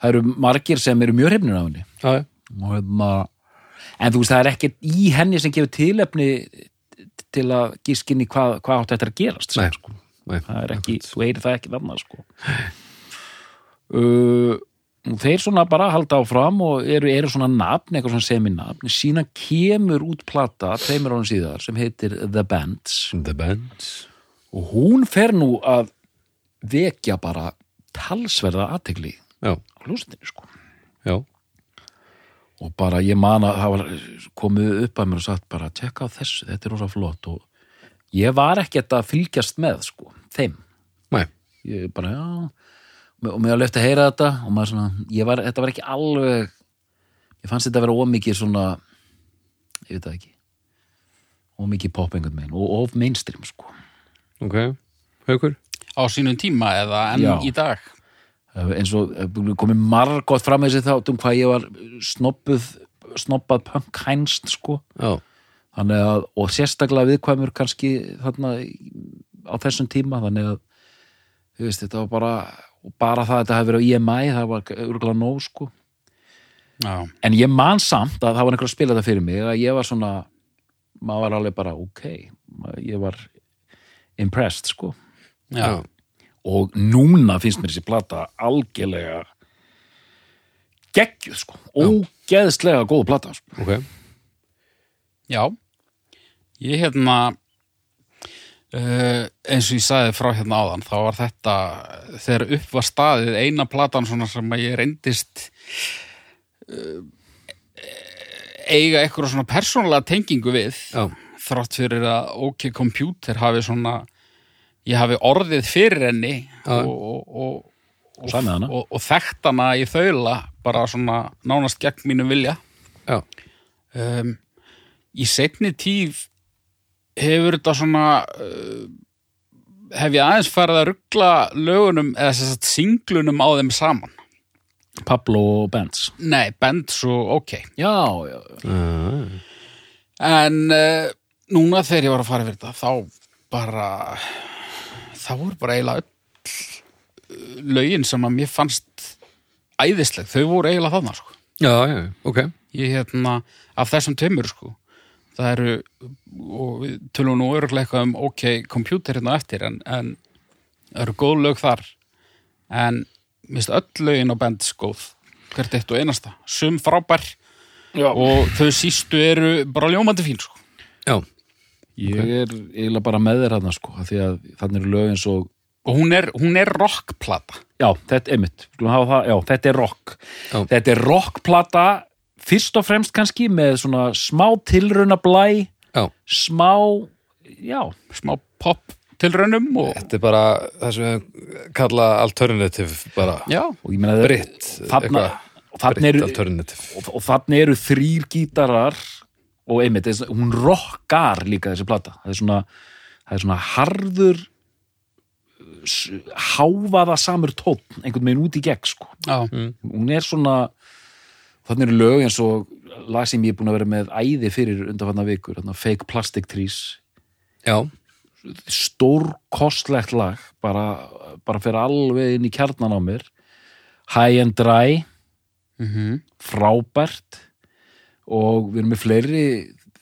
það 0.00 0.10
eru 0.10 0.22
margir 0.46 0.80
sem 0.82 1.02
eru 1.02 1.16
mjög 1.16 1.32
hrifnir 1.32 1.56
af 1.58 1.68
henni. 1.68 1.84
Já, 2.02 2.24
og 2.60 2.76
hérna 2.76 3.10
en 3.98 4.14
þú 4.14 4.22
veist 4.22 4.32
það 4.32 4.42
er 4.42 4.50
ekkert 4.52 4.76
í 4.84 5.10
henni 5.14 5.40
sem 5.42 5.54
gefur 5.54 5.72
tilefni 5.74 6.28
til 7.34 7.48
að 7.54 7.76
gískinni 7.86 8.26
hvað, 8.30 8.58
hvað 8.64 8.82
átt 8.82 8.94
þetta 8.94 9.10
að 9.10 9.16
gerast 9.20 9.56
Nei. 9.58 9.70
sko. 9.74 9.94
nei, 10.30 10.38
það 10.44 10.60
er 10.60 10.74
ekki, 10.76 10.96
þú 11.04 11.24
heyrir 11.24 11.42
það 11.44 11.56
ekki 11.58 11.72
þarna 11.74 11.96
sko. 12.00 12.24
Uh, 13.94 14.54
og 15.04 15.18
þeir 15.20 15.42
svona 15.42 15.66
bara 15.68 15.90
halda 15.92 16.20
áfram 16.22 16.62
og 16.64 16.86
eru, 16.88 17.10
eru 17.12 17.28
svona 17.28 17.48
nafn, 17.50 17.92
eitthvað 17.92 18.16
svona 18.16 18.28
seminafn. 18.28 18.88
Sína 18.88 19.26
kemur 19.36 20.04
út 20.06 20.24
plata 20.28 20.74
tveimur 20.80 21.18
ánum 21.18 21.28
síðar 21.28 21.64
sem 21.64 21.76
heitir 21.76 22.16
The 22.24 22.44
Bands. 22.48 23.10
The 23.12 23.36
Bands. 23.36 23.92
Og 24.54 24.72
hún 24.72 25.04
fer 25.10 25.34
nú 25.36 25.58
að 25.60 25.92
vekja 26.64 27.18
bara 27.20 27.50
talsverða 27.94 28.70
aðtegli 28.78 29.12
á 29.44 29.52
hlustinu 29.84 30.24
sko. 30.24 30.48
Já, 31.04 31.18
og 32.64 32.72
bara 32.78 33.02
ég 33.04 33.18
man 33.18 33.44
að 33.44 33.64
var 33.74 33.88
komið 34.38 34.84
upp 34.86 35.00
að 35.00 35.10
mér 35.10 35.20
og 35.20 35.26
sagt 35.26 35.48
bara 35.52 35.72
tjekka 35.74 36.08
á 36.08 36.14
þessu, 36.16 36.46
þetta 36.48 36.68
er 36.68 36.74
rosa 36.74 36.88
flott. 36.88 37.28
Og 37.28 37.42
ég 38.16 38.34
var 38.36 38.62
ekkert 38.62 38.94
að 38.96 39.10
fylgjast 39.10 39.60
með 39.60 39.84
sko, 39.90 40.14
þeim. 40.32 40.56
Nei. 41.12 41.26
Ég 41.64 41.92
bara, 41.96 42.12
já 42.12 42.63
og 43.30 43.40
mér 43.40 43.54
var 43.54 43.62
löft 43.62 43.78
að 43.80 43.86
heyra 43.88 44.10
þetta 44.10 44.30
og 44.44 44.52
maður 44.54 44.72
svona, 44.72 45.06
ég 45.14 45.28
var, 45.28 45.42
þetta 45.46 45.64
var 45.64 45.72
ekki 45.72 45.88
alveg 45.94 46.44
ég 47.44 47.50
fannst 47.50 47.68
þetta 47.68 47.80
að 47.80 47.86
vera 47.86 47.98
ómikið 48.04 48.38
svona 48.40 48.64
ég 49.88 49.96
veit 49.96 50.06
það 50.06 50.16
ekki 50.18 50.32
ómikið 51.60 51.92
pop 51.94 52.14
einhvern 52.16 52.34
meginn 52.36 52.54
og 52.54 52.72
of 52.80 52.94
mainstream 52.98 53.44
sko. 53.46 53.68
Ok, 54.42 54.56
haukur? 55.28 55.54
Á 55.94 56.02
sínum 56.10 56.38
tíma 56.38 56.72
eða 56.82 57.04
enn 57.14 57.26
Já. 57.26 57.34
í 57.46 57.52
dag. 57.54 57.82
eins 58.54 58.92
og 58.94 59.10
eh, 59.18 59.26
komið 59.58 59.78
margótt 59.82 60.44
fram 60.46 60.62
með 60.62 60.76
þessi 60.76 60.86
þáttum 60.86 61.16
hvað 61.18 61.38
ég 61.40 61.50
var 61.50 61.64
snobbuð 62.06 62.66
snobbað 63.18 63.64
punk 63.70 64.02
hænst 64.06 64.50
sko. 64.52 64.80
Já, 64.98 65.18
þannig 65.74 66.04
að, 66.06 66.26
og 66.38 66.52
sérstaklega 66.54 67.10
viðkvæmur 67.12 67.54
kannski 67.54 67.90
þarna 68.22 68.54
á 69.50 69.54
þessum 69.62 69.90
tíma 69.90 70.22
þannig 70.22 70.52
að 70.52 70.60
þú 71.54 71.66
veist, 71.66 71.82
þetta 71.82 72.04
var 72.04 72.12
bara 72.14 72.32
og 72.84 72.92
bara 73.00 73.24
það 73.24 73.38
að 73.38 73.42
þetta 73.44 73.58
hefði 73.58 73.70
verið 73.72 73.80
á 73.80 73.88
IMI 73.98 74.34
það 74.36 74.50
var 74.52 74.74
örgulega 74.84 75.18
nóg 75.20 75.40
sko 75.44 75.70
Já. 76.84 76.94
en 77.22 77.36
ég 77.38 77.50
man 77.50 77.80
samt 77.80 78.18
að 78.20 78.34
það 78.34 78.44
var 78.44 78.56
einhver 78.56 78.68
að 78.68 78.74
spila 78.74 78.94
þetta 78.94 79.06
fyrir 79.06 79.24
mig 79.24 79.40
að 79.42 79.60
ég 79.62 79.76
var 79.76 79.88
svona 79.88 80.12
maður 81.04 81.24
var 81.24 81.36
alveg 81.38 81.56
bara 81.56 81.74
ok 81.78 82.02
ég 82.82 83.02
var 83.02 83.18
impressed 84.20 84.70
sko 84.72 84.92
Já. 85.54 85.82
og 86.44 86.74
núna 86.76 87.38
finnst 87.42 87.62
mér 87.62 87.72
þessi 87.72 87.86
plata 87.86 88.26
algjörlega 88.36 89.22
geggjuð 90.94 91.38
sko 91.40 91.60
ógeðslega 91.74 92.84
góð 92.90 93.06
plata 93.08 93.34
sko. 93.34 93.62
ok 93.64 93.78
Já, 95.24 95.48
ég 96.60 96.82
hérna 96.82 97.32
uh, 98.74 99.24
eins 99.48 99.70
og 99.70 99.78
ég 99.78 99.84
sagði 99.86 100.14
frá 100.16 100.30
hérna 100.36 100.62
áðan 100.62 100.86
þá 100.86 100.94
var 101.06 101.18
þetta 101.18 101.56
þegar 102.26 102.46
upp 102.58 102.72
var 102.76 102.88
staðið 102.88 103.38
eina 103.40 103.68
platan 103.70 104.08
svona 104.08 104.28
sem 104.30 104.56
að 104.56 104.64
ég 104.64 104.78
reyndist 104.80 105.44
uh, 106.70 107.04
eiga 108.64 109.04
eitthvað 109.04 109.34
svona 109.34 109.48
persónulega 109.48 110.08
tengingu 110.08 110.54
við 110.54 110.80
Já, 110.94 111.06
þrátt 111.44 111.78
fyrir 111.78 112.08
að 112.08 112.34
OK 112.48 112.68
Computer 112.74 113.40
hafi 113.42 113.62
svona 113.64 114.00
ég 114.88 115.00
hafi 115.00 115.18
orðið 115.24 115.68
fyrir 115.68 116.08
henni 116.10 116.34
Já. 116.44 116.76
og, 116.82 117.28
og, 117.28 117.62
og, 118.20 118.84
og, 118.88 119.00
þekkt 119.02 119.48
hana 119.48 119.70
í 119.80 119.86
þaula 119.88 120.36
bara 120.64 120.84
svona 120.88 121.18
nánast 121.44 121.80
gegn 121.82 122.06
mínu 122.08 122.28
vilja. 122.28 122.56
Um, 123.94 124.34
í 125.14 125.26
setni 125.28 125.72
tíð 125.76 126.24
hefur 127.18 127.58
þetta 127.58 127.74
svona 127.78 128.04
uh, 128.24 128.84
hef 129.94 130.16
ég 130.16 130.24
aðeins 130.24 130.50
farið 130.52 130.80
að 130.80 130.86
ruggla 130.90 131.32
lögunum 131.54 132.12
eða 132.18 132.34
að 132.34 132.68
singlunum 132.68 133.42
á 133.42 133.48
þeim 133.58 133.72
saman? 133.74 134.14
Pablo 135.02 135.66
Benz. 135.70 136.08
Nei, 136.22 136.54
Bends 136.60 137.00
og 137.08 137.32
OK. 137.40 137.56
Já, 137.80 137.94
já, 138.30 138.38
já. 138.62 138.74
en 140.22 140.58
uh, 140.70 141.08
núna 141.54 141.82
þegar 141.86 142.06
ég 142.06 142.14
var 142.14 142.22
að 142.22 142.30
fara 142.30 142.46
fyrir 142.46 142.58
þetta 142.60 142.74
þá 142.78 143.22
bara 143.54 143.88
þá 145.18 145.30
voru 145.40 145.58
bara 145.58 145.76
eiginlega 145.78 146.04
öll 146.04 146.54
uh, 147.34 147.56
lögin 147.78 148.06
sem 148.06 148.26
að 148.26 148.36
mér 148.38 148.50
fannst 148.50 149.08
æðisleg, 149.82 150.30
þau 150.30 150.44
voru 150.52 150.70
eiginlega 150.70 151.00
þarna 151.00 151.16
sko. 151.18 151.34
já, 151.62 151.74
já, 151.90 151.98
ok. 152.22 152.44
Ég 152.74 152.90
hérna, 152.90 153.36
af 153.78 153.90
þessum 153.90 154.16
tveimur 154.18 154.48
sko, 154.50 154.72
það 155.38 155.50
eru 155.54 155.74
og 156.60 156.76
við 156.84 156.96
tölum 157.16 157.40
nú 157.40 157.50
örgulega 157.56 157.86
eitthvað 157.86 158.06
um 158.08 158.14
ok, 158.28 158.44
computer 158.70 159.18
hérna 159.18 159.34
á 159.34 159.38
eftir 159.40 159.64
en, 159.66 159.80
en 159.86 160.14
það 160.92 161.04
eru 161.06 161.16
góð 161.24 161.44
lög 161.46 161.60
þar. 161.62 161.84
En 162.74 163.04
mist 163.50 163.72
öll 163.72 164.06
lögin 164.06 164.32
á 164.32 164.36
band 164.40 164.66
góð, 164.80 165.08
hvert 165.54 165.76
eitt 165.76 165.90
og 165.92 166.00
einasta. 166.00 166.34
Sum 166.46 166.78
frábær 166.82 167.24
já. 167.94 168.10
og 168.10 168.50
þau 168.58 168.70
sístu 168.74 169.20
eru 169.20 169.54
bara 169.70 169.90
ljómandi 169.92 170.26
fín 170.26 170.40
sko. 170.42 170.58
Já, 171.04 171.18
ég 172.00 172.30
er 172.42 172.54
eiginlega 172.54 173.04
bara 173.04 173.20
með 173.22 173.44
þér 173.44 173.58
þarna 173.58 173.74
sko 173.76 173.98
af 174.00 174.08
því 174.08 174.22
að 174.24 174.38
þannig 174.62 174.80
eru 174.80 174.94
lög 174.94 175.12
eins 175.12 175.26
og 175.30 175.50
hún 175.84 176.16
er, 176.16 176.30
hún 176.40 176.56
er 176.56 176.70
rockplata. 176.72 177.60
Já, 177.82 177.90
þetta 178.08 178.32
er 178.32 178.40
mitt, 178.40 178.66
það, 178.80 179.14
já, 179.28 179.36
þetta 179.50 179.70
er 179.70 179.78
rock. 179.78 180.16
Já. 180.48 180.58
þetta 180.72 180.94
er 180.94 181.02
rockplata 181.04 181.86
fyrst 182.44 182.76
og 182.80 182.86
fremst 182.86 183.14
kannski 183.16 183.48
með 183.52 183.78
svona 183.84 184.08
smá 184.18 184.46
tilrauna 184.68 185.18
blæ 185.20 185.46
já, 185.64 186.04
smá 186.26 186.72
já, 187.60 187.80
smá 188.12 188.36
pop 188.62 188.94
tilraunum 189.20 189.68
og 189.80 189.92
Þetta 189.98 190.18
er 190.18 190.22
bara 190.22 190.44
það 190.82 190.94
sem 190.96 191.08
við 191.08 191.66
kalla 191.76 192.06
alternative 192.22 193.12
bara. 193.16 193.36
Já, 193.50 193.62
og 193.70 193.92
ég 193.94 194.00
meina 194.02 194.16
britt 194.24 194.70
þarna, 194.90 195.26
þarna 195.76 196.00
britt 196.00 196.08
eru, 196.10 196.24
alternative. 196.28 196.88
og, 196.98 197.12
og 197.14 197.24
þarna 197.24 197.60
eru 197.60 197.76
þrýr 197.78 198.26
gítarar 198.32 198.98
og 199.70 199.80
einmitt, 199.80 200.10
hún 200.28 200.50
rockar 200.52 201.46
líka 201.48 201.72
þessi 201.72 201.86
plata. 201.88 202.18
Það 202.24 202.34
er 202.34 202.40
svona, 202.40 202.58
það 203.24 203.38
er 203.38 203.44
svona 203.46 203.60
harður 203.70 204.42
hávaða 206.54 207.16
samur 207.20 207.52
tónn 207.56 208.02
einhvern 208.02 208.28
veginn 208.28 208.44
út 208.44 208.56
í 208.56 208.62
gegn 208.64 208.88
sko. 208.88 209.08
já, 209.24 209.44
hún 209.48 210.12
er 210.12 210.24
svona 210.24 210.56
þannig 211.68 211.88
eru 211.88 211.98
lög 211.98 212.24
eins 212.26 212.38
og 212.42 212.68
lag 213.10 213.28
sem 213.28 213.42
ég 213.44 213.54
er 213.54 213.58
búin 213.58 213.70
að 213.72 213.78
vera 213.78 213.90
með 213.90 214.10
æði 214.14 214.50
fyrir 214.52 214.88
undanfarnar 214.90 215.28
vikur, 215.28 215.60
Fake 215.74 216.06
Plastic 216.10 216.48
Trees. 216.50 216.98
Já, 217.64 217.84
stórkostlegt 218.68 220.12
lag 220.12 220.40
bara, 220.64 221.08
bara 221.46 221.62
fyrir 221.62 221.80
alveg 221.80 222.36
inn 222.36 222.48
í 222.48 222.52
kjarnan 222.52 222.92
á 222.92 223.00
mér. 223.00 223.24
High 224.12 224.42
and 224.42 224.54
Dry. 224.58 225.04
Mhm. 225.80 226.20
Frábært. 226.38 227.40
Og 228.28 228.70
við 228.72 228.82
erum 228.82 228.92
með 228.92 229.02
fleiri 229.04 229.46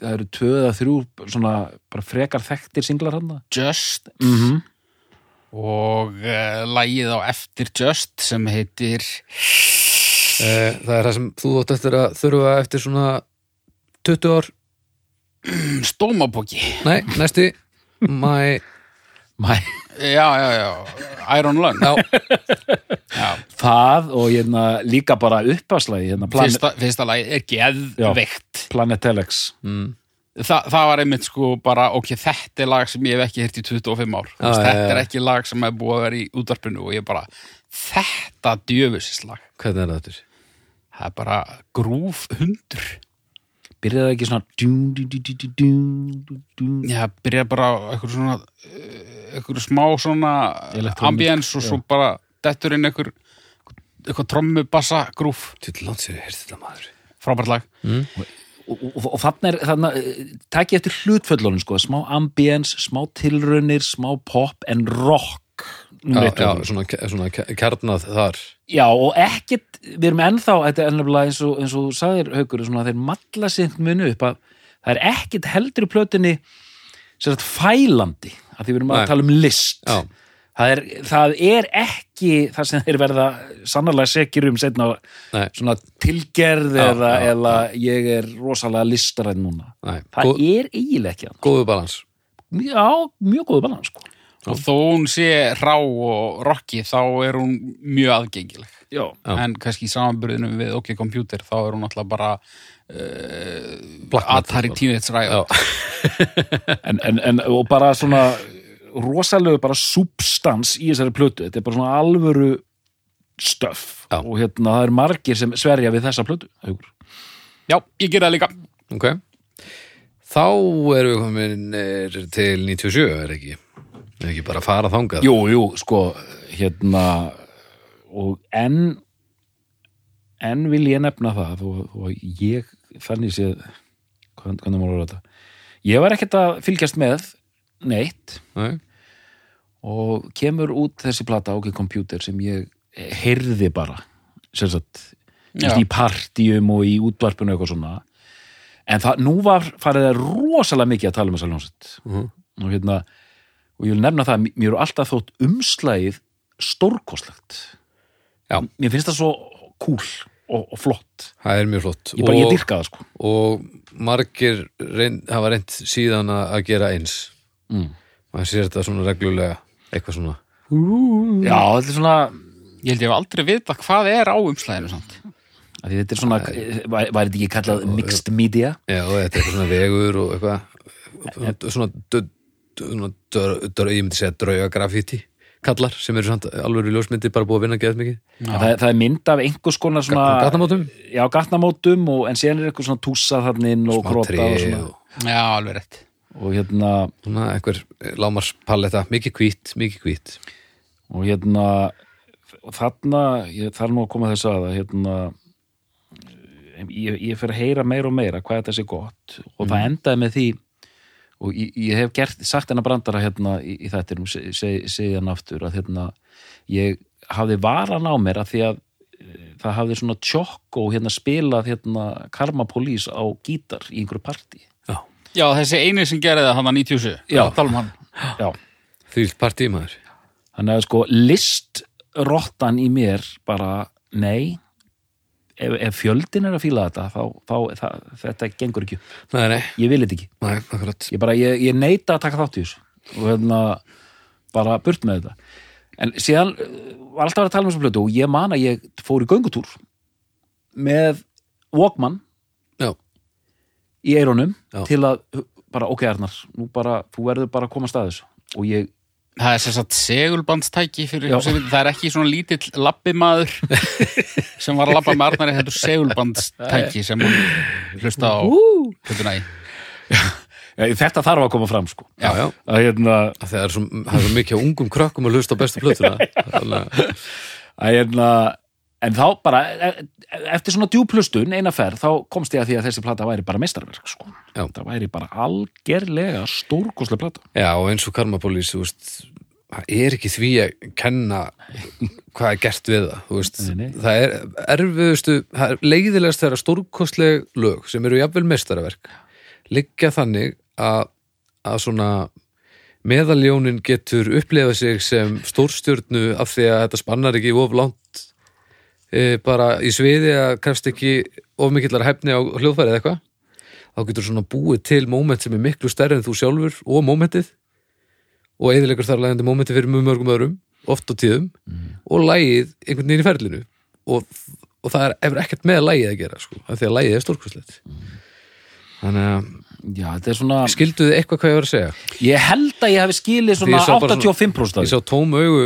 það 0.03 0.13
eru 0.17 0.27
tvö 0.35 0.51
eða 0.59 0.75
þrjú 0.79 0.97
svona 1.31 1.55
bara 1.91 2.03
frekar 2.03 2.43
þekktir 2.43 2.87
singlar 2.87 3.19
hann 3.19 3.41
Just. 3.55 4.11
Mm 4.21 4.37
-hmm. 4.39 4.63
og 5.53 6.15
uh, 6.19 6.63
lagið 6.67 7.11
á 7.15 7.19
eftir 7.31 7.71
Just 7.79 8.21
sem 8.21 8.47
heitir 8.47 9.03
Eh, 9.03 9.92
það 10.39 10.93
er 10.97 11.07
það 11.09 11.15
sem 11.19 11.29
þú 11.43 11.53
átt 11.61 11.75
eftir 11.77 11.97
að 11.99 12.19
þurfa 12.21 12.57
eftir 12.63 12.85
svona 12.87 13.07
20 14.09 14.37
ár. 14.39 14.51
Stómabóki 15.91 16.61
Nei, 16.87 17.01
næsti. 17.19 17.49
My, 18.03 18.61
Mæ, 19.43 19.57
já, 19.99 20.27
já, 20.39 20.51
já, 20.53 20.71
Iron 21.39 21.59
Lung. 21.59 21.79
Já, 21.83 21.95
já. 23.15 23.31
það 23.59 24.13
og 24.15 24.29
hérna, 24.31 24.63
líka 24.87 25.17
bara 25.19 25.41
uppaslægi 25.43 26.13
hérna, 26.13 26.29
Planet, 26.31 26.55
Fyrsta, 26.55 26.71
fyrsta 26.79 27.07
lagið 27.09 27.33
er 27.35 27.43
geðveikt. 27.55 28.63
Planet 28.71 29.03
Telex. 29.03 29.43
Mm, 29.67 29.95
Þa, 30.33 30.63
það 30.73 30.87
var 30.89 31.01
einmitt 31.03 31.27
sko 31.27 31.49
bara 31.61 31.91
ok, 31.93 32.15
þetta 32.17 32.65
er 32.65 32.71
lag 32.73 32.89
sem 32.89 33.05
ég 33.05 33.19
hef 33.19 33.27
ekki 33.27 33.43
heyrt 33.45 33.59
í 33.61 33.65
25 33.69 34.15
ár. 34.17 34.31
Þú 34.39 34.47
veist, 34.47 34.63
já, 34.63 34.69
þetta 34.69 34.95
er 34.95 35.01
ekki 35.03 35.21
lag 35.21 35.49
sem 35.51 35.67
er 35.69 35.75
búið 35.77 35.97
að 35.99 36.07
vera 36.07 36.17
í 36.17 36.23
útvarpinu 36.41 36.87
og 36.87 36.95
ég 36.97 37.05
bara, 37.05 37.27
þetta 37.73 38.59
djöfusislag 38.69 39.41
hvernig 39.63 39.83
er 39.83 39.91
það 39.93 39.99
eftir? 40.03 40.21
það 40.93 41.09
er 41.09 41.17
bara 41.17 41.39
grúf 41.77 42.27
hundur. 42.39 42.91
Byrjaði 43.83 44.15
ekki 44.15 44.29
svona 44.29 44.45
dún, 44.61 44.93
dún, 44.95 45.09
dún, 45.11 45.39
dún, 45.41 45.81
dún, 46.29 46.43
dún. 46.59 46.77
Já, 46.87 47.09
byrja 47.25 47.47
bara 47.51 47.73
einhver 47.91 48.13
svona 48.13 48.37
eh, 48.69 49.33
einhver 49.39 49.59
smá 49.65 49.83
svona 49.99 50.35
ambience 51.03 51.57
og 51.59 51.67
svo 51.67 51.81
bara 51.91 52.15
dettur 52.45 52.77
inn 52.77 52.87
einhver 52.87 53.11
eitthvað 54.03 54.29
trommu, 54.31 54.65
bassa, 54.71 55.05
grúf 55.19 55.53
langt 55.83 56.03
sér, 56.03 56.21
heyrði 56.23 56.39
þetta 56.45 56.61
maður. 56.63 56.87
Frábært 57.23 57.51
lag. 57.51 57.67
Mm. 57.87 58.07
og, 58.71 58.81
og, 58.87 59.05
og 59.15 59.21
þannig 59.23 59.49
er 59.51 59.69
þannig, 59.71 59.99
takk 60.55 60.75
ég 60.75 60.83
eftir 60.83 60.97
hlutföllunum 61.03 61.63
sko, 61.63 61.79
smá 61.83 62.01
ambience, 62.15 62.79
smá 62.83 63.03
tilraunir 63.19 63.83
smá 63.87 64.13
pop 64.27 64.67
en 64.71 64.87
rock 64.87 65.42
Já, 66.03 66.25
já, 66.35 66.49
svona, 66.67 66.83
svona 67.07 67.29
kjarnað 67.31 68.07
þar. 68.11 68.39
Já, 68.73 68.87
og 68.91 69.13
ekkit, 69.19 69.79
við 69.85 70.09
erum 70.09 70.23
ennþá 70.25 70.57
þetta 70.65 70.83
er 70.83 70.91
ennlega 70.91 71.29
eins 71.29 71.39
og, 71.47 71.61
eins 71.63 71.77
og 71.79 71.93
sagðir 71.95 72.33
svona 72.67 72.83
þeir 72.89 72.99
malla 73.11 73.51
sint 73.53 73.77
munu 73.79 74.09
upp 74.11 74.25
að 74.27 74.41
það 74.83 74.97
er 74.97 75.01
ekkit 75.13 75.47
heldur 75.53 75.87
í 75.87 75.91
plötunni 75.93 76.33
sem 77.23 77.31
sagt 77.31 77.47
fælandi 77.47 78.33
að 78.57 78.67
því 78.67 78.73
við 78.73 78.81
erum 78.81 78.91
Nei. 78.91 78.99
að 78.99 79.13
tala 79.13 79.25
um 79.25 79.33
list. 79.45 79.83
Já. 79.87 79.99
það 80.59 80.75
er, 80.75 80.83
það 81.09 81.35
er 81.49 81.69
ekki 81.85 82.33
það 82.57 82.69
sem 82.71 82.85
þeir 82.87 83.01
verða 83.03 83.27
sannarlega 83.75 84.13
sekir 84.13 84.49
um 84.51 84.59
setna 84.61 84.89
svona 85.55 85.77
tilgerð 86.03 86.79
Já, 86.79 86.87
eða, 86.89 87.13
já, 87.13 87.29
eða 87.31 87.55
ég 87.87 88.09
er 88.19 88.33
rosalega 88.41 88.91
listaræð 88.91 89.39
núna. 89.45 89.71
Nei, 89.87 90.01
það 90.11 90.33
góð, 90.33 90.43
er 90.51 90.73
eiginlega 90.73 91.15
ekki 91.15 91.31
það 91.31 91.39
góðu 91.47 91.69
balans. 91.71 92.01
Já, 92.67 92.89
mjög 93.23 93.47
góðu 93.53 93.65
balans 93.69 93.93
sko. 93.93 94.09
Og 94.51 94.59
þó 94.59 94.73
hún 94.75 95.05
sé 95.11 95.29
rá 95.61 95.77
og 95.79 96.43
rocki 96.47 96.83
þá 96.87 97.01
er 97.29 97.39
hún 97.39 97.59
mjög 97.79 98.15
aðgengileg. 98.17 98.79
Já, 98.93 99.07
en 99.25 99.55
kannski 99.57 99.87
í 99.87 99.93
samanbyrðinu 99.93 100.51
við 100.59 100.75
OK 100.77 100.93
Computer 100.99 101.41
þá 101.47 101.55
er 101.61 101.77
hún 101.77 101.87
alltaf 101.87 102.09
bara 102.11 102.33
uh, 102.37 104.19
Atari. 104.37 104.73
Teenage 104.77 105.15
Riot. 105.15 105.53
En, 106.83 106.99
en, 107.07 107.21
en 107.23 107.39
og 107.47 107.69
bara 107.71 107.93
svona 107.95 108.33
rosalegu 108.91 109.61
bara 109.63 109.77
substans 109.79 110.75
í 110.81 110.89
þessari 110.91 111.15
plötu. 111.15 111.47
Þetta 111.47 111.61
er 111.61 111.67
bara 111.69 111.77
svona 111.79 111.93
alvöru 112.01 112.49
stöff 113.39 114.09
Já. 114.11 114.19
og 114.19 114.35
hérna 114.41 114.75
það 114.77 114.87
er 114.89 114.95
margir 114.99 115.39
sem 115.39 115.55
sverja 115.55 115.93
við 115.95 116.09
þessa 116.09 116.27
plötu. 116.27 116.51
Haukur. 116.67 116.91
Já, 117.71 117.79
ég 118.03 118.11
ger 118.11 118.27
það 118.27 118.35
líka. 118.35 118.51
Ok. 118.93 119.07
Þá 120.33 120.47
erum 120.99 121.13
við 121.13 121.21
komin 121.23 121.77
til 122.35 122.67
97, 122.67 123.07
er 123.23 123.37
ekki 123.37 123.57
Er 124.23 124.31
ekki 124.31 124.45
bara 124.47 124.63
að 124.63 124.69
fara 124.69 124.91
þangað? 124.93 125.27
Jú, 125.27 125.37
jú, 125.51 125.63
sko 125.81 126.03
hérna 126.53 127.05
og 128.13 128.39
enn 128.55 128.99
enn 130.43 130.67
vil 130.73 130.85
ég 130.91 131.03
nefna 131.03 131.33
það 131.37 131.65
og, 131.67 131.97
og 131.97 132.25
ég 132.43 132.69
þannig 133.03 133.35
séð 133.35 133.57
hvað, 134.39 134.59
hvernig 134.63 134.79
maður 134.79 134.97
orða 134.97 135.07
þetta? 135.07 135.39
Ég 135.87 136.03
var 136.03 136.15
ekkert 136.15 136.37
að 136.39 136.51
fylgjast 136.67 136.99
með 137.01 137.25
neitt. 137.91 138.37
Nei, 138.59 138.79
og 139.83 140.29
kemur 140.39 140.71
út 140.79 141.03
þessi 141.03 141.27
plata 141.27 141.57
OK 141.59 141.73
Computer 141.75 142.23
sem 142.23 142.39
ég 142.45 142.69
heyrði 142.95 143.71
bara 143.75 143.99
sem 144.55 144.71
sagt 144.71 145.09
Já. 145.59 145.73
í 145.75 145.85
partíum 145.89 146.71
og 146.73 146.87
í 146.87 146.99
útvarpinu 147.03 147.55
eitthvað 147.55 147.73
svona. 147.75 147.97
En 148.87 149.03
það, 149.03 149.25
nú 149.25 149.35
var 149.45 149.67
farið 149.83 150.11
að 150.11 150.21
rosalega 150.21 150.91
mikið 150.93 151.11
að 151.11 151.17
tala 151.19 151.33
um 151.33 151.37
þessa 151.39 151.51
hljómsveit. 151.51 151.91
Mhm. 152.07 152.31
og 152.63 152.69
hérna 152.71 152.97
og 153.83 153.89
ég 153.89 153.97
vil 153.97 154.03
nefna 154.05 154.27
það, 154.29 154.45
mér 154.55 154.69
eru 154.71 154.81
alltaf 154.83 155.11
þótt 155.11 155.33
umslægið 155.43 156.21
stórkostlegt. 156.63 157.57
Já. 158.47 158.61
mér 158.79 158.93
finnst 158.93 159.09
það 159.09 159.19
svo 159.19 159.31
cool 159.83 160.05
og, 160.53 160.69
og 160.69 160.79
flott. 160.79 161.33
Það 161.43 161.63
er 161.63 161.71
mjög 161.73 161.85
flott. 161.89 162.13
Ég 162.15 162.29
bara, 162.29 162.39
ég 162.39 162.47
og, 162.47 162.55
dyrka 162.55 162.79
það 162.79 162.89
sko. 162.91 163.07
og 163.33 163.67
margir 163.93 164.63
reynd, 164.79 165.27
hafa 165.33 165.53
reynd 165.55 165.75
síðan 165.75 166.31
að 166.33 166.55
að 166.59 166.65
gera 166.71 166.93
eins. 166.95 167.19
Mm. 167.73 167.91
maður 168.33 168.51
sér 168.51 168.67
þetta 168.69 168.87
svona 168.87 169.05
reglulega 169.09 169.59
eitthvað 169.91 170.19
svona. 170.19 170.39
Já, 170.73 171.59
þetta 171.59 171.93
er 171.93 171.97
svona 171.99 172.17
Ég 172.83 172.97
held 172.97 173.05
ég 173.05 173.07
hef 173.07 173.15
aldrei 173.15 173.45
vita 173.47 173.75
hvað 173.79 174.09
er 174.11 174.29
á 174.35 174.37
umslæðinu 174.43 174.89
samt. 174.91 175.13
að 175.83 175.93
því 175.93 175.99
þetta 176.01 176.15
er 176.15 176.19
svona, 176.19 176.39
var, 176.91 177.11
var 177.15 177.29
þetta 177.29 177.39
ekki 177.39 177.51
kallað 177.51 177.85
mixed 177.95 178.31
media? 178.35 178.73
Já, 178.91 179.03
þetta 179.07 179.39
er 179.39 179.47
svona 179.47 179.67
vegur 179.71 180.19
og 180.19 180.33
eitthvað 180.35 181.69
svona, 181.71 181.89
ég 182.83 184.03
myndi 184.03 184.19
segja 184.19 184.35
draugagrafíti 184.39 185.23
kallar 185.63 185.95
sem 185.95 186.17
eru 186.19 186.27
samt 186.27 186.47
alveg 186.51 186.89
í 186.91 186.93
ljósmyndi 186.97 187.31
bara 187.33 187.47
búið 187.47 187.61
að 187.61 187.65
vinna 187.67 187.79
geðað 187.83 188.01
mikið. 188.01 188.15
Það, 188.43 188.65
það 188.81 188.89
er 188.89 188.97
mynd 188.99 189.31
af 189.31 189.43
einhvers 189.45 189.79
konar 189.83 190.07
svona 190.07 190.25
gatnamótum, 190.43 190.87
já, 191.13 191.23
gatnamótum 191.37 192.09
og, 192.11 192.23
en 192.31 192.39
síðan 192.41 192.63
er 192.63 192.71
eitthvað 192.71 192.89
svona 192.89 193.03
túsa 193.07 193.43
þannig 193.47 193.77
inn 193.77 193.93
og 193.95 194.09
tré 194.27 194.41
og 194.43 194.57
svona. 194.65 194.81
Já, 195.23 195.43
alveg 195.45 195.79
rétt. 195.79 196.01
og 196.41 196.57
hérna, 196.57 196.91
svona 197.23 197.51
eitthvað 197.53 197.83
lámarspalletta, 198.19 199.05
mikið 199.13 199.37
hvít, 199.39 199.75
mikið 199.79 200.09
hvít. 200.09 200.35
Og 201.13 201.29
hérna 201.29 201.67
og 202.63 202.75
þarna, 202.75 203.23
ég 203.53 203.75
þarf 203.77 203.95
nú 203.95 204.05
að 204.07 204.13
koma 204.17 204.33
þess 204.33 204.49
að 204.51 204.67
að 204.67 204.77
hérna 204.81 205.17
ég, 206.89 207.23
ég 207.31 207.39
fer 207.39 207.53
að 207.53 207.61
heyra 207.61 207.87
meira 207.87 208.11
og 208.11 208.17
meira 208.17 208.43
hvað 208.43 208.63
þetta 208.63 208.77
sé 208.79 208.87
gott. 208.89 209.39
Og 209.59 209.69
það 209.69 209.89
endaði 209.91 210.23
með 210.25 210.37
því 210.37 210.47
og 211.43 211.57
ég, 211.59 211.73
ég 211.75 211.99
hef 211.99 212.13
gert, 212.17 212.43
sagt 212.47 212.71
hennar 212.71 212.87
brandara 212.87 213.23
hérna 213.23 213.57
í, 213.63 213.77
í 213.87 213.91
þættinum, 213.93 214.29
seg, 214.31 214.51
seg, 214.57 214.87
segi 214.91 215.17
hann 215.19 215.31
aftur 215.33 215.65
að 215.67 215.79
hérna, 215.81 216.09
ég 216.71 217.01
hafði 217.33 217.59
varan 217.63 218.07
á 218.07 218.15
mér 218.21 218.43
að 218.43 218.53
því 218.53 218.63
að 218.69 218.81
eh, 219.19 219.49
það 219.63 219.77
hafði 219.79 219.99
svona 220.01 220.19
tjokko 220.29 220.87
hérna 220.95 221.13
spilað 221.13 221.73
hérna 221.73 222.07
Karma 222.35 222.67
Police 222.69 223.11
á 223.11 223.25
gítar 223.47 223.87
í 223.91 224.03
einhverju 224.03 224.25
partí 224.25 224.63
Já, 224.91 224.99
Já, 225.35 225.47
þessi 225.61 225.83
eini 225.83 226.07
sem 226.09 226.23
gerði 226.23 226.47
það 226.49 226.59
hann 226.61 226.73
að 226.73 226.79
97. 226.83 227.15
Já. 227.33 227.45
Um 227.49 227.77
hann. 227.79 227.93
já, 228.39 228.49
fyllt 229.13 229.39
partímaður 229.41 229.99
Þannig 230.53 230.79
að 230.79 230.83
sko 230.85 230.99
listrottan 231.09 232.79
í 232.83 232.91
mér 232.93 233.25
bara, 233.49 233.87
nei 234.13 234.59
ef, 235.63 235.75
ef 235.89 235.99
fjöldin 235.99 236.49
er 236.49 236.57
að 236.57 236.65
fíla 236.65 236.87
þetta 236.89 237.09
þá, 237.15 237.23
þá 237.49 237.57
það, 237.81 238.07
þetta 238.23 238.49
gengur 238.61 238.87
ekki. 238.87 238.99
Nei, 239.35 239.45
nei, 239.55 239.61
ég 239.83 239.93
vil 239.93 240.01
þetta 240.05 240.17
ekki. 240.19 240.31
Nei, 240.45 240.95
ég, 241.15 241.21
bara, 241.23 241.37
ég, 241.39 241.67
ég 241.69 241.77
neita 241.79 242.17
að 242.17 242.25
taka 242.27 242.41
þátt 242.41 242.59
í 242.59 242.65
þessu. 242.65 242.83
Og 243.17 243.29
hérna 243.31 243.61
bara 244.55 244.79
burt 244.85 245.07
með 245.09 245.23
þetta. 245.23 245.53
En 246.03 246.15
síðan 246.21 246.55
uh, 246.57 246.75
var 247.17 247.29
alltaf 247.29 247.47
að 247.47 247.55
tala 247.55 247.67
um 247.67 247.73
þessu 247.73 247.83
plötu 247.85 248.05
og 248.05 248.15
ég 248.15 248.31
man 248.31 248.55
að 248.55 248.65
ég 248.65 248.87
fór 249.05 249.25
í 249.25 249.29
göngutúr 249.31 249.69
með 250.73 251.23
Walkman 251.73 252.21
Já, 252.81 252.93
í 254.05 254.17
eironum 254.17 254.55
til 254.89 255.01
að 255.05 255.23
bara, 255.73 255.89
ok 255.93 256.05
Arnar, 256.09 256.35
nú 256.57 256.69
bara 256.73 257.03
þú 257.13 257.27
verður 257.29 257.51
bara 257.53 257.69
að 257.69 257.75
koma 257.75 257.89
að 257.89 257.95
staðis 257.95 258.21
og 258.57 258.67
ég, 258.69 258.89
Það 259.41 259.55
er 259.57 259.61
sem 259.65 259.73
sagt 259.73 259.95
segulbandstæki 259.97 261.07
fyrir 261.09 261.31
Já. 261.33 261.39
við, 261.47 261.63
það 261.73 261.79
er 261.81 261.89
ekki 261.95 262.11
svona 262.13 262.29
lítill 262.29 262.67
lappimaður 262.85 263.55
sem 264.65 264.77
var 264.77 264.91
að 264.93 264.99
lappa 264.99 265.15
með 265.17 265.27
Arnari, 265.31 265.55
þetta 265.57 265.73
er 265.73 265.79
segulbandstæki 265.81 267.05
sem 267.07 267.25
hún 267.25 267.39
hlusta 268.03 268.29
á 268.29 268.41
hlutuna 268.45 269.33
í. 269.39 269.43
ja, 270.13 270.91
þetta 271.01 271.25
þarf 271.25 271.47
að 271.47 271.53
koma 271.57 271.71
fram 271.71 271.89
sko 271.89 272.05
já, 272.21 272.29
já. 272.43 272.47
að 272.69 272.85
hérna, 272.87 273.17
Það 273.41 273.57
er 273.63 273.75
svo, 273.79 273.85
það 274.05 274.19
er 274.21 274.27
svo 274.27 274.35
mikið 274.37 274.59
af 274.59 274.67
ungum 274.69 274.93
krökkum 274.93 275.29
að 275.31 275.39
hlusta 275.39 275.57
á 275.57 275.61
bestu 275.65 275.81
plötuna 275.85 276.13
Þannig 276.59 276.77
að- 276.77 277.25
að 277.83 277.97
hérna 277.97 278.29
en 279.03 279.17
þá 279.17 279.27
bara, 279.45 279.61
e- 279.75 280.07
e- 280.31 280.43
eftir 280.55 280.77
svona 280.77 280.89
djúplustun 280.93 281.53
eina 281.57 281.73
ferð, 281.75 282.01
þá 282.03 282.11
komst 282.33 282.55
ég 282.55 282.63
að 282.63 282.71
því 282.71 282.79
að 282.79 282.89
þessi 282.89 283.05
plata 283.05 283.29
væri 283.29 283.45
bara 283.47 283.61
meistarverk 283.63 284.09
sko. 284.09 284.31
Það 284.55 284.83
væri 284.89 285.11
bara 285.13 285.29
algerlega 285.45 286.47
stórkoslega 286.51 287.25
plata. 287.27 287.45
Já, 287.59 287.73
og 287.77 287.91
eins 287.93 288.07
og 288.09 288.15
Karmapólís, 288.17 288.73
það 289.73 289.89
er 289.89 290.17
ekki 290.17 290.31
því 290.33 290.51
að 290.63 290.91
kenna 291.01 291.41
hvað 292.37 292.49
er 292.51 292.61
gert 292.61 292.91
við 292.93 293.07
það 293.09 293.33
veist, 293.39 293.61
Nei, 293.71 293.79
nei. 293.79 293.89
það 294.05 294.19
er 294.27 294.35
erfiðustu 294.75 295.37
það 295.49 295.75
er 295.75 295.83
leiðilegast 295.87 296.45
þegar 296.45 296.61
stórkostleg 296.61 297.47
lög 297.57 297.89
sem 297.91 298.09
eru 298.09 298.21
jafnvel 298.21 298.45
mestaraverk 298.53 299.13
liggja 299.73 300.13
þannig 300.15 300.57
að 300.81 301.09
að 301.63 301.79
svona 301.85 302.09
meðaljónin 303.07 303.81
getur 303.87 304.29
upplifað 304.41 304.77
sig 304.79 305.03
sem 305.03 305.37
stórstjörnu 305.47 306.33
af 306.43 306.53
því 306.53 306.69
að 306.71 306.81
þetta 306.85 307.01
spannar 307.01 307.39
ekki 307.39 307.55
of 307.55 307.75
langt 307.79 308.23
bara 309.45 309.67
í 309.85 309.91
sviði 309.93 310.33
að 310.39 310.55
krefst 310.65 310.89
ekki 310.89 311.15
of 311.61 311.73
mikillar 311.75 312.05
hefni 312.07 312.33
á 312.33 312.41
hljóðfærið 312.41 312.99
eitthvað. 312.99 313.19
Þá 313.93 314.01
getur 314.09 314.25
svona 314.29 314.45
búið 314.55 314.83
til 314.89 315.03
moment 315.11 315.45
sem 315.45 315.53
er 315.53 315.61
miklu 315.61 315.91
stærri 315.93 316.17
en 316.17 316.25
þú 316.25 316.37
sjálfur 316.39 316.79
og 316.87 317.05
momentið. 317.05 317.51
Og 318.63 318.73
eðilegur 318.73 319.05
þar 319.09 319.21
lægandi 319.25 319.45
momenti 319.45 319.77
fyrir 319.77 319.91
mjög 319.91 320.07
mörgum 320.09 320.33
öðrum 320.33 320.57
oft 320.91 321.11
á 321.11 321.15
tíðum. 321.15 321.51
Og 322.09 322.25
lægið 322.25 322.73
einhvern 322.87 323.09
veginn 323.13 323.25
í 323.25 323.29
ferlinu. 323.29 323.63
Og, 324.09 324.25
og 324.83 324.91
það 324.95 325.09
er, 325.11 325.17
hefur 325.27 325.43
ekkert 325.45 325.69
með 325.69 325.85
lægið 325.87 326.11
að 326.13 326.21
gera 326.25 326.41
sko, 326.43 326.61
af 326.67 326.79
því 326.81 326.89
að 326.89 326.97
lægið 326.99 327.17
er 327.19 327.27
stórkvæslegt 327.27 327.81
þannig 329.03 329.29
að 329.29 329.47
já, 329.99 330.35
svona, 330.39 330.59
skilduð 330.71 331.09
þið 331.11 331.17
eitthvað 331.17 331.41
hvað 331.43 331.51
ég 331.53 331.57
var 331.59 331.67
að 331.67 331.71
segja? 331.73 331.93
Ég 332.23 332.45
held 332.47 332.85
að 332.87 332.93
ég 332.93 333.03
hafi 333.03 333.17
skilið 333.19 333.59
svona 333.59 333.75
ég 333.75 333.83
sá 333.83 333.93
bara 333.97 334.15
svona- 334.15 334.35
85% 334.37 334.79
af 334.79 334.87
ég 334.87 334.93
sá 334.93 335.01
tóm 335.11 335.35
augu 335.35 335.65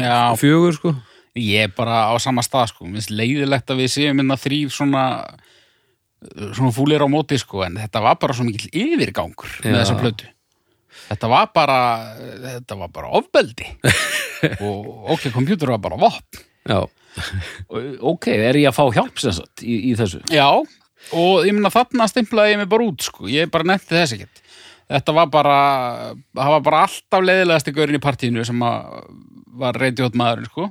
Já, 0.00 0.20
fjögur 0.40 0.76
sko 0.78 0.94
ég 1.36 1.66
er 1.68 1.74
bara 1.76 2.08
á 2.08 2.14
sama 2.22 2.42
stað 2.46 2.72
sko, 2.72 2.86
minnst 2.88 3.10
leiðilegt 3.12 3.70
að 3.70 3.82
við 3.84 3.92
séum 3.94 4.16
minna 4.20 4.36
þrýr 4.40 4.72
svona 4.72 5.04
svona 6.18 6.72
fúlir 6.74 7.02
á 7.04 7.08
móti 7.10 7.38
sko, 7.38 7.62
en 7.66 7.76
þetta 7.78 8.02
var 8.02 8.16
bara 8.18 8.34
svo 8.34 8.46
mikill 8.48 8.70
yfirgangur 8.74 9.52
með 9.62 9.70
Já. 9.70 9.78
þessa 9.82 9.98
plötu. 10.00 10.30
Þetta 11.08 11.28
var 11.30 11.50
bara, 11.54 11.76
þetta 12.42 12.76
var 12.80 12.90
bara 12.92 13.12
ofbeldi 13.20 13.68
og 14.66 15.12
ok, 15.14 15.28
kompjútur 15.34 15.70
var 15.76 15.82
bara 15.84 16.00
vopn. 16.00 16.40
já, 16.68 16.80
ok, 18.02 18.26
er 18.34 18.58
ég 18.60 18.68
að 18.68 18.76
fá 18.76 18.84
hjálp 18.98 19.22
sem 19.22 19.32
sagt 19.36 19.62
í, 19.62 19.78
í 19.88 19.94
þessu 19.96 20.20
Já, 20.32 20.48
og 21.14 21.46
ég 21.46 21.54
minna 21.54 21.70
þarna 21.72 22.08
stimplaði 22.10 22.56
ég 22.56 22.60
mig 22.60 22.68
bara 22.68 22.88
út, 22.90 23.06
sko. 23.06 23.28
Ég 23.30 23.48
bara 23.54 23.64
nefndi 23.70 23.94
þess 23.94 24.16
ekkert. 24.18 24.42
Þetta 24.88 25.14
var 25.16 25.30
bara, 25.32 25.56
það 26.36 26.52
var 26.56 26.62
bara 26.66 26.82
alltaf 26.88 27.24
leiðilegasti 27.24 27.74
gaurin 27.76 27.98
í 27.98 28.02
partíinu 28.02 28.44
sem 28.48 28.62
að 28.64 29.06
var 29.58 29.78
reyndjótt 29.80 30.16
maðurinn, 30.18 30.50
sko. 30.50 30.68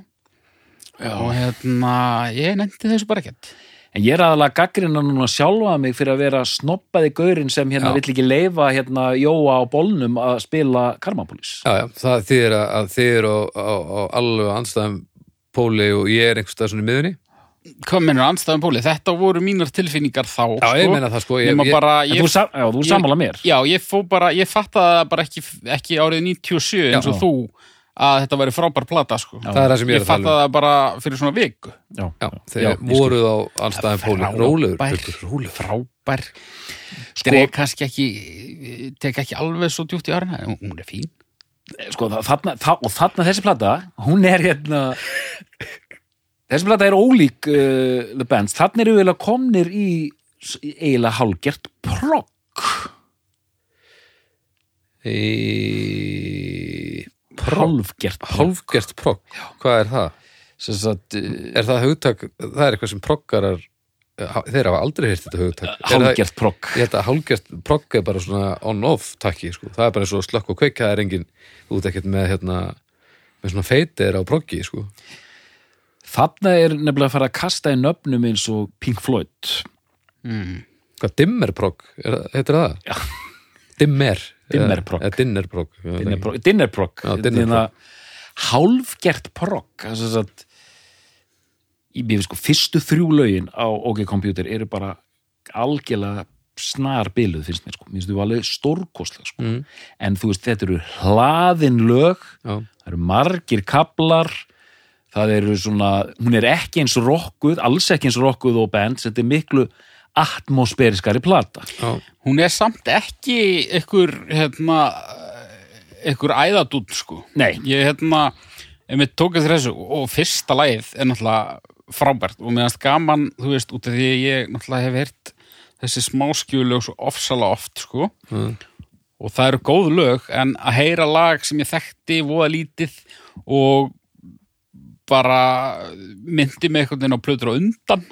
Já. 0.98 1.12
Og 1.22 1.32
hérna, 1.34 1.94
ég 2.34 2.56
nefndi 2.58 2.90
þessu 2.90 3.06
bara 3.08 3.22
ekkert. 3.22 3.52
En 3.96 4.04
ég 4.04 4.12
er 4.18 4.20
aðalega 4.20 4.54
gaggrina 4.58 5.00
núna 5.02 5.26
sjálfa 5.30 5.76
mig 5.80 5.94
fyrir 5.96 6.12
að 6.12 6.24
vera 6.26 6.40
snoppaði 6.46 7.12
gaurinn 7.16 7.50
sem 7.50 7.70
hérna 7.72 7.92
Já. 7.92 7.96
vill 7.96 8.12
ekki 8.12 8.26
leifa 8.26 8.66
hérna 8.76 9.06
Jóa 9.16 9.54
á 9.58 9.62
bólnum 9.70 10.18
að 10.20 10.42
spila 10.44 10.82
Karmapolis. 11.00 11.62
já, 11.64 11.72
já, 11.80 11.86
það 12.02 12.26
þýðir 12.28 12.56
að, 12.58 12.66
að 12.80 12.90
þið 12.96 13.14
eru 13.20 13.32
á, 13.32 13.38
á, 13.56 14.00
alveg 14.20 14.50
anstæðum 14.58 14.98
póli 15.56 15.88
og 15.96 16.10
ég 16.12 16.30
er 16.34 16.42
einhvers 16.42 16.58
stað 16.58 16.74
svona 16.74 16.84
í 16.84 16.88
miðunni 16.90 17.14
Hvað 17.88 18.04
mennur 18.06 18.24
anstæðum 18.24 18.62
púli? 18.62 18.80
Þetta 18.84 19.12
voru 19.18 19.40
mínar 19.44 19.70
tilfinningar 19.74 20.28
þá, 20.30 20.44
já, 20.62 20.68
ég 20.78 20.92
meina 20.92 21.08
það 21.12 21.24
sko 21.24 21.40
ég, 21.42 21.50
ég, 21.58 21.72
bara, 21.74 21.94
ég, 22.08 22.22
þú, 22.22 22.44
já, 22.46 22.66
þú 22.76 22.84
sammála 22.86 23.16
mér. 23.18 23.40
já, 23.44 23.56
ég 23.68 23.82
fó 23.84 23.98
bara, 24.08 24.30
ég 24.36 24.48
fattaði 24.48 25.00
það 25.00 25.10
bara 25.10 25.24
ekki, 25.26 25.42
ekki 25.76 25.98
árið 26.00 26.22
97 26.28 26.86
eins 26.94 27.08
og 27.10 27.16
Já. 27.16 27.20
þú 27.24 27.32
að 27.98 28.16
þetta 28.22 28.38
væri 28.40 28.52
frábær 28.54 28.86
plata, 28.88 29.18
sko. 29.18 29.40
Já. 29.42 29.50
það 29.50 29.60
er 29.64 29.72
það 29.72 29.80
sem 29.82 29.88
ég 29.90 29.96
er 29.96 29.98
Ég 29.98 30.04
að 30.04 30.10
tala 30.12 30.20
um 30.22 30.38
það 30.38 30.52
bara 30.54 30.72
fyrir 31.02 31.18
svona 31.20 31.34
viku. 31.34 31.72
Já, 31.98 32.04
já, 32.06 32.28
já, 32.28 32.38
þeir 32.52 32.76
voruð 32.92 33.24
á 33.26 33.36
póli 34.04 34.22
Frábær- 34.22 34.38
rólegur, 34.38 34.76
Frábær. 35.58 36.24
Sko- 37.18 37.30
Dreg 37.32 37.50
kannski 37.58 37.84
ekki, 37.88 38.06
tek 39.02 39.18
ekki 39.24 39.34
alveg 39.38 39.70
svo 39.74 39.84
djúpt 39.90 40.08
í 40.08 40.14
en 40.44 40.56
hún 40.62 40.78
er 40.78 40.86
fín. 40.88 41.08
Sko, 41.92 42.08
það- 42.08 42.24
þarna, 42.30 42.54
það, 42.56 42.86
og 42.86 42.94
þarna 42.94 43.26
þessi 43.28 43.42
plata, 43.44 43.72
hún 44.06 44.24
er 44.24 44.40
hérna... 44.46 44.82
þessi 46.48 46.64
plata 46.70 46.86
er 46.86 46.96
ólík 46.96 47.50
uh, 47.50 48.14
The 48.14 48.24
Bands. 48.24 48.54
Þarna 48.56 48.84
eru 48.86 48.94
eiginlega 48.96 49.18
komnir 49.20 49.68
í 49.68 49.88
eiginlega 50.62 51.18
hálgert 51.18 51.68
progg. 51.82 52.62
í 55.08 57.04
Hálfgert 57.44 58.18
progg. 58.22 58.36
hálfgert 58.38 58.94
progg, 58.98 59.20
hvað 59.62 59.80
er 59.84 59.90
það? 59.92 60.10
Sem 60.58 60.74
sagt, 60.74 61.14
uh, 61.14 61.34
Er 61.54 61.66
það 61.68 61.84
hugtak, 61.86 62.24
það 62.42 62.64
er 62.66 62.76
eitthvað 62.76 62.90
sem 62.94 63.00
proggarar 63.04 63.60
þeir 64.18 64.66
hafa 64.66 64.80
aldrei 64.82 65.04
heyrt 65.12 65.22
þetta 65.28 65.38
hugtak 65.38 65.68
Er 65.78 65.92
hálfgert 65.92 66.34
progg. 66.34 66.68
Ég 66.74 66.82
held 66.88 66.96
að 66.98 67.06
hálfgert 67.06 67.52
progg 67.68 67.94
er 67.94 68.02
bara 68.02 68.18
svona 68.24 68.48
on-off 68.66 69.12
takki, 69.22 69.52
sko. 69.54 69.70
það 69.76 69.84
er 69.86 69.94
bara 69.94 70.08
eins 70.08 70.14
og 70.18 70.26
slökk 70.26 70.50
og 70.50 70.58
kveik 70.58 70.80
það 70.82 70.92
er 70.96 71.02
engin, 71.04 71.26
ert 71.70 71.86
ekkert 71.92 72.08
með 72.10 72.26
hérna, 72.32 72.56
með 73.42 73.52
svona 73.54 73.66
feitir 73.68 74.18
á 74.18 74.22
proggi 74.26 74.58
sko. 74.66 74.82
Þarna 76.08 76.54
er 76.56 76.74
nefnilega 76.74 77.06
að 77.10 77.14
fara 77.14 77.28
að 77.28 77.36
kasta 77.38 77.70
í 77.74 77.78
nöfnum 77.78 78.24
eins 78.30 78.46
og 78.50 78.70
Pink 78.80 79.00
Floyd. 79.04 79.52
Mm. 80.26 80.64
hvað 80.98 81.12
dimmer 81.20 81.52
progg, 81.54 81.84
er, 82.02 82.16
heitir 82.34 82.56
það? 82.58 82.72
Já. 82.88 82.96
Dimmer 83.78 84.22
Dimmerprogg. 84.52 85.04
Eða 85.04 85.16
dinnerprogg 85.18 85.80
Dinnerprogg. 85.82 86.40
Dinnerprogg. 86.44 87.04
Já, 87.04 87.16
dinnerprogg. 87.24 87.86
Hálfgert 88.48 89.32
progg. 89.36 89.86
Í 91.98 92.04
mér 92.06 92.22
sko, 92.22 92.38
fyrstu 92.38 92.80
þrjú 92.84 93.12
lögin 93.16 93.48
á 93.50 93.66
OK 93.66 94.04
Computer 94.06 94.46
eru 94.46 94.68
bara 94.70 94.92
algjörlega 95.56 96.26
snar 96.58 97.10
biluð 97.14 97.48
finnst 97.48 97.64
mér 97.66 97.76
sko. 97.76 97.86
Mér 97.88 98.00
finnst 98.00 98.10
þú 98.10 98.20
alveg 98.22 98.46
stórkostlega 98.46 99.30
sko. 99.30 99.42
Mm. 99.42 99.58
En 100.06 100.18
þú 100.18 100.30
veist, 100.32 100.44
þetta 100.46 100.68
eru 100.68 100.78
hlaðin 100.98 101.82
lög 101.88 102.22
Já, 102.42 102.54
það 102.60 102.92
eru 102.92 103.02
margir 103.10 103.64
kaplar 103.66 104.32
það 105.14 105.34
eru 105.38 105.56
svona, 105.58 105.90
hún 106.20 106.36
er 106.38 106.46
ekki 106.50 106.82
eins 106.82 106.96
rokkuð, 107.00 107.60
alls 107.64 107.88
ekki 107.94 108.10
eins 108.10 108.18
rokkuð 108.20 108.60
og 108.62 108.72
bands, 108.72 109.06
þetta 109.06 109.22
er 109.22 109.28
miklu 109.28 109.66
atmosfériskari 110.18 111.22
plata 111.24 111.64
já, 111.78 111.96
Hún 112.28 112.42
er 112.44 112.50
samt 112.52 112.88
ekki 112.92 113.38
ykkur, 113.78 114.10
hérna, 114.28 114.78
ykkur 116.10 116.34
æðadút, 116.34 116.92
sko. 116.92 117.22
Nei, 117.40 117.54
Ég, 117.64 117.86
hérna, 117.86 118.26
ef 118.84 119.00
við 119.00 119.14
tók 119.16 119.38
eftir 119.38 119.54
þessu 119.54 119.72
og 119.72 120.10
fyrsta 120.12 120.56
lagið 120.58 120.90
er 120.92 121.08
náttúrulega 121.08 121.94
frábært 121.94 122.42
og 122.42 122.52
meðanst 122.52 122.80
gaman, 122.82 123.30
þú 123.38 123.54
veist, 123.54 123.72
út 123.72 123.88
af 123.88 123.96
því 123.96 124.08
að 124.10 124.24
ég 124.26 124.50
náttúrulega 124.52 124.88
hef 124.90 124.98
heyrt 125.00 125.32
þessi 125.78 126.02
smáskjulög 126.08 126.84
svo 126.84 126.96
ofsalega 127.08 127.56
oft, 127.56 127.84
sko. 127.86 128.10
Mm. 128.28 128.58
Og 129.18 129.32
það 129.34 129.52
eru 129.52 129.62
góð 129.70 129.88
lög, 129.96 130.28
en 130.28 130.52
að 130.60 130.78
heyra 130.82 131.08
lag 131.08 131.46
sem 131.46 131.62
ég 131.62 131.70
þekkti 131.70 132.20
voða 132.28 132.50
lítið 132.58 133.00
og 133.46 133.94
bara 135.08 135.40
myndi 136.20 136.68
með 136.68 136.84
einhvern 136.84 137.00
veginn 137.00 137.16
á 137.16 137.24
plötur 137.24 137.50
á 137.52 137.56
undan 137.56 138.04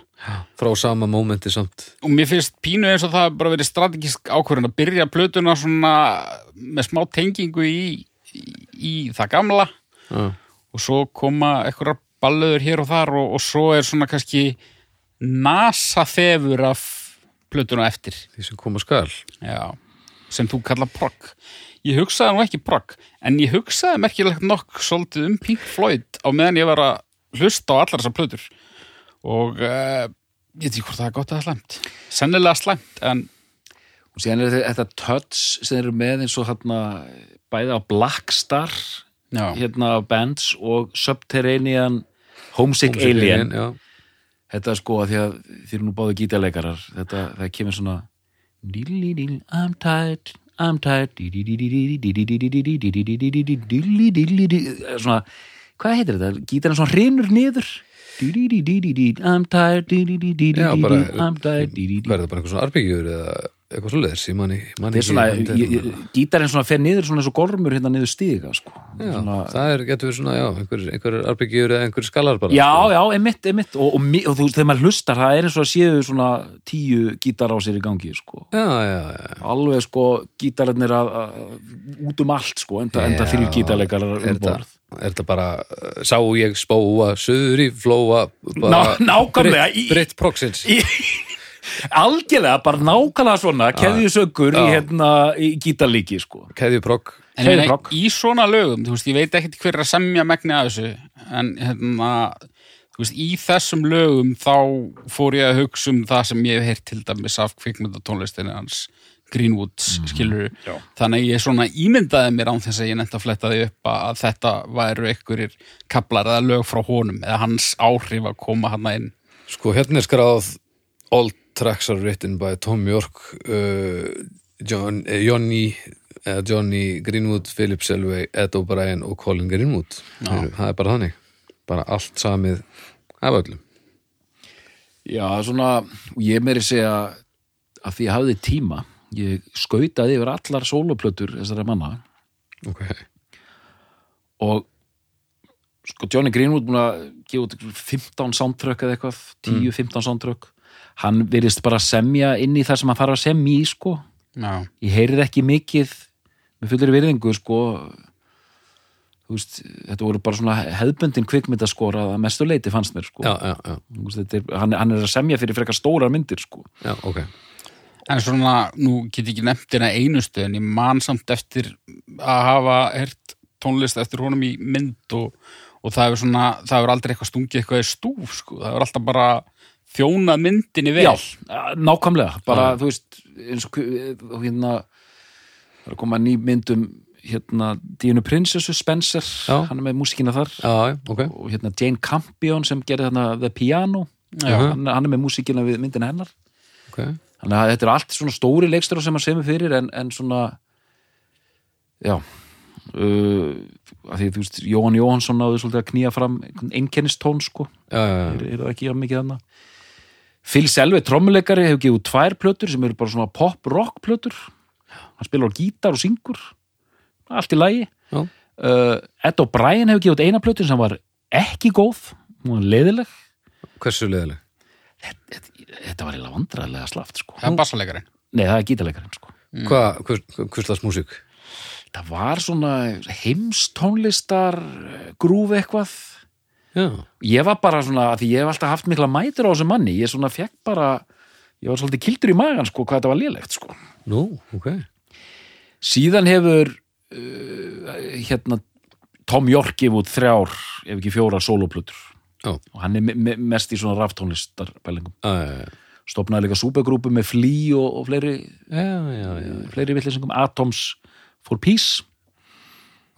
frá 0.56 0.70
sama 0.78 1.06
mómenti 1.10 1.50
samt. 1.52 1.90
Og 2.04 2.10
mér 2.12 2.28
finnst 2.30 2.56
pínu 2.64 2.88
eins 2.88 3.04
og 3.06 3.12
það 3.14 3.36
bara 3.38 3.52
verið 3.52 3.68
strategísk 3.68 4.30
ákvörðin 4.32 4.70
að 4.70 4.76
byrja 4.80 5.08
plötuna 5.12 5.56
svona 5.58 5.92
með 6.54 6.88
smá 6.88 7.02
tengingu 7.12 7.66
í, 7.66 7.80
í, 8.32 8.42
í 8.74 8.94
það 9.16 9.32
gamla. 9.36 9.68
Já, 10.08 10.32
og 10.76 10.82
svo 10.82 11.04
koma 11.16 11.62
einhverjar 11.66 12.00
ballöður 12.22 12.64
hér 12.64 12.82
og 12.82 12.90
þar 12.90 13.14
og, 13.20 13.36
og 13.36 13.44
svo 13.44 13.70
er 13.76 13.86
svona 13.86 14.08
kannski 14.10 14.50
nasa 15.20 16.04
þefur 16.08 16.64
af 16.72 16.84
plötuna 17.52 17.86
eftir. 17.88 18.16
Því 18.34 18.48
sem 18.50 18.60
koma 18.60 18.82
skal. 18.82 19.08
Já, 19.40 19.72
sem 20.32 20.48
þú 20.50 20.60
kalla 20.66 20.88
progg. 20.90 21.32
Ég 21.86 22.00
hugsaði 22.00 22.34
nú 22.34 22.42
ekki 22.42 22.58
progg 22.66 22.96
en 23.22 23.36
ég 23.38 23.52
hugsaði 23.54 24.00
merkilegt 24.02 24.42
nokk 24.42 24.80
svolítið 24.82 25.28
um 25.28 25.36
Pink 25.38 25.62
Floyd 25.62 26.18
á 26.26 26.28
meðan 26.34 26.58
ég 26.58 26.66
var 26.66 26.82
að 26.82 26.96
hlusta 27.38 27.76
á 27.76 27.80
allar 27.84 28.00
þessar 28.00 28.16
plötur 28.16 28.46
og 29.26 29.58
uh, 29.58 30.06
ég 30.56 30.68
veit 30.68 30.72
ekki 30.72 30.84
hvort 30.86 31.00
það 31.00 31.08
er 31.08 31.16
gott 31.16 31.32
eða 31.34 31.46
slæmt 31.46 31.78
sennilega 32.18 32.60
slæmt 32.60 33.02
en 33.06 33.24
og 34.16 34.22
síðan 34.24 34.46
er 34.46 34.54
þetta, 34.64 34.86
touch 34.96 35.66
sem 35.66 35.82
eru 35.82 35.92
með 35.92 36.24
eins 36.24 36.36
og 36.40 36.46
hérna 36.48 36.78
bæði 37.52 37.76
á 37.76 37.80
Black 37.84 38.32
Star 38.32 38.72
já, 38.72 39.52
hérna 39.58 39.96
á 39.96 40.00
bands 40.00 40.54
og 40.56 40.94
Subterranean 40.96 42.04
Homesick, 42.56 42.96
Homesick 42.96 43.04
Alien, 43.04 43.52
já, 43.52 43.66
þetta 44.54 44.72
er 44.72 44.80
sko 44.80 45.00
að 45.02 45.10
því 45.10 45.18
að 45.20 45.34
þeir 45.52 45.76
eru 45.76 45.88
nú 45.88 45.94
báðu 45.98 46.16
gítarleikarar 46.22 46.86
þetta, 46.94 47.24
það 47.42 47.52
kemur 47.58 47.76
svona 47.76 47.98
I'm 48.66 49.74
tired, 49.78 50.32
I'm 50.58 50.80
tired 50.82 51.12
svona 54.96 55.20
hvað 55.76 55.98
heitir 56.00 56.16
þetta? 56.16 56.46
Gítarinn 56.48 56.78
svona 56.78 56.94
hrinur 56.94 57.28
niður 57.30 57.68
I'm 59.20 59.44
tired 59.50 59.92
Já, 59.92 60.72
bara- 60.80 61.04
I'm 61.26 61.36
tired 61.42 61.76
Verður 61.76 62.30
bara 62.30 62.40
eitthvað 62.40 62.54
svona 62.54 62.66
arbyggjur 62.68 63.12
eða 63.12 63.36
eitthvað 63.66 63.90
svo 63.90 64.00
leiðis, 64.00 64.24
ég 64.30 64.36
manni 64.38 64.56
Þetta 64.78 64.98
er 65.00 65.06
svona, 65.06 66.02
gítarinn 66.14 66.66
fer 66.68 66.78
niður 66.78 67.08
svona 67.08 67.22
eins 67.22 67.30
og 67.32 67.34
gormur 67.34 67.74
hérna 67.74 67.90
niður 67.90 68.10
stiga 68.12 68.52
sko. 68.54 68.70
Já, 69.00 69.08
svona, 69.10 69.38
það 69.50 69.72
er, 69.72 69.82
getur 69.88 70.10
við 70.10 70.18
svona, 70.20 70.34
já, 70.38 70.44
einhver, 70.62 71.16
arbyggjur 71.32 71.74
eða 71.74 71.88
einhver 71.88 72.06
skalar 72.06 72.38
bara 72.42 72.54
já, 72.54 72.68
sko. 72.70 72.92
já, 72.94 73.00
emitt, 73.18 73.50
emitt 73.50 73.74
og, 73.74 73.98
og, 73.98 74.06
og 74.06 74.38
þú 74.38 74.46
veist, 74.46 74.54
þegar 74.60 74.68
maður 74.70 74.86
hlustar, 74.86 75.20
það 75.24 75.40
er 75.40 75.48
eins 75.50 75.58
og 75.58 75.66
að 75.66 75.70
séu 75.72 76.06
svona 76.06 76.30
tíu 76.70 77.02
gítar 77.26 77.50
á 77.50 77.56
sér 77.66 77.80
í 77.80 77.84
gangi 77.88 78.14
sko. 78.14 78.46
já, 78.54 78.64
já, 78.86 79.02
já. 79.18 79.36
alveg 79.50 79.86
sko 79.88 80.06
gítararnir 80.38 80.96
að, 81.00 81.12
að, 81.24 81.36
út 82.06 82.22
um 82.22 82.34
allt 82.38 82.62
sko, 82.62 82.84
enda, 82.86 83.02
enda 83.10 83.26
þrjú 83.34 83.50
gítarleikar 83.58 84.06
er 84.06 84.14
um 84.14 84.28
þetta, 84.30 84.46
borð 84.46 84.75
er 84.94 85.10
þetta 85.10 85.24
bara 85.26 85.46
sá 86.06 86.16
ég 86.38 86.54
spóa, 86.58 87.12
söður 87.18 87.64
í 87.66 87.70
flóa 87.74 88.26
nákvæmlega, 89.02 89.70
Britt, 89.90 90.12
í- 90.14 90.18
Proxins 90.20 90.62
Í- 90.70 90.80
algjörlega, 92.02 92.60
bara 92.64 92.78
nákvæmlega 92.86 93.40
svona 93.42 93.70
keðjusöggur 93.76 94.54
í, 94.54 94.60
Já. 94.62 94.68
hérna, 94.76 95.08
í 95.38 95.48
gítarlíki 95.62 96.20
sko. 96.22 96.44
meina, 97.36 97.64
Heiðbrokk. 97.66 97.90
í 97.92 98.04
svona 98.14 98.46
lögum, 98.48 98.84
þú 98.86 98.94
veist, 98.94 99.08
ég 99.10 99.18
veit 99.18 99.34
ekkert 99.40 99.58
hver 99.60 99.74
er 99.74 99.82
að 99.84 99.90
semja 99.90 100.24
megni 100.24 100.54
að 100.56 100.70
þessu, 100.70 100.92
en 101.40 101.50
hérna, 101.60 102.12
þú 102.96 103.02
veist, 103.02 103.16
í 103.26 103.28
þessum 103.42 103.82
lögum 103.90 104.30
þá 104.40 104.54
fór 105.12 105.36
ég 105.40 105.50
að 105.50 105.60
hugsa 105.64 105.90
um 105.92 106.04
það 106.08 106.22
sem 106.30 106.46
ég 106.48 106.62
hef 106.62 106.70
heyrt 106.70 106.86
til 106.92 107.02
dæmis 107.10 107.38
af 107.42 107.56
kvikmyndatónlistinni 107.60 108.54
hans 108.56 108.86
Greenwoods, 109.36 109.96
mm 110.00 110.12
skilur 110.16 110.46
já. 110.64 110.74
þannig 110.98 111.24
að 111.24 111.30
ég 111.30 111.42
svona 111.42 111.66
ímyndaði 111.68 112.34
mér 112.34 112.50
án 112.52 112.62
þess 112.64 112.80
að 112.80 112.90
ég 112.90 112.98
nefnt 113.00 113.16
að 113.18 113.24
fletta 113.24 113.50
því 113.52 113.62
upp 113.66 113.90
að, 113.90 113.98
að 114.06 114.20
þetta 114.22 114.52
væru 114.78 115.08
einhverjir 115.10 115.56
kaplar 115.92 116.30
eða 116.30 116.44
lög 116.46 116.64
frá 116.66 116.80
honum 116.86 117.18
eða 117.22 117.40
hans 117.42 117.72
áhrif 117.76 118.30
að 118.30 118.38
koma 118.40 118.72
hann 118.72 118.88
inn. 118.92 119.10
Sko, 119.50 119.74
hérna 119.76 120.00
er 120.00 120.06
skráð 120.06 120.56
All 121.14 121.30
tracks 121.54 121.90
are 121.90 122.00
written 122.00 122.34
by 122.38 122.56
Tom 122.56 122.88
York 122.88 123.20
uh, 123.46 124.08
John, 124.58 125.04
eh, 125.06 125.22
Johnny 125.22 125.76
eða 126.26 126.42
Johnny 126.48 127.00
Greenwood, 127.00 127.46
Philip 127.46 127.84
Selway 127.86 128.26
Ed 128.32 128.56
O'Brien 128.58 129.04
og 129.06 129.16
Colin 129.20 129.48
Greenwood. 129.48 130.00
Heru, 130.26 130.50
það 130.56 130.72
er 130.72 130.76
bara 130.80 130.96
þannig. 130.96 131.14
Bara 131.66 131.86
allt 131.86 132.18
samið 132.18 132.64
af 133.22 133.38
öllum. 133.42 133.60
Já, 135.06 135.26
svona, 135.46 135.84
ég 136.18 136.42
meiri 136.42 136.64
segja 136.66 136.92
að 137.86 137.94
því 137.94 138.08
ég 138.08 138.16
hafði 138.16 138.36
tíma 138.42 138.82
ég 139.14 139.44
skautaði 139.56 140.16
yfir 140.16 140.30
allar 140.32 140.66
sóloplötur 140.66 141.36
þessara 141.38 141.66
manna. 141.66 141.92
Ok, 142.66 142.82
og 144.42 144.64
sko 145.86 146.08
Johnny 146.10 146.32
Greenwood 146.34 146.66
búin 146.66 146.80
að 146.80 147.04
gefa 147.30 147.46
út 147.46 147.56
15 147.60 148.34
soundtrack 148.36 148.82
eða 148.82 148.96
eitthvað 148.96 149.20
10-15 149.46 150.06
soundtrack. 150.08 150.50
Hann 151.04 151.26
virðist 151.30 151.62
bara 151.64 151.78
semja 151.82 152.34
inn 152.40 152.56
í 152.56 152.64
það 152.66 152.80
sem 152.80 152.90
hann 152.90 152.98
þarf 152.98 153.16
að 153.18 153.22
semja 153.26 153.54
í 153.54 153.68
sko. 153.68 153.94
Já, 154.36 154.66
ég 154.84 154.96
heyrið 154.96 155.22
ekki 155.24 155.44
mikið 155.46 155.94
með 156.60 156.72
fullir 156.72 156.94
virðingu 156.96 157.32
sko. 157.36 157.60
Veist, 159.26 159.58
þetta 159.88 160.06
voru 160.06 160.20
bara 160.22 160.38
svona 160.38 160.54
hefðbundin 160.78 161.26
kvikmyndaskora 161.26 162.04
að 162.12 162.20
mestu 162.22 162.46
leiti 162.46 162.70
fannst 162.70 162.94
mér 162.94 163.08
sko. 163.08 163.24
Já, 163.26 163.34
já, 163.34 163.54
já, 163.58 163.78
veist, 164.06 164.36
er, 164.38 164.44
hann, 164.54 164.76
hann 164.78 164.94
er 164.94 165.02
að 165.02 165.10
semja 165.10 165.38
fyrir 165.42 165.56
frekar 165.56 165.76
stórar 165.76 166.12
myndir 166.14 166.42
sko. 166.42 166.62
Já, 166.84 166.94
ok 167.02 167.24
En 168.06 168.20
svona, 168.22 168.70
nú 168.78 169.06
get 169.10 169.24
ég 169.26 169.32
ekki 169.34 169.44
nefnt 169.46 169.72
hérna 169.74 169.90
einustu 169.90 170.44
en 170.44 170.54
ég 170.54 170.62
man 170.62 171.00
samt 171.02 171.30
eftir 171.34 171.72
að 172.20 172.42
hafa 172.46 172.76
hert 172.94 173.34
tónlist 173.62 173.98
eftir 173.98 174.22
honum 174.22 174.44
í 174.46 174.52
mynd 174.60 175.16
og, 175.16 175.32
og 175.82 175.94
það 175.94 176.10
hefur 176.10 176.22
svona, 176.22 176.44
það 176.62 176.78
hefur 176.78 176.92
aldrei 176.94 177.14
eitthvað 177.14 177.30
stungið 177.32 177.60
eitthvað 177.60 177.82
í 177.82 177.88
stúf, 177.88 178.36
sko, 178.38 178.60
það 178.60 178.70
hefur 178.70 178.86
alltaf 178.86 179.06
bara 179.08 179.26
þjónað 179.96 180.44
myndinni 180.44 180.94
vel. 180.94 181.08
Já, 181.08 181.74
nákvæmlega, 181.80 182.44
bara 182.46 182.68
þú 182.78 182.92
veist 182.92 183.20
eins 183.34 183.66
og 183.66 183.80
og 183.80 184.38
hérna 184.44 184.72
það 184.76 185.90
er 185.90 185.96
að 185.96 186.00
koma 186.04 186.22
ný 186.22 186.38
mynd 186.38 186.74
um 186.76 186.86
hérna 187.26 187.74
Díunu 187.98 188.22
Prinsessu 188.22 188.70
Spencer. 188.76 189.26
Já. 189.50 189.64
hann 189.66 189.82
er 189.82 189.88
með 189.88 189.98
músíkina 189.98 190.34
þar. 190.36 190.52
Já, 190.62 190.74
já, 190.92 190.98
ok, 191.10 191.26
og 191.26 191.50
hérna 191.50 191.74
Jane 191.74 191.98
Campion 191.98 192.62
sem 192.62 192.86
gerði 192.86 193.10
þarna 193.10 193.28
The 193.42 193.50
Piano. 193.50 194.06
Já. 194.36 194.60
hann, 194.60 194.86
hann 194.86 195.08
er 195.08 195.10
með 195.10 195.24
músíkina 195.26 195.66
við 195.66 195.82
myndina 195.82 196.12
hennar. 196.12 196.30
Ok 196.92 197.16
þannig 197.42 197.58
að 197.58 197.70
þetta 197.72 197.86
er 197.86 197.92
allt 197.92 198.16
svona 198.16 198.34
stóri 198.34 198.70
leikstur 198.70 199.02
sem 199.04 199.16
hann 199.16 199.24
semur 199.24 199.46
fyrir 199.46 199.74
en, 199.76 199.90
en 199.92 200.12
svona 200.14 200.40
já 202.04 202.16
uh, 202.16 203.54
að 204.06 204.20
því 204.20 204.28
þú 204.28 204.42
veist 204.42 204.60
Jóhann 204.64 204.98
Jóhannsson 204.98 205.40
náðu 205.40 205.62
svolítið 205.62 205.82
að 205.82 205.88
knýja 205.90 206.12
fram 206.14 206.36
einkennistón 206.70 207.40
sko. 207.44 207.66
Er, 207.90 208.38
er 208.38 208.60
það 208.62 208.70
ekki 208.70 208.88
jafn 208.88 209.02
mikið 209.02 209.18
þarna. 209.20 209.38
Phil 210.46 210.68
Selve, 210.70 211.00
trommuleikari, 211.02 211.64
hefur 211.66 211.82
gefið 211.82 212.04
tvær 212.06 212.36
plötur 212.38 212.70
sem 212.70 212.86
eru 212.86 212.94
bara 212.98 213.10
svona 213.10 213.32
pop-rock 213.34 213.98
plötur. 214.06 214.36
Hann 214.94 215.26
spilar 215.26 215.50
á 215.50 215.58
gítar 215.58 215.96
og 215.96 216.02
syngur. 216.02 216.38
Allt 217.26 217.56
í 217.56 217.58
lagi. 217.58 217.82
Uh, 218.14 219.02
Ed 219.26 219.42
O'Brien 219.42 219.90
hefur 219.90 220.04
gefið 220.06 220.28
eina 220.28 220.42
plötur 220.44 220.68
sem 220.68 220.78
var 220.78 220.94
ekki 221.34 221.74
góð 221.74 222.12
hún 222.46 222.60
var 222.60 222.68
leiðileg. 222.76 223.16
Hversu 223.82 224.06
leðileg 224.06 224.38
þetta 225.02 225.55
var 225.76 226.14
eiginlega 226.14 226.34
vandræðilega 226.34 226.90
slaft 226.90 227.22
sko. 227.22 227.38
Það 227.40 227.50
er 227.50 227.60
bassalegarinn. 227.60 228.10
nei, 228.32 228.44
það 228.44 228.58
er 228.58 228.68
gítarleikarinn 228.70 229.16
sko. 229.16 229.32
mm. 229.52 229.66
hvað, 229.70 230.02
hvers, 230.08 230.44
hvers 230.56 230.84
músík 230.84 231.16
það 231.96 232.12
var 232.12 232.42
svona 232.44 232.72
heimstónlistar 233.22 234.58
grúf 235.22 235.54
eitthvað 235.56 235.92
já, 236.76 236.88
ég 237.24 237.46
var 237.46 237.60
bara 237.62 237.82
svona, 237.84 238.10
því 238.20 238.32
ég 238.34 238.44
hef 238.44 238.52
alltaf 238.52 238.74
haft 238.74 238.90
mikla 238.90 239.08
mætur 239.10 239.48
á 239.48 239.52
þessum 239.52 239.70
manni, 239.72 239.96
ég 239.96 240.12
svona 240.12 240.32
fekk 240.32 240.54
bara 240.66 240.90
ég 241.62 241.70
var 241.70 241.80
svolítið 241.80 242.04
kildur 242.04 242.34
í 242.34 242.36
magan 242.36 242.68
sko, 242.68 242.84
hvað 242.84 243.00
þetta 243.00 243.12
var 243.12 243.20
lélegt 243.20 243.56
sko. 243.56 243.76
nú, 244.10 244.26
ok 244.56 244.72
síðan 245.86 246.28
hefur 246.30 246.72
uh, 246.72 247.94
hérna 248.28 248.60
Tom 249.26 249.48
York 249.50 249.74
gefið 249.78 250.02
út 250.02 250.10
þrjár 250.10 250.52
ef 250.86 250.98
ekki 250.98 251.14
fjóra 251.14 251.40
sóloplutur 251.42 251.96
Já. 252.46 252.54
og 252.54 252.80
hann 252.82 252.96
er 252.96 253.02
me 253.02 253.14
me 253.14 253.36
mest 253.36 253.72
í 253.74 253.80
svona 253.80 253.98
raftónlistarbælingum 253.98 255.14
já, 255.24 255.34
já, 255.34 255.54
já, 255.64 255.68
stopnaði 256.06 256.46
líka 256.46 256.58
súpergrúpu 256.60 257.10
með 257.10 257.30
Flea 257.32 257.78
og, 257.78 258.00
og 258.00 258.06
fleiri, 258.06 258.34
já, 258.70 258.84
já, 259.10 259.30
já. 259.42 259.54
fleiri 259.74 259.96
villisingum 259.98 260.34
Atoms 260.34 260.82
for 261.42 261.58
Peace 261.58 262.04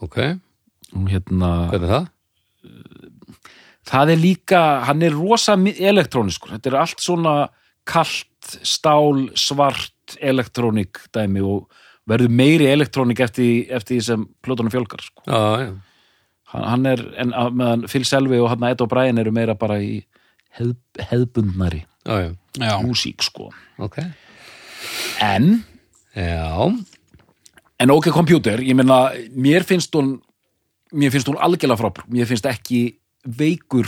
ok, 0.01 0.17
og 0.95 1.11
hérna 1.13 1.51
hvernig 1.69 1.85
er 1.85 1.93
það? 1.93 2.09
það 3.89 4.13
er 4.13 4.21
líka, 4.21 4.61
hann 4.87 5.03
er 5.05 5.15
rosa 5.15 5.55
elektróniskur, 5.57 6.55
þetta 6.55 6.71
er 6.71 6.79
allt 6.81 7.03
svona 7.03 7.35
kalt, 7.89 8.55
stál, 8.65 9.29
svart 9.37 10.17
elektrónik 10.21 10.99
dæmi 11.13 11.41
og 11.45 11.69
verður 12.09 12.33
meiri 12.33 12.69
elektrónik 12.69 13.21
eftir 13.21 13.69
því 13.85 13.99
sem 14.05 14.25
plötunum 14.45 14.73
fjölgar 14.73 15.03
sko. 15.05 15.23
já, 15.25 15.69
já, 15.69 15.71
hann, 16.53 16.63
hann 16.73 16.85
er, 16.85 17.03
en 17.21 17.31
að- 17.33 17.53
meðan 17.59 17.87
Phil 17.91 18.05
Selvi 18.05 18.39
og 18.41 18.49
hann 18.53 18.63
Ed 18.69 18.81
O'Brien 18.85 19.19
eru 19.21 19.31
meira 19.35 19.55
bara 19.59 19.79
í 19.81 20.03
hef, 20.57 20.73
hefbundnari 21.11 21.83
já, 22.05 22.35
já, 22.57 22.73
músík 22.83 23.21
sko. 23.25 23.51
Ok. 23.77 23.99
En, 25.21 25.63
já, 26.15 26.69
en 27.79 27.91
ok 27.91 28.09
computer 28.15 28.59
ég 28.63 28.75
meina, 28.75 29.09
mér 29.35 29.63
finnst 29.67 29.93
hún 29.95 30.17
mér 30.91 31.11
finnst 31.13 31.27
hún 31.29 31.37
algjörlega 31.37 31.77
frábær. 31.77 32.07
Mér 32.09 32.25
finnst 32.25 32.47
ekki 32.49 32.79
veikur 33.27 33.85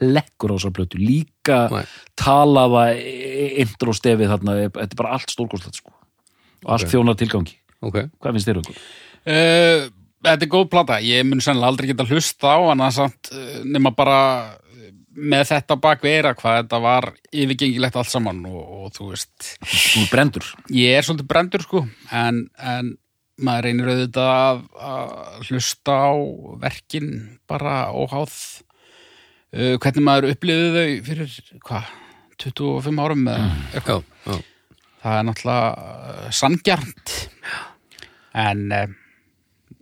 hlekkur 0.00 0.50
á 0.50 0.54
þessar 0.58 0.72
plötu. 0.74 0.98
Líka 0.98 1.58
Nei. 1.70 1.84
talaða 2.18 2.86
intro 3.62 3.92
stefið 3.94 4.32
þarna, 4.32 4.56
þetta 4.74 4.90
er 4.90 4.98
bara 4.98 5.12
allt 5.14 5.30
stórkostlegt 5.30 5.78
sko. 5.78 5.92
Og 6.64 6.72
allt 6.74 6.88
Ok. 6.88 6.90
þjónar 6.90 7.14
tilgangi. 7.20 7.54
Ok. 7.84 8.00
Hvað 8.18 8.32
finnst 8.34 8.48
þér 8.48 8.58
okkur? 8.64 8.80
Uh, 9.24 9.86
þetta 10.24 10.46
er 10.46 10.52
góð 10.56 10.66
plata, 10.72 10.98
ég 11.04 11.24
mun 11.28 11.42
sennilega 11.44 11.72
aldrei 11.72 11.90
geta 11.92 12.08
hlusta 12.08 12.56
á 12.56 12.58
hana 12.70 12.90
samt 12.94 13.32
uh, 13.34 13.62
nema 13.68 13.92
bara 13.96 14.18
uh, 14.64 14.90
með 15.14 15.46
þetta 15.52 15.78
bak 15.80 16.04
við 16.04 16.18
eira 16.18 16.34
hvað 16.38 16.60
þetta 16.62 16.82
var 16.84 17.08
yfirgengilegt 17.30 18.00
allt 18.00 18.12
saman 18.12 18.42
og, 18.50 18.60
og 18.62 18.92
þú 18.96 19.12
veist, 19.12 19.54
Þú 19.62 20.04
er 20.04 20.12
brendur 20.12 20.50
ég 20.74 20.98
er 20.98 21.06
svolítið 21.06 21.30
brendur 21.30 21.66
sko 21.66 21.84
en, 22.10 22.46
en 22.58 22.94
maður 23.42 23.68
reynir 23.68 23.90
auðvitað 23.90 24.32
að, 24.32 24.62
að 24.88 25.48
hlusta 25.48 25.94
á 25.98 26.12
verkin 26.62 27.10
bara 27.50 27.76
óháð. 27.90 28.34
Uh, 29.54 29.76
hvernig 29.82 30.06
maður 30.06 30.32
upplifði 30.32 30.72
þau 30.74 31.06
fyrir 31.08 31.38
hvað, 31.68 31.92
25 32.42 33.04
árum 33.04 33.28
eða 33.30 33.46
eitthvað? 33.70 34.02
já, 34.02 34.34
já, 34.34 34.80
það 35.04 35.18
er 35.18 35.26
náttúrulega 35.28 35.68
uh, 35.70 36.28
sangjarnt 36.34 37.14
en 38.44 38.64
uh, 38.74 38.86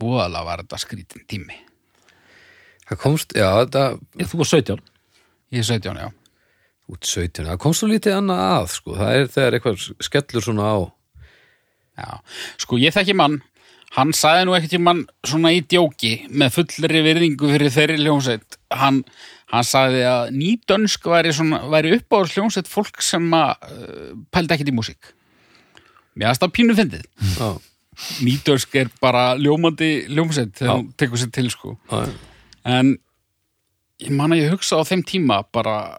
búðalega 0.03 0.47
var 0.51 0.65
þetta 0.65 0.81
skrítin 0.83 1.27
tími. 1.31 1.59
Það 2.83 2.99
komst, 2.99 3.37
já, 3.39 3.47
þetta 3.63 4.27
Þú 4.27 4.43
var 4.43 4.51
17 4.51 4.89
ég 5.53 5.61
er 5.61 5.69
17, 5.69 6.01
já. 6.01 6.09
Út 6.91 7.07
17, 7.07 7.45
það 7.47 7.61
komst 7.63 7.83
svo 7.83 7.89
lítið 7.91 8.17
annað 8.17 8.43
að 8.43 8.67
sko, 8.73 8.97
það 8.99 9.17
er 9.17 9.31
þegar 9.31 9.57
eitthvað 9.57 9.87
skellur 10.03 10.45
svona 10.45 10.67
á. 10.67 10.77
Já, 11.93 12.09
sko 12.63 12.79
ég 12.81 12.95
þekki 12.95 13.15
mann. 13.17 13.39
Hann 13.93 14.09
sagði 14.17 14.47
nú 14.47 14.55
ekkert 14.57 14.73
í 14.73 14.81
mann 14.81 15.03
svona 15.21 15.51
í 15.53 15.59
djóki 15.69 16.13
með 16.33 16.55
fullri 16.55 17.03
virðingu 17.05 17.51
fyrir 17.51 17.73
þeirri 17.75 17.99
hljómsveit. 18.01 18.57
Hann, 18.73 19.03
hann 19.53 19.67
sagði 19.69 20.01
að 20.09 20.31
nýdönsk 20.33 21.05
væri, 21.13 21.33
svona, 21.37 21.61
væri 21.69 21.93
uppáður 21.99 22.33
hljómsveit 22.33 22.71
fólk 22.71 23.03
sem 23.05 23.27
að 23.37 23.51
uh, 23.69 24.07
pældi 24.33 24.57
ekkert 24.57 24.73
í 24.73 24.75
músík. 24.79 25.13
Mér 26.17 26.31
aðstaf 26.31 26.55
pínu 26.57 26.73
fyndið. 26.77 27.05
Já, 27.37 27.53
Nýdönsk 28.23 28.75
er 28.79 28.91
bara 29.01 29.33
ljómandi 29.39 30.05
hljómsveit 30.09 30.55
þegar 30.59 30.79
hún 30.79 30.89
tekur 30.99 31.21
sér 31.21 31.31
til 31.35 31.49
sko. 31.53 31.75
Já, 31.91 32.09
en 32.77 32.95
ég 34.03 34.15
man 34.15 34.35
að 34.35 34.43
ég 34.43 34.55
hugsa 34.55 34.79
á 34.79 34.83
þeim 34.87 35.03
tíma 35.07 35.41
bara 35.55 35.97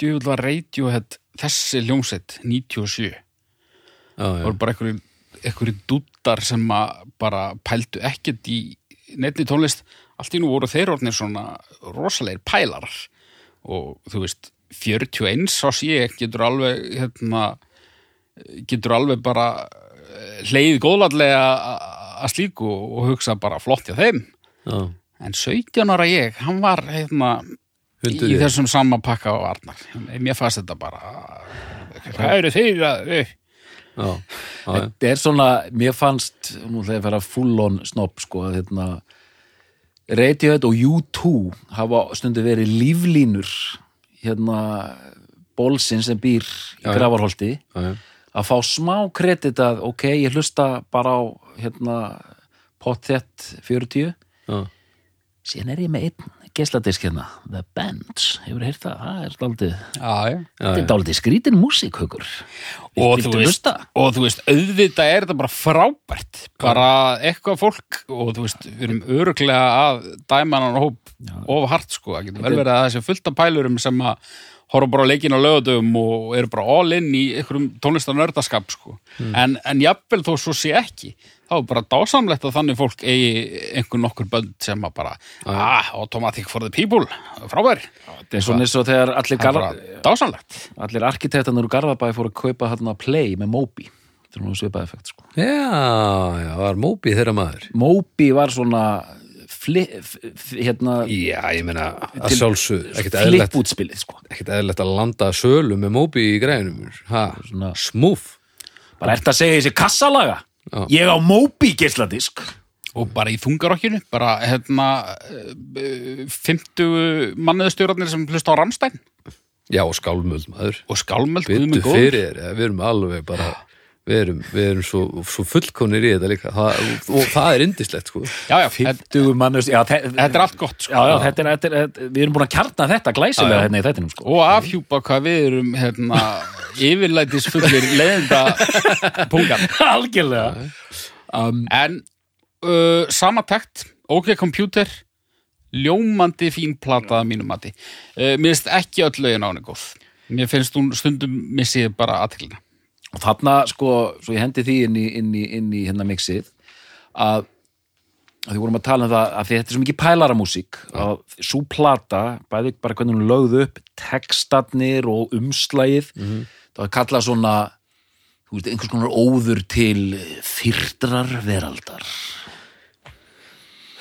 djúvill 0.00 0.24
var 0.26 0.42
Radiohead 0.44 1.18
þessi 1.40 1.82
hljómsveit 1.84 2.38
97 2.44 3.10
já, 3.10 3.18
það 4.16 4.40
voru 4.46 4.60
bara 4.62 4.74
einhverju, 5.44 5.76
dúttar 5.90 6.42
sem 6.46 6.64
bara 7.20 7.44
pældu 7.66 8.00
ekkert 8.04 8.48
í 8.48 8.60
nefni 9.20 9.46
tónlist. 9.48 9.84
Allt 10.18 10.34
í 10.36 10.40
nú 10.40 10.52
voru 10.52 10.70
þeir 10.70 10.94
orðnir 10.94 11.14
svona 11.14 11.56
rosalegir 11.82 12.42
pælarar 12.46 12.94
og 13.64 13.96
þú 14.12 14.24
veist 14.24 14.52
41 14.74 15.48
ás 15.50 15.80
ég 15.86 16.14
getur 16.18 16.44
alveg 16.46 16.82
hérna, 16.98 17.42
getur 18.68 18.94
alveg 18.96 19.22
bara 19.24 19.66
hleyið 20.50 20.80
góðladlega 20.82 21.42
að 22.24 22.32
slíku 22.34 22.68
og 22.68 23.10
hugsa 23.12 23.36
bara 23.40 23.60
flott 23.62 23.88
hjá 23.88 23.96
þeim 23.98 24.22
já. 24.64 24.78
en 25.20 25.36
17 25.36 25.94
ára 25.94 26.08
ég, 26.08 26.40
hann 26.44 26.60
var 26.64 26.84
Hundur 28.04 28.28
í 28.28 28.34
ég. 28.34 28.42
þessum 28.42 28.68
sama 28.68 29.00
pakka 29.02 29.32
á 29.32 29.38
Arnar 29.54 29.80
mér 30.20 30.36
fannst 30.38 30.60
þetta 30.60 30.76
bara 30.78 31.00
hvað 32.12 32.38
eru 32.38 32.52
þeir 32.54 32.84
að 32.84 33.10
já. 33.14 34.10
Þetta 34.64 35.10
er 35.10 35.20
svona, 35.20 35.48
mér 35.70 35.94
fannst 35.96 36.54
nú 36.66 36.82
ætla 36.82 36.96
ég 36.96 37.02
að 37.02 37.08
fara 37.08 37.20
full 37.22 37.60
on 37.62 37.76
snopp 37.86 38.22
sko, 38.24 38.46
að 38.48 38.58
hérna 38.58 38.86
Radiohead 40.04 40.66
og 40.68 40.74
U2 40.76 41.30
hafa 41.78 42.00
stundu 42.18 42.42
verið 42.44 42.72
líflínur 42.74 43.48
hérna 44.24 44.58
bólsinn 45.56 46.02
sem 46.04 46.18
býr 46.20 46.44
í 46.82 46.88
gravarholti 46.88 47.54
já, 47.54 47.86
já. 47.86 47.94
Að 48.34 48.48
fá 48.50 48.56
smá 48.66 48.96
kredit 49.14 49.60
að 49.62 49.82
ok, 49.90 50.08
ég 50.24 50.34
hlusta 50.34 50.68
bara 50.94 51.18
á 51.18 51.22
hérna 51.60 51.98
potþett 52.82 53.52
40 53.64 54.10
já. 54.10 54.58
síðan 55.46 55.74
er 55.74 55.84
ég 55.86 55.92
með 55.92 56.08
einn 56.10 56.32
geisladisk 56.54 57.02
hérna 57.08 57.24
The 57.50 57.64
Bands, 57.74 58.38
hefur 58.44 58.62
heyrt 58.62 58.84
það? 58.84 59.00
Það 59.00 59.22
er 59.24 59.36
daldið, 59.40 59.72
já, 59.74 60.12
já. 60.30 60.36
þetta 60.60 60.74
er 60.82 60.86
daldið 60.92 61.16
skrítin 61.18 61.56
músík, 61.58 61.98
hugur 61.98 62.22
og 62.94 63.24
og 63.98 64.12
þú 64.14 64.22
veist, 64.22 64.42
auðvitað 64.46 65.10
er 65.10 65.26
þetta 65.26 65.36
bara 65.40 65.50
frábært. 65.50 66.44
Bara 66.62 66.88
eitthvað 67.18 67.58
fólk 67.64 68.00
og 68.06 68.30
þú 68.36 68.46
veist, 68.46 68.68
við 68.68 68.86
erum 68.86 69.02
öruglega 69.16 69.64
að 69.80 70.04
dæma 70.30 70.62
hann 70.62 70.78
hóp 70.78 71.14
of 71.50 71.66
hart 71.72 71.90
sko, 71.98 72.14
það 72.14 72.30
getur 72.30 72.46
vel 72.46 72.54
verið 72.60 72.74
að 72.76 72.82
það 72.84 72.92
sé 72.94 73.04
fullt 73.08 73.32
af 73.32 73.38
pælurum 73.42 73.80
sem 73.82 74.04
að 74.06 74.36
horfa 74.74 74.90
bara 74.90 75.06
á 75.06 75.10
leikin 75.10 75.36
á 75.36 75.38
lögadöfum 75.38 75.94
og 76.00 76.34
eru 76.38 76.50
bara 76.52 76.66
all 76.78 76.96
in 76.96 77.08
í 77.14 77.24
einhverjum 77.38 77.70
tónlistar 77.82 78.18
nördaskap 78.18 78.68
sko. 78.74 78.98
en, 79.32 79.56
en 79.64 79.82
jafnvel 79.82 80.24
þó 80.26 80.34
svo 80.34 80.54
sé 80.56 80.74
ekki 80.78 81.14
þá 81.44 81.56
er 81.58 81.66
bara 81.70 81.84
dásamlegt 81.94 82.46
að 82.46 82.54
þannig 82.56 82.78
fólk 82.78 83.04
eigi 83.04 83.60
einhver 83.76 84.02
nokkur 84.02 84.28
bönd 84.32 84.54
sem 84.64 84.86
að 84.86 84.94
bara 84.96 85.16
ah, 85.46 85.90
automatic 86.00 86.48
for 86.50 86.64
the 86.64 86.72
people 86.74 87.04
frábær, 87.50 87.82
þetta 88.06 88.38
er 88.38 88.46
svona 88.46 88.64
eins 88.64 88.76
og 88.78 88.86
þegar 88.88 89.12
allir, 89.18 89.40
garð, 89.42 90.62
allir 90.86 91.10
arkitektanur 91.10 91.68
úr 91.68 91.74
Garðabæði 91.74 92.16
fóru 92.16 92.32
að 92.32 92.40
kaupa 92.40 92.72
hérna 92.72 92.96
Play 92.98 93.36
með 93.40 93.52
Moby. 93.54 93.90
Þetta 94.24 94.40
er 94.40 94.46
nú 94.48 94.56
svipað 94.58 94.86
effekt 94.88 95.12
sko. 95.12 95.26
Já, 95.38 95.44
já, 96.42 96.52
var 96.58 96.80
Móbi 96.80 97.14
þeirra 97.14 97.34
maður. 97.36 97.68
Moby 97.78 98.30
var 98.34 98.50
svona 98.54 98.84
hérna 100.58 100.96
Já, 101.10 101.40
ég 101.56 101.64
meina, 101.66 101.90
að 102.18 102.34
sjálfsög, 102.38 102.84
eðlilegt, 103.20 103.52
flippútspilið 103.52 104.02
sko. 104.02 104.18
ekkert 104.30 104.52
eðlilegt 104.56 104.82
að 104.84 104.92
landa 104.98 105.30
sölu 105.36 105.78
með 105.80 105.94
Móbi 105.96 106.26
í 106.34 106.40
Svona- 107.48 107.72
smúf. 107.76 108.38
bara 109.00 109.12
ert 109.16 109.28
að 109.28 109.38
segja 109.40 109.60
þessi 109.60 109.74
kassalaga? 109.74 110.42
Já. 110.72 110.86
ég 110.88 111.08
á 111.12 111.16
Moby 111.20 111.74
geisladisk. 111.76 112.40
Og 112.94 113.10
bara 113.12 113.30
í 113.30 113.36
þungarokkinu 113.42 113.98
bara 114.10 114.36
hérna 114.40 115.16
uh, 115.18 116.24
50 116.30 117.34
manniðstjórarnir 117.36 118.08
sem 118.08 118.22
hlusta 118.30 118.54
á 118.54 118.58
Ramstein 118.60 119.00
Já, 119.72 119.82
og 119.82 119.94
skálmöld 119.96 120.46
maður. 120.52 120.78
og 120.92 120.98
skálmöld 121.00 121.48
við 121.48 122.62
erum 122.68 122.80
alveg 122.84 123.24
bara, 123.26 123.48
við 124.04 124.18
erum, 124.20 124.40
við 124.52 124.66
erum 124.68 124.82
svo, 124.84 125.00
svo 125.24 125.44
fullkonir 125.48 126.04
í 126.04 126.10
þetta 126.12 126.28
líka. 126.28 126.50
Það, 126.52 126.80
og 127.16 127.28
það 127.32 127.46
er 127.56 127.62
indislegt, 127.64 128.10
sko. 128.12 128.20
já, 128.50 128.56
já, 128.60 128.66
þetta, 128.74 129.04
50 129.14 129.38
mannust 129.40 129.70
já, 129.72 129.78
þe- 129.88 130.00
þetta 130.10 130.26
er 130.38 130.42
allt 130.44 130.58
gott 130.60 130.84
sko. 130.84 130.92
já, 130.92 131.04
já, 131.08 131.14
þetta 131.24 131.42
er, 131.44 131.48
þetta 131.54 131.70
er, 131.70 131.76
þetta, 131.86 132.08
við 132.18 132.26
erum 132.26 132.34
búin 132.36 132.44
að 132.44 132.52
kjarna 132.56 132.88
þetta 132.90 133.14
glæsilega 133.16 133.54
Já, 133.54 133.56
já. 133.56 133.62
hérna 133.64 133.80
í 133.80 133.86
þettinum 133.86 134.10
sko 134.12 134.26
og 134.34 134.42
afhjúpa 134.48 135.00
hvað 135.08 135.24
við 135.28 135.46
erum 135.48 135.70
hérna, 135.80 136.20
yfirlætis 136.90 137.48
fullir 137.54 137.88
leðenda 137.96 138.42
pungar 139.32 139.64
algjörlega 139.94 140.68
um, 141.40 141.64
en 141.72 141.96
uh, 142.66 143.08
sama 143.08 143.44
takt 143.48 143.86
OK 144.12 144.34
Computer 144.36 144.90
ljómandi 145.74 146.50
fín 146.54 146.76
plata 146.78 147.22
að 147.22 147.30
mínum 147.32 147.48
mati 147.50 147.72
uh, 147.72 148.34
mér 148.36 148.52
finnst 148.52 148.68
ekki 148.70 149.06
öll 149.08 149.16
lögin 149.24 149.46
á 149.46 149.50
henni 149.50 149.64
góð 149.64 149.86
mér 150.34 150.50
finnst 150.52 150.76
hún 150.78 150.92
stundum 150.96 151.32
missið 151.56 151.88
bara 151.98 152.20
aðteklina 152.24 152.60
og 153.14 153.22
þarna 153.22 153.56
sko, 153.70 153.90
svo 154.24 154.36
ég 154.36 154.42
hendi 154.44 154.64
því 154.66 154.76
inn 154.88 155.00
í, 155.00 155.08
inn 155.20 155.34
í, 155.34 155.44
inn 155.58 155.72
í 155.72 155.84
hérna 155.88 156.06
mixið 156.08 156.50
að 157.14 157.50
að 158.44 158.52
því 158.52 158.60
vorum 158.60 158.76
að 158.76 158.84
tala 158.84 159.06
um 159.06 159.12
það 159.14 159.30
að 159.40 159.50
þetta 159.50 159.64
er 159.64 159.74
svo 159.74 159.82
mikið 159.82 159.96
pælaramúsík 160.02 160.78
að 161.00 161.14
svo 161.48 161.60
plata, 161.72 162.22
bæði 162.52 162.74
bara 162.84 162.96
hvernig 162.98 163.16
hún 163.16 163.30
lögð 163.30 163.54
upp 163.62 163.78
textarnir 163.96 165.08
og 165.08 165.32
umslægið 165.36 166.10
það 166.18 166.84
er 166.84 166.92
kallað 166.92 167.24
svona 167.24 167.54
veist, 168.52 168.68
einhvers 168.68 168.92
konar 168.92 169.14
óður 169.16 169.62
til 169.72 170.18
fyrtrar 170.44 171.38
veraldar 171.46 172.04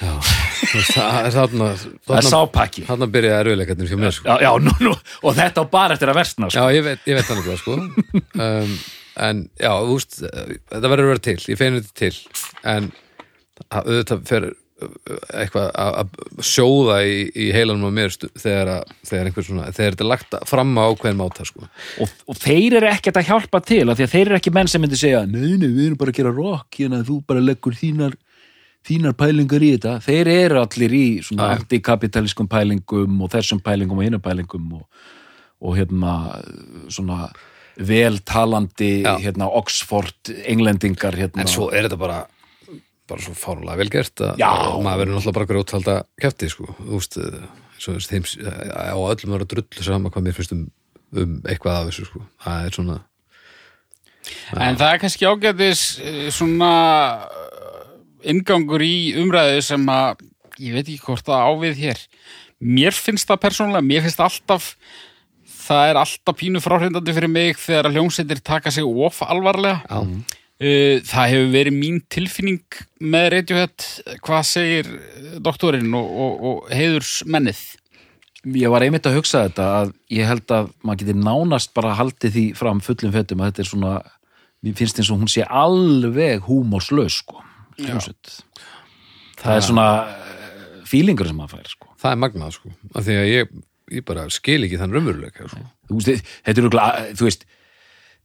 Það 0.03 1.21
er 1.23 1.31
þarna, 1.31 1.67
það 2.03 2.17
er 2.17 2.25
sápakki 2.27 2.83
þarna 2.87 3.07
byrjaði 3.13 3.39
erfiðleikarnir 3.43 3.91
hjá 3.91 3.99
mér, 4.01 4.15
sko. 4.15 4.27
já, 4.27 4.43
já, 4.43 4.49
nú, 4.59 4.73
nú, 4.83 4.93
og 5.23 5.37
þetta 5.37 5.63
á 5.63 5.65
bara 5.71 5.95
eftir 5.95 6.11
að 6.11 6.17
versna 6.17 6.49
sko. 6.49 6.59
Já, 6.59 6.75
ég 6.75 6.83
veit, 6.83 7.05
ég 7.07 7.19
veit 7.19 7.29
þannig 7.29 7.47
hvað, 7.47 7.61
sko. 7.61 7.77
Um, 8.43 8.73
en, 9.17 9.45
já, 9.61 9.71
þú 9.83 9.93
veist, 9.99 10.19
þetta 10.23 10.89
verður 10.89 11.05
að 11.05 11.13
vera 11.13 11.23
til, 11.29 11.39
ég 11.53 11.59
feinu 11.61 11.81
þetta 11.81 11.95
til, 12.01 12.17
en 12.73 12.91
að- 13.69 13.87
auðvitað 13.87 14.23
fer 14.27 14.47
uh, 14.49 14.89
eitthvað 15.37 15.69
að 15.77 16.17
sjóða 16.43 16.97
í, 17.05 17.19
í 17.37 17.45
heilanum 17.53 17.87
á 17.87 17.97
mér 17.99 18.15
þegar, 18.17 18.71
að, 18.79 18.93
þegar 19.07 19.29
einhver 19.29 19.45
svona, 19.47 19.67
þegar 19.71 19.93
þetta 19.95 20.03
er 20.07 20.09
lagt 20.11 20.37
fram 20.49 20.73
á 20.75 20.83
ákveðin 20.89 21.21
máta, 21.21 21.45
sko. 21.47 21.69
og, 22.01 22.11
og 22.27 22.41
þeir 22.41 22.79
eru 22.81 22.89
ekkert 22.91 23.21
að 23.21 23.29
hjálpa 23.29 23.61
til 23.63 23.85
af 23.89 23.97
því 24.01 24.07
að 24.07 24.13
þeir 24.17 24.25
eru 24.27 24.39
ekki 24.41 24.53
menn 24.57 24.67
sem 24.73 24.81
myndi 24.83 24.99
segja 24.99 25.23
nei, 25.29 25.53
nei, 25.61 25.69
við 25.69 25.85
erum 25.91 25.99
bara 26.01 26.13
að 26.15 26.19
gera 26.21 26.33
rock 26.35 26.79
hérna, 26.81 27.03
þú 27.07 27.21
bara 27.29 27.45
leggur 27.45 27.77
þínar 27.79 28.17
þínar 28.83 29.13
pælingar 29.15 29.63
í 29.63 29.69
þetta, 29.77 29.91
þeir 30.03 30.27
eru 30.33 30.57
allir 30.59 30.91
í 30.97 31.05
svona 31.23 31.53
Já. 31.53 31.59
antikapitalískum 31.61 32.49
pælingum 32.51 33.21
og 33.23 33.29
þessum 33.31 33.61
pælingum 33.63 34.01
og 34.01 34.03
hinum 34.09 34.19
pælingum 34.25 34.65
og, 34.75 35.05
og 35.63 35.77
hérna 35.77 36.15
svona 36.91 37.29
veltalandi 37.77 38.91
hérna 39.23 39.49
Oxford 39.49 40.31
englendingar 40.45 41.17
hérna. 41.17 41.43
En 41.43 41.51
svo 41.51 41.71
er 41.73 41.87
þetta 41.87 41.99
bara 42.01 42.19
bara 43.09 43.23
svo 43.23 43.33
fárlega 43.35 43.79
vel 43.81 43.89
gert 43.91 44.21
að 44.23 44.39
maður 44.39 45.01
verður 45.01 45.17
náttúrulega 45.17 45.37
bara 45.37 45.49
grjóthalda 45.49 45.95
kefti 46.23 46.49
sko, 46.51 46.69
þú 46.77 46.99
veist, 46.99 47.17
eh, 47.19 47.47
svo 47.81 47.95
þeim, 47.99 48.27
á 48.71 48.95
öllum 48.95 49.33
verður 49.35 49.49
drullu 49.55 49.83
sama 49.85 50.11
hvað 50.13 50.27
mér 50.27 50.37
finnst 50.37 50.55
um, 50.55 50.61
um 51.11 51.33
eitthvað 51.43 51.79
af 51.81 51.89
þessu 51.89 52.07
sko, 52.07 52.23
það 52.45 52.69
er 52.69 52.77
svona 52.77 52.99
En 54.55 54.77
það 54.79 54.89
er 54.89 55.01
kannski 55.01 55.27
ágætis 55.27 55.81
eh, 55.99 56.27
svona 56.31 56.71
eh, 57.27 57.81
inngangur 58.31 58.83
í 58.85 59.13
umræðu 59.19 59.63
sem 59.65 59.89
að 59.91 60.23
ég 60.61 60.77
veit 60.77 60.85
ekki 60.85 61.01
hvort 61.03 61.27
það 61.27 61.49
ávið 61.49 61.81
hér. 61.81 62.03
Mér 62.63 62.95
finnst 62.95 63.27
það 63.27 63.41
persónulega, 63.43 63.83
mér 63.83 64.05
finnst 64.05 64.21
alltaf 64.23 64.69
það 65.63 65.89
er 65.91 65.99
alltaf 66.03 66.39
pínu 66.39 66.61
fráhrindandi 66.63 67.15
fyrir 67.15 67.31
mig 67.31 67.59
þegar 67.61 67.89
að 67.89 67.97
hljómsveitir 67.99 68.41
taka 68.45 68.71
sig 68.73 68.83
of 68.87 69.21
alvarlega. 69.25 69.81
já, 69.89 70.23
Uh, 70.63 71.01
Það 71.03 71.31
hefur 71.31 71.47
verið 71.51 71.73
mín 71.75 71.95
tilfinning 72.13 72.75
með 73.01 73.25
Radiohead, 73.33 73.85
hvað 74.23 74.43
segir 74.47 74.85
eh, 74.93 75.31
doktorinn 75.43 75.89
og, 75.97 76.05
og, 76.23 76.43
og 76.45 76.69
heiðurs 76.71 77.23
mennið? 77.25 77.57
ég 78.51 78.71
var 78.71 78.83
einmitt 78.83 79.05
að 79.07 79.17
hugsa 79.17 79.45
þetta 79.47 79.65
að 79.79 79.91
ég 80.11 80.27
held 80.27 80.51
að 80.51 80.69
maður 80.83 81.01
geti 81.01 81.15
nánast 81.19 81.73
bara 81.75 81.93
haldið 81.95 82.33
því 82.35 82.43
fram 82.59 82.81
fullum 82.83 83.13
fettum 83.15 83.41
að 83.41 83.51
þetta 83.51 83.63
er 83.63 83.69
svona 83.69 83.93
mér 84.63 84.77
finnst 84.79 84.99
eins 84.99 85.11
og 85.13 85.21
hún 85.21 85.31
sé 85.31 85.45
alveg 85.47 86.43
húmorslaus 86.47 87.21
sko 87.21 87.39
hljómsveit. 87.79 88.33
það 89.39 89.55
er 89.57 89.67
svona 89.67 89.87
fílingur 90.87 91.29
sem 91.29 91.39
maður 91.39 91.57
fær 91.57 91.71
sko 91.71 91.93
það 92.03 92.11
er 92.11 92.21
magnað 92.25 92.55
sko, 92.57 92.73
af 92.93 93.07
því 93.07 93.17
að 93.21 93.29
ég, 93.31 93.55
ég 93.91 94.05
bara 94.07 94.29
skil 94.33 94.61
ekki 94.63 94.79
þann 94.79 94.95
raunveruleika 94.95 95.49
sko. 95.49 95.65
þú 95.89 95.99
veist, 95.99 96.31
þetta 96.45 96.55
er 96.55 96.63
örugglega, 96.63 97.03
þú 97.19 97.29
veist 97.29 97.45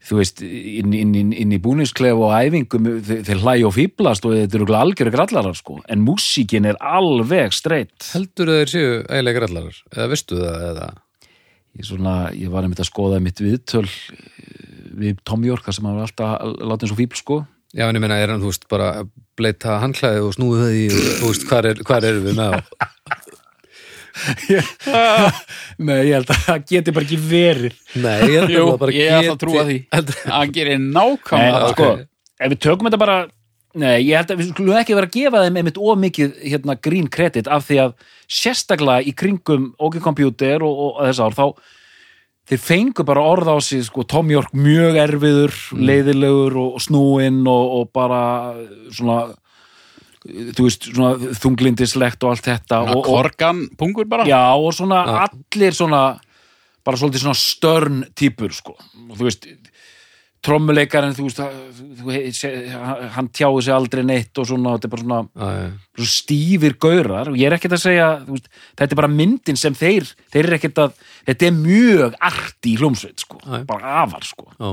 þú 0.09 0.21
veist, 0.21 0.41
inn, 0.47 0.93
inn, 0.95 1.15
inn, 1.19 1.33
inn 1.35 1.55
í 1.57 1.59
búningsklef 1.63 2.21
og 2.23 2.31
æfingum, 2.37 2.87
þeir, 3.03 3.41
hlæja 3.43 3.67
og 3.67 3.75
fýblast 3.75 4.29
og 4.29 4.37
þetta 4.37 4.61
eru 4.61 4.77
algjöru 4.79 5.15
grallarar 5.15 5.59
sko 5.59 5.81
en 5.91 6.05
músíkin 6.07 6.69
er 6.71 6.79
alveg 6.79 7.57
streitt 7.57 8.13
Heldur 8.15 8.53
þeir 8.55 8.73
séu 8.73 8.89
eiginlega 9.03 9.41
grallarar? 9.41 9.83
Eða 9.91 10.11
veistu 10.13 10.39
það? 10.39 10.65
Eða? 10.71 10.89
ég, 11.79 11.87
svona, 11.87 12.17
ég 12.37 12.53
var 12.53 12.67
einmitt 12.67 12.83
að 12.83 12.91
skoða 12.93 13.21
mitt 13.23 13.43
viðtöl 13.43 13.87
eh, 13.87 14.19
við 14.99 15.23
Tom 15.27 15.47
þar 15.47 15.75
sem 15.75 15.89
var 15.89 16.03
alltaf 16.07 16.59
látið 16.63 16.89
eins 16.89 16.95
og 16.95 17.01
fýbl 17.03 17.23
sko 17.23 17.45
Já, 17.77 17.85
en 17.85 17.99
ég 17.99 18.01
meina, 18.01 18.17
er 18.17 18.31
hann, 18.33 18.41
þú 18.41 18.49
veist, 18.49 18.63
bara 18.71 18.93
bleita 19.37 19.75
handklæði 19.83 20.23
og 20.25 20.31
snúið 20.33 20.63
það 20.63 20.77
í, 20.79 20.85
þú 21.19 21.33
veist, 21.33 21.43
hvar, 21.51 21.67
er, 21.69 21.83
hvar 21.85 22.07
erum 22.09 22.25
við 22.25 22.39
með 22.39 22.55
á? 22.57 22.61
Nei, 25.79 25.99
ég 26.09 26.15
held 26.19 26.31
að 26.35 26.45
það 26.45 26.63
geti 26.73 26.95
bara 26.97 27.07
ekki 27.09 27.19
verið. 27.31 27.81
Nei, 27.95 28.15
ég 28.33 28.37
held 28.43 28.53
að 28.53 28.71
það 28.73 28.79
bara 28.85 28.97
ég 28.99 29.17
ætla 29.19 29.35
að 29.35 29.43
trúa 29.45 29.65
því. 29.69 29.79
Hann 30.35 30.55
gerir 30.57 30.81
nákvæmlega 30.85 31.65
það. 31.65 31.75
sko, 31.75 31.91
ef 32.39 32.55
við 32.55 32.63
tökum 32.67 32.91
þetta 32.91 33.03
bara 33.05 33.19
Nei, 33.79 33.99
ég 34.09 34.17
held 34.17 34.31
að 34.33 34.39
við 34.41 34.47
skulum 34.49 34.79
ekki 34.81 34.95
vera 34.97 35.07
að 35.07 35.13
gefa 35.15 35.41
þeim 35.45 35.59
einmitt 35.61 35.77
ómikið 35.79 36.31
hérna, 36.41 36.75
grín 36.83 37.09
kredit 37.13 37.51
af 37.53 37.67
því 37.69 37.77
að 37.83 37.91
sérstaklega 38.39 39.05
í 39.05 39.13
kringum 39.15 39.69
OK 39.77 39.99
Computer 40.03 40.65
og, 40.67 40.79
og 40.87 41.03
þess 41.05 41.21
ár 41.21 41.37
þá 41.37 41.45
þeir 42.49 42.63
fengu 42.65 43.05
bara 43.07 43.27
orð 43.29 43.51
á 43.53 43.57
sig 43.61 43.85
sko, 43.85 44.07
Tom 44.09 44.33
York 44.33 44.55
mjög 44.57 44.97
erfiður, 45.05 45.55
leiðilegur 45.77 46.57
og, 46.57 46.79
og 46.79 46.85
snúinn 46.87 47.43
og, 47.45 47.75
og 47.77 47.93
bara 47.95 48.23
svona 48.89 49.19
þú 50.29 50.67
veist, 50.67 50.89
svona 50.93 51.33
þunglindislegt 51.41 52.25
og 52.27 52.35
allt 52.35 52.49
þetta 52.51 52.83
og, 52.87 52.97
og, 53.01 53.07
Korgan 53.09 53.65
pungur 53.81 54.09
bara 54.11 54.27
Já, 54.29 54.43
og 54.57 54.75
svona 54.77 55.03
Já. 55.07 55.15
allir 55.29 55.77
svona 55.77 56.03
bara 56.87 57.01
svolítið 57.01 57.25
svona 57.27 57.37
störn 57.39 58.05
típur 58.17 58.53
sko, 58.57 58.77
og 58.79 59.17
þú 59.19 59.27
veist 59.29 59.49
trommuleikarinn, 60.45 61.17
þú 61.19 61.27
veist 61.27 61.41
hann 63.17 63.29
tjáði 63.35 63.65
sig 63.67 63.75
aldrei 63.75 64.05
neitt 64.07 64.39
og 64.39 64.47
svona, 64.49 64.77
þetta 64.77 64.87
er 64.87 64.93
bara 64.93 65.03
svona, 65.05 65.21
Já, 65.35 65.49
já. 65.59 65.71
svona 65.99 66.13
stífir 66.15 66.77
gaurar 66.81 67.31
og 67.33 67.39
ég 67.41 67.49
er 67.51 67.57
ekkert 67.57 67.75
að 67.75 67.83
segja, 67.83 68.09
þú 68.23 68.37
veist, 68.37 68.47
þetta 68.79 68.95
er 68.95 69.01
bara 69.03 69.11
myndin 69.13 69.59
sem 69.59 69.77
þeir, 69.77 70.07
þeir 70.31 70.45
eru 70.45 70.59
ekkert 70.61 70.83
að 70.85 71.03
þetta 71.27 71.49
er 71.49 71.57
mjög 71.59 72.19
arti 72.31 72.73
í 72.73 72.77
hljómsveit 72.79 73.25
sko, 73.27 73.41
Já. 73.43 73.65
bara 73.69 73.97
afar 74.05 74.29
sko 74.29 74.47
Já. 74.55 74.71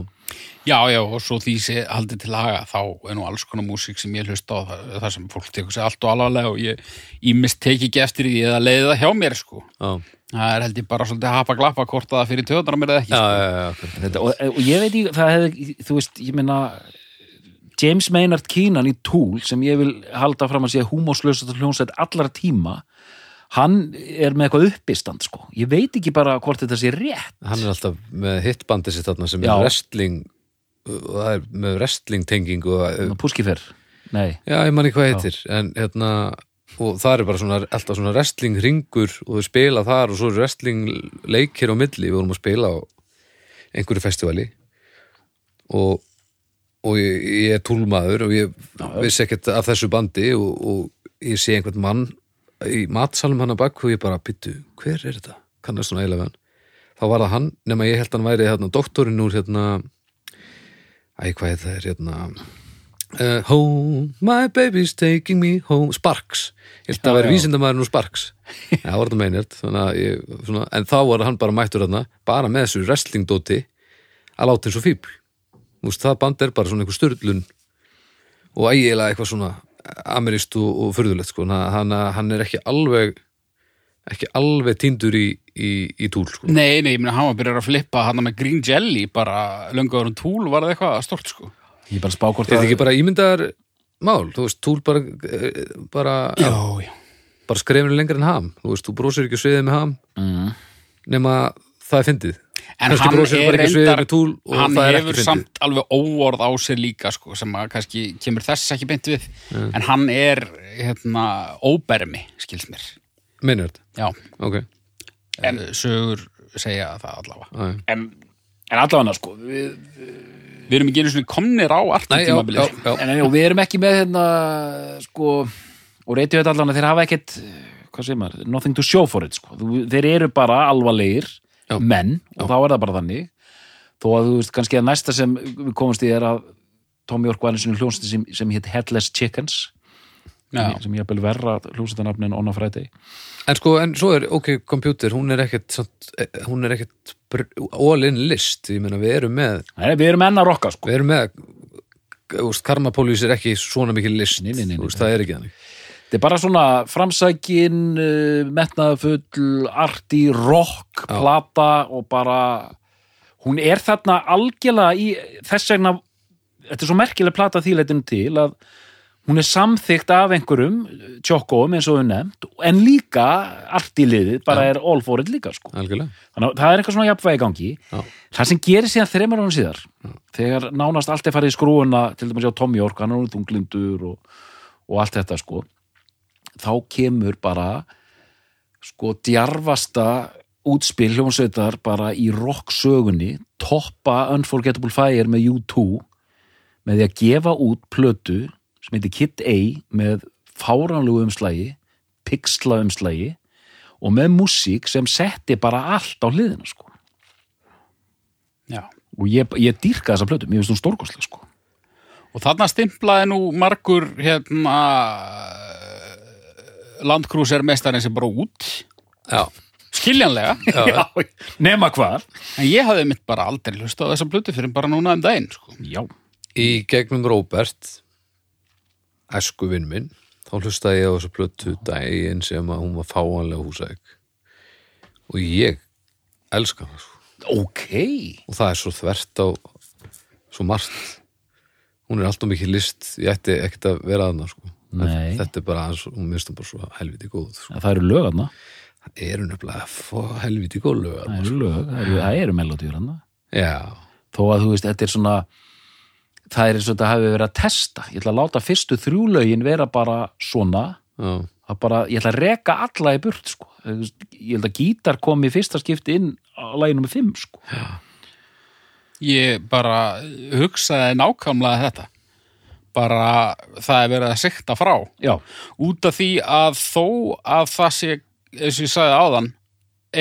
Já, 0.66 0.80
já, 0.90 0.98
og 0.98 1.22
svo 1.22 1.38
því 1.38 1.54
sé 1.62 1.82
haldið 1.86 2.24
til 2.24 2.34
haga 2.34 2.64
þá 2.66 2.80
er 2.82 3.18
nú 3.18 3.26
alls 3.28 3.44
konar 3.46 3.68
músík 3.68 4.00
sem 4.02 4.14
ég 4.18 4.26
hlusta 4.26 4.58
á 4.58 4.62
það, 4.66 4.86
það 5.04 5.12
sem 5.14 5.28
fólk 5.30 5.50
tekur 5.54 5.76
sig 5.76 5.86
allt 5.86 6.08
og 6.08 6.14
alvarlega 6.16 6.54
og 6.56 6.58
ég 6.58 6.82
ímist 7.22 7.60
teki 7.62 7.92
ekki 7.92 8.02
eftir 8.02 8.30
því 8.32 8.40
eða 8.50 8.64
leiði 8.64 8.88
það 8.88 9.02
hjá 9.04 9.12
mér 9.20 9.38
sko 9.38 9.62
Já, 9.62 9.92
það 10.34 10.56
er 10.56 10.66
held 10.66 10.82
ég 10.82 10.88
bara 10.90 11.08
svolítið 11.12 11.38
hapa 11.38 11.58
glappa 11.60 11.86
hvort 11.86 12.10
að 12.10 12.18
það 12.18 12.32
fyrir 12.32 12.50
töðunar 12.50 12.80
mér 12.82 12.96
eða 12.96 13.04
ekki 13.04 13.14
já, 13.14 13.22
sko. 13.22 13.38
já, 13.38 13.62
já. 13.62 13.94
þetta, 14.08 14.24
og, 14.26 14.42
og 14.50 14.62
ég 14.66 14.82
veit 14.82 14.90
ekki, 14.90 15.16
það 15.20 15.34
hefði 15.36 15.78
þú 15.86 16.00
veist, 16.00 16.24
ég 16.26 16.40
meina 16.42 16.60
James 17.82 18.10
Maynard 18.16 18.50
Keenan 18.50 18.90
í 18.90 18.96
Tool 19.06 19.38
sem 19.46 19.62
ég 19.68 19.78
vil 19.84 19.94
halda 20.16 20.50
fram 20.50 20.66
að 20.66 20.78
sé 20.80 20.86
húmóslösast 20.90 21.54
hljónsveit 21.60 21.94
allara 22.02 22.34
tíma 22.34 22.80
hann 23.56 23.76
er 23.96 24.36
með 24.36 24.48
eitthvað 24.48 24.70
uppistand 24.70 25.26
sko. 25.26 25.46
ég 25.56 25.70
veit 25.72 25.96
ekki 25.96 26.14
bara 26.16 26.38
hvort 26.44 26.64
þetta 26.64 26.80
sé 26.80 26.92
rétt. 26.94 27.36
Hann 27.46 27.62
er 27.64 27.72
alltaf 27.72 28.00
með 28.12 28.42
hitbandi 28.46 28.94
sitt 28.94 29.08
þarna 29.08 29.30
sem 29.32 29.46
Já. 29.46 29.54
er 29.56 29.64
wrestling 29.64 30.24
það 30.86 31.30
er 31.32 31.46
með 31.50 31.78
wrestling 31.80 32.28
tengingu 32.30 32.76
og, 32.78 33.16
púskifer, 33.22 33.62
nei. 34.14 34.36
Já, 34.46 34.60
ég 34.68 34.74
manni 34.76 34.92
hvað 34.94 35.14
heitir 35.14 35.40
en 35.50 35.72
hérna, 35.78 36.10
og 36.78 37.00
það 37.02 37.16
er 37.16 37.24
bara 37.30 37.42
svona 37.42 37.62
alltaf 37.64 37.98
svona 37.98 38.14
wrestling 38.14 38.60
ringur 38.62 39.14
og 39.26 39.40
þau 39.40 39.48
spila 39.48 39.86
þar 39.88 40.14
og 40.14 40.20
svo 40.20 40.30
er 40.30 40.42
wrestling 40.44 40.84
leikir 41.26 41.74
á 41.74 41.76
milli, 41.78 42.10
við 42.10 42.20
vorum 42.20 42.36
að 42.36 42.42
spila 42.42 42.70
á 42.70 42.78
einhverju 43.76 44.04
festivali 44.04 44.46
og, 45.74 46.04
og 46.86 47.00
ég, 47.02 47.26
ég 47.48 47.58
er 47.58 47.66
túlmaður 47.66 48.28
og 48.28 48.36
ég 48.36 48.54
vissi 49.02 49.26
ekkert 49.26 49.50
af 49.56 49.66
þessu 49.72 49.90
bandi 49.92 50.30
og, 50.38 50.52
og 50.54 51.26
ég 51.26 51.42
sé 51.42 51.58
einhvern 51.58 51.82
mann 51.82 52.06
í 52.64 52.86
matsalum 52.92 53.42
hann 53.44 53.56
að 53.56 53.64
bak 53.66 53.84
og 53.84 53.92
ég 53.92 54.02
bara 54.02 54.22
byttu, 54.22 54.62
hver 54.80 55.02
er 55.02 55.20
þetta? 55.20 55.40
kannast 55.66 55.92
svona 55.92 56.04
eiginlega 56.06 56.28
hann 56.28 56.36
þá 56.96 57.08
var 57.12 57.24
það 57.26 57.34
hann, 57.34 57.50
nema 57.68 57.88
ég 57.90 58.00
held 58.02 58.14
hann 58.16 58.28
væri 58.28 58.48
hérna, 58.48 58.70
doktorinn 58.74 59.24
úr 59.24 59.34
hérna 59.36 59.64
æ, 61.20 61.34
hvað 61.36 61.58
það 61.64 61.74
er 61.74 61.88
hérna 61.90 62.16
uh, 63.20 63.42
Home, 63.50 64.14
my 64.22 64.48
baby's 64.54 64.96
taking 64.98 65.42
me 65.42 65.58
home 65.68 65.96
Sparks, 65.96 66.48
ég 66.86 66.94
held 66.94 67.02
að 67.02 67.10
það 67.10 67.20
væri 67.20 67.32
já. 67.32 67.36
vísindamæður 67.36 67.80
nú 67.80 67.90
Sparks, 67.90 68.26
já, 68.72 68.92
var 68.94 69.10
þetta 69.10 69.22
meinert 69.22 69.60
en 69.66 70.90
þá 70.90 70.98
var 71.12 71.26
hann 71.28 71.40
bara 71.42 71.56
mættur 71.56 71.86
þarna, 71.86 72.06
bara 72.28 72.52
með 72.52 72.68
þessu 72.68 72.86
wrestlingdóti 72.86 73.62
að 74.36 74.52
láta 74.52 74.72
eins 74.72 74.80
og 74.80 74.90
veist, 75.86 76.02
það 76.02 76.20
band 76.22 76.42
er 76.42 76.56
bara 76.56 76.72
svona 76.72 76.86
einhver 76.86 76.98
styrlun 76.98 77.44
og 78.56 78.72
ægilega 78.72 79.12
eitthvað 79.12 79.30
svona 79.30 79.52
amirist 80.06 80.56
og, 80.60 80.70
og 80.86 80.96
furðulegt 80.98 81.32
sko. 81.32 81.46
hann, 81.50 81.92
hann 81.92 82.34
er 82.36 82.46
ekki 82.46 82.62
alveg 82.66 83.20
ekki 84.06 84.30
alveg 84.38 84.78
týndur 84.82 85.16
í, 85.18 85.28
í, 85.58 85.70
í 85.98 86.10
túl 86.14 86.28
sko. 86.30 86.46
Nei, 86.46 86.82
nei, 86.86 86.94
ég 86.94 87.02
meina 87.02 87.16
hann 87.16 87.32
var 87.32 87.40
byrjar 87.40 87.62
að 87.62 87.70
flippa 87.72 88.04
hann 88.06 88.22
með 88.22 88.36
green 88.42 88.62
jelly 88.66 89.08
bara 89.10 89.72
löngu 89.74 89.98
árum 89.98 90.18
túl 90.18 90.50
var 90.54 90.66
það 90.66 90.76
eitthvað 90.76 91.00
stort 91.08 91.32
sko 91.32 91.50
ég 91.90 91.98
er 91.98 92.04
bara 92.04 92.14
að 92.14 92.18
spá 92.20 92.28
hvort 92.30 92.50
er 92.50 92.58
þetta 92.58 92.68
ekki 92.70 92.82
bara 92.82 92.94
ímyndar 92.98 93.48
mál, 94.06 94.30
þú 94.36 94.46
veist, 94.46 94.62
túl 94.62 94.80
bara 94.86 95.02
eh, 95.02 95.74
bara, 95.94 96.16
já 96.38 96.54
bara 97.46 97.62
skrefinu 97.62 97.98
lengur 97.98 98.20
en 98.20 98.28
ham, 98.28 98.50
þú 98.62 98.74
veist, 98.74 98.88
þú 98.88 98.96
brósir 98.98 99.28
ekki 99.28 99.40
sviðið 99.40 99.68
með 99.68 99.78
ham 99.78 99.96
mm. 100.20 100.52
nema 101.14 101.36
það 101.86 102.02
er 102.02 102.10
fyndið. 102.10 102.42
En 102.76 102.92
Kannski 102.92 103.06
hann 103.06 103.14
er 103.14 103.20
bara 103.20 103.26
ekki 103.30 103.72
sviðið 103.72 103.86
reyndar 103.86 104.02
með 104.02 104.08
túl 104.12 104.30
og 104.34 104.56
hann 104.60 104.76
það 104.76 104.88
er 104.90 104.98
hefur 104.98 105.20
samt 105.24 105.60
alveg 105.64 105.94
óorð 105.96 106.42
á 106.44 106.50
sér 106.60 106.80
líka 106.82 107.12
sko, 107.14 107.36
sem 107.38 107.56
að 107.56 107.68
kannski 107.76 108.04
kemur 108.24 108.46
þess 108.46 108.74
ekki 108.76 108.88
beint 108.90 109.10
við. 109.12 109.28
En 109.54 109.86
hann 109.86 110.08
er 110.12 110.42
hérna 110.80 111.26
óbermi, 111.64 112.24
skils 112.42 112.68
mér. 112.72 112.84
Meinert, 113.46 113.80
já, 114.00 114.10
ok. 114.44 114.64
En 115.46 115.62
sögur 115.76 116.26
segja 116.56 116.94
það 117.02 117.22
allavega. 117.22 117.48
Æ. 117.52 117.84
en, 117.92 118.04
en 118.72 118.82
allavega 118.82 119.16
sko 119.18 119.36
við, 119.40 119.74
við 120.70 120.78
erum 120.80 120.92
ekki 120.92 121.04
einu 121.04 121.14
svona 121.14 121.32
komnir 121.36 121.74
á 121.76 121.82
Nei, 121.84 121.92
já, 121.92 121.96
artímabili 122.08 122.62
já, 122.62 122.68
já. 122.86 122.92
en, 122.96 123.12
en 123.12 123.24
og 123.26 123.32
við 123.34 123.48
erum 123.50 123.64
ekki 123.66 123.82
með 123.84 123.98
hérna 124.02 124.26
sko 125.04 125.32
og 125.44 126.20
reytið 126.20 126.42
þetta 126.42 126.54
allavega 126.56 126.78
þeir 126.80 126.90
hafa 126.90 127.06
ekkert 127.08 127.36
hvað 127.96 128.08
segir 128.08 128.20
maður, 128.20 128.48
nothing 128.52 128.76
to 128.76 128.84
show 128.84 129.06
for 129.08 129.24
it 129.28 129.36
sko. 129.38 129.56
Þeir 129.92 130.08
eru 130.10 130.32
bara 130.36 130.66
alvarlegir 130.72 131.28
Já. 131.70 131.80
menn 131.82 132.20
og 132.38 132.50
þá 132.50 132.56
er 132.60 132.74
það 132.76 132.84
bara 132.86 132.98
þannig. 133.00 133.30
Þó 134.04 134.08
að 134.20 134.28
þú 134.30 134.34
veist 134.42 134.52
kannski 134.56 134.78
að 134.82 134.88
næsta 134.90 135.14
sem 135.16 135.38
við 135.40 135.72
komumst 135.78 136.04
í 136.06 136.12
er 136.14 136.26
að 136.28 136.44
Tom 137.10 137.26
York 137.26 137.42
var 137.42 137.54
einu 137.54 137.62
sinni 137.62 137.78
hljónsti 137.80 138.10
sem, 138.10 138.26
sem 138.34 138.50
hétt 138.54 138.68
Headless 138.74 139.12
Chickens 139.14 139.72
já, 140.56 140.72
sem 140.82 140.94
ég 140.96 141.04
að 141.06 141.22
verra 141.24 141.58
hljónstitanafni 141.76 142.28
en 142.30 142.36
Onna 142.38 142.54
Friday. 142.56 142.88
En 143.50 143.58
sko, 143.60 143.76
en 143.82 143.94
svo 143.98 144.14
er, 144.16 144.26
ok, 144.34 144.56
computer, 144.66 145.14
hún 145.14 145.30
er 145.34 145.44
ekkert 145.46 145.76
eh, 146.18 146.30
hún 146.48 146.66
er 146.66 146.74
ekkert 146.78 147.16
br- 147.30 147.50
all 147.78 148.08
in 148.08 148.18
list, 148.30 148.70
ég 148.74 148.82
meina 148.82 148.98
við 149.02 149.18
erum 149.20 149.36
með 149.38 149.62
Nei, 149.78 149.94
við 150.00 150.08
erum 150.14 150.26
enn 150.26 150.42
að 150.42 150.50
rokka 150.50 150.72
sko. 150.74 150.90
við 150.90 151.00
erum 151.00 151.12
með 151.14 151.30
Karmapólís 152.66 153.22
er 153.26 153.36
ekki 153.36 153.54
svona 153.60 153.94
mikið 153.94 154.16
list 154.18 154.42
Nei, 154.42 154.54
nei, 154.58 154.66
nei, 154.72 154.78
það 154.82 155.12
er 155.14 155.24
ekki 155.26 155.36
þannig 155.38 155.60
Þetta 156.06 156.20
er 156.20 156.24
bara 156.24 156.38
svona 156.40 156.64
framsækin, 156.88 157.84
uh, 157.98 158.54
metnaðafull, 158.54 159.68
arti, 159.74 160.24
rock, 160.32 161.04
Já. 161.04 161.18
plata 161.18 161.70
og 161.90 162.08
bara, 162.12 162.40
hún 163.46 163.60
er 163.60 163.82
þarna 163.82 164.22
algjörlega 164.36 164.94
í 164.96 165.12
þess 165.46 165.74
vegna, 165.74 165.98
þetta 166.70 166.82
er 166.86 166.92
svo 166.92 166.98
merkileg 167.00 167.36
plata 167.36 167.62
þýleitinu 167.66 168.06
til 168.06 168.34
að 168.38 168.54
hún 169.26 169.42
er 169.42 169.48
samþykkt 169.50 170.12
af 170.14 170.34
einhverjum, 170.36 170.78
tjokkoum 171.26 171.74
eins 171.74 171.88
og 171.90 171.98
við 171.98 172.08
nefnt, 172.12 172.46
en 172.70 172.82
líka 172.86 173.26
artiliðið, 173.80 174.44
bara 174.46 174.68
Já. 174.68 174.76
er 174.76 174.82
all 174.86 175.02
for 175.02 175.24
it 175.24 175.32
líka 175.34 175.54
sko. 175.56 175.72
algjörlega, 175.74 176.14
Þannig 176.38 176.52
að 176.52 176.60
það 176.62 176.72
er 176.74 176.82
eitthvað 176.84 176.98
svona 177.00 177.10
jafnvægi 177.10 177.40
í 177.40 177.42
gangi. 177.42 177.70
Já. 177.90 178.04
Það 178.38 178.50
sem 178.52 178.60
gerir 178.68 178.92
síðan 178.94 179.10
þreymar 179.10 179.42
ánum 179.42 179.56
síðar, 179.56 179.80
þegar 180.38 180.68
nánast 180.72 181.10
allt 181.10 181.26
er 181.26 181.34
farið 181.34 181.54
í 181.54 181.56
skrúuna, 181.58 182.04
til 182.20 182.30
dæmis 182.30 182.46
á 182.46 182.54
Tom 182.54 182.78
York, 182.78 183.02
hann 183.02 183.16
er 183.16 183.24
nú 183.24 183.32
þunglindur 183.34 184.06
og, 184.12 184.44
og 184.86 185.02
allt 185.02 185.18
þetta 185.18 185.40
sko, 185.42 185.64
þá 186.62 186.72
kemur 186.92 187.38
bara 187.42 187.86
sko 188.86 189.16
djarfasta 189.26 190.32
útspil 190.66 191.14
hljómsveitar 191.14 191.78
bara 191.86 192.12
í 192.14 192.32
rocksögunni, 192.34 193.36
toppa 193.62 194.32
Unforgettable 194.34 194.94
Fire 194.94 195.30
með 195.30 195.50
U2 195.54 195.86
með 196.86 197.00
því 197.00 197.06
að 197.06 197.18
gefa 197.22 197.56
út 197.66 197.82
plötu 197.94 198.40
sem 198.86 198.98
heitir 198.98 199.14
Kid 199.14 199.44
A 199.46 199.58
með 199.90 200.26
fáránlegu 200.56 201.26
umslægi, 201.26 201.74
pixla 202.26 202.80
umslægi 202.84 203.34
og 204.02 204.14
með 204.16 204.32
músík 204.36 204.90
sem 204.90 205.08
setti 205.10 205.58
bara 205.60 205.82
allt 205.98 206.22
á 206.22 206.30
hliðina 206.30 206.66
sko. 206.70 206.90
já 208.70 208.86
og 209.16 209.28
ég, 209.32 209.48
ég 209.62 209.78
dýrka 209.80 210.14
þessa 210.14 210.28
plötu, 210.28 210.48
mér 210.50 210.62
finnst 210.62 210.74
hún 210.74 210.82
stórkostlega 210.82 211.26
sko. 211.26 211.42
og 212.36 212.44
þarna 212.44 212.68
stimplaði 212.70 213.30
nú 213.32 213.40
margur 213.56 214.10
hérna 214.20 214.78
landkrúser 217.04 217.64
mestarinn 217.66 218.04
sem 218.04 218.14
bara 218.14 218.28
út. 218.30 218.68
Já, 219.32 219.44
skiljanlega. 219.96 220.56
Já, 220.92 221.06
nema 221.60 221.90
hvað. 221.96 222.26
En 222.62 222.68
ég 222.70 222.86
hafði 222.88 223.08
mitt 223.10 223.24
bara 223.28 223.48
aldrei 223.52 223.78
hlustað 223.80 224.12
á 224.12 224.14
þessa 224.14 224.30
blötu 224.30 224.54
fyrir 224.56 224.72
bara 224.76 224.92
núna 224.92 225.16
um 225.18 225.24
daginn 225.24 225.50
sko. 225.54 225.76
Já, 225.82 226.06
Í 226.56 226.86
gegnum 226.88 227.26
Róbert 227.28 227.98
æsku 229.36 229.68
vinn 229.68 229.90
minn 229.90 230.06
þá 230.46 230.54
hlustaði 230.62 231.02
ég 231.02 231.10
á 231.12 231.16
þessu 231.18 231.32
plötu 231.36 231.74
daginn 231.84 232.44
sem 232.46 232.70
að 232.72 232.84
hún 232.84 232.94
var 232.96 233.08
fáanlega 233.10 233.60
húsæk. 233.66 234.16
Og 235.34 235.42
ég 235.42 235.82
elska 236.56 236.86
það 236.88 237.02
sko. 237.02 237.20
ok. 237.58 237.84
Og 238.48 238.56
það 238.56 238.70
er 238.72 238.80
svo 238.80 238.94
þvert 238.96 239.42
á 239.44 239.48
svo 240.56 240.68
margt. 240.70 240.96
Hún 242.08 242.22
er 242.22 242.30
alltaf 242.30 242.48
mikið 242.52 242.72
list 242.72 243.16
ég 243.20 243.34
ætti 243.34 243.58
ekkert 243.66 243.90
að 243.90 244.04
vera 244.06 244.30
aðna 244.30 244.48
sko. 244.48 244.70
Nei. 245.04 245.36
þetta 245.38 245.60
er 245.62 245.66
bara, 245.68 245.84
hún 246.16 246.30
minnst 246.32 246.52
bara 246.56 246.68
svo 246.70 246.90
helviti 247.00 247.28
góð 247.28 247.52
sko. 247.58 247.74
Það 247.84 247.92
eru 247.92 248.02
lög 248.10 248.24
þarna 248.30 248.48
það 249.06 249.22
eru 249.28 249.46
nefnilega 249.50 250.40
helviti 250.42 250.80
góð 250.82 251.02
lög 251.04 251.16
Það 251.18 251.26
þarna, 251.26 251.42
eru 251.46 251.60
lög, 251.60 251.76
það 251.92 252.02
eru, 252.06 252.16
það 252.24 252.40
eru 252.46 252.54
melodíur 252.62 252.96
þarna 252.98 253.16
sko. 253.20 253.60
já, 253.60 253.76
Þó 254.36 254.42
að 254.52 254.64
þú 254.66 254.70
veist, 254.74 254.88
þetta 254.90 255.06
er 255.06 255.12
svona 255.16 255.36
það 256.56 256.70
er 256.70 256.76
eins 256.80 256.88
og 256.88 256.96
þetta 256.96 257.10
hafi 257.12 257.30
verið 257.34 257.46
að 257.50 257.54
testa 257.62 258.06
Ég 258.12 258.18
ætla 258.22 258.32
að 258.34 258.40
láta 258.40 258.62
fyrstu 258.64 258.98
þrjú 259.02 259.28
lögin 259.36 259.64
vera 259.66 259.86
bara 259.88 260.18
svona 260.40 260.84
já, 261.18 261.32
það 261.70 261.80
bara, 261.86 262.02
ég 262.12 262.20
ætla 262.22 262.32
að 262.34 262.40
reka 262.44 262.74
alla 262.86 263.14
í 263.16 263.22
burt 263.24 263.48
sko. 263.54 263.70
Þú 263.86 263.96
veist, 264.02 264.26
ég 264.36 264.52
held 264.58 264.66
að 264.70 264.76
gítar 264.82 265.18
kom 265.22 265.46
í 265.46 265.50
fyrsta 265.54 265.80
skipti 265.82 266.18
inn 266.20 266.34
á 266.58 266.66
lagi 266.78 266.94
nummer 266.98 267.10
5 267.10 267.32
sko. 267.42 267.62
ég 269.26 269.64
bara 269.72 270.20
hugsaði 270.60 271.16
nákvæmlega 271.20 271.82
þetta 271.88 272.06
bara 272.96 273.56
það 273.84 274.00
er 274.06 274.12
verið 274.16 274.30
að 274.32 274.42
sikta 274.42 274.76
frá 274.80 274.94
já, 275.22 275.34
út 275.84 276.08
af 276.10 276.16
því 276.18 276.30
að 276.42 276.80
þó 276.80 277.06
að 277.58 277.70
það 277.76 277.94
sé, 278.00 278.12
eins 278.56 278.80
og 278.80 278.86
ég 278.88 278.94
sagði 278.96 279.20
áðan 279.22 279.50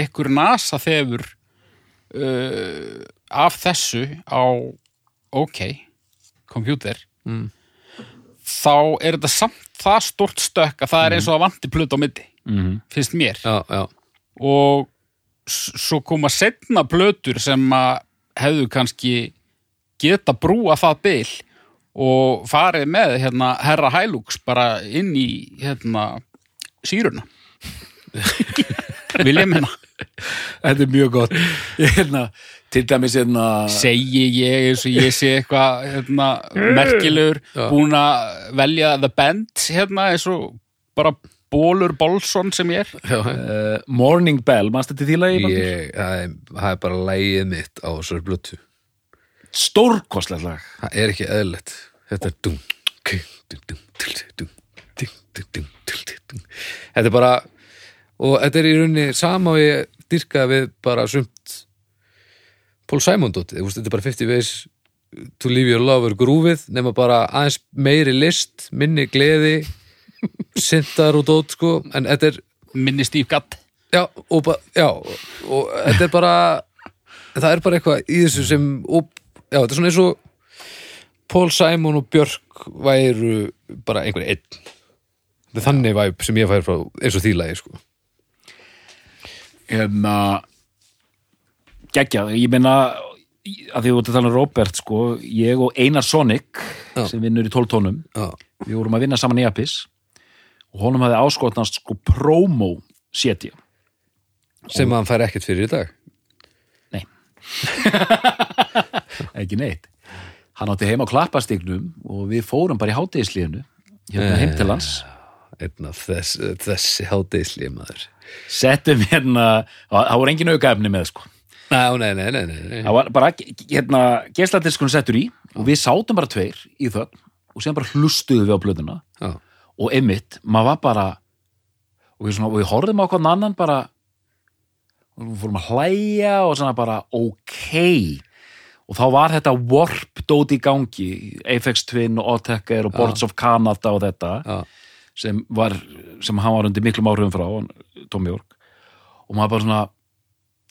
ekkur 0.04 0.30
nasa 0.34 0.80
þefur 0.82 1.22
uh, 2.14 3.02
af 3.30 3.58
þessu 3.62 4.04
á 4.28 4.42
OK 5.34 5.60
kompjúter 6.50 7.00
Mm. 7.24 7.46
þá 8.44 9.00
er 9.00 9.16
þetta 9.16 9.28
samt 9.32 9.78
það 9.80 10.02
stort 10.04 10.42
stökk 10.44 10.82
að 10.84 10.90
það 10.90 11.04
er 11.06 11.14
eins 11.16 11.28
og 11.30 11.38
að 11.38 11.44
vanti 11.46 11.70
plut 11.72 11.94
á 11.96 11.98
milli 12.02 12.26
mm 12.44 12.74
finnst 12.92 13.14
mér 13.16 13.38
já, 13.40 13.54
já. 13.64 13.86
og 14.44 14.90
svo 15.48 16.02
koma 16.04 16.28
setna 16.28 16.82
blötur 16.84 17.40
sem 17.40 17.64
að 17.72 18.02
hefðu 18.36 18.68
kannski 18.76 19.14
geta 20.04 20.34
brúa 20.36 20.76
það 20.76 21.00
bil 21.08 21.32
og 21.94 22.44
farið 22.50 22.88
með 22.90 23.16
hérna, 23.22 23.54
herra 23.62 23.92
Hælúks 23.94 24.40
bara 24.46 24.82
inn 24.82 25.12
í 25.18 25.28
hérna, 25.62 26.18
síruna 26.86 27.24
vil 29.24 29.38
ég 29.38 29.48
minna 29.50 29.70
Þetta 30.64 30.82
er 30.82 30.88
mjög 30.90 31.10
gott. 31.14 31.34
Hérna, 31.78 32.24
Til 32.74 32.82
dæmis 32.90 33.14
hérna 33.14 33.44
segi 33.70 34.24
ég 34.40 34.70
eins 34.72 34.82
og 34.88 34.96
ég 34.96 35.12
sé 35.14 35.28
eitthvað 35.38 35.84
hérna, 35.92 36.28
merkilegur 36.74 37.38
búin 37.70 37.94
að 37.94 38.48
velja 38.58 38.96
The 38.98 39.10
Band 39.14 39.66
hérna 39.76 40.08
eins 40.10 40.26
og 40.30 40.56
bara 40.98 41.14
Bólur 41.54 41.94
Bolson 41.94 42.50
sem 42.50 42.72
ég 42.74 42.82
er. 42.82 42.90
Uh, 43.14 43.76
Morning 43.86 44.40
Bell, 44.42 44.72
mannst 44.74 44.90
þetta 44.90 45.06
því? 45.06 45.18
Ég, 45.52 45.92
það, 45.94 46.14
er, 46.24 46.32
það 46.50 46.70
er 46.72 46.80
bara 46.82 47.02
lægið 47.12 47.46
mitt 47.52 47.84
á 47.86 47.90
þessari 47.94 48.26
stórkostlega 49.54 50.50
lag. 50.50 50.70
Það 50.82 51.02
er 51.02 51.14
ekki 51.14 51.28
eðlert 51.30 51.74
þetta 52.10 52.30
er 52.30 52.38
dum 52.44 52.58
þetta 56.94 57.08
er 57.08 57.14
bara 57.14 57.32
og 58.22 58.36
þetta 58.42 58.60
er 58.60 58.68
í 58.68 58.74
rauninni 58.78 59.06
sama 59.16 59.54
og 59.54 59.60
ég 59.60 59.88
dyrka 60.10 60.46
við 60.50 60.70
bara 60.84 61.06
sumt 61.10 61.60
Pól 62.88 63.00
Sæmondótti 63.02 63.58
þetta 63.58 63.88
er 63.88 63.94
bara 63.94 64.06
50 64.06 64.30
veis 64.30 64.52
to 65.42 65.50
live 65.50 65.70
your 65.70 65.82
lover 65.82 66.14
grúfið 66.18 66.66
nema 66.74 66.94
bara 66.94 67.24
aðeins 67.26 67.60
meiri 67.72 68.14
list 68.14 68.68
minni 68.72 69.06
gleði 69.10 69.62
sindar 70.68 71.16
og 71.18 71.26
dót 71.28 71.54
sko. 71.54 71.76
En 71.94 72.08
þetta 72.08 72.32
er 72.32 72.40
minni 72.74 73.06
stífgatt 73.06 73.58
já 73.94 74.04
og, 74.04 74.48
já, 74.74 74.88
og 74.90 75.68
þetta 75.70 76.06
er 76.06 76.12
bara 76.12 76.34
það 77.34 77.50
er 77.52 77.62
bara 77.62 77.78
eitthvað 77.78 78.08
í 78.08 78.24
þessu 78.24 78.46
sem 78.48 78.64
og 78.86 79.10
já, 79.54 79.60
þetta 79.62 79.70
er 79.70 79.78
svona 79.78 79.90
eins 79.92 80.00
og 80.02 80.18
Paul 81.30 81.50
Simon 81.54 81.98
og 82.02 82.08
Björk 82.12 82.66
væru 82.84 83.36
bara 83.86 84.02
einhver 84.04 84.26
einn. 84.26 84.42
Þetta 85.54 85.60
er 85.62 85.66
þannig 85.68 85.94
væp 85.96 86.26
sem 86.26 86.38
ég 86.42 86.50
fær 86.50 86.64
frá 86.66 86.76
eins 87.00 87.16
og 87.18 87.24
þýlagi 87.24 87.56
sko. 87.62 87.78
hérna 89.70 90.14
geggja, 91.94 92.26
ég 92.36 92.50
meina 92.52 92.74
að 93.74 93.84
því 93.84 93.90
þú 93.92 93.98
ert 94.00 94.08
að 94.10 94.16
tala 94.18 94.28
um 94.28 94.34
Robert 94.34 94.76
sko, 94.80 94.98
ég 95.20 95.60
og 95.60 95.76
Einar 95.80 96.04
Sonic 96.04 96.60
Já. 96.94 97.06
sem 97.08 97.20
vinnur 97.22 97.46
í 97.48 97.52
12 97.52 97.70
tónum 97.72 97.98
já, 98.16 98.28
við 98.66 98.76
vorum 98.78 98.96
að 98.98 99.04
vinna 99.06 99.18
saman 99.20 99.40
í 99.40 99.46
Apis 99.48 99.86
og 100.74 100.84
honum 100.84 101.04
hafði 101.04 101.20
áskotnast 101.22 101.80
sko 101.80 101.96
promo 102.04 102.74
setja. 103.14 103.52
Sem 104.72 104.90
hann 104.92 105.06
fær 105.08 105.22
ekkert 105.26 105.44
fyrir 105.46 105.68
í 105.68 105.70
dag. 105.70 105.92
Nei 106.92 107.04
Ekki 109.40 109.58
neitt. 109.60 109.88
Hann 110.58 110.70
átti 110.70 110.88
heima 110.88 111.06
á 111.06 111.10
klappastignum 111.10 111.92
og 112.06 112.28
við 112.30 112.46
fórum 112.46 112.78
bara 112.78 112.94
í 112.94 112.98
hátegislíðinu 112.98 113.64
hérna 114.14 114.40
heim 114.40 114.54
til 114.58 114.70
hans. 114.70 114.90
Einn 115.62 115.86
af 115.88 116.00
þess, 116.06 116.38
þessi 116.62 117.06
hádeisli 117.10 117.70
maður 117.70 118.08
settum 118.50 119.02
hérna, 119.10 119.64
það 119.92 120.20
voru 120.20 120.32
engin 120.32 120.52
aukaefni 120.54 120.90
með 120.92 121.08
sko. 121.12 121.26
Ná, 121.72 121.96
nei, 121.98 122.12
nei, 122.16 122.28
nei, 122.34 122.42
nei, 122.44 122.80
það 122.84 122.96
var 122.98 123.10
bara 123.14 123.30
hérna, 123.70 124.00
geisladiskun 124.36 124.92
settur 124.92 125.16
í 125.18 125.24
og 125.54 125.64
við 125.66 125.80
sátum 125.80 126.18
bara 126.18 126.28
tveir 126.30 126.58
í 126.76 126.90
þögn 126.92 127.22
og 127.54 127.62
síðan 127.62 127.78
bara 127.78 127.90
hlustuðu 127.94 128.44
við 128.44 128.52
á 128.52 128.62
blöðuna 128.62 128.96
Já, 129.22 129.30
og 129.80 129.94
einmitt, 129.96 130.38
maður 130.44 130.68
var 130.68 130.80
bara 130.84 131.06
og 132.18 132.28
við, 132.28 132.36
svona, 132.36 132.50
og 132.50 132.60
við 132.60 132.68
horfðum 132.70 133.00
á 133.00 133.06
hvað 133.08 133.30
annan 133.32 133.56
bara 133.58 133.78
og 135.14 135.24
við 135.24 135.40
fórum 135.40 135.58
að 135.62 135.70
hlæja 135.70 136.36
og 136.44 136.54
svona 136.60 136.76
bara 136.76 137.00
ok 137.16 137.72
og 138.84 138.98
þá 138.98 139.04
var 139.14 139.34
þetta 139.36 139.54
warp 139.72 140.24
dót 140.28 140.52
í 140.52 140.60
gangi 140.62 141.08
Apex 141.56 141.86
Twin 141.88 142.18
og 142.20 142.34
Otecker 142.36 142.88
og 142.88 142.96
Boards 142.96 143.24
of 143.24 143.34
Canada 143.38 143.94
og 143.96 144.02
þetta 144.04 144.32
já, 144.44 144.58
sem 145.24 145.44
var, 145.48 145.76
sem 146.24 146.40
hann 146.42 146.56
var 146.56 146.68
undir 146.68 146.84
miklum 146.84 147.08
áhrifum 147.08 147.32
frá 147.32 147.46
Tom 148.12 148.26
York. 148.28 148.56
Og 149.30 149.38
maður 149.38 149.52
bara 149.54 149.64
svona 149.64 149.80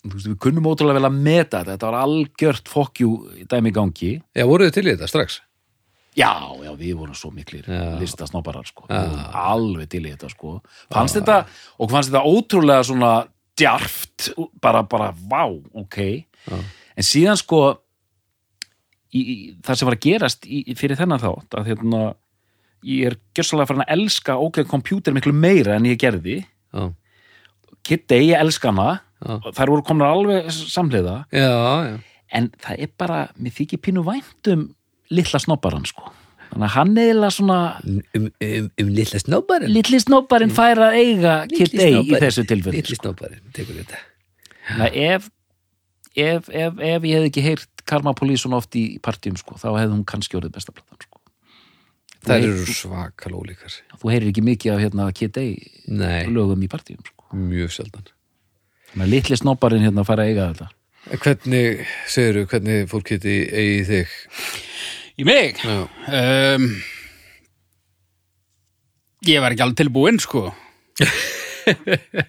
veist, 0.03 0.27
við 0.27 0.37
kunnum 0.43 0.67
ótrúlega 0.69 0.99
vel 0.99 1.09
að 1.09 1.17
meta 1.25 1.63
þetta 1.63 1.77
þetta 1.77 1.89
var 1.89 1.99
algjört 2.03 2.69
fokkjú 2.69 3.09
dæmi 3.49 3.71
í 3.71 3.75
gangi. 3.79 4.13
Já 4.35 4.47
voruð 4.49 4.69
þið 4.69 4.77
til 4.77 4.85
í 4.85 4.93
þetta 4.93 5.09
strax? 5.09 5.39
Já, 6.13 6.29
já, 6.61 6.69
við 6.77 6.97
vorum 6.99 7.15
svo 7.17 7.31
miklir 7.33 7.65
Já. 7.65 7.95
listasnóparar 7.97 8.67
sko, 8.69 8.85
alveg 8.85 9.87
til 9.89 10.03
í 10.05 10.11
þetta 10.11 10.29
sko, 10.29 10.59
fannst 10.93 11.17
þetta 11.17 11.39
og 11.81 11.89
fannst 11.89 12.11
þetta 12.11 12.29
ótrúlega 12.29 12.83
svona 12.85 13.13
djarft, 13.57 14.27
bara, 14.61 14.83
bara, 14.85 15.09
vá 15.09 15.47
ok, 15.49 15.97
Já. 16.45 16.59
en 16.93 17.07
síðan 17.07 17.39
sko 17.41 17.63
í, 19.13 19.21
í, 19.21 19.35
það 19.65 19.79
sem 19.79 19.89
var 19.89 19.97
að 19.97 20.05
gerast 20.07 20.47
í, 20.49 20.63
fyrir 20.79 20.99
þennan 20.99 21.21
þátt 21.21 21.57
að 21.59 21.69
hérna 21.71 22.01
ég 22.83 23.11
er 23.11 23.17
gjörsalega 23.37 23.69
farin 23.69 23.85
að 23.85 23.93
elska 23.95 24.35
OK 24.43 24.63
Computer 24.69 25.15
miklu 25.15 25.33
meira 25.35 25.77
en 25.77 25.87
ég 25.87 25.99
gerði. 26.01 26.41
Já, 26.73 26.89
Kitty, 27.83 28.19
ég 28.29 28.39
elska 28.39 28.71
hana. 28.71 29.01
Þær 29.23 29.71
voru 29.71 29.83
komnar 29.87 30.11
alveg 30.15 30.49
já. 31.31 31.99
en 32.35 32.49
það 32.63 32.81
er 32.83 32.91
bara, 32.99 33.19
mér 33.39 33.55
þykir 33.55 33.79
pínu 33.83 34.03
væntum 34.07 34.67
litla 35.13 35.39
snobbaran 35.39 35.85
sko. 35.87 36.11
Þannig 36.53 36.67
að 36.67 36.73
hann 36.75 36.97
eiginlega 36.97 37.33
svona 37.33 37.59
Um, 37.83 38.27
um, 38.45 38.67
um 38.81 38.89
litla 38.93 39.19
snóbarinn 39.21 39.71
litli 39.73 39.99
snobbarinn 40.03 40.51
fær 40.53 40.81
að 40.85 40.97
eiga 40.99 41.37
Kitty 41.49 41.87
í 42.03 42.19
þessu 42.21 42.43
tilfelli 42.45 42.81
Litli 42.81 42.97
sko. 42.99 43.09
snóbarinn, 43.09 43.41
tekur 43.55 43.79
þetta. 43.79 44.01
Ef, 44.93 45.31
ef, 46.13 46.49
ef, 46.49 46.77
ef 46.77 47.07
ég 47.09 47.17
hef 47.17 47.29
ekki 47.31 47.43
heyrt 47.47 47.72
Karma 47.89 48.13
Police 48.17 48.43
svona 48.45 48.59
oft 48.61 48.75
í 48.79 48.99
partíum 49.03 49.35
sko, 49.39 49.55
þá 49.59 49.67
hefði 49.77 49.93
hún 49.97 50.05
kannski 50.07 50.37
orðið 50.39 50.53
besta 50.55 50.71
platan 50.75 51.01
sko. 51.03 51.19
Þú 52.23 52.29
Það 52.31 52.45
eru 52.47 52.65
svakal 52.71 53.33
ólíkar. 53.35 53.73
Þú 53.99 54.11
heyrir 54.13 54.29
ekki 54.31 54.43
mikið 54.47 54.73
af 54.75 54.79
hérna, 54.85 55.07
Nei, 55.91 56.23
lögum 56.31 56.61
í 56.63 56.69
partíum 56.71 57.01
sko. 57.03 57.25
mjög 57.35 57.71
sjaldan. 57.75 58.05
Þannig 58.93 59.03
að 59.07 59.11
litli 59.11 59.35
snobbarinn 59.41 59.83
hérna 59.83 60.05
fær 60.07 60.21
að 60.23 60.29
eiga 60.31 60.47
þetta. 60.53 60.69
En 61.11 61.19
Hvernig, 61.19 61.81
segirðu, 62.07 62.45
hvernig 62.47 62.85
fór 62.87 63.03
Kitty 63.03 63.33
eigi 63.51 63.83
þig? 63.89 64.13
í 65.19 65.25
mig? 65.27 65.59
Já, 65.59 65.81
um, 66.55 66.67
ég 69.27 69.41
var 69.43 69.51
ekki 69.51 69.65
alveg 69.65 69.81
tilbúinn 69.83 70.19
sko. 70.23 70.45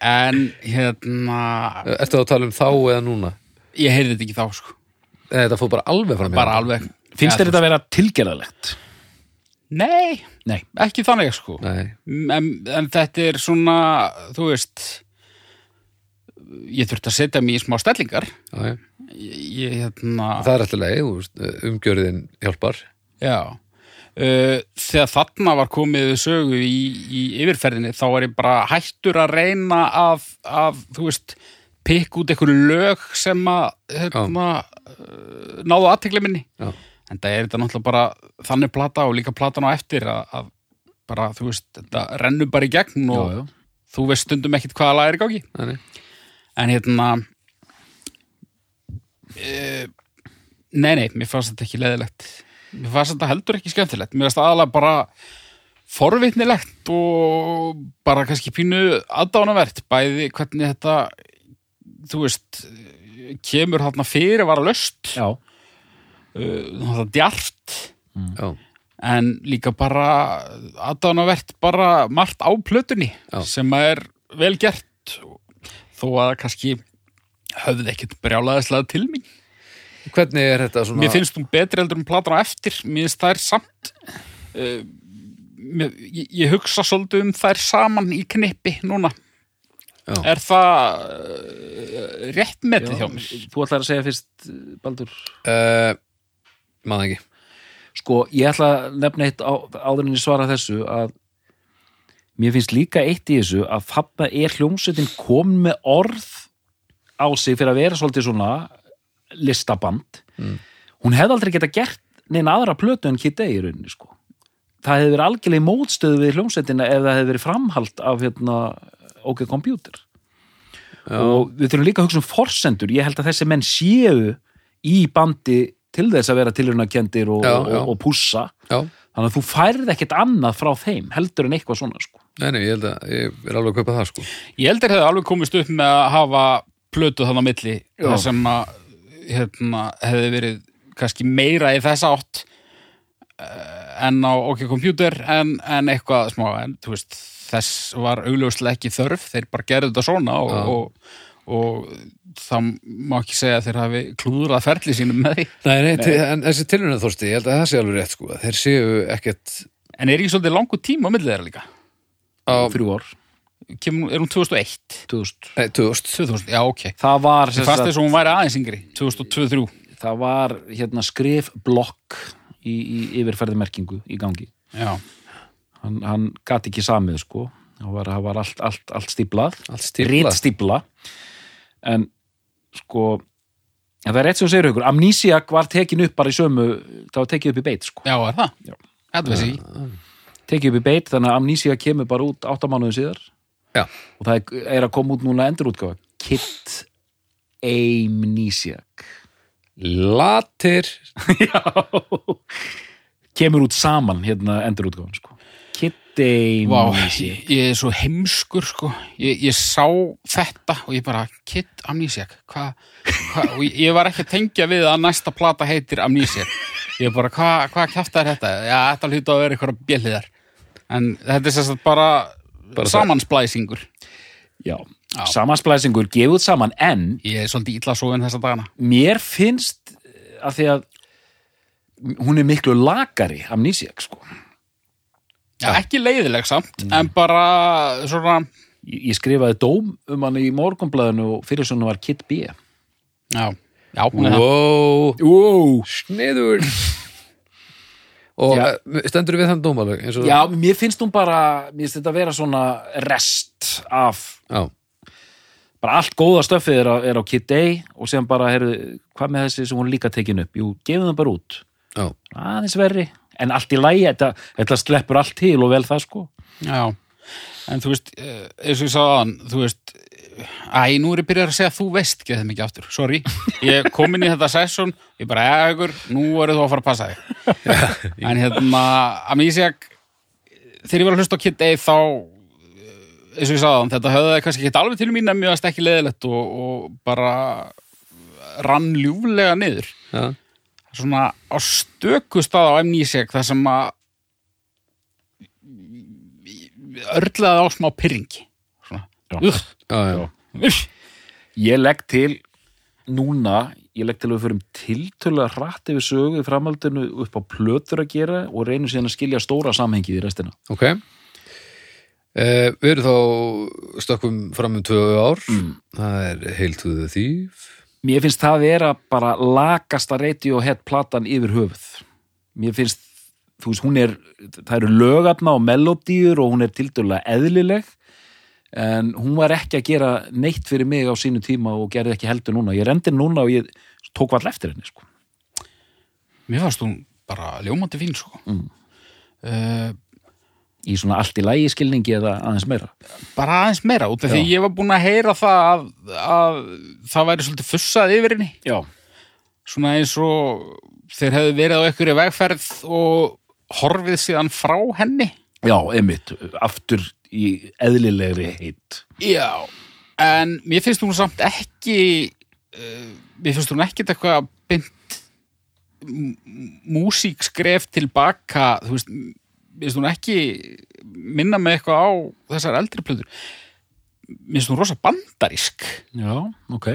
En 0.00 0.52
hérna 0.62 1.38
Ertu 1.98 2.20
að 2.20 2.28
tala 2.30 2.46
um 2.46 2.52
þá 2.54 2.68
eða 2.70 3.00
núna? 3.02 3.32
ég 3.74 3.90
heyrði 3.90 4.12
þetta 4.14 4.24
ekki 4.28 4.36
þá 4.36 4.44
sko 4.54 4.74
Þetta 5.34 5.58
fór 5.60 5.72
bara 5.72 5.86
alveg 5.90 6.20
fram 6.20 6.34
bara 6.36 6.58
alveg. 6.60 6.86
Finnst 7.14 7.38
þér 7.38 7.50
þetta 7.50 7.60
að 7.60 7.68
vera 7.68 7.84
tilgerðalegt? 7.94 8.74
nei, 9.74 10.22
Nei, 10.44 10.60
ekki 10.84 11.02
þannig 11.06 11.32
sko. 11.34 11.56
Nei, 11.64 11.94
en, 12.34 12.50
en 12.68 12.88
þetta 12.92 13.22
er 13.30 13.38
svona 13.40 13.76
þú 14.36 14.50
veist 14.50 14.82
ég 16.68 16.88
þurfti 16.90 17.10
að 17.10 17.16
setja 17.16 17.42
mig 17.44 17.58
í 17.58 17.62
smá 17.62 17.78
stellingar. 17.80 18.26
Já, 18.52 18.74
já. 18.74 18.74
ég, 19.16 19.76
hérna 19.80 20.38
það 20.44 20.54
er 20.54 20.64
alltaf 20.66 20.82
leið, 20.82 20.98
þú 21.00 21.12
veist, 21.18 21.44
umgjörðin 21.70 22.20
hjálpar. 22.44 22.80
Já, 23.24 23.38
uh, 23.56 24.56
þegar 24.84 25.12
þarna 25.14 25.56
var 25.62 25.72
komið 25.72 26.08
við 26.12 26.22
sögu 26.26 26.60
í, 26.60 26.78
í 27.08 27.24
yfirferðinni 27.44 27.94
þá 27.96 28.06
var 28.16 28.28
ég 28.28 28.36
bara 28.36 28.56
hættur 28.70 29.20
að 29.24 29.36
reyna 29.38 29.82
að, 30.04 30.30
að 30.44 30.84
þú 30.98 31.08
veist, 31.08 31.36
pikk 31.84 32.20
út 32.20 32.32
einhverju 32.32 32.68
lög 32.70 33.08
sem 33.16 33.40
að 33.50 33.72
hérna, 33.92 34.48
náðu 35.70 35.88
aðtekli 35.90 36.22
minni. 36.24 36.44
Já. 36.60 36.70
En 37.12 37.20
það 37.20 37.36
er 37.36 37.46
þetta 37.46 37.60
náttúrulega 37.60 37.88
bara 37.88 38.04
þannig 38.48 38.72
plata 38.72 39.04
og 39.08 39.16
líka 39.18 39.34
platan 39.36 39.66
á 39.68 39.74
eftir 39.74 40.06
að, 40.08 40.22
að 40.38 40.48
bara, 41.10 41.28
þú 41.36 41.50
veist, 41.50 41.66
þetta 41.76 42.04
rennur 42.22 42.50
bara 42.52 42.68
í 42.68 42.72
gegn 42.72 43.10
og 43.12 43.26
já, 43.28 43.36
já. 43.36 43.76
þú 43.96 44.06
veist 44.10 44.26
stundum 44.28 44.56
ekkit 44.56 44.76
hvaða 44.78 44.96
lag 44.98 45.10
er 45.10 45.18
í 45.18 45.22
gangi. 45.24 45.42
En 46.54 46.72
hérna 46.72 47.08
e, 49.36 49.86
Nei, 50.74 50.94
nei, 50.98 51.06
mér 51.14 51.30
fannst 51.30 51.52
þetta 51.52 51.66
ekki 51.68 51.80
leðilegt 51.82 52.28
Mér 52.74 52.90
fannst 52.94 53.14
þetta 53.14 53.30
heldur 53.30 53.58
ekki 53.58 53.70
skemmtilegt 53.70 54.14
Mér 54.14 54.28
fannst 54.28 54.40
aðalega 54.42 54.74
bara 54.74 54.94
forvitnilegt 55.94 56.90
og 56.90 57.82
bara 58.06 58.24
kannski 58.26 58.50
pínu 58.54 58.98
aðdánavert 59.06 59.84
bæði 59.92 60.30
hvernig 60.34 60.72
þetta 60.72 60.96
þú 62.10 62.22
veist 62.24 62.64
kemur 63.44 63.84
þarna 63.84 64.06
fyrir 64.08 64.46
var 64.48 64.62
að 64.62 64.70
löst 64.72 65.12
já, 65.14 65.36
þetta 66.34 67.06
djart. 67.14 67.76
Já, 68.14 68.48
en 69.04 69.30
líka 69.44 69.72
bara 69.74 70.06
aðdánavert 70.90 71.54
bara 71.62 72.06
margt 72.08 72.40
á 72.40 72.50
plötunni 72.64 73.10
Já. 73.10 73.40
sem 73.46 73.72
er 73.78 74.04
vel 74.38 74.56
gert. 74.60 74.86
Þó 75.94 76.08
að 76.24 76.34
kannski 76.42 76.74
höfði 77.64 77.90
ekkert 77.92 78.16
brjálaðislega 78.24 78.88
til 78.90 79.04
mín. 79.10 79.24
Hvernig 80.12 80.44
er 80.44 80.66
þetta 80.66 80.84
svona 80.84 81.04
Mér 81.04 81.12
finnst 81.14 81.36
hún 81.38 81.46
betri 81.48 81.80
heldur 81.80 82.00
um 82.00 82.06
platan 82.06 82.36
á 82.36 82.42
eftir. 82.42 82.76
Mér 82.84 83.06
finnst 83.06 83.22
þær 83.22 83.40
samt 83.40 83.92
uh, 84.58 84.80
mér, 85.56 85.92
ég, 86.04 86.26
ég 86.44 86.54
hugsa 86.54 86.84
svolítið 86.86 87.28
um 87.28 87.34
þær 87.36 87.60
saman 87.62 88.10
í 88.14 88.24
knippi 88.28 88.78
núna. 88.84 89.12
Já. 90.04 90.18
Er 90.34 90.40
það 90.44 91.04
uh, 91.08 92.24
rétt 92.36 92.66
metið 92.68 92.98
hjá 93.00 93.06
mér? 93.08 93.28
þú 93.52 93.64
ætlar 93.64 93.84
að 93.84 93.88
segja 93.88 94.06
fyrst 94.08 94.50
Baldur. 94.84 95.14
Uh, 95.46 95.94
maður 96.88 97.14
ekki. 97.14 97.26
Sko, 97.94 98.22
ég 98.34 98.50
ætla 98.50 98.70
að 98.74 98.96
nefna 99.04 99.28
eitt 99.28 99.42
á, 99.44 99.52
áður 99.54 100.06
en 100.06 100.16
ég 100.16 100.22
svara 100.22 100.48
þessu 100.50 100.80
að 100.90 101.12
mér 102.42 102.54
finnst 102.56 102.74
líka 102.74 103.02
eitt 103.04 103.30
í 103.30 103.38
þessu 103.38 103.62
að 103.70 103.84
þarna 103.92 104.30
er 104.42 104.56
hljómsveitin 104.56 105.12
kom 105.18 105.52
með 105.68 105.76
orð 105.86 106.24
á 107.14 107.30
sig 107.38 107.54
fyrir 107.54 107.70
að 107.70 107.80
vera 107.84 107.98
svolítið 107.98 108.26
svona 108.28 108.50
listaband. 109.34 110.22
Mm. 110.34 110.58
hún 111.06 111.14
hefði 111.14 111.34
aldrei 111.36 111.52
geta 111.54 111.70
gert 111.70 112.00
neina 112.32 112.56
aðra 112.56 112.74
plötu 112.74 113.06
en 113.06 113.18
Kid 113.20 113.38
A 113.38 113.46
í 113.46 113.60
rauninni 113.62 113.92
sko. 113.92 114.10
Það 114.84 114.98
hefði 114.98 115.12
verið 115.12 115.26
algjörlega 115.26 115.64
mótstöðu 115.64 116.18
við 116.20 116.34
hljómsveitina 116.34 116.88
ef 116.90 117.04
það 117.04 117.18
hefði 117.18 117.28
verið 117.30 117.44
framhald 117.44 118.02
af 118.02 118.24
hérna 118.24 118.56
OK 119.24 119.44
Computer. 119.48 120.00
Já. 121.04 121.20
og 121.20 121.50
við 121.52 121.68
þurfum 121.68 121.84
líka 121.84 122.00
að 122.00 122.06
hugsa 122.08 122.20
um 122.20 122.24
forsendur. 122.24 122.92
Ég 122.92 123.04
held 123.04 123.18
að 123.20 123.28
þessi 123.28 123.46
menn 123.48 123.64
séu 123.64 124.34
í 124.84 124.98
bandi 125.12 125.58
til 125.94 126.08
þess 126.12 126.32
að 126.32 126.38
vera 126.42 126.52
tilraunakendir 126.58 127.30
og, 127.32 127.44
Já, 127.46 127.54
og, 127.60 127.70
já. 127.72 127.80
og 127.92 127.98
pússa. 128.02 128.44
Já, 128.70 128.78
þannig 129.14 129.30
að 129.30 129.34
þú 129.36 129.42
færð 129.46 129.90
ekkert 129.94 130.14
annað 130.18 130.56
frá 130.58 130.70
þeim 130.84 131.10
heldur 131.14 131.46
en 131.48 131.56
eitthvað 131.58 131.80
svona 131.82 132.00
sko. 132.02 132.18
nei, 132.42 132.48
nei, 132.50 132.60
ég 132.64 132.72
held 132.74 132.86
að 132.90 133.12
ég 133.14 133.36
er 133.50 133.58
alveg 133.60 133.74
að 133.74 133.76
kaupa 133.82 133.98
það 134.00 134.08
sko. 134.10 134.24
Ég 134.58 134.72
heldur 134.72 134.94
hefði 134.96 135.08
alveg 135.10 135.28
komist 135.28 135.58
upp 135.60 135.68
með 135.70 135.92
að 135.98 136.08
hafa 136.16 136.46
plötu 136.94 137.28
þannig 137.28 137.44
á 137.46 137.48
milli. 137.50 137.76
Þar 138.02 138.18
sem 138.24 138.40
að 138.50 138.72
hérna, 139.28 139.84
hefði 140.02 140.32
verið 140.34 140.58
kannski 140.98 141.26
meira 141.26 141.70
í 141.74 141.82
þessa 141.82 142.10
átt 142.14 142.42
uh, 143.40 144.06
en 144.06 144.18
á 144.26 144.32
OK 144.34 144.66
Computer 144.70 145.16
en, 145.26 145.56
en 145.66 145.90
eitthvað 145.92 146.34
smá. 146.34 146.48
En 146.64 146.76
þú 146.82 146.94
veist, 146.94 147.16
þess 147.50 147.94
var 147.98 148.24
augljóslega 148.26 148.78
ekki 148.78 148.92
þörf. 148.94 149.28
Þeir 149.32 149.48
bara 149.54 149.66
gerðu 149.70 149.92
þetta 149.92 150.06
svona 150.06 150.36
og, 150.42 150.54
og, 150.74 151.14
og 151.44 151.90
það 152.40 152.70
má 152.84 153.18
ekki 153.20 153.36
segja 153.38 153.58
að 153.58 153.68
þeir 153.68 153.80
hafi 153.82 154.02
klúðrað 154.20 154.64
ferli 154.64 154.96
sínum 154.96 155.20
með 155.24 155.38
því. 155.38 155.46
Nei, 155.68 155.76
nei, 155.84 155.92
nei. 156.00 156.14
en 156.28 156.46
þessi 156.46 156.66
tilhörna 156.70 157.02
þorsti, 157.02 157.30
ég 157.30 157.38
held 157.38 157.50
að 157.50 157.60
það 157.60 157.68
sé 157.70 157.82
alveg 157.82 157.98
rétt 158.00 158.16
sko 158.16 158.40
þeir 158.44 158.60
séu 158.60 158.88
ekkert 159.14 159.58
en 159.94 160.10
er 160.10 160.22
ekki 160.22 160.32
svolítið 160.34 160.56
langur 160.56 160.82
tíma 160.82 161.12
á 161.12 161.14
milli 161.14 161.30
þeirra 161.30 161.48
líka? 161.48 161.66
Á, 162.44 162.54
þrjú 162.72 162.96
ár, 162.96 163.12
Kemur, 163.80 164.10
er 164.12 164.20
hún 164.20 164.28
2001? 164.28 164.98
2000 165.08 165.54
nei, 165.56 165.68
2000 165.72 166.10
2000, 166.10 166.50
já 166.52 166.60
ok. 166.60 166.82
Það 167.00 167.22
var, 167.24 167.52
sem 167.52 167.62
Ég 167.62 167.68
fannst 167.70 167.80
sagt, 167.80 167.88
þess 167.88 168.00
að 168.00 168.04
hún 168.04 168.12
væri 168.12 168.32
aðeins 168.34 168.58
yngri 168.60 168.80
2002-2003 168.98 169.84
það 170.04 170.20
var 170.20 170.54
hérna, 170.68 171.04
skrifblokk 171.04 172.18
í, 172.64 172.74
í 172.74 172.98
yfirferðimerkingu 173.22 174.00
í 174.04 174.18
gangi. 174.20 174.48
Já, 174.74 174.96
hann, 175.82 176.00
hann 176.04 176.30
gat 176.48 176.68
ekki 176.70 176.84
samið 176.84 177.22
sko. 177.24 177.48
Það 177.74 177.96
var, 177.96 178.10
það 178.14 178.26
var 178.28 178.40
allt, 178.40 178.60
allt, 178.64 178.92
allt 178.94 179.10
stíplað 179.10 179.56
Allt 179.66 180.36
stíflað. 180.38 180.84
En 181.84 182.08
sko 182.74 183.04
en 184.04 184.12
það 184.12 184.18
er 184.20 184.26
rétt 184.28 184.40
sem 184.40 184.46
þú 184.48 184.50
segir 184.52 184.68
ykkur, 184.70 184.84
Amnesiac 184.88 185.52
var 185.54 185.68
tekin 185.72 186.02
upp 186.04 186.16
bara 186.18 186.32
í 186.32 186.36
sömu, 186.36 186.64
það 187.12 187.20
var 187.22 187.30
tekið 187.32 187.52
upp 187.54 187.60
í 187.62 187.66
beit 187.70 187.86
sko. 187.88 188.02
Já 188.04 188.16
er 188.28 188.34
það? 188.40 188.50
Já. 188.68 188.74
Þetta 189.14 189.30
veist 189.32 189.46
ég 189.46 190.00
tekið 190.50 190.70
upp 190.74 190.80
í 190.80 190.84
beit, 190.84 191.08
þannig 191.12 191.30
að 191.32 191.38
Amnesia 191.40 191.76
kemur 191.80 192.08
bara 192.10 192.26
út 192.28 192.44
áttamánuðu 192.50 192.96
síðar. 192.98 193.20
Já, 193.74 193.84
og 194.20 194.26
það 194.28 194.52
er- 194.68 194.84
að 194.84 194.90
koma 194.94 195.14
út 195.16 195.24
núna 195.24 195.46
endurútgáfa. 195.50 195.96
Kit 196.20 196.84
Amnesiac 197.64 199.06
latir. 199.80 200.86
Já. 201.48 201.62
Kemur 203.34 203.64
út 203.66 203.74
saman 203.74 204.20
hérna 204.22 204.60
endurútgáfan 204.68 205.16
sko. 205.16 205.34
Kit 205.74 205.96
Amnesiac 206.18 207.48
ég, 207.48 207.50
ég 207.50 207.70
er 207.72 207.78
svo 207.78 207.90
heimskur 207.94 208.64
sko. 208.68 208.90
ég, 209.18 209.42
ég 209.48 209.56
sá 209.56 209.84
þetta 210.28 210.76
og 210.86 210.94
ég 210.94 211.04
bara, 211.06 211.24
Kid 211.48 211.66
Amnesiac 211.90 212.32
hvað, 212.50 212.72
hva? 213.34 213.44
og 213.56 213.64
ég, 213.66 213.90
var 213.96 214.10
ekki 214.10 214.24
að 214.24 214.30
tengja 214.34 214.68
við 214.70 214.86
að 214.90 215.02
næsta 215.04 215.32
plata 215.34 215.66
heitir 215.68 216.02
Amnesiac 216.04 216.50
ég 217.02 217.12
bara, 217.14 217.30
hvað 217.34 217.72
hva 217.74 217.86
kjafta 217.90 218.22
er 218.22 218.30
þetta 218.34 218.52
já, 218.68 218.78
þetta 218.94 219.10
hlýta 219.12 219.34
að 219.34 219.42
vera 219.44 219.56
eitthvað 219.58 219.82
bjelliðar 219.90 220.28
en 220.94 221.10
þetta 221.24 221.50
er 221.50 221.56
sérst 221.58 221.82
bara, 221.84 222.08
Bara 222.74 222.86
það. 222.86 222.92
samansplæsingur 222.98 223.82
Já, 224.64 224.76
Já. 225.12 225.24
samansplæsingur 225.34 226.06
gefið 226.08 226.36
út 226.38 226.44
saman 226.44 226.72
en 226.80 227.18
ég 227.26 227.42
er 227.42 227.50
svolítið 227.50 227.82
illa 227.82 227.94
svo 227.98 228.12
en 228.14 228.22
þessa 228.24 228.40
dagana 228.40 228.64
mér 228.78 229.18
finnst 229.20 229.96
að 230.44 230.58
því 230.60 230.68
að 230.74 230.84
hún 232.24 232.38
er 232.40 232.46
miklu 232.48 232.74
lagari 232.76 233.42
Amnesiac 233.54 234.02
sko. 234.04 234.18
Já, 235.64 235.72
ekki 235.80 236.00
leiðileg 236.02 236.48
samt, 236.48 236.84
en 236.92 237.10
bara 237.14 237.44
svona, 238.10 238.40
ég, 238.86 239.10
ég 239.10 239.18
skrifaði 239.18 239.58
dóm 239.64 239.94
um 239.94 240.26
hann 240.28 240.40
í 240.40 240.50
morgunblæðinu 240.54 241.30
og 241.38 241.48
fyrir 241.48 241.68
svona 241.68 241.88
var 241.90 242.00
Kit 242.04 242.26
B. 242.28 242.44
Já, 243.34 243.46
já, 243.94 244.04
er 244.04 244.38
wow, 244.38 245.14
wow. 245.20 245.72
sniður. 245.88 246.62
Og 248.34 248.56
Já. 248.58 248.64
ja. 248.66 249.02
stendur 249.06 249.36
við 249.38 249.46
þann 249.46 249.60
dómalög 249.62 250.00
eins 250.02 250.16
og 250.18 250.24
Já, 250.26 250.40
mér 250.50 250.74
finnst 250.74 250.98
hún 251.04 251.12
bara 251.14 251.70
mér 251.70 251.84
finnst 251.84 252.00
þetta 252.00 252.10
að 252.10 252.16
vera 252.18 252.32
svona 252.34 252.62
rest 253.06 253.68
af 253.86 254.24
já, 254.50 254.64
bara 255.84 256.00
allt 256.00 256.16
góða 256.18 256.42
stöffið 256.42 256.80
er 256.80 256.90
á, 256.90 256.96
er 257.12 257.20
á 257.20 257.22
Kid 257.22 257.54
A 257.54 257.62
og 257.94 258.10
sem 258.10 258.26
bara, 258.26 258.48
heyrðu, 258.50 258.96
hvað 259.14 259.34
með 259.36 259.46
þessi 259.46 259.68
sem 259.70 259.78
hún 259.78 259.92
líka 259.92 260.10
tekin 260.10 260.42
upp? 260.42 260.50
Jú, 260.58 260.72
gefum 260.82 261.06
það 261.10 261.18
bara 261.20 261.34
út. 261.36 261.60
Já, 261.94 262.06
aðeins 262.34 262.76
verri, 262.80 263.06
en 263.40 263.54
allt 263.54 263.72
í 263.74 263.80
lægi 263.80 264.06
þetta, 264.10 264.30
þetta 264.60 264.78
sleppur 264.80 265.20
allt 265.20 265.34
til 265.38 265.56
og 265.62 265.72
vel 265.72 265.84
það 265.86 266.02
sko. 266.04 266.24
Já, 266.64 266.82
en 267.72 267.82
þú 267.84 267.92
veist, 267.94 268.12
eh, 268.18 268.44
eins 268.64 268.80
og 268.82 268.88
ég 268.88 268.92
sagði 268.94 269.14
aðan, 269.14 269.32
þú 269.52 269.62
veist, 269.62 269.94
æ, 270.74 270.82
nú 271.00 271.14
er 271.14 271.22
ég 271.22 271.28
byrjað 271.30 271.50
að 271.50 271.56
segja 271.58 271.70
að 271.70 271.78
þú 271.78 271.86
veist 271.94 272.24
ekki 272.24 272.36
það 272.36 272.46
mikið 272.50 272.66
aftur, 272.66 272.90
sorry, 272.94 273.22
ég 273.64 273.88
kom 273.94 274.14
inn 274.16 274.26
í 274.26 274.30
þetta 274.32 274.50
session, 274.52 274.94
ég 275.22 275.30
bara, 275.30 275.46
eða 275.54 275.74
ykkur, 275.74 275.96
nú 276.14 276.26
verður 276.38 276.60
þú 276.60 276.66
að 276.66 276.72
fara 276.74 276.84
að 276.84 276.88
passa 276.90 277.10
þig. 277.10 277.18
en 278.30 278.42
hérna, 278.44 278.84
Amnesiac, 279.34 279.90
þegar 280.84 281.00
ég 281.00 281.08
var 281.08 281.16
að 281.16 281.24
hlusta 281.24 281.40
á 281.40 281.44
Kid 281.44 281.64
A 281.64 281.70
þá, 281.80 281.96
eh, 281.96 283.38
eins 283.38 283.48
og 283.50 283.56
ég 283.56 283.62
sagði 283.64 283.72
aðan, 283.72 283.94
þetta 283.96 284.14
höfði 284.18 284.44
kannski 284.46 284.68
ekki 284.68 284.82
alveg 284.82 285.00
til 285.00 285.10
mín 285.14 285.32
að 285.32 285.58
stekki 285.62 285.84
leðilegt 285.86 286.28
og, 286.28 286.54
og 286.64 286.94
bara 287.06 287.34
rann 288.62 288.92
ljúflega 288.94 289.56
niður. 289.58 289.88
já, 290.12 290.34
Svona 290.94 291.28
á 291.34 291.56
stöku 291.58 292.42
stað 292.44 292.70
á 292.70 292.78
Amnesiac 292.80 293.32
þar 293.34 293.46
sem 293.48 293.62
að 293.66 293.92
örlaði 297.18 297.62
á 297.62 297.66
smá 297.74 297.88
pyrringi 297.94 298.44
svona, 298.86 299.06
Já. 299.32 299.38
Ugh, 299.40 299.62
já, 299.90 300.00
já. 300.14 300.28
ugh. 300.60 300.82
ég 301.58 301.80
legg 301.80 302.04
til 302.10 302.36
núna, 303.10 303.74
ég 303.96 304.06
legg 304.06 304.20
til 304.20 304.30
að 304.30 304.36
við 304.36 304.44
förum 304.46 304.62
tiltölulega 304.76 305.54
hratt 305.58 305.92
yfir 305.92 306.06
sögu 306.06 306.40
í 306.40 306.46
framhaldinu 306.46 307.08
upp 307.24 307.36
á 307.36 307.40
plötur 307.42 308.04
að 308.04 308.12
gera 308.14 308.44
og 308.48 308.68
reynum 308.68 308.88
síðan 308.88 309.10
að 309.10 309.16
skilja 309.16 309.42
stóra 309.42 309.74
samhengið 309.76 310.20
í 310.20 310.24
restina. 310.24 310.54
Ok. 310.72 310.86
Eh, 312.34 312.70
við 312.82 312.94
erum 312.96 313.04
þá 313.06 314.00
stökkum 314.02 314.38
fram 314.56 314.78
um 314.80 314.86
tvö 314.86 315.02
ár. 315.20 315.42
Það 315.94 316.16
er 316.30 316.56
Hail 316.58 316.78
to 316.80 316.94
the 316.96 317.10
Thief 317.12 317.68
mér 318.04 318.24
finnst 318.24 318.42
það 318.42 318.60
vera 318.64 318.92
bara 319.10 319.34
lakasta 319.36 320.18
Radiohead 320.20 320.84
platan 320.86 321.26
yfir 321.26 321.54
höfuð 321.54 321.88
mér 322.60 322.76
finnst, 322.76 323.00
þú 323.62 323.72
veist, 323.72 323.84
hún 323.84 323.98
er 324.00 324.16
það 324.60 324.76
eru 324.80 324.92
lögatna 324.94 325.56
og 325.56 325.64
melodíur 325.64 326.42
og 326.42 326.54
hún 326.54 326.66
er 326.66 326.74
tildurlega 326.74 327.24
eðlileg 327.36 327.88
en 328.74 329.12
hún 329.14 329.34
var 329.38 329.54
ekki 329.54 329.78
að 329.78 329.88
gera 329.88 330.12
neitt 330.34 330.66
fyrir 330.66 330.88
mig 330.90 331.06
á 331.06 331.14
sínu 331.14 331.42
tíma 331.44 331.76
og 331.78 331.90
gerði 331.94 332.16
ekki 332.16 332.30
heldur 332.30 332.56
núna 332.56 332.74
ég 332.74 332.86
rendi 332.88 333.12
núna 333.14 333.46
og 333.46 333.52
ég 333.52 333.68
tók 334.14 334.34
vall 334.34 334.46
eftir 334.50 334.72
henni 334.72 334.86
sko. 334.86 335.04
Mér 336.50 336.66
fannst 336.66 336.82
hún 336.84 336.96
bara 337.28 337.58
ljómandi 337.64 337.98
fín, 338.00 338.14
sko. 338.16 338.38
Mm. 338.46 338.66
Í 340.86 340.96
svona 341.00 341.18
allt 341.22 341.38
í 341.40 341.44
lægi 341.44 341.70
skilningi 341.72 342.16
eða 342.18 342.34
aðeins 342.44 342.66
meira 342.70 342.88
bara 343.36 343.60
aðeins 343.64 343.82
meira, 343.88 344.08
út 344.12 344.24
af 344.26 344.32
því 344.34 344.42
Já. 344.42 344.50
ég 344.54 344.64
var 344.64 344.72
búin 344.76 344.92
að 344.94 345.04
heyra 345.06 345.34
það 345.38 345.62
að, 345.70 345.86
að 346.24 346.58
það 347.12 347.28
væri 347.30 347.46
svolítið 347.48 347.70
fussað 347.70 348.14
yfir 348.18 348.36
henni. 348.36 348.50
já, 348.68 348.78
Svona 349.64 349.94
eins 349.96 350.12
og 350.20 350.64
þeir 351.14 351.36
hefðu 351.38 351.52
verið 351.56 351.80
á 351.80 351.86
einhverju 351.88 352.14
vegferð 352.18 352.66
og 352.84 353.38
horfið 353.80 354.18
síðan 354.20 354.50
frá 354.52 354.76
henni. 355.00 355.30
já, 355.64 355.76
einmitt 355.96 356.34
aftur 356.60 357.00
í 357.32 357.72
eðlilegri 357.82 358.50
heitt 358.60 359.00
Já. 359.24 359.64
En 360.20 360.58
mér 360.68 360.84
finnst 360.84 361.02
hún 361.02 361.14
samt 361.16 361.40
ekki, 361.42 362.28
uh, 362.76 363.08
mér 363.42 363.56
finnst 363.56 363.72
hún 363.72 363.82
ekkit 363.82 364.12
eitthvað 364.12 364.46
bynd 364.70 365.16
músíkskref 366.94 367.86
tilbaka, 367.92 368.78
þú 368.84 368.96
veist, 368.98 369.10
mér 369.74 369.86
finnst 369.88 369.98
hún 369.98 370.08
ekki 370.10 370.36
minna 371.04 371.58
með 371.60 371.78
eitthvað 371.78 372.00
á 372.00 372.10
þessar 372.54 372.78
eldri 372.80 373.04
plötur. 373.06 373.28
Mér 374.28 374.58
finnst 374.60 374.70
hún 374.72 374.80
rosa 374.80 374.96
bandarísk. 375.04 375.84
já, 376.16 376.34
ok 376.72 376.86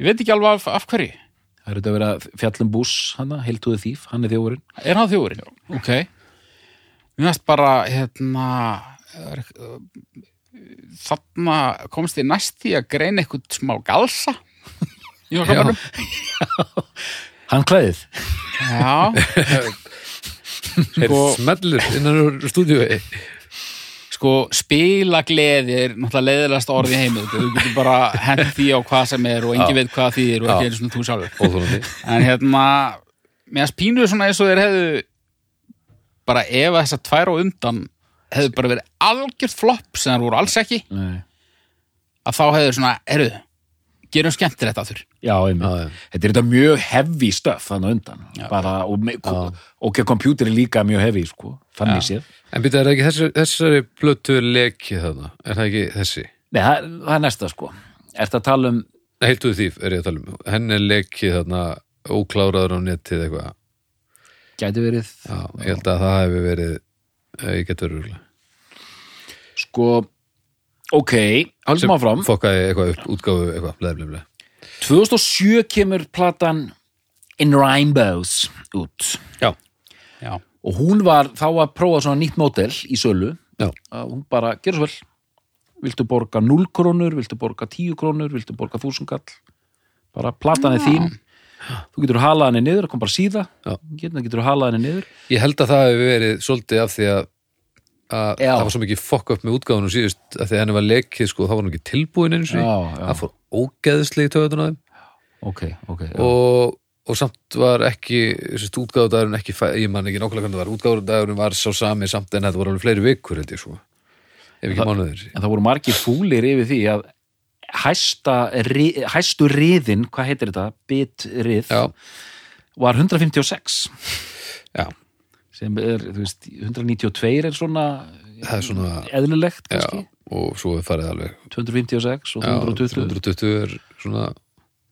Ég 0.00 0.06
veit 0.08 0.20
ekki 0.22 0.32
alveg 0.32 0.56
af, 0.58 0.66
af 0.68 0.86
hverju. 0.88 1.12
það 1.60 1.70
eru 1.72 1.80
þetta 1.80 1.90
að 1.90 1.96
vera 1.98 2.38
fjallum 2.40 2.70
bús 2.72 2.92
hana, 3.18 3.38
heiltuðu 3.44 3.78
þýf, 3.82 4.06
hann 4.10 4.24
er 4.24 4.32
þjófurinn 4.32 4.62
Er 4.84 4.96
hann 5.00 5.10
þjóðurinn? 5.12 5.42
Ok. 5.76 5.90
Mér 7.20 7.26
finnst 7.30 7.44
bara, 7.48 7.72
hérna, 7.88 8.46
uh, 9.20 9.40
þarna 11.04 11.56
komst 11.92 12.16
þið 12.18 12.28
næst 12.32 12.64
í 12.68 12.72
að 12.78 12.88
greina 12.92 13.22
eitthvað 13.22 13.44
smá 13.60 13.74
galsa. 13.84 14.34
Í 15.30 15.38
okkur 15.38 15.76
hann 17.50 17.64
klæðið 17.66 18.00
Já. 18.60 19.12
er 21.04 21.14
smellur 21.36 21.92
innan 21.98 22.40
stúdíu 22.48 22.86
Sko, 24.20 24.32
spila 24.52 25.22
gleði 25.24 25.76
er 25.86 25.92
náttúrulega 25.96 26.26
leiðilegast 26.26 26.72
orð 26.74 26.90
í 26.92 26.98
heimið. 27.00 27.28
Þú 27.30 27.46
getur 27.54 27.70
bara 27.78 27.94
hent 28.20 28.50
því 28.52 28.66
á 28.76 28.78
hvað 28.90 29.06
sem 29.14 29.28
er 29.30 29.46
og 29.48 29.54
engin 29.56 29.78
veit 29.78 29.94
hvað 29.94 30.10
því 30.18 30.24
er 30.34 30.42
og 30.44 30.50
ekki 30.52 30.66
einu 30.66 30.76
svona 30.76 30.92
þú 30.92 31.04
sjálfur. 31.08 31.86
En 32.04 32.26
hérna, 32.26 32.64
mér 33.48 33.70
spínuðu 33.70 34.10
svona 34.12 34.28
eins 34.28 34.42
og 34.44 34.50
þeir 34.50 34.60
hefðu 34.60 34.84
bara 36.28 36.44
ef 36.44 36.76
þessar 36.76 37.02
tvær 37.08 37.32
og 37.32 37.40
undan 37.46 37.80
hefðu 38.34 38.52
bara 38.58 38.72
verið 38.74 38.90
algjört 39.08 39.56
flopp 39.56 39.98
sem 39.98 40.14
þær 40.14 40.24
voru 40.26 40.38
alls 40.38 40.56
ekki 40.60 40.82
Nei. 40.92 41.22
að 42.28 42.36
þá 42.36 42.44
hefðu 42.58 42.74
svona, 42.76 42.92
heyrðu, 43.08 43.30
gerum 44.12 44.32
skemmtir 44.34 44.68
þetta 44.70 44.84
þurr. 44.88 45.02
Já, 45.22 45.34
einmitt. 45.46 45.64
Já, 45.66 45.84
já. 45.84 45.90
Þetta 46.12 46.24
er 46.28 46.32
þetta 46.34 46.44
mjög 46.50 46.78
heavy 46.90 47.30
stöf 47.36 47.66
þannig 47.70 47.94
undan. 47.96 48.24
Bara, 48.50 48.72
og, 48.86 49.04
me- 49.06 49.16
ok, 49.90 50.00
kompjúter 50.08 50.46
er 50.50 50.54
líka 50.56 50.82
mjög 50.86 51.00
heavy, 51.06 51.24
sko. 51.30 51.52
Þannig 51.78 52.02
séð. 52.06 52.30
En 52.52 52.62
byrja, 52.64 52.80
er 52.80 52.88
það 52.88 52.94
ekki 52.96 53.06
þessi, 53.08 53.28
þessari 53.38 53.82
plötu 54.00 54.38
leki 54.42 54.98
þarna? 55.02 55.30
Er 55.44 55.54
það 55.60 55.68
ekki 55.70 55.84
þessi? 55.98 56.24
Nei, 56.50 56.62
það, 56.64 56.88
það 57.06 57.14
er 57.14 57.24
næsta, 57.26 57.48
sko. 57.52 57.70
Ertu 58.20 58.40
að 58.40 58.46
tala 58.50 58.72
um, 58.74 58.80
Heiltuðu 59.20 59.54
þýf 59.60 59.74
er 59.84 59.92
ég 59.94 60.00
að 60.00 60.06
tala 60.08 60.20
um. 60.24 60.36
Henni 60.48 60.74
er 60.78 60.84
leki 60.86 61.28
þarna 61.34 61.62
ókláraður 62.10 62.72
á 62.74 62.78
netið 62.88 63.24
eitthvað. 63.26 63.52
gæti 64.60 64.82
verið, 64.84 65.10
Já, 65.28 65.38
ég 65.60 65.68
held 65.74 65.86
að 65.92 66.00
það 66.04 66.16
hefur 66.24 66.42
verið, 66.50 66.72
eh, 67.40 67.52
ég 67.60 67.66
get 67.68 67.80
verið 67.84 67.96
rúglega. 68.00 68.20
sko, 69.60 69.86
ok, 70.96 71.14
haldum 71.68 71.94
áfram. 71.94 72.24
Fokkaði 72.26 72.66
eitthvað 72.68 72.92
upp, 72.94 73.06
útgáfu 73.14 73.48
eitthvað, 73.54 73.78
bleið, 73.80 73.96
bleið, 74.00 74.10
bleið. 74.10 74.26
2007 74.80 75.64
kemur 75.70 76.04
platan 76.14 76.68
In 77.40 77.54
Rainbows 77.56 78.50
út. 78.76 79.14
Já. 79.40 79.54
Já. 80.20 80.36
Og 80.60 80.76
hún 80.76 81.04
var 81.06 81.30
þá 81.32 81.46
að 81.48 81.70
prófa 81.72 82.02
svona 82.04 82.20
nýtt 82.20 82.36
mótel 82.40 82.68
í 82.84 82.98
sölu. 83.00 83.32
Já. 83.56 83.70
Að 83.92 84.10
hún 84.12 84.26
bara, 84.28 84.56
gerðu 84.60 84.82
svo 84.82 84.88
vel. 84.88 85.06
Viltu 85.80 86.04
borga 86.04 86.42
0 86.44 86.66
krónur, 86.76 87.14
viltu 87.16 87.38
borga 87.40 87.64
10 87.64 87.96
krónur, 87.96 88.28
viltu 88.34 88.52
borga 88.52 88.76
1000 88.76 89.08
kall. 89.08 89.24
Bara 90.12 90.34
platan 90.36 90.76
er 90.76 90.84
þín. 90.84 91.08
Þú 91.94 92.04
getur 92.04 92.20
halað 92.20 92.50
henni 92.50 92.62
niður, 92.66 92.84
það 92.84 92.92
kom 92.92 93.00
bara 93.00 93.14
síða. 93.14 93.46
Já. 93.64 93.72
Getur, 94.02 94.24
getur 94.26 94.44
halað 94.44 94.74
henni 94.74 94.84
niður. 94.84 95.08
Ég 95.32 95.40
held 95.40 95.64
að 95.64 95.72
það 95.72 95.86
hefur 95.86 96.10
verið 96.10 96.44
svolítið 96.44 96.82
af 96.84 96.92
því 96.92 97.08
að, 97.14 97.22
að 98.10 98.42
það 98.42 98.62
var 98.66 98.72
svo 98.74 98.82
mikið 98.82 99.00
fokk 99.04 99.32
upp 99.34 99.44
með 99.46 99.56
útgáfunum 99.58 99.92
síðust 99.94 100.36
að 100.36 100.46
því 100.50 100.56
að 100.56 100.62
henni 100.64 100.76
var 100.76 100.86
lekið, 100.86 101.30
sko, 101.32 101.46
þá 101.46 101.54
var 101.54 101.60
hann 101.62 101.70
ekki 101.72 101.82
tilbúin. 101.90 102.36
Já, 102.44 102.60
já. 102.60 103.00
Það 103.06 103.18
fór 103.20 103.32
ógeðslega 103.60 104.30
í 104.30 104.32
töðun 104.36 104.62
á 104.62 104.66
þeim 104.68 104.78
Ok, 105.50 105.60
ok. 105.88 106.02
já. 106.04 106.16
og, 106.20 106.74
og 107.08 107.16
samt 107.16 107.56
var 107.56 107.80
ekki 107.88 108.18
sérst, 108.60 108.76
útgáfudagurinn 108.82 109.38
ekki, 109.38 109.54
ég 109.80 109.88
man 109.92 110.10
ekki 110.10 110.20
nákvæmlega 110.20 110.44
hvernig 110.44 110.58
það 110.58 110.64
var, 110.64 110.72
útgáfudagurinn 110.76 111.38
var 111.40 111.56
sá 111.56 111.70
sami 111.74 112.08
samt 112.12 112.34
en 112.36 112.44
þetta 112.44 112.60
voru 112.60 112.74
alveg 112.74 112.84
fleiri 112.84 113.04
vikur 113.06 113.40
held 113.40 113.54
ég 113.54 113.62
svo 113.62 113.78
ef 114.60 114.68
ekki 114.74 114.84
mánuðir 114.84 115.22
En 115.32 115.40
það 115.40 115.52
voru 115.54 115.64
margir 115.64 115.96
fúlir 115.96 116.44
yfir 116.50 116.68
því 116.68 116.80
að 116.92 117.06
hæsta, 117.80 118.34
ri, 118.66 118.88
hæstu 119.14 119.46
riðin, 119.48 120.04
hvað 120.12 120.28
heitir 120.28 120.50
þetta? 120.52 120.66
Bitrið, 120.90 121.68
var 122.84 122.98
156 123.00 123.80
já, 124.76 124.86
sem 125.60 125.78
er, 125.82 126.02
þú 126.08 126.22
veist, 126.24 126.48
192 126.48 127.48
er 127.50 127.56
svona 127.56 127.86
það 128.40 128.54
er 128.56 128.66
svona 128.66 128.92
eðlilegt 129.16 129.66
já, 129.68 129.74
kannski, 129.76 130.04
og 130.30 130.60
svo 130.60 130.76
er 130.78 130.86
farið 130.86 131.10
alveg 131.14 131.34
256 131.56 132.36
og 132.38 132.46
já, 132.46 132.54
220 132.68 133.10
220 133.20 133.58
er 133.64 133.74
svona 134.00 134.28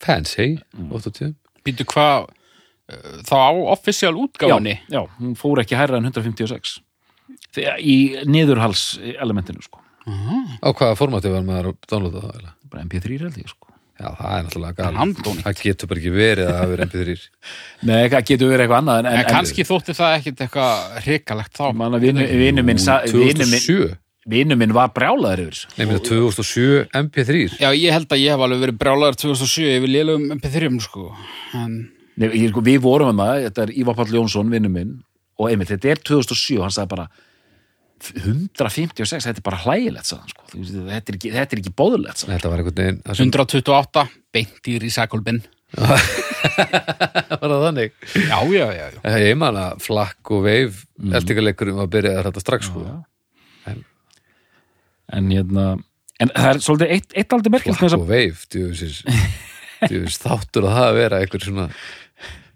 fancy, 0.04 0.50
80 0.76 1.36
Býtu 1.66 1.84
hvað, 1.90 2.28
uh, 2.92 3.16
þá 3.26 3.34
á 3.34 3.50
official 3.74 4.12
já, 4.14 4.20
útgáfunni? 4.26 4.76
já, 4.88 5.00
hún 5.18 5.34
fór 5.38 5.62
ekki 5.64 5.78
hærra 5.78 6.00
en 6.00 6.10
156 6.10 6.78
Þegar, 7.54 7.80
í 7.80 7.96
niðurhals 8.28 8.98
elementinu 9.20 9.64
sko, 9.64 9.80
á 10.04 10.68
hvaða 10.68 10.96
formati 10.98 11.32
var 11.32 11.44
maður 11.46 11.72
að 11.72 11.88
downloada 11.90 12.22
það 12.28 12.52
bara 12.68 12.84
MP3 12.84 13.18
held 13.24 13.40
ég 13.40 13.48
sko 13.50 13.67
já, 13.98 14.08
það 14.18 14.32
er 14.38 14.44
náttúrulega 14.46 14.88
Handónýtt. 14.98 15.44
það 15.46 15.62
getur 15.62 15.88
bara 15.90 16.00
ekki 16.02 16.12
verið 16.14 16.48
að 16.50 16.58
hafa 16.58 16.70
verið 16.72 16.88
MP3 16.88 17.16
Nei, 17.90 18.02
það 18.12 18.26
getur 18.32 18.52
verið 18.52 18.64
eitthvað 18.66 18.82
annað 18.82 18.98
en, 19.02 19.08
En 19.18 19.30
kannski 19.32 19.66
þótti 19.68 19.96
það 19.98 20.16
ekkit 20.20 20.42
eitthvað 20.46 21.00
hrikalegt 21.06 21.58
þá. 21.58 21.64
manna 21.80 21.98
vinu 22.02 22.62
minn 22.68 22.78
sa- 22.82 23.00
vinur 23.04 23.48
minn, 23.48 23.62
2007, 23.64 23.90
vinu 24.28 24.58
minn 24.60 24.74
var 24.76 24.90
brjálaður 24.96 25.44
yfir 25.46 25.58
þessu 25.58 25.78
nefnir 25.82 26.02
2007 26.08 26.88
MP3 27.02 27.60
Já, 27.62 27.70
ég 27.74 27.94
held 27.96 28.08
að 28.12 28.22
ég 28.24 28.34
hef 28.36 28.46
alveg 28.46 28.64
verið 28.66 28.80
brálaður 28.82 29.20
2007 29.24 29.70
yfir 29.78 29.92
lélugum 29.94 30.28
MP3 30.38 30.72
sko. 30.84 31.06
En 31.58 31.78
Nei, 32.18 32.28
ég, 32.34 32.48
sko, 32.50 32.60
við 32.66 32.80
vorum 32.82 33.12
að 33.14 33.28
það, 33.30 33.44
þetta 33.46 33.62
er 33.62 33.72
Ívar 33.78 33.94
Páll 33.94 34.10
Jónsson, 34.16 34.48
vinnu 34.50 34.68
minn, 34.74 34.88
og 35.38 35.52
einmitt, 35.52 35.68
þetta 35.70 35.92
er 35.92 36.00
2007, 36.02 36.56
hann 36.64 36.72
sagði 36.74 36.90
bara 36.96 37.04
156, 38.14 39.26
þetta 39.26 39.40
er 39.40 39.46
bara 39.46 39.60
hlægilegt, 39.64 40.08
sagði 40.08 40.22
hann, 40.22 40.32
sko. 40.32 40.46
Þú 40.52 40.60
veist, 40.62 40.74
þetta 40.88 41.12
er 41.12 41.18
ekki, 41.18 41.30
þetta 41.34 41.56
er 41.56 41.62
ekki 41.62 41.74
bóðulegt, 41.78 42.20
sagði 42.20 42.32
hann. 42.32 42.38
þetta 42.38 42.52
var 42.52 42.62
einhvern 42.62 42.80
veginn 42.82 43.00
það 43.04 43.18
sem 43.18 43.30
128, 43.32 44.04
beint 44.36 44.70
í 44.70 44.76
recycle 44.82 45.22
bin. 45.26 45.40
var 45.78 47.44
það 47.52 47.64
þannig 47.66 47.90
Já, 48.14 48.38
já, 48.54 48.64
já. 48.72 48.86
já. 48.96 49.16
Ég 49.20 49.34
man 49.36 49.58
að 49.60 49.82
flakk 49.84 50.30
og 50.32 50.46
veif 50.46 50.78
mm. 50.96 51.12
eldingarleikurinn 51.18 51.76
var 51.76 51.88
að 51.88 51.94
byrja 51.96 52.22
þetta 52.28 52.44
strax 52.44 52.70
sko. 52.70 52.84
En 55.18 55.28
hérna, 55.32 55.66
en 56.20 56.32
það 56.34 56.50
er 56.50 56.62
svolítið 56.64 56.94
eitt, 56.96 57.12
eitt 57.16 57.34
aldrei 57.36 57.52
með 57.54 57.66
flakk 57.66 57.96
og 57.96 58.08
veif 58.08 58.42
djúfis, 58.52 59.02
djúfis 59.88 60.18
þáttur 60.20 60.68
að 60.68 60.74
það 60.76 60.88
að 60.88 60.98
vera 60.98 61.20
einhver 61.22 61.44
svona 61.44 61.68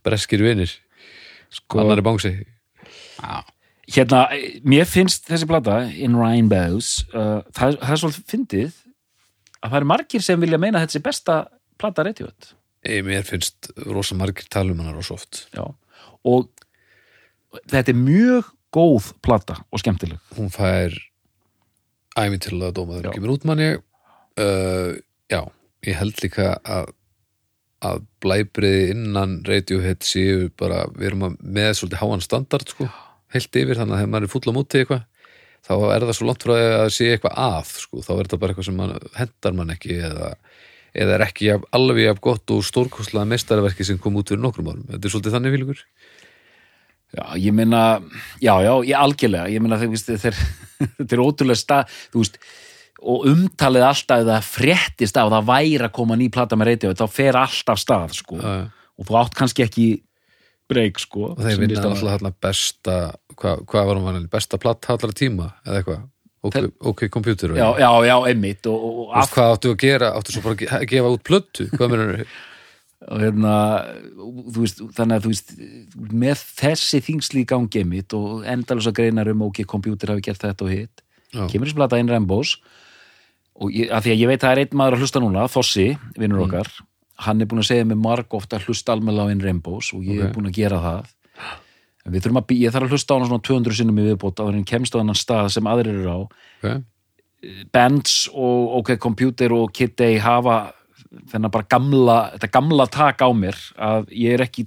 breskir 0.04 0.44
vinir 0.44 0.74
Sko- 1.52 1.80
annari 1.82 2.04
bangsi 2.04 2.32
já. 2.32 3.42
Hérna, 3.92 4.22
mér 4.64 4.86
finnst 4.88 5.26
þessi 5.28 5.46
plata, 5.50 5.82
In 5.92 6.14
Rainbows, 6.16 7.02
uh, 7.12 7.42
það, 7.52 7.76
það 7.82 7.92
er 7.94 8.00
svolítið 8.00 8.30
fyndið 8.32 8.72
að 9.62 9.68
það 9.68 9.78
eru 9.82 9.88
margir 9.92 10.24
sem 10.24 10.40
vilja 10.42 10.60
meina 10.62 10.80
að 10.80 10.86
þetta 10.86 10.96
sé 10.96 11.02
besta 11.04 11.36
plata 11.82 12.06
Radiohead. 12.06 12.50
Mér 13.06 13.26
finnst 13.28 13.68
rosa 13.86 14.16
margir 14.18 14.48
talum 14.50 14.80
hann 14.82 14.96
rosa 14.96 15.14
oft 15.14 15.44
Já. 15.54 15.62
Og 16.26 16.48
þetta 17.70 17.92
er 17.92 17.98
mjög 18.00 18.48
góð 18.72 19.12
plata 19.22 19.58
og 19.70 19.82
skemmtileg. 19.82 20.18
hún 20.38 20.48
fær 20.50 20.96
æmintilega 22.18 22.72
dóma 22.74 22.96
þegar 22.96 23.04
Já. 23.04 23.12
hún 23.12 23.18
kemur 23.20 23.34
út 23.36 23.46
manni 23.48 23.68
uh, 23.76 24.96
já, 25.30 25.40
ég 25.86 26.00
held 26.00 26.24
líka 26.24 26.56
að 26.64 26.90
að 27.82 28.04
blæbriði 28.22 28.92
innan 28.94 29.40
Radiohead 29.46 30.04
séu 30.06 30.50
bara, 30.58 30.84
við 30.94 31.08
erum 31.08 31.24
að 31.26 31.38
með 31.42 31.72
svolítið 31.80 32.02
háan 32.02 32.20
standard 32.22 32.68
sko, 32.70 32.86
heilt 33.32 33.60
yfir 33.62 33.80
þannig 33.80 33.96
að 33.96 34.02
þegar 34.02 34.12
maður 34.14 34.28
er 34.28 34.32
full 34.32 34.52
á 34.52 34.56
móti 34.56 34.82
eitthvað 34.82 35.04
þá 35.62 35.72
er 35.94 36.06
það 36.06 36.16
svo 36.18 36.28
langt 36.28 36.46
frá 36.46 36.54
að 36.56 36.72
það 36.72 36.92
sé 36.96 37.10
eitthvað 37.12 37.38
að 37.44 37.72
sko. 37.84 38.02
þá 38.02 38.12
er 38.14 38.22
þetta 38.24 38.40
bara 38.42 38.54
eitthvað 38.54 38.68
sem 38.68 38.80
man, 38.80 38.96
hendar 39.18 39.58
mann 39.58 39.74
ekki 39.74 39.98
eða, 40.08 40.32
eða 40.92 41.14
er 41.16 41.26
ekki 41.28 41.52
alveg 41.78 42.08
jafn 42.08 42.24
gott 42.24 42.54
og 42.56 42.66
stórkostlega 42.66 43.30
mestarverki 43.30 43.86
sem 43.86 44.00
kom 44.02 44.18
út 44.18 44.32
fyrir 44.32 44.42
nokkrum 44.42 44.72
árum 44.72 44.88
þetta 44.90 45.06
er 45.06 45.14
svolítið 45.14 45.38
þannig 45.38 45.56
fílingur 45.56 45.86
Já, 47.12 47.24
ég 47.36 47.52
meina, 47.52 48.00
já, 48.40 48.54
já, 48.64 48.72
ég 48.88 48.96
algjörlega, 48.96 49.50
ég 49.52 49.60
þeir, 50.16 50.38
þeir 50.96 51.12
er 51.18 51.20
ótrúlega 51.20 51.60
stað, 51.60 51.90
þú 52.08 52.22
veist, 52.22 52.38
og 53.02 53.26
umtalið 53.28 53.84
alltaf 53.84 54.22
eða 54.24 54.38
fréttist 54.46 55.18
af 55.20 55.28
að 55.28 55.34
það 55.34 55.50
væri 55.50 55.84
að 55.84 55.92
koma 55.98 56.16
ný 56.16 56.30
plata 56.32 56.56
með 56.56 56.70
reytið, 56.70 56.94
þá 56.96 57.12
fer 57.12 57.38
alltaf 57.42 57.82
stað, 57.82 58.16
sko, 58.16 58.38
já. 58.40 58.54
og 58.96 59.08
þú 59.10 59.18
átt 59.20 59.36
kannski 59.36 59.66
ekki 59.66 59.86
breyk, 60.72 61.02
sko. 61.04 61.34
og 61.34 61.44
þeir 61.44 61.60
vinna 61.60 61.84
alltaf 61.90 62.40
besta 62.40 62.96
hvað 63.38 63.64
hva 63.70 63.84
var 63.88 64.00
vannig, 64.04 64.30
besta 64.32 64.58
platt 64.62 64.88
allra 64.92 65.12
tíma 65.16 65.50
eða 65.66 65.80
eitthvað, 65.80 66.00
ok, 66.42 66.56
ok, 66.92 67.04
kompjútur 67.14 67.56
Já, 67.58 67.68
já, 67.80 67.90
já, 68.08 68.16
einmitt, 68.30 68.66
og, 68.70 68.78
og, 68.88 69.02
og, 69.06 69.12
Af... 69.22 69.34
hvað 69.34 69.52
áttu 69.56 69.74
að 69.74 69.84
gera, 69.84 70.12
áttu 70.18 70.34
svo 70.34 70.42
bara 70.46 70.58
að 70.58 70.74
að 70.80 70.88
gefa 70.94 71.12
út 71.16 71.24
plöttu, 71.28 71.68
hvað 71.74 71.94
mennur 71.94 72.24
og 73.12 73.18
hérna, 73.18 73.54
þú 74.14 74.60
veist, 74.62 74.82
þannig 74.94 75.16
að 75.16 75.24
þú 75.24 75.32
veist, 75.32 75.56
með 76.22 76.44
þessi 76.60 77.00
þingsli 77.02 77.42
í 77.42 77.48
gangi 77.50 77.80
einmitt 77.82 78.14
og 78.14 78.44
endalösa 78.46 78.92
greinar 78.94 79.30
um 79.32 79.42
ok, 79.48 79.64
kompjútur 79.66 80.14
hafi 80.14 80.22
gert 80.28 80.44
þetta 80.44 80.68
og 80.68 80.70
hitt, 80.70 81.02
kemur 81.32 81.66
þessi 81.66 81.78
plata 81.80 81.98
inn 81.98 82.12
Rembos 82.12 82.56
og 83.58 83.74
ég, 83.74 83.90
að 83.90 84.06
því 84.06 84.14
að 84.14 84.22
ég 84.22 84.30
veit 84.30 84.38
að 84.38 84.46
það 84.46 84.54
er 84.54 84.62
einn 84.62 84.78
maður 84.80 84.96
að 84.96 85.02
hlusta 85.04 85.22
núna, 85.22 85.48
Þossi, 85.50 85.88
vinnur 86.18 86.44
okkar. 86.46 86.70
Hann 87.22 87.42
er 87.42 87.48
búin 87.50 87.60
að 87.62 87.68
segja 87.68 87.84
mig 87.86 87.98
marg 88.00 88.34
ofta 88.34 88.56
að 88.58 88.70
hlusta 88.70 88.94
almennilega 88.94 89.28
á 89.28 89.32
inn 89.34 89.42
Rembos 89.44 89.90
og 89.94 90.06
ég 90.06 90.22
Ok. 90.22 90.24
er 90.24 90.32
búin 90.34 90.48
að 90.48 90.56
gera 90.56 90.78
það 90.82 91.10
en 92.06 92.12
við 92.14 92.24
þurfum 92.24 92.40
að, 92.42 92.46
bí- 92.50 92.60
ég 92.64 92.72
þarf 92.74 92.88
að 92.88 92.94
hlusta 92.96 93.14
á 93.14 93.16
hana 93.18 93.28
svona 93.30 93.46
200 93.48 93.76
sinnum 93.78 93.98
í 94.02 94.06
viðbót 94.10 94.40
á 94.42 94.44
hann 94.48 94.64
kemst 94.66 94.94
á 94.94 94.98
annan 95.02 95.18
stað 95.18 95.50
sem 95.54 95.68
aðrir 95.70 96.00
eru 96.02 96.10
á 96.10 96.18
okay. 96.22 96.80
Bands 97.74 98.28
og 98.32 98.76
OK 98.80 98.96
Computer 99.02 99.52
og 99.56 99.72
Kid 99.74 99.96
Day 99.98 100.18
hafa 100.22 100.72
þennan 101.32 101.50
bara 101.52 101.66
gamla, 101.68 102.16
þetta 102.36 102.50
gamla 102.54 102.86
tak 102.88 103.20
á 103.22 103.28
mér 103.34 103.58
að 103.76 104.06
ég 104.16 104.36
er 104.36 104.44
ekki 104.46 104.66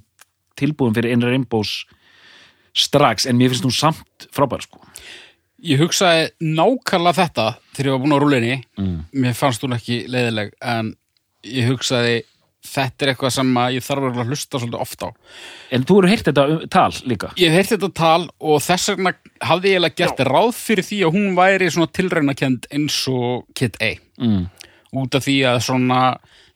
tilbúin 0.56 0.94
fyrir 0.96 1.12
Inner 1.16 1.32
Rainbows 1.32 1.84
strax 2.76 3.26
en 3.26 3.38
mér 3.40 3.50
finnst 3.52 3.64
hún 3.66 3.72
samt 3.74 4.26
frábær 4.34 4.62
sko. 4.66 4.80
Ég 5.64 5.80
hugsaði 5.80 6.28
nákvæmlega 6.44 7.16
þetta 7.22 7.46
þegar 7.74 7.88
ég 7.88 7.94
var 7.96 8.02
búin 8.04 8.14
á 8.16 8.20
rúlinni 8.22 8.56
Mm. 8.76 8.98
mér 9.16 9.34
fannst 9.34 9.62
hún 9.64 9.72
ekki 9.76 10.02
leiðileg 10.12 10.52
en 10.60 10.94
ég 11.44 11.68
hugsaði 11.72 12.22
þetta 12.68 13.06
er 13.06 13.12
eitthvað 13.14 13.34
sem 13.36 13.52
ég 13.76 13.84
þarf 13.86 14.06
að 14.10 14.30
hlusta 14.30 14.60
svolítið 14.60 14.80
oft 14.84 15.04
á. 15.06 15.08
En 15.72 15.84
þú 15.88 15.98
eru 16.02 16.10
heyrt 16.12 16.28
þetta 16.30 16.44
um- 16.52 16.68
tal 16.68 16.90
líka? 17.10 17.30
Ég 17.40 17.50
hef 17.54 17.58
heyrt 17.70 17.72
þetta 17.76 17.92
tal 17.94 18.28
og 18.40 18.60
þess 18.62 18.90
vegna 18.94 19.12
hafði 19.42 19.72
ég 19.72 19.76
eiginlega 19.78 19.96
gert 20.02 20.24
ráð 20.28 20.52
fyrir 20.58 20.84
því 20.88 20.98
að 21.06 21.14
hún 21.16 21.36
væri 21.38 21.70
svona 21.70 21.92
tilraunakend 21.92 22.66
eins 22.72 22.98
og 23.08 23.46
Kid 23.54 23.76
A. 23.80 23.94
Mm. 24.20 24.48
út 24.96 25.14
af 25.14 25.24
því 25.26 25.36
að 25.44 25.58
svona 25.66 26.00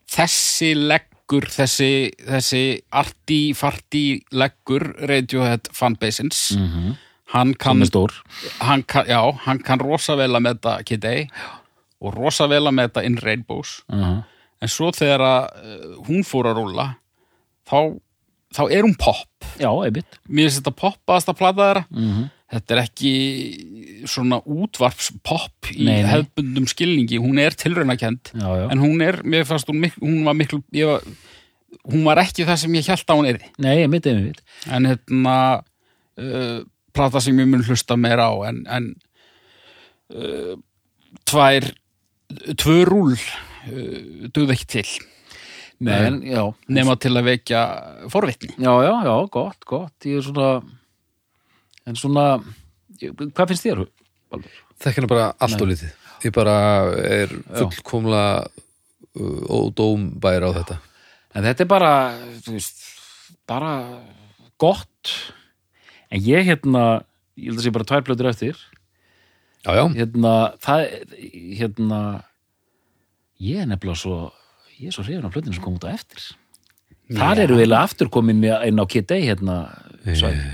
þessi 0.09 0.71
leggur 0.75 1.45
þessi, 1.47 2.11
þessi 2.25 2.61
arti-farti 2.91 4.03
leggur 4.33 4.91
Radiohead 5.07 5.69
fanbaseins 5.73 6.51
Mm 6.57 6.97
hann 7.31 7.53
Hann 7.53 7.53
kann 7.55 7.85
stór. 7.87 8.11
hann 8.59 8.83
kann, 8.83 9.05
já, 9.07 9.21
hann 9.45 9.59
kann 9.63 9.79
rosa 9.79 10.17
vel 10.19 10.33
að 10.35 10.41
meta 10.43 10.83
Kid 10.83 11.05
A 11.05 11.13
og 12.01 12.13
rosa 12.17 12.47
vel 12.51 12.65
að 12.67 12.73
meta 12.75 13.03
In 13.05 13.15
Rainbows. 13.23 13.83
Uh 13.87 14.21
en 14.61 14.71
svo 14.71 14.91
þegar 14.95 15.23
að 15.25 15.47
uh, 15.61 15.95
hún 16.09 16.25
fór 16.27 16.51
að 16.51 16.59
rúlla 16.61 16.87
þá, 17.69 17.97
þá 18.55 18.61
er 18.69 18.85
hún 18.85 18.97
pop 18.99 19.27
Já, 19.61 19.69
einmitt. 19.83 20.19
Mér 20.29 20.47
finnst 20.47 20.61
þetta 20.61 20.77
poppaðasta 20.79 21.33
plata 21.37 21.65
þeirra. 21.67 21.87
Mm 21.91 22.29
þetta 22.51 22.75
er 22.75 22.81
ekki 22.83 23.11
svona 24.11 24.41
útvarpspopp 24.43 25.69
í 25.71 25.85
Nei, 25.87 26.01
nei. 26.03 26.09
hefbundum 26.09 26.65
skilningi, 26.69 27.19
hún 27.23 27.39
er 27.39 27.55
tilraunakend 27.55 28.33
Já, 28.35 28.47
já. 28.59 28.65
en 28.73 28.81
hún 28.83 29.03
er, 29.05 29.21
mér 29.23 29.45
fannst 29.47 29.69
hún, 29.71 29.85
hún 30.01 30.25
var 30.27 30.35
miklu 30.35 30.59
ég 30.75 30.89
var, 30.89 31.05
hún 31.87 32.03
var 32.07 32.19
ekki 32.25 32.43
það 32.49 32.59
sem 32.63 32.75
ég 32.75 32.89
held 32.91 33.05
að 33.07 33.21
hún 33.21 33.29
er 33.31 33.39
Nei, 33.63 33.77
einmitt, 33.85 34.09
einmitt. 34.11 34.41
En 34.67 34.89
hérna 34.89 35.35
uh, 36.19 36.57
plata 36.91 37.21
sem 37.23 37.39
ég 37.39 37.47
mun 37.47 37.63
hlusta 37.63 37.95
meira 37.99 38.27
á 38.27 38.35
en, 38.49 38.59
en 38.67 38.91
uh, 40.11 40.57
tvær 41.31 41.71
tvö 42.59 42.77
rúl 42.87 43.15
duð 44.33 44.53
ekki 44.55 44.67
til. 44.77 44.85
Nei, 45.81 45.97
en, 46.05 46.19
já. 46.21 46.43
nema 46.69 46.93
til 47.01 47.15
að 47.17 47.27
vekja 47.31 47.61
forvitni. 48.13 48.53
Já, 48.61 48.73
já, 48.85 48.93
já, 49.07 49.15
gott, 49.33 49.63
gott. 49.65 49.95
Ég 50.05 50.21
er 50.21 50.27
svona 50.27 50.49
En 51.89 51.97
svona 51.97 52.25
Hvað 53.01 53.47
finnst 53.49 53.65
þér? 53.65 53.79
Baldur? 54.29 54.59
þekkina 54.81 55.09
bara 55.09 55.27
allt 55.41 55.61
og 55.61 55.69
lítið. 55.69 55.93
Ég 56.21 56.33
bara 56.35 56.55
er 57.01 57.31
fullkomlega 57.57 58.45
uh, 58.47 59.43
ódómbær 59.49 60.45
á 60.45 60.49
þetta. 60.59 60.77
En 61.37 61.47
þetta 61.47 61.63
er 61.63 61.69
bara, 61.71 61.93
veist, 62.47 62.83
bara 63.49 63.71
gott. 64.61 65.13
En 66.11 66.21
ég 66.21 66.45
hérna, 66.49 67.01
ég 67.39 67.51
held 67.51 67.61
að 67.61 67.67
sé 67.67 67.73
bara 67.73 67.87
tvær 67.87 68.05
plötur 68.05 68.29
eftir, 68.31 68.59
já, 69.63 69.71
já, 69.77 69.85
hérna, 69.95 70.33
það, 70.61 70.83
hérna, 71.61 72.01
ég 73.41 73.61
er 73.63 73.69
nefnilega 73.69 73.99
svo, 74.01 74.19
ég 74.77 74.89
er 74.91 74.95
svo 74.95 75.05
hrifin 75.05 75.25
á 75.27 75.33
plötinu 75.33 75.55
sem 75.57 75.63
kom 75.65 75.77
út 75.79 75.87
á 75.87 75.93
eftir. 75.93 76.23
Þar 77.11 77.41
eru 77.43 77.57
við 77.59 77.73
aftur 77.75 78.09
komin 78.13 78.43
inn 78.45 78.79
á 78.79 78.85
Kid 78.87 79.09
Day, 79.09 79.25
hérna, 79.27 79.57
svæði. 80.05 80.45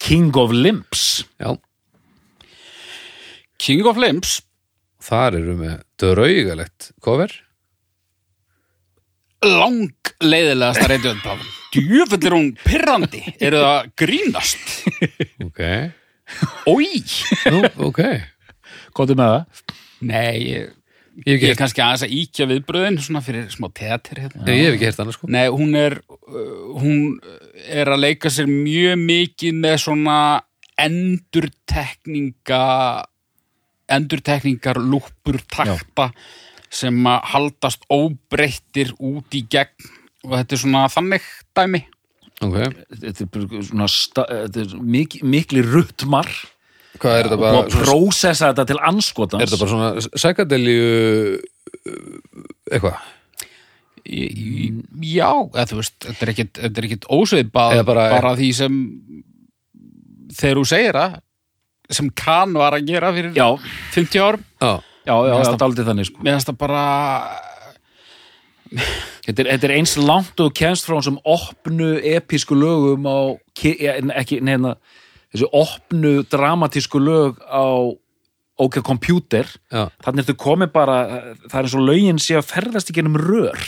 King 0.00 0.36
of 0.38 0.54
Limps. 0.54 1.24
já. 1.40 1.56
King 3.58 3.84
of 3.90 3.98
Limbs 3.98 4.38
þar 5.02 5.36
eru 5.40 5.56
með 5.58 5.80
draugalegt 6.00 6.92
cover. 7.04 7.32
Lang 9.44 9.92
leiðilegasta 10.22 10.88
reyndjöndpaf 10.90 11.42
djöfull 11.74 12.26
er 12.26 12.34
hún 12.34 12.48
pirrandi. 12.64 13.22
Eru 13.40 13.62
það 13.64 13.90
grínast? 13.98 14.74
Ok, 15.48 15.60
Ói 16.68 16.98
ok. 17.88 18.00
Kóttu 18.92 19.14
með 19.16 19.30
það? 19.32 19.62
Nei, 20.04 20.34
ég, 20.44 20.72
ég 21.26 21.44
er 21.48 21.58
kannski 21.58 21.82
aðeins 21.82 22.04
að 22.06 22.14
íkja 22.18 22.46
viðbröðin 22.50 22.98
svona 23.02 23.22
fyrir 23.24 23.48
smá 23.52 23.68
teater 23.74 24.20
hérna. 24.24 24.44
Nei, 24.46 24.54
ég 24.58 24.68
hef 24.68 24.76
ekki 24.76 24.88
heyrt 24.88 25.00
annars 25.02 25.18
sko. 25.18 25.30
Nei, 25.34 25.46
hún 25.50 25.78
er 25.78 25.98
uh, 25.98 26.74
hún 26.78 26.98
er 27.66 27.90
að 27.94 28.02
leika 28.04 28.32
sér 28.32 28.50
mjög 28.50 28.98
mikið 29.02 29.62
með 29.64 29.78
svona 29.86 30.18
endurtekninga 30.78 32.62
endurtekningar 33.88 34.78
lúpur 34.84 35.40
takta 35.48 36.10
sem 36.68 36.98
að 37.08 37.30
haldast 37.32 37.86
óbreyttir 37.88 38.92
út 39.00 39.34
í 39.34 39.46
gegn. 39.50 39.94
Og 40.26 40.34
þetta 40.36 40.54
er 40.54 40.60
svona 40.60 40.82
þannig 40.92 41.30
dæmi. 41.56 41.80
Ok, 42.44 42.58
Þetta 42.92 43.24
er 43.26 43.64
svona, 43.66 43.88
sta, 43.90 44.24
þetta 44.28 44.62
er 44.62 44.74
mik 44.78 45.16
mikli 45.26 45.62
ruttmar 45.64 46.28
hvað 47.02 47.18
er 47.18 47.28
þetta 47.28 47.36
og 47.38 47.42
bara 47.44 47.62
svona, 47.70 47.84
prósessa 47.86 48.50
þetta 48.52 48.64
til 48.72 48.80
anskotans. 48.90 49.42
er 49.42 49.48
þetta 49.52 49.60
bara 49.62 49.72
svona 49.74 50.18
sækadelju 50.24 51.38
eitthvað 52.72 52.98
Í- 54.08 54.28
í- 54.32 54.84
Já, 55.04 55.28
eða 55.52 55.66
þú 55.68 55.76
veist, 55.82 55.96
þetta 56.00 56.22
er 56.24 56.30
ekkit, 56.32 56.58
ekkit 56.80 57.02
ósveipað 57.12 57.74
Eða 57.76 57.84
bara- 57.84 58.06
bara, 58.14 58.30
því 58.38 58.46
sem 58.56 58.76
þegar 60.32 60.56
þú 60.62 60.64
segir 60.70 60.96
það 60.96 61.18
sem 61.98 62.08
kann 62.16 62.52
var 62.56 62.72
að 62.78 62.86
gera 62.88 63.12
fyrir 63.12 63.34
Já, 63.36 63.48
50 63.92 64.22
árum 64.24 64.44
já, 64.62 64.72
já, 65.04 65.14
já, 65.28 65.34
þetta 65.42 65.58
er 65.58 65.66
aldrei 65.68 65.86
þannig, 65.90 66.06
sko. 66.08 66.22
mér 66.24 66.38
finnst 66.38 66.48
það 66.48 66.58
bara 66.58 66.84
Þetta 69.28 69.42
er, 69.44 69.48
þetta 69.56 69.64
er 69.68 69.74
eins 69.78 69.94
langt 70.00 70.40
og 70.44 70.54
kemst 70.56 70.84
frá 70.88 70.98
þessum 70.98 71.18
opnu 71.24 71.88
episku 72.16 72.56
lögum 72.56 73.04
á, 73.08 73.16
en 73.96 74.10
ekki, 74.16 74.40
neina, 74.44 74.74
þessu 75.34 75.48
opnu 75.52 76.12
dramatísku 76.32 77.00
lög 77.02 77.40
á 77.44 77.64
OK 78.58 78.80
Computer, 78.82 79.46
já, 79.70 79.84
þannig 80.02 80.24
ertu 80.24 80.34
komið 80.42 80.72
bara, 80.74 80.94
það 81.46 81.58
er 81.60 81.66
eins 81.68 81.76
og 81.78 81.84
lögin 81.86 82.18
sé 82.18 82.34
að 82.40 82.48
ferðast 82.50 82.88
í 82.90 82.96
gennum 82.96 83.14
rör. 83.20 83.60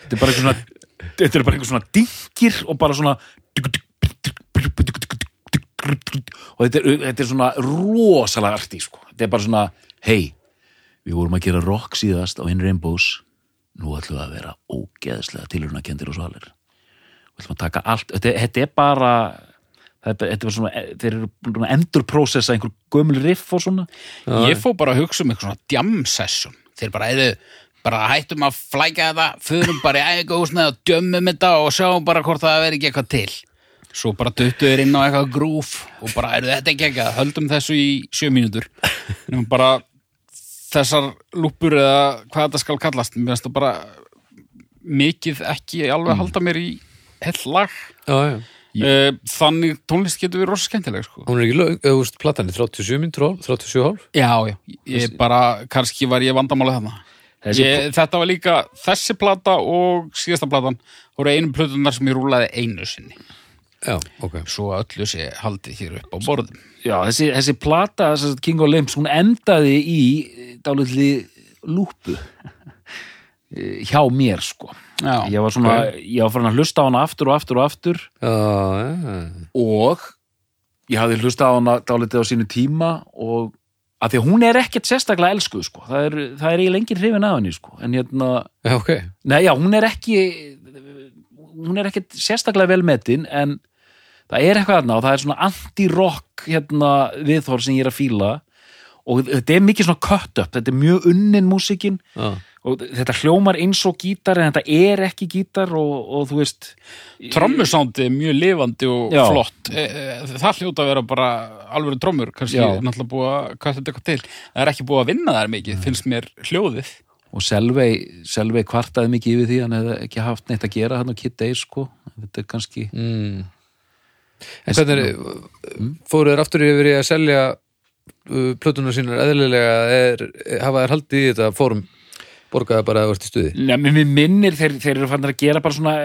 Þetta 0.00 0.16
er 0.16 0.20
bara 0.22 0.32
eitthvað 0.32 0.46
svona, 0.46 0.54
þetta 1.18 1.38
er 1.40 1.44
bara 1.44 1.58
eitthvað 1.58 1.72
svona 1.72 1.88
dingir 1.92 2.60
og 2.64 2.78
bara 2.80 2.96
svona 2.96 3.16
og 6.54 6.64
þetta 6.64 6.80
er, 6.80 6.86
þetta 7.08 7.22
er 7.24 7.28
svona 7.28 7.50
rosalega 7.60 8.56
arti, 8.58 8.80
sko. 8.80 9.02
Þetta 9.10 9.26
er 9.26 9.32
bara 9.34 9.44
svona, 9.46 9.64
hei, 10.06 10.32
við 11.04 11.18
vorum 11.18 11.36
að 11.36 11.44
gera 11.48 11.62
rock 11.64 11.98
síðast 12.00 12.40
á 12.40 12.44
In 12.48 12.62
Rainbows 12.64 13.10
nú 13.82 13.96
ætlum 13.98 14.16
við 14.20 14.24
að 14.24 14.34
vera 14.38 14.52
ógeðslega 14.70 15.50
tilhörnakendir 15.52 16.08
og 16.12 16.16
svalir 16.16 16.46
við 16.46 17.42
ætlum 17.42 17.56
að 17.56 17.62
taka 17.66 17.82
allt, 17.90 18.08
þetta, 18.14 18.34
þetta 18.44 18.62
er, 18.64 18.72
bara- 18.78 19.53
þetta 20.04 20.28
er 20.28 20.40
bara 20.44 20.54
svona 20.56 20.72
þeir 21.00 21.10
eru 21.10 21.30
búin 21.48 21.66
að 21.66 21.74
endurprósessa 21.78 22.54
einhver 22.54 22.72
gömul 22.92 23.20
riff 23.24 23.52
og 23.56 23.64
svona. 23.64 23.86
Ég 24.48 24.60
fór 24.60 24.76
bara 24.80 24.94
að 24.94 25.04
hugsa 25.04 25.24
um 25.24 25.32
eitthvað 25.32 25.48
svona 25.50 25.62
djamsessum 25.72 26.58
þeir 26.78 26.92
bara, 26.94 27.08
eða, 27.14 27.26
bara 27.86 28.04
hættum 28.10 28.44
að 28.46 28.60
flæka 28.74 29.08
þetta 29.12 29.26
förum 29.46 29.80
bara 29.84 30.02
í 30.02 30.20
ægahúsnaði 30.22 30.72
og 30.72 30.78
djömmum 30.88 31.32
þetta 31.32 31.50
og 31.62 31.74
sjáum 31.76 32.06
bara 32.06 32.22
hvort 32.26 32.42
það 32.42 32.62
veri 32.66 32.80
ekki 32.80 32.90
eitthvað 32.90 33.10
til. 33.14 33.34
Svo 33.94 34.10
bara 34.18 34.32
duttu 34.34 34.66
þér 34.66 34.82
inn 34.82 34.96
á 34.98 35.06
eitthvað 35.06 35.28
grúf 35.36 35.74
og 36.02 36.14
bara, 36.16 36.32
eru 36.38 36.50
þetta 36.50 36.72
ekki 36.72 36.88
ekki 36.88 37.10
höldum 37.18 37.50
þessu 37.52 37.76
í 37.78 37.90
sjö 38.10 38.30
mínútur. 38.34 38.66
Nefnum 39.28 39.44
bara 39.50 39.76
þessar 40.74 41.12
lúpur 41.38 41.76
eða 41.78 42.24
hvað 42.32 42.48
þetta 42.48 42.62
skal 42.64 42.80
kallast. 42.82 43.14
Mér 43.14 43.36
finnst 43.36 43.46
það 43.46 43.54
bara 43.60 43.72
mikið 44.84 45.44
ekki 45.54 45.86
alveg 45.94 46.18
halda 46.18 46.42
mér 46.44 46.58
í 46.60 46.68
hell 47.24 47.40
lag. 47.54 47.78
Já, 48.08 48.18
já. 48.32 48.36
Uh, 48.80 49.10
þannig 49.30 49.78
tónlist 49.90 50.20
getur 50.22 50.42
við 50.42 50.50
rosa 50.50 50.68
skemmtileg 50.68 51.06
sko. 51.06 51.24
Hún 51.28 51.40
er 51.40 51.46
ekki 51.46 51.58
lög, 51.58 51.72
eða 51.80 51.92
þú 51.92 52.02
veist, 52.02 52.18
platan 52.22 52.50
er 52.50 52.58
37 52.58 53.00
mínútur, 53.02 53.26
37 53.44 53.84
hálf 53.84 54.08
Já, 54.16 54.30
já, 54.50 54.56
ég 54.94 55.16
bara 55.20 55.40
kannski 55.70 56.08
var 56.10 56.24
ég 56.26 56.36
vandamálið 56.36 56.78
þarna. 56.80 56.94
Þessi 57.44 57.64
ég, 57.64 57.88
Þetta 57.94 58.20
var 58.20 58.30
líka 58.30 58.58
þessi 58.86 59.16
plata 59.20 59.56
og 59.60 60.10
síðasta 60.16 60.48
platan 60.48 60.78
voru 61.18 61.32
einu 61.32 61.52
plötunar 61.54 61.94
sem 61.94 62.08
ég 62.08 62.16
rúlaði 62.16 62.48
einu 62.56 62.86
sinni. 62.88 63.16
Já, 63.84 63.98
ok. 64.24 64.38
Svo 64.48 64.70
öllu 64.72 65.04
sé 65.08 65.28
haldið 65.42 65.80
hér 65.82 65.98
upp 66.00 66.16
á 66.16 66.18
borðum. 66.24 66.62
Já, 66.84 66.96
þessi, 67.04 67.28
þessi 67.36 67.54
plata, 67.60 68.14
þessi 68.14 68.40
King 68.44 68.64
of 68.64 68.72
Limbs, 68.72 68.96
hún 68.96 69.08
endaði 69.12 69.76
í 69.84 70.00
dálitli 70.64 71.10
lúpu 71.68 72.16
Eh, 73.54 73.84
hjá 73.88 74.02
mér, 74.10 74.42
sko. 74.42 74.72
Já, 75.02 75.26
Ég 75.32 75.42
var 75.42 75.50
svona, 75.54 75.74
ég 75.98 76.22
var 76.22 76.30
farin 76.30 76.50
að 76.52 76.60
hlusta 76.60 76.84
á 76.84 76.86
hana 76.86 77.02
aftur 77.02 77.30
og 77.30 77.34
aftur 77.38 77.58
og 77.58 77.64
aftur. 77.66 77.98
Já, 78.22 78.34
já, 78.78 79.16
og 79.58 80.04
ég 80.92 81.00
hafði 81.00 81.20
hlusta 81.24 81.50
á 81.50 81.52
hana 81.56 81.78
dálitið 81.82 82.22
á 82.22 82.30
sínu 82.30 82.46
tíma 82.46 82.90
og 83.12 83.54
að 84.04 84.14
því 84.14 84.20
að 84.20 84.26
hún 84.28 84.44
er 84.44 84.58
ekkert 84.60 84.86
sérstaklega 84.86 85.34
elskuð, 85.34 85.64
sko. 85.66 85.84
Það 85.88 86.06
er, 86.08 86.16
það 86.38 86.54
er 86.54 86.62
ég 86.66 86.72
lengir 86.74 87.00
hrifin 87.00 87.24
af 87.26 87.38
henni, 87.38 87.54
sko. 87.56 87.74
En 87.82 87.96
hérna, 87.96 88.30
já, 88.66 88.74
ok. 88.76 88.90
Nei, 89.32 89.40
já, 89.46 89.52
hún 89.56 89.74
er 89.78 89.88
ekki 89.88 90.18
hún 91.54 91.78
er 91.78 91.88
ekkert 91.88 92.14
sérstaklega 92.18 92.72
vel 92.74 92.82
metin 92.86 93.28
en 93.30 93.58
það 94.30 94.46
er 94.46 94.58
eitthvað 94.60 94.80
þarna 94.80 94.96
og 94.98 95.04
það 95.04 95.14
er 95.16 95.22
svona 95.22 95.36
anti-rock 95.48 96.46
hérna 96.48 96.90
viðhor 97.26 97.62
sem 97.62 97.76
ég 97.78 97.86
er 97.86 97.90
að 97.92 97.98
fíla. 97.98 98.32
Og 99.04 99.26
þetta 99.28 99.54
er 99.54 99.64
mikið 99.64 99.88
svona 99.88 100.02
cut 100.04 100.40
up 100.40 100.54
þetta 100.56 100.72
er 100.72 100.78
mjög 100.80 101.08
unnin 101.10 101.48
músikin 101.48 101.98
Já, 102.16 102.30
og 102.64 102.80
þetta 102.80 103.16
hljómar 103.20 103.58
eins 103.60 103.82
og 103.84 103.98
gítar 104.00 104.40
en 104.40 104.48
þetta 104.48 104.62
er 104.72 105.02
ekki 105.10 105.28
gítar 105.34 105.72
og, 105.76 105.94
og 106.16 106.28
þú 106.30 106.40
veist 106.40 106.70
Trommusándi 107.34 108.06
er 108.06 108.12
mjög 108.14 108.38
lifandi 108.38 108.88
og 108.88 109.12
Já. 109.12 109.24
flott 109.28 109.72
E- 109.72 109.84
e, 109.84 110.04
Það 110.40 110.60
hljóta 110.62 110.84
að 110.84 110.92
vera 110.92 111.02
bara 111.04 111.30
alveg 111.76 112.00
trommur, 112.00 112.32
kannski 112.32 112.60
Já. 112.60 112.68
náttúrulega 112.80 113.10
búið 113.10 113.30
að 113.30 113.56
hvað 113.58 113.78
þetta 113.78 113.92
eitthvað 113.92 114.06
til. 114.08 114.20
Það 114.24 114.62
er 114.64 114.72
ekki 114.72 114.86
búið 114.88 115.02
að 115.02 115.10
vinna 115.12 115.36
þær 115.36 115.50
mikið, 115.54 115.82
finnst 115.84 116.08
mér 116.08 116.30
hljóðið 116.44 116.92
og 117.34 117.42
Selvei, 117.42 117.90
Selvei 118.28 118.62
kvartaði 118.66 119.10
mikið 119.16 119.40
yfir 119.40 119.50
því 119.50 119.58
hann 119.64 119.74
hefði 119.74 119.96
ekki 120.06 120.22
haft 120.22 120.48
neitt 120.50 120.66
að 120.66 120.74
gera 120.76 121.00
hann 121.00 121.10
á 121.10 121.18
Kid 121.18 121.34
Days 121.40 121.64
sko 121.64 121.88
þetta 122.14 122.42
er 122.42 122.48
kannski 122.52 122.86
mm. 122.92 123.42
En 124.68 124.76
hvernig 124.76 125.08
er, 125.08 125.84
fóru 126.10 126.32
þér 126.32 126.42
aftur 126.42 126.64
yfir 126.66 126.90
í 126.90 126.94
að 126.98 127.06
selja 127.08 127.42
uh, 127.54 128.52
plötunar 128.60 128.94
sínar 128.94 129.22
eðlilega 129.24 129.76
er, 129.94 130.24
hafa 130.60 130.84
þær 130.84 130.94
haldið 130.94 131.22
í 131.22 131.28
þetta 131.32 131.50
fórum 131.56 131.84
borgaði 132.54 132.86
bara 132.86 133.04
að 133.04 133.12
verðt 133.12 133.26
í 133.26 133.30
stuði 133.30 133.52
Nei, 133.58 133.76
mér 133.82 134.04
minnir 134.06 134.58
þeir, 134.58 134.76
þeir 134.82 134.94
eru 134.96 135.10
fannir 135.10 135.34
að 135.34 135.40
gera 135.42 135.62
bara 135.64 135.76
svona 135.76 135.96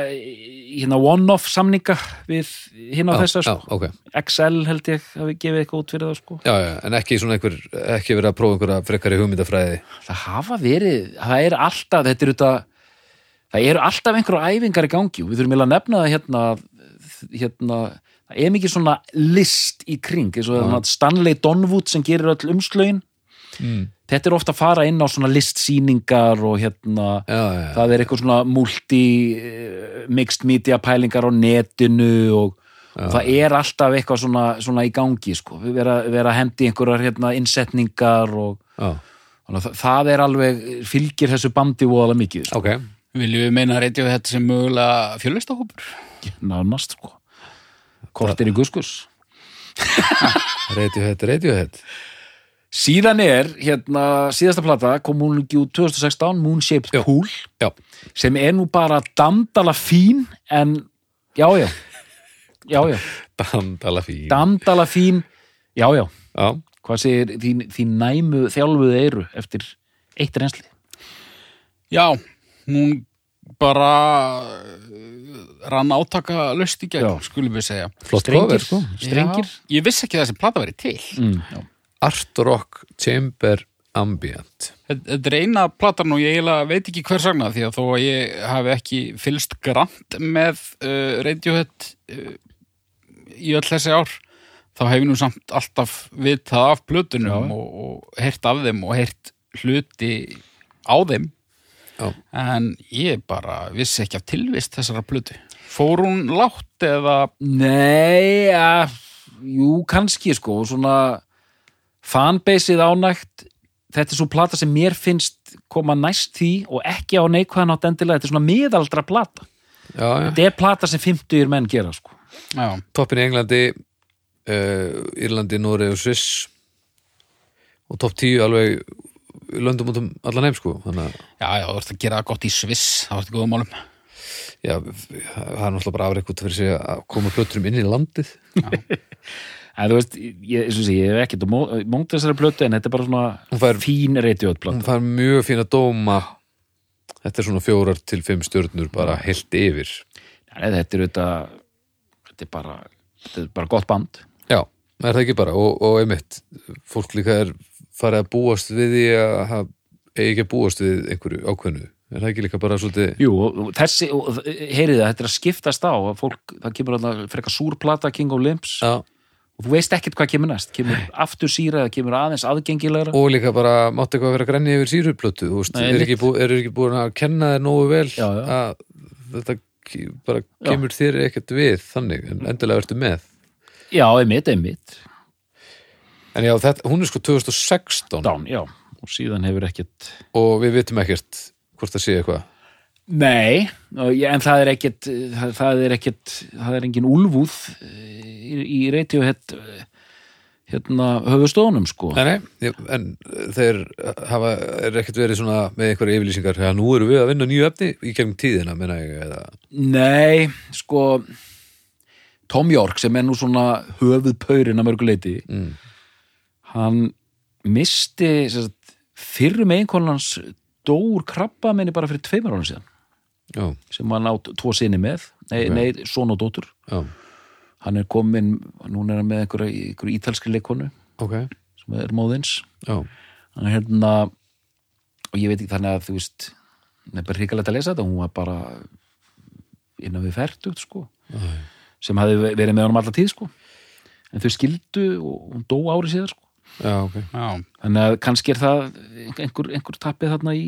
hérna 0.69 0.99
one-off 1.01 1.47
samninga 1.49 1.95
við 2.29 2.49
hinn 2.95 3.09
á 3.09 3.17
þessa 3.21 3.41
já, 3.41 3.47
sko. 3.47 3.77
ok 3.77 3.85
XL 4.23 4.59
held 4.67 4.91
ég 4.91 5.07
hafi 5.19 5.37
gefið 5.41 5.61
eitthvað 5.63 5.83
út 5.83 5.93
fyrir 5.93 6.05
það 6.07 6.19
sko. 6.19 6.39
Já, 6.45 6.53
já, 6.63 6.71
en 6.87 6.97
ekki 6.99 7.19
svona 7.21 7.37
einhver, 7.37 7.55
ekki 7.97 8.17
verið 8.17 8.31
að 8.31 8.37
prófa 8.39 8.57
einhverja 8.57 8.81
frekari 8.89 9.19
hugmyndafræði 9.21 9.79
það 10.07 10.21
hafa 10.25 10.59
verið, 10.61 10.99
það 11.17 11.47
er 11.47 11.57
alltaf 11.69 12.05
þetta 12.09 12.25
er 12.25 12.33
þetta 12.33 12.51
það 13.49 13.69
eru 13.71 13.83
alltaf 13.87 14.19
einhverja 14.19 14.53
æfingar 14.53 14.87
í 14.89 14.93
gangi 14.93 15.25
og 15.25 15.31
við 15.31 15.41
þurfum 15.41 15.57
að 15.57 15.71
nefna 15.73 16.03
það 16.03 16.13
hérna, 16.13 16.43
hérna 17.33 17.79
það 18.29 18.41
er 18.43 18.53
mikið 18.55 18.75
svona 18.75 18.97
list 19.17 19.85
í 19.89 19.97
kring 20.01 20.35
eins 20.37 20.51
og 20.51 20.59
ja. 20.61 20.81
Stanley 20.85 21.37
Donwood 21.41 21.89
sem 21.89 22.05
gerir 22.05 22.33
öll 22.35 22.53
umslögin 22.53 23.01
mm. 23.57 23.87
Þetta 24.09 24.29
er 24.29 24.35
ofta 24.37 24.53
að 24.53 24.59
fara 24.59 24.85
inn 24.89 25.01
á 25.01 25.07
svona 25.09 25.29
listsýningar 25.31 26.41
og 26.45 26.57
hérna 26.61 27.09
Já, 27.27 27.35
já, 27.35 27.59
já, 27.59 27.69
það 27.75 27.93
er 27.93 28.03
eitthvað 28.03 28.23
svona 28.23 28.39
multi 28.47 29.03
eh, 29.37 29.99
mixed 30.09 30.47
media 30.49 30.79
pælingar 30.81 31.29
á 31.29 31.31
netinu 31.33 32.11
og, 32.37 32.55
og 32.95 33.13
það 33.15 33.31
er 33.35 33.55
alltaf 33.59 33.97
eitthvað 33.97 34.23
svona, 34.25 34.45
svona 34.63 34.85
í 34.87 34.93
gangi 34.95 35.35
sko. 35.37 35.59
við 35.63 35.77
vera, 35.81 35.99
vera 36.09 36.33
að 36.33 36.39
hendi 36.41 36.69
einhverjar 36.69 37.05
hérna, 37.07 37.33
innsetningar 37.37 38.33
og 38.33 38.57
það, 38.79 39.71
það 39.83 40.13
er 40.13 40.25
alveg 40.25 40.63
fylgir 40.89 41.35
þessu 41.35 41.53
bandi 41.55 41.89
voðalega 41.89 42.23
mikið 42.25 42.49
sko. 42.49 42.63
ok 42.63 42.95
Viljum 43.19 43.47
við 43.47 43.55
meina 43.55 43.73
að 43.73 43.81
reyndja 43.81 44.03
við 44.05 44.13
þetta 44.13 44.29
sem 44.35 44.43
mögulega 44.45 45.17
fjölistahópur? 45.23 45.85
nánast 46.45 46.93
sko. 46.97 47.15
kortir 48.13 48.49
í 48.51 48.53
guskus 48.55 49.07
Radiohead, 50.77 51.23
Radiohead 51.23 51.79
síðan 52.69 53.19
er 53.23 53.47
hérna 53.57 54.03
síðasta 54.35 54.61
plata 54.65 54.91
kom 55.01 55.21
hún 55.25 55.39
ekki 55.43 55.57
út 55.63 55.71
2016 55.73 56.37
Moonshaped 56.43 56.93
Já. 56.93 57.01
Pool 57.05 57.25
Já, 57.61 57.69
sem 58.13 58.37
er 58.37 58.53
nú 58.53 58.67
bara 58.69 59.01
damdala 59.17 59.73
fín 59.73 60.25
en 60.53 60.75
já 61.37 61.47
já 61.57 61.67
já 62.69 62.81
já 62.93 62.99
bandala 63.39 64.01
fín 64.05 64.27
damdala 64.29 64.85
fín 64.85 65.23
já 65.77 65.87
já 65.97 66.05
Já, 66.37 66.53
hvað 66.85 66.97
segir 67.01 67.31
þín, 67.41 67.65
þín 67.73 67.95
næmu 67.99 68.45
þjálfuð 68.53 68.93
eyru 69.01 69.25
eftir 69.33 69.65
eitt 70.19 70.37
reynsli 70.37 70.67
Já, 71.89 72.13
hún 72.69 72.99
bara 73.57 74.45
uh, 74.45 75.39
rann 75.73 75.89
átaka 75.91 76.51
löst 76.53 76.83
í 76.85 76.89
gegn, 76.93 77.17
skulum 77.25 77.57
við 77.57 77.65
segja. 77.65 77.87
flott 78.05 78.21
Strengir. 78.27 78.45
cover 78.45 78.61
sko 78.61 78.79
Strengir? 79.01 79.49
Já, 79.49 79.73
ég 79.79 79.85
vissi 79.89 80.05
ekki 80.05 80.19
að 80.19 80.27
þessi 80.27 80.37
plata 80.37 80.61
verið 80.61 80.77
til. 80.85 80.99
mm, 81.17 81.39
já. 81.49 81.63
Art 82.05 82.41
Rock 82.45 82.83
Chamber 82.99 83.65
Ambient 83.97 84.71
Þetta 84.89 85.31
er 85.31 85.37
eina 85.43 85.65
platan 85.69 86.13
og 86.15 86.21
ég 86.21 86.45
veit 86.69 86.87
ekki 86.87 87.03
hvers 87.05 87.27
vegna 87.29 87.49
því 87.53 87.65
að 87.67 87.75
þó 87.77 87.83
að 87.87 88.03
ég 88.05 88.37
hafi 88.51 88.73
ekki 88.75 89.01
fylst 89.21 89.57
grant 89.65 90.19
með 90.21 90.61
uh, 90.85 91.19
Radiohead 91.25 91.89
uh, 92.13 92.33
í 93.39 93.55
öll 93.57 93.65
þessi 93.65 93.93
ár 93.95 94.13
þá 94.79 94.85
hef 94.87 95.01
ég 95.01 95.09
nú 95.09 95.17
samt 95.19 95.55
alltaf 95.55 95.97
vitað 96.15 96.75
af 96.75 96.85
plötunum 96.87 97.49
Já. 97.51 97.57
og, 97.57 97.67
og 97.83 98.21
heyrt 98.21 98.47
af 98.47 98.63
þeim 98.63 98.81
og 98.87 98.95
heyrt 98.95 99.33
hluti 99.59 100.13
á 100.87 100.95
þeim 101.09 101.29
Já. 101.99 102.09
en 102.31 102.73
ég 102.95 103.23
bara 103.27 103.65
vissi 103.75 104.05
ekki 104.05 104.19
af 104.19 104.27
tilvist 104.29 104.77
þessara 104.77 105.03
plötu. 105.03 105.35
Fór 105.69 106.05
hún 106.05 106.29
látt 106.31 106.85
eða 106.85 107.17
nei 107.43 108.47
ja, 108.49 108.87
jú 109.43 109.81
kannski 109.89 110.33
sko 110.37 110.61
svona 110.67 111.19
fanbaseið 112.05 112.83
ánægt. 112.83 113.47
Þetta 113.89 114.13
er 114.13 114.19
svo 114.19 114.29
plata 114.29 114.57
sem 114.59 114.69
mér 114.69 114.93
finnst 114.93 115.55
koma 115.71 115.95
næst 115.97 116.37
því 116.37 116.51
og 116.69 116.83
ekki 116.85 117.17
á 117.17 117.25
neikvæðan 117.25 117.73
átt 117.73 117.87
endilega, 117.89 118.19
þetta 118.19 118.29
er 118.29 118.33
svona 118.35 118.45
miðaldra 118.45 119.03
plata. 119.05 119.47
Já, 119.95 120.05
já, 120.05 120.25
þetta 120.29 120.45
er 120.45 120.57
plata 120.59 120.89
sem 120.89 121.01
50 121.01 121.49
menn 121.49 121.69
gera 121.69 121.93
sko. 121.95 122.13
Já, 122.53 122.77
toppin 122.93 123.21
í 123.21 123.25
Englandi 123.25 123.61
uh, 123.73 125.01
Írlandi, 125.17 125.57
Nóri 125.61 125.89
og 125.89 125.97
Sviss. 125.97 126.45
Og 127.89 127.97
topp 127.97 128.13
10 128.21 128.43
alveg 128.45 128.83
löndum 129.49 129.89
út 129.89 129.97
um 129.97 130.09
allan 130.23 130.49
heim 130.49 130.57
sko 130.57 130.75
þannig 130.83 131.07
að 131.07 131.13
já, 131.41 131.47
já, 131.61 131.65
þú 131.65 131.77
ert 131.79 131.93
að 131.93 132.01
gera 132.03 132.25
gott 132.27 132.45
í 132.45 132.51
Sviss 132.53 132.85
það 133.09 133.19
vart 133.19 133.31
í 133.31 133.35
góðum 133.35 133.53
málum. 133.55 133.71
já, 134.61 134.75
það 134.75 135.63
er 135.65 135.73
náttúrulega 135.73 135.95
bara 135.95 136.09
afreik 136.09 136.29
út 136.33 136.43
fyrir 136.43 136.57
sig 136.57 136.73
að 136.75 137.01
koma 137.15 137.33
plöturum 137.33 137.69
inn 137.69 137.79
í 137.81 137.85
landið 137.87 138.33
en 139.79 139.91
þú 139.91 139.97
veist, 139.99 140.17
ég, 140.19 140.35
ég, 140.43 140.79
ég, 140.91 141.13
hef 141.13 141.21
ekkert 141.23 141.45
mónt 141.49 142.11
þessari 142.11 142.35
plötu 142.39 142.65
en 142.67 142.75
þetta 142.75 142.89
er 142.89 142.93
bara 142.95 143.07
svona 143.07 143.59
fær- 143.61 143.79
fín 143.83 144.19
reytjóð 144.21 144.59
hún 144.67 144.83
fær 144.85 144.99
mjög 145.05 145.45
fína 145.47 145.65
dóma. 145.67 146.19
Þetta 147.19 147.41
er 147.41 147.47
svona 147.49 147.63
fjórar 147.63 147.97
til 148.07 148.21
fimm 148.23 148.43
stjörnur 148.45 148.87
bara 148.93 149.17
heilt 149.19 149.55
yfir. 149.57 149.89
Nei, 150.55 150.69
þetta 150.71 150.97
er 150.97 151.03
auðvitað 151.03 151.49
þetta 152.29 152.45
er 152.45 152.51
bara, 152.53 152.75
þetta 153.25 153.41
er 153.43 153.49
bara 153.59 153.71
gott 153.73 153.87
band. 153.89 154.21
Já, 154.49 154.61
er 155.03 155.11
það 155.13 155.21
ekki 155.25 155.35
bara? 155.41 155.55
Og, 155.59 155.81
og 155.83 155.99
einmitt, 156.03 156.39
fólk 156.87 157.15
líka 157.19 157.35
er 157.43 157.51
farið 157.99 158.23
að 158.23 158.29
búast 158.35 158.71
við 158.71 158.93
því 158.95 159.05
að 159.19 159.37
hafa- 159.51 159.73
ekki 160.19 160.43
að 160.45 160.51
búast 160.51 160.79
við 160.83 161.09
einhverju 161.13 161.41
ákveðnu. 161.51 161.87
Er 162.09 162.23
það 162.23 162.29
ekki 162.31 162.43
líka 162.47 162.57
bara 162.63 162.77
svolítið 162.81 163.19
Jú, 163.21 163.31
þessi, 163.77 164.07
heyrið 164.73 164.97
það, 164.97 165.09
þetta 165.11 165.21
er 165.21 165.27
að 165.27 165.33
skiptast 165.35 165.83
á 165.85 165.93
að 165.93 166.15
fólk, 166.17 166.55
það 166.63 166.73
kemur 166.79 166.95
að 166.97 167.19
frekar 167.29 167.53
súrplata 167.53 168.09
King 168.15 168.31
of 168.33 168.41
Limbs 168.41 168.79
já, 168.81 168.95
og 169.59 169.65
þú 169.67 169.73
veist 169.75 169.93
ekkert 169.97 170.15
hvað 170.15 170.29
kemur 170.33 170.49
næst, 170.53 170.71
kemur 170.75 170.99
aftur 171.19 171.51
síra 171.51 171.83
eða 171.83 171.91
kemur 171.93 172.15
aðeins 172.15 172.45
aðgengilegra? 172.47 173.11
Og 173.17 173.27
líka 173.33 173.51
bara 173.55 173.73
mátti 173.91 174.15
eitthvað 174.17 174.35
vera 174.37 174.47
grenja 174.47 174.77
yfir 174.79 174.91
síruplötu 174.93 175.49
þú 175.51 175.59
veist, 175.63 175.75
Nei, 175.75 175.81
er 175.83 175.89
einmitt. 175.91 176.05
ekki, 176.07 176.19
bú, 176.21 176.29
er 176.39 176.53
ekki 176.55 176.71
búin 176.79 176.95
að 176.99 177.11
kenna 177.19 177.51
þér 177.57 177.65
nógu 177.67 177.89
vel 177.91 178.05
Já, 178.07 178.27
já. 178.39 178.43
að 178.59 178.85
þetta 179.35 179.57
bara 180.29 180.43
Já. 180.45 180.69
kemur 180.69 180.93
þér 180.93 181.19
ekkert 181.25 181.51
við 181.57 181.79
þannig, 181.81 182.25
en 182.31 182.43
endilega 182.51 182.83
ertu 182.83 182.95
með. 182.99 183.23
Já, 183.89 184.05
einmitt, 184.21 184.47
einmitt. 184.53 184.99
En 186.37 186.45
já, 186.45 186.53
þetta, 186.61 186.85
hún 186.91 187.01
er 187.01 187.09
sko 187.09 187.19
2016 187.25 188.21
Down, 188.23 188.45
já, 188.47 188.61
og 189.01 189.09
síðan 189.11 189.47
hefur 189.49 189.65
ekkert 189.65 190.11
og 190.37 190.59
við 190.61 190.75
vitum 190.77 191.01
ekkert 191.01 191.39
hvort 191.79 191.95
það 191.95 192.03
sé 192.05 192.15
eitthvað 192.19 192.43
Nei, 193.09 193.65
og 193.97 194.13
en 194.29 194.43
það 194.43 194.63
er 194.63 194.69
ekkit 194.75 195.07
það, 195.57 195.83
er 195.85 195.93
ekkit, 195.95 196.33
það 196.53 196.75
er 196.77 196.85
engin 196.85 197.07
úlfúð 197.09 197.55
í, 197.81 198.59
í 198.61 198.79
Radiohead 198.93 199.55
eh, 199.55 199.79
hérna 200.69 201.07
höfustónum 201.25 201.87
sko. 201.89 202.11
Nei, 202.13 202.37
nei, 202.61 202.71
en 202.93 203.07
þeir 203.55 203.81
hafa, 204.29 204.51
er 204.85 204.99
ekkert 205.01 205.21
verið 205.23 205.39
svona 205.41 205.63
með 205.73 205.93
einhverja 205.93 206.19
yfirlýsingar, 206.19 206.61
já, 206.61 206.69
nú 206.77 206.91
erum 206.93 207.09
við 207.09 207.23
að 207.23 207.31
vinna 207.31 207.47
nýju 207.49 207.65
efni 207.71 207.89
í 207.97 208.13
gegnum 208.13 208.35
tíðina, 208.43 208.77
menna 208.77 208.99
ég, 209.01 209.15
eða 209.25 209.41
Nei, 209.73 210.45
sko 210.77 211.05
Tom 212.49 212.69
York 212.73 213.01
sem 213.01 213.17
er 213.17 213.25
nú 213.25 213.37
svona 213.37 213.81
höfuð 214.03 214.37
paurin 214.41 214.81
að 214.81 214.89
mörguleiti 214.91 215.35
mm. 215.49 215.73
hann 216.75 217.01
misti 217.65 218.31
sagt, 218.53 218.95
fyrrum 219.17 219.73
einkonans 219.73 220.35
dór 220.85 221.25
krabba 221.27 221.73
minni 221.73 221.93
bara 221.93 222.09
fyrir 222.09 222.25
tveimur 222.25 222.57
ára 222.57 222.69
síðan 222.69 222.87
Já, 223.55 223.65
sem 223.91 224.09
hann 224.13 224.27
átt 224.29 224.51
tvo 224.59 224.73
sinni 224.77 224.97
með. 225.01 225.29
Nei, 225.51 225.63
Ok. 225.65 225.73
nei 225.73 226.05
son 226.05 226.31
og 226.31 226.37
dóttur. 226.39 226.67
Já, 226.91 227.03
hann 227.85 227.97
er 227.97 228.03
komin, 228.05 228.59
núna 228.85 229.13
er 229.15 229.21
hann 229.23 229.29
með 229.31 229.45
einhverja, 229.45 229.71
einhverja 229.93 230.19
ítalski 230.19 230.51
leikonu 230.51 230.89
ok, 231.23 231.47
sem 231.79 231.93
er 231.95 232.11
móðins 232.11 232.57
hann 233.55 233.65
er 233.65 233.79
hérna 233.79 234.11
og 235.31 235.37
ég 235.39 235.47
veit 235.47 235.61
ekki 235.61 235.71
þannig 235.71 235.95
að 235.95 236.03
þú 236.09 236.15
veist 236.17 236.49
það 237.09 237.21
er 237.21 237.27
bara 237.29 237.39
hrikalegt 237.39 237.69
að 237.71 237.77
lesa 237.77 237.93
þetta, 237.93 238.05
hún 238.05 238.19
var 238.19 238.33
bara 238.35 238.57
innan 239.99 240.23
við 240.25 240.35
færtugt 240.37 240.79
sko. 240.83 241.07
Æ. 241.31 241.39
sem 242.01 242.17
hafði 242.17 242.53
verið 242.55 242.73
með 242.75 242.85
honum 242.87 242.97
alla 243.01 243.11
tíð 243.15 243.31
sko. 243.33 243.49
En 244.33 244.39
þau 244.43 244.51
skildu 244.53 245.05
og 245.19 245.49
hún 245.53 245.65
dó 245.67 245.79
ári 245.93 246.11
síðar 246.11 246.31
sko. 246.31 246.45
Já, 246.83 246.93
ok. 247.03 247.15
Já, 247.33 247.47
þannig 247.81 248.03
að 248.05 248.19
kannski 248.23 248.53
er 248.53 248.59
það 248.61 248.83
einhver, 249.39 249.71
einhver 249.73 249.97
tappið 249.99 250.35
þarna 250.35 250.53
í 250.55 250.67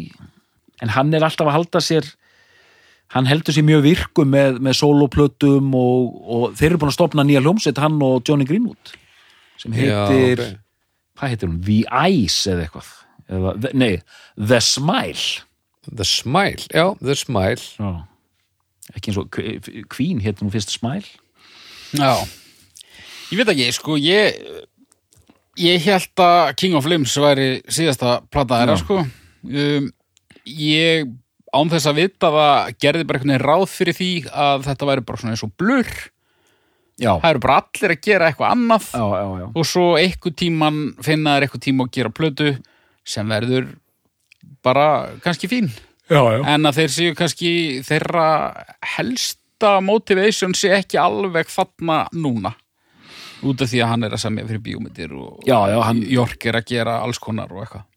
en 0.82 0.90
hann 0.96 1.14
er 1.14 1.24
alltaf 1.28 1.48
að 1.48 1.56
halda 1.60 1.84
sér 1.84 2.08
hann 3.12 3.28
heldur 3.28 3.54
sér 3.56 3.66
mjög 3.68 3.84
virkum 3.86 4.30
með, 4.32 4.60
með 4.64 4.78
soloplötum 4.80 5.72
og, 5.78 6.18
og 6.32 6.44
þeir 6.60 6.72
eru 6.72 6.82
búin 6.82 6.92
að 6.94 6.98
stopna 6.98 7.26
nýja 7.28 7.42
hljómsveit 7.44 7.82
hann 7.84 7.98
og 8.06 8.22
Johnny 8.28 8.48
Greenwood 8.48 8.94
sem 9.62 9.76
heitir, 9.78 10.42
Já, 10.42 10.52
ok. 10.56 10.60
hvað 11.20 11.34
heitir 11.36 11.52
hún? 11.52 11.60
The 11.68 11.80
Ice 12.16 12.52
eða 12.54 12.66
eitthvað 12.68 12.92
eða, 13.32 13.56
nei, 13.78 13.92
The 14.40 14.62
Smile 14.64 15.28
The 15.92 16.06
Smile, 16.06 16.68
já, 16.70 16.86
The 17.02 17.16
Smile, 17.18 17.64
Já. 17.82 17.92
ekki 18.96 19.12
eins 19.12 19.18
og 19.22 19.30
Queen 19.92 20.20
heitir 20.22 20.46
hún 20.46 20.54
fyrst 20.54 20.74
Smile 20.74 21.08
já. 21.98 22.14
Ég 23.32 23.40
veit 23.42 23.50
ekki, 23.54 23.70
sko, 23.76 23.96
ég 24.00 24.38
ég 25.62 25.84
held 25.84 26.22
að 26.24 26.54
King 26.60 26.78
of 26.80 26.88
Limbs 26.88 27.14
væri 27.20 27.58
síðasta 27.68 28.22
Já. 28.32 28.78
sko 28.80 29.02
um, 29.04 29.90
ég 30.48 31.10
án 31.54 31.70
þess 31.72 31.88
að 31.92 32.00
vita 32.00 32.30
það 32.32 32.72
gerði 32.82 33.06
bara 33.10 33.20
einhvern 33.20 33.34
veginn 33.36 33.46
ráð 33.50 33.66
fyrir 33.74 33.98
því 33.98 34.10
að 34.32 34.66
þetta 34.70 34.90
væri 34.92 35.06
bara 35.10 35.22
svona 35.22 35.36
eins 35.36 35.44
og 35.48 35.54
blur. 35.60 35.92
Já, 37.02 37.12
það 37.18 37.30
eru 37.34 37.42
bara 37.42 37.60
allir 37.64 37.94
að 37.96 38.02
gera 38.06 38.28
eitthvað 38.30 38.52
annað. 38.56 38.88
Já, 38.94 39.06
já, 39.18 39.28
já. 39.42 39.46
og 39.58 39.66
svo 39.66 39.86
eitthvað 39.98 40.36
tíman 40.44 40.82
finna 41.02 41.36
þær 41.38 41.46
eitthvað 41.48 41.64
tíma 41.66 41.88
að 41.88 41.94
gera 41.98 42.12
plötu 42.14 42.50
sem 43.16 43.32
verður 43.32 43.70
bara 44.64 44.88
kannski 45.26 45.50
fín. 45.52 45.72
Já, 46.12 46.22
já. 46.36 46.42
en 46.54 46.68
að 46.68 46.78
þeir 46.82 46.92
séu 46.94 47.16
kannski 47.18 47.52
þeirra 47.88 48.26
helsta 48.98 49.78
motivation 49.82 50.54
sé 50.58 50.74
ekki 50.76 51.00
alveg 51.02 51.50
þarna 51.50 52.04
núna. 52.14 52.52
Út 53.42 53.64
af 53.66 53.72
því 53.72 53.80
að 53.82 53.90
hann 53.96 54.06
er 54.06 54.14
að 54.14 54.22
semja 54.22 54.46
fyrir 54.46 54.62
bíómyndir 54.62 55.14
og 55.18 55.40
Já, 55.48 55.58
já, 55.72 55.80
hann- 55.88 56.04
Jork 56.06 56.46
er 56.46 56.60
að 56.60 56.68
gera 56.70 57.00
alls 57.02 57.18
konar 57.18 57.50
og 57.50 57.64
eitthvað. 57.64 57.88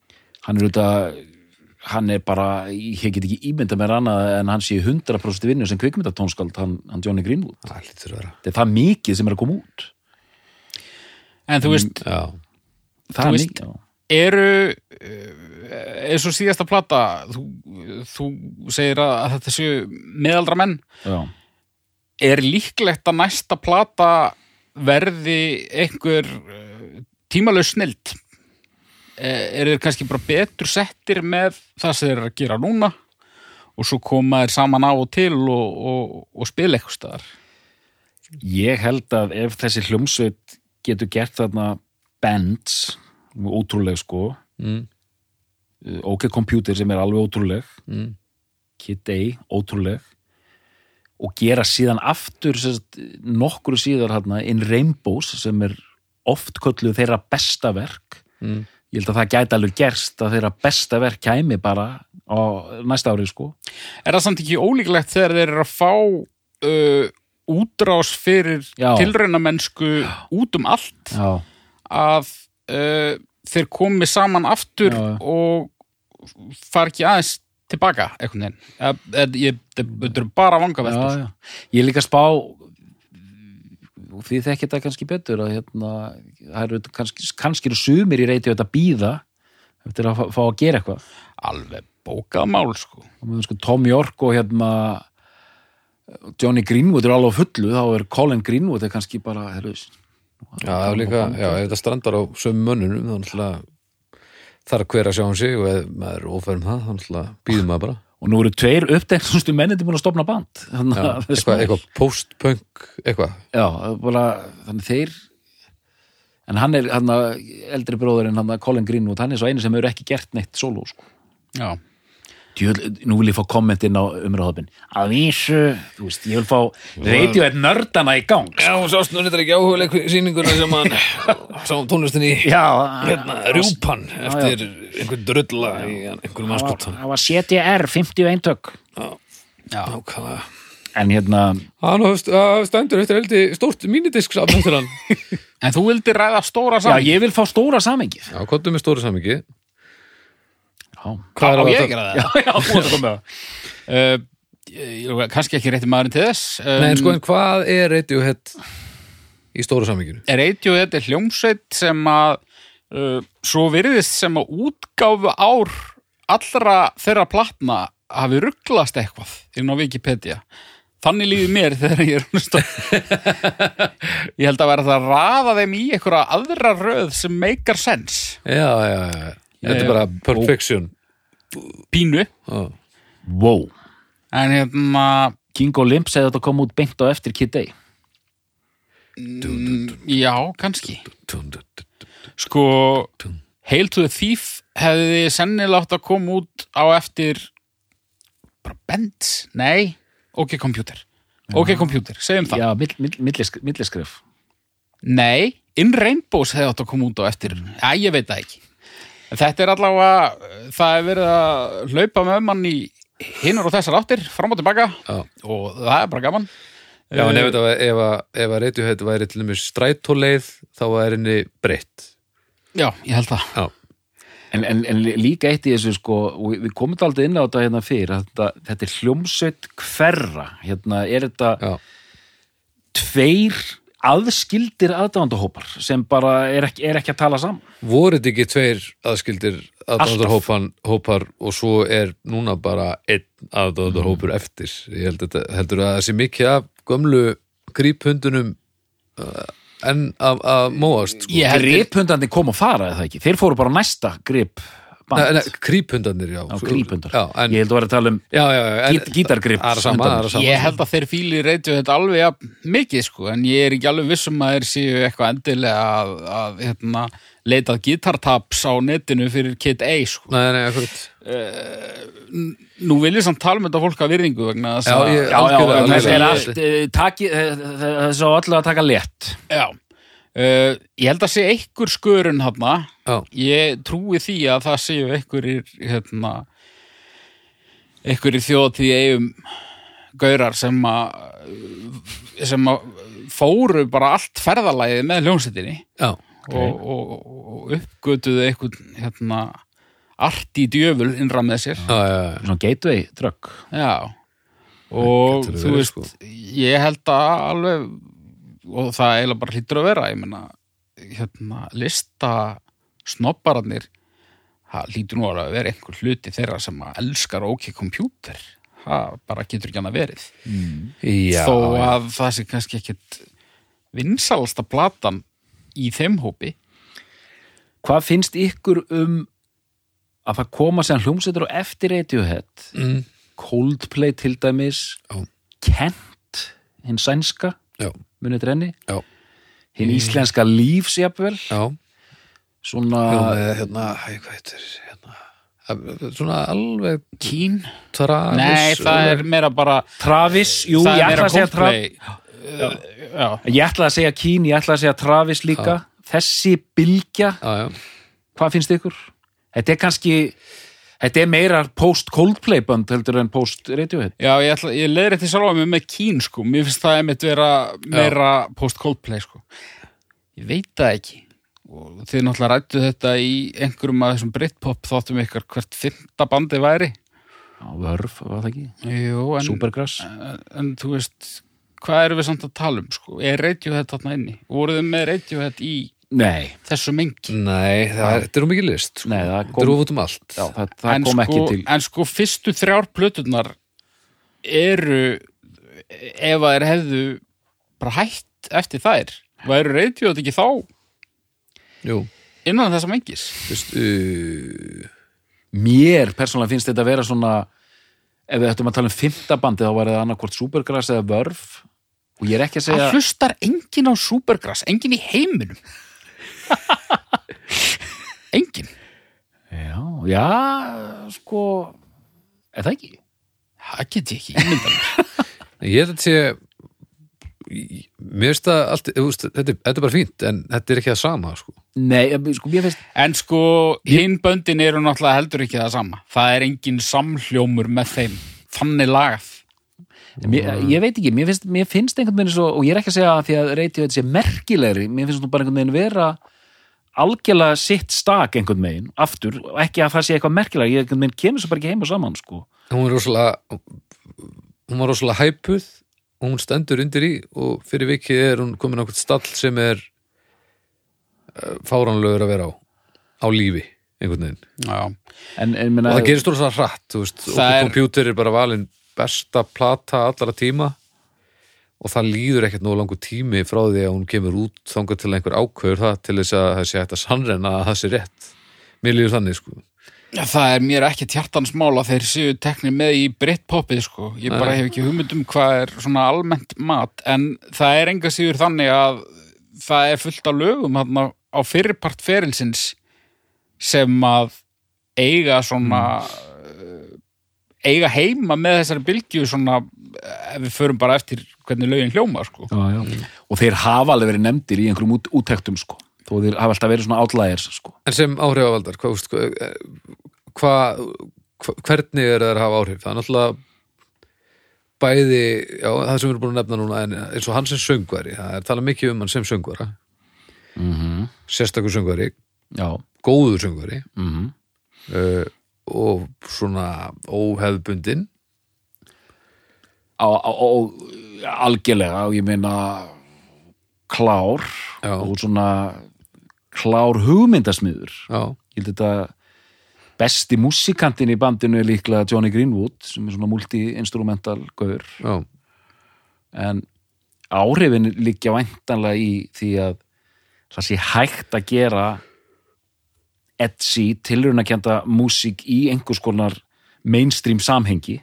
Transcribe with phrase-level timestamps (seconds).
[0.46, 1.18] Hann er auðvitað
[1.90, 5.80] hann er bara, ég get ekki ímynda mér annað en hann sé 100% vinnu sem
[5.80, 7.58] kvikmyndatónskald, hann, hann Johnny Greenwood.
[7.68, 8.32] Það lítur að vera.
[8.40, 9.86] þetta er það mikið sem er að koma út.
[11.44, 12.20] En þú veist, Já,
[13.12, 13.74] það er veist- mikið,
[14.14, 14.48] eru
[15.00, 17.00] eh, eins og síðasta plata
[17.32, 17.42] þú,
[18.08, 18.26] þú
[18.72, 19.78] segir að, að þetta séu
[20.24, 20.74] meðaldra menn
[21.04, 21.18] já,
[22.28, 24.10] er líklegt að næsta plata
[24.74, 25.38] verði
[25.72, 27.00] einhver uh,
[27.32, 27.72] tímalaus
[29.14, 32.90] snild er þeir kannski bara betur settir með það sem þeir eru að gera núna?
[33.74, 37.24] Og svo koma þeir saman á og til og, og, og spila eitthvað staðar?
[38.42, 41.74] Ég held að ef þessi hljómsveit getur gert þarna
[42.22, 42.96] bands
[43.34, 44.28] ótrúleg sko
[44.62, 44.82] mm,
[46.06, 48.12] OK Computer sem er alveg ótrúleg mm,
[48.80, 49.18] Kid A,
[49.52, 50.02] ótrúleg
[51.24, 55.76] og gera síðan aftur sérst, nokkru síðar hérna In Rainbows sem er
[56.28, 58.64] oft kölluð þeirra besta verk mm.
[58.94, 61.86] Ég held að það gæti alveg gerst að þeirra besta verk kæmi bara
[62.30, 62.40] á
[62.86, 63.50] næsta ári sko.
[64.06, 65.92] Er það samt ekki ólíklegt þegar þeir eru að fá
[66.70, 67.06] uh,
[67.54, 68.62] útrás fyrir
[69.00, 69.90] tilraunamennsku
[70.32, 71.12] út um allt?
[71.12, 71.32] Já,
[71.92, 72.30] að
[72.72, 73.14] uh,
[73.50, 75.08] þeir komi saman aftur Já.
[75.20, 75.70] og
[76.72, 77.34] far ekki aðeins
[77.68, 78.10] tilbaka
[79.36, 81.26] ég- þetta eru bara já, vangaveltur já.
[81.74, 82.22] ég er líka að spá
[84.14, 85.92] og því þekki þetta kannski betur að hérna,
[86.40, 89.16] það eru kannski, kannski eru sumir í reyti að býða
[89.84, 91.10] eftir að fá, að gera eitthvað
[91.50, 93.04] alveg bókað mál sko
[93.44, 94.70] sko Tom York og hérna
[96.40, 99.74] Johnny Greenwood er alveg fullu þá er Colin Greenwood er kannski bara heru,
[100.62, 103.62] Já, það er líka, já, ef þetta strandar á sömu mönnunum, þá náttúrulega
[104.68, 107.70] þarf hver að sjá um sig og ef maður er ófærum það, þá náttúrulega býðum
[107.70, 107.96] maður bara.
[108.22, 112.84] Og nú eru tveir uppdegnustu mennindi búin að stopna band Já, að eitthvað, eitthvað post-punk,
[113.04, 113.32] eitthvað.
[113.54, 113.66] já,
[114.02, 114.24] bara,
[114.68, 115.14] þannig þeir
[116.52, 117.10] en hann er hann
[117.72, 120.84] eldri bróðurinn hann Colin Greenwood hann er svo einu sem hefur ekki gert neitt solo
[120.88, 121.04] sko.
[121.56, 121.72] já,
[122.54, 122.76] Djöl,
[123.10, 125.60] nú vil ég fá kommentin á umræðhópin að vísu,
[125.96, 126.58] þú veist, ég vil fá
[127.02, 130.94] radio er nördana í gang Já, hún sást nú þetta ekki áhuguleik sýninguna sem hann
[131.66, 132.62] sá tónlistin í já,
[133.08, 134.62] hérna, rjúpan eftir
[135.00, 136.98] einhvern drulla í einhverjum það var, anskotan.
[137.00, 138.72] það var CTR 50 eintök
[139.02, 139.10] já.
[139.90, 140.38] Nákvæmlega.
[141.02, 141.42] en hérna,
[141.82, 143.82] Hann hafði st- hafði stendur eftir heldi stórt
[144.78, 144.86] hann.
[145.64, 148.84] en þú vildir ræða stóra já, saman ég vil fá stóra samengið Já, kottum með
[148.86, 149.40] stóru samingi.
[151.04, 152.16] Hvað á er ég að gera það?
[152.20, 153.14] Já, já, þú ert að koma.
[153.84, 157.92] Það uh, kannski ekki rétti maðurinn til þess um, Nei, en sko, en hvað er
[157.92, 158.54] Radiohead
[159.54, 160.22] í stóru saminginu?
[160.26, 162.38] Radiohead er hljómsveit sem að
[162.94, 165.72] uh, svo virðist sem að útgáfu ár
[166.34, 167.82] allra þeirra platna
[168.14, 170.40] hafi rugglast eitthvað inn á Wikipedia.
[171.04, 172.26] Þannig líður mér þegar ég er
[174.40, 178.20] ég held að vera það að raða þeim í einhverja aðra röð sem meikar sens.
[178.48, 179.32] Já, já, já.
[179.64, 180.90] Þetta er Eh, bara perfection.
[181.94, 182.26] pínu.
[182.48, 182.72] Já.
[183.28, 183.70] wow,
[184.32, 187.68] en hérna King og Limp segði að þetta kom út beint á eftir Kid Day
[190.06, 190.98] já, kannski.
[192.36, 193.06] Sko,
[193.70, 197.38] Hail to the Thief hefði sennilega átt að koma út á eftir
[198.64, 199.94] bara Bends, nei.
[200.34, 200.98] OK Computer,
[201.54, 204.18] OK Computer segjum það, Já, mill, mill, millisk, milliskrif
[205.02, 207.50] nei In Rainbows hefði átt að koma út á eftir.
[207.82, 208.60] Já, ég veit það ekki
[209.40, 212.76] þetta er allavega, það er verið að hlaupa með mann í
[213.42, 214.88] hinnar og þessar áttir, fram og tilbaka.
[215.08, 215.20] Já.
[215.44, 216.48] og það er bara gaman.
[217.14, 220.46] Já, en ef, Eh, þetta var- ef, að- ef að Radiohead væri til dæmis strætóleið
[220.78, 222.10] þá er henni breytt.
[222.74, 223.44] Já, ég held það.
[223.56, 223.70] Já,
[224.54, 227.62] En, en, en líka eitt í þessu sko, og við- komum aldrei inn á þetta
[227.64, 231.72] hérna fyrir, að þetta, þetta er hljómsveit hverra, hérna er þetta já,
[232.94, 233.54] tveir
[234.04, 237.62] aðskildir aðdándahópar sem bara er ekki, er ekki að tala saman.
[237.80, 244.70] voru þetta ekki tveir aðskildir aðdóðarhópar hópar og svo er núna bara einn aðdóðarhópur eftir.
[244.92, 247.24] Ég held þetta, heldur að það sé mikið af gömlu
[247.74, 248.54] gríphundunum
[249.20, 249.44] uh,
[249.84, 251.44] en að, að móast sko.
[251.60, 254.62] Griphundandi kom og fara eða ekki, þeir fóru bara næsta grip
[255.10, 255.20] band.
[255.24, 256.42] Nei, nei, kríphundarnir, já.
[256.44, 259.62] Já, en, Ég held að vera að tala um já, já, já en, Gít- gítargrip
[259.64, 262.30] Það sama, það sama Ég held að þeir fíli reytju þetta alveg ja,
[262.78, 266.64] mikið sko, en ég er ekki alveg vissum að þeir séu eitthvað endilega að, að
[266.68, 267.04] hérna,
[267.54, 270.32] leitað gítartaps á netinu fyrir Kid A sko.
[270.32, 270.96] Nei, nei, akkurat
[272.84, 275.38] Nú vil ég samt tala með þetta fólk að virðingu vegna þess Já, að Já,
[275.54, 279.28] já, en þetta er allt, eh, taki, eh, það er svo allir að taka létt.
[279.48, 279.66] Já.
[280.34, 282.72] Uh, ég held að sé einhver skörun hana
[283.06, 286.32] Já, ég trúi því að það séu einhverjir hérna
[288.02, 289.28] einhverjir þjóðtíð eigum
[290.18, 291.52] gaurar sem að
[292.50, 292.88] sem að
[293.30, 299.40] fóru bara allt ferðalagið með hljónsettinni já, og, og, og uppgötuðu einhvern hérna
[300.14, 302.34] arti djöful innra með sér já, já, já.
[302.42, 303.52] Svona gateway drug.
[303.70, 303.94] já
[304.94, 306.04] og þú verið, veist sko.
[306.58, 307.86] ég held að alveg
[308.68, 310.42] og það eiginlega bara hlýtur að vera ég meina
[311.04, 312.32] hérna lista
[313.04, 313.88] snobbararnir
[314.72, 318.40] það hlýtur nú að vera einhver hluti þeirra sem að elskar OK kompjúter
[318.84, 320.26] það bara getur ekki hann að verið
[321.04, 321.84] já þó já.
[321.90, 323.22] að það sé kannski ekkit
[323.94, 325.22] vinsalasta platan
[325.78, 326.54] í þeim hópi.
[327.84, 329.24] Hvað finnst ykkur um
[330.24, 333.02] að það koma sem hljómsveitur og eftir Radiohead, mm,
[333.36, 335.26] Coldplay til dæmis, Já.
[335.64, 336.40] Kent,
[336.84, 337.90] hinn sænska, já,
[338.24, 338.98] munið drenni, já,
[339.78, 341.62] hinn íslenska lífsjafvel, já.
[342.64, 343.24] Svona, Já,
[343.60, 343.82] hérna,
[344.24, 345.16] hvað heitir hérna,
[346.16, 347.58] svona alveg Kín?
[347.92, 351.98] travis Nei, það er meira bara Travis, jú, ég ætla að segja Travis,
[353.14, 355.76] Já, ég ætla að segja Kín, ég ætla að segja Travis líka,
[356.08, 357.68] þessi bylgja, Já, já,
[358.40, 358.96] hvað finnst ykkur?
[359.54, 360.16] Þetta er kannski,
[361.02, 364.16] þetta er meira post-Coldplay band heldur en post-Radiohead.
[364.22, 367.50] Já, ég, ég leiðir þetta sjálfa mig með Kín sko, mér finnst það einmitt vera
[367.86, 369.42] meira post-Coldplay sko
[370.34, 371.20] Ég veit það ekki
[371.74, 373.30] og þið náttúrulega rættu þetta í
[373.64, 378.64] einhverjum af þessum Britpop þáttum ykkar hvert fymta bandi væri Já, Vörf, var það ekki?
[378.90, 380.00] Jú, en, Supergrass.
[380.04, 381.30] en, en þú veist
[381.84, 384.36] hvað erum við samt að tala um sko er Radiohead þarna inni?
[384.52, 385.74] Voruð þið með Radiohead í
[386.14, 387.34] Nei, þessu mengi?
[387.34, 389.08] nei, það er, þetta er um ekki list sko.
[389.10, 390.26] Nei, það Þetta kom- er út um allt.
[390.36, 391.62] Já, það, það en, kom sko, ekki til.
[391.74, 393.48] en sko fyrstu þrjár plöturnar
[394.44, 395.00] eru
[395.88, 397.02] ef að þeir hefðu
[397.82, 399.14] bara hætt eftir þær
[399.48, 400.46] væru Radiohead ekki þá
[401.84, 401.98] Jú,
[402.48, 403.24] innan þessa mengis?
[403.50, 404.88] Veist, uh,
[405.54, 407.32] Mér persónulega finnst þetta að vera svona
[408.24, 411.42] ef við ættum að tala um fymta bandi þá var það annarkvort Supergrass eða Vörf
[412.20, 415.58] og ég er ekki að segja það hlustar enginn á Supergrass enginn í heiminum
[418.38, 418.70] enginn?
[419.54, 419.78] Já,
[420.10, 420.26] já,
[421.14, 421.42] sko
[422.54, 422.92] er það ekki?
[423.64, 424.74] það get ég ekki ímyndan
[425.74, 426.16] ég held að þetta sé
[427.54, 431.00] ég- mér finnst það allt, þetta, þetta er bara fínt en þetta er ekki það
[431.00, 431.54] sama sko.
[431.80, 432.04] Nei,
[432.38, 433.40] sko, mér finnst en sko
[433.88, 436.02] hinn böndin eru náttúrulega heldur ekki það sama.
[436.14, 438.18] Það er enginn samhljómur með þeim.
[438.54, 439.30] Þannig lagað.
[440.30, 442.92] Mér, ég veit ekki, mér finnst, mér finnst einhvern veginn svo, og ég er ekki
[442.92, 446.08] að segja að því að Radiohead sé merkilegri, mér finnst nú bara einhvern veginn vera
[447.00, 451.04] algjörlega sitt stak einhvern veginn, aftur, og ekki að það sé eitthvað merkilega, ég einhvern
[451.04, 452.44] veginn kemur svo bara ekki heim og saman, sko.
[452.72, 453.58] hún er rosalega
[454.70, 455.66] hún var rosalega hæpuð
[456.22, 459.58] og hún stendur undir í og fyrir vikið er hún komin á hvern stall sem
[459.60, 459.82] er
[461.34, 462.52] uh, fáránlegur að vera á
[463.24, 463.64] á lífi,
[464.02, 464.96] einhvern veginn.
[465.38, 468.34] En, en minna, og það gerist rosalega hratt, þú veist Það og kompjúter er bara
[468.34, 470.70] valin besta plata allara tíma
[471.84, 475.12] og það líður ekkert nógu langur tími frá því að hún kemur út þangað til
[475.12, 478.28] einhver ákveður það til þess að það sé hægt að sannrenna að það sé rétt
[478.84, 479.60] mér líður þannig sko
[480.14, 484.12] Það er mér ekki tjartansmál að þeir séu teknir með í Britpopið sko.
[484.22, 484.60] Ég bara Nei.
[484.60, 488.70] hef ekki hugmynd um hvað er svona almennt mat en það er enga síður þannig
[488.70, 489.00] að
[489.64, 492.62] það er fullt af lögum hann á fyrirpart ferilsins
[493.58, 494.38] sem að
[494.94, 496.94] eiga svona uh,
[497.66, 502.48] eiga heima með þessari bylgju svona ef við förum bara eftir hvernig lögin hljóma sko.
[502.50, 503.08] já, já.
[503.30, 505.78] og þeir hafa alveg verið nefndir í einhverjum út, úttektum sko.
[506.08, 507.74] þó þeir hafa alltaf verið svona outliers sko.
[507.86, 508.78] En sem áhrifavaldar,
[511.64, 512.80] hvernig er það að hafa áhrif?
[512.82, 513.36] Það er náttúrulega
[514.84, 515.24] bæði,
[515.60, 518.16] já, það sem við erum búin að nefna núna en eins og hann sem söngvari,
[518.18, 519.68] það er talað mikið um hann sem söngvara,
[520.56, 521.06] mm -hmm.
[521.28, 522.10] sérstakur söngvari,
[522.58, 522.68] já
[523.04, 524.32] góður söngvari mm
[524.92, 525.24] uh,
[525.64, 528.04] og svona óhefðbundin
[529.96, 530.48] á, á, á,
[531.24, 532.54] algjörlega og ég meina
[533.90, 534.44] klár
[534.82, 534.94] Já.
[534.96, 535.48] og svona
[536.54, 537.92] klár hugmyndasmiður.
[538.10, 538.90] Ég held þetta
[539.98, 544.82] besti músikantin í bandinu er líklega Johnny Greenwood sem er svona multi-instrumental gaur.
[544.98, 545.22] Já,
[546.34, 546.64] en
[547.34, 549.78] áhrifin liggja væntanlega í því að
[550.54, 551.86] það sé hægt að gera
[553.42, 556.36] edgy, tilrunakenda músík í einhvers konar
[556.82, 558.00] mainstream samhengi.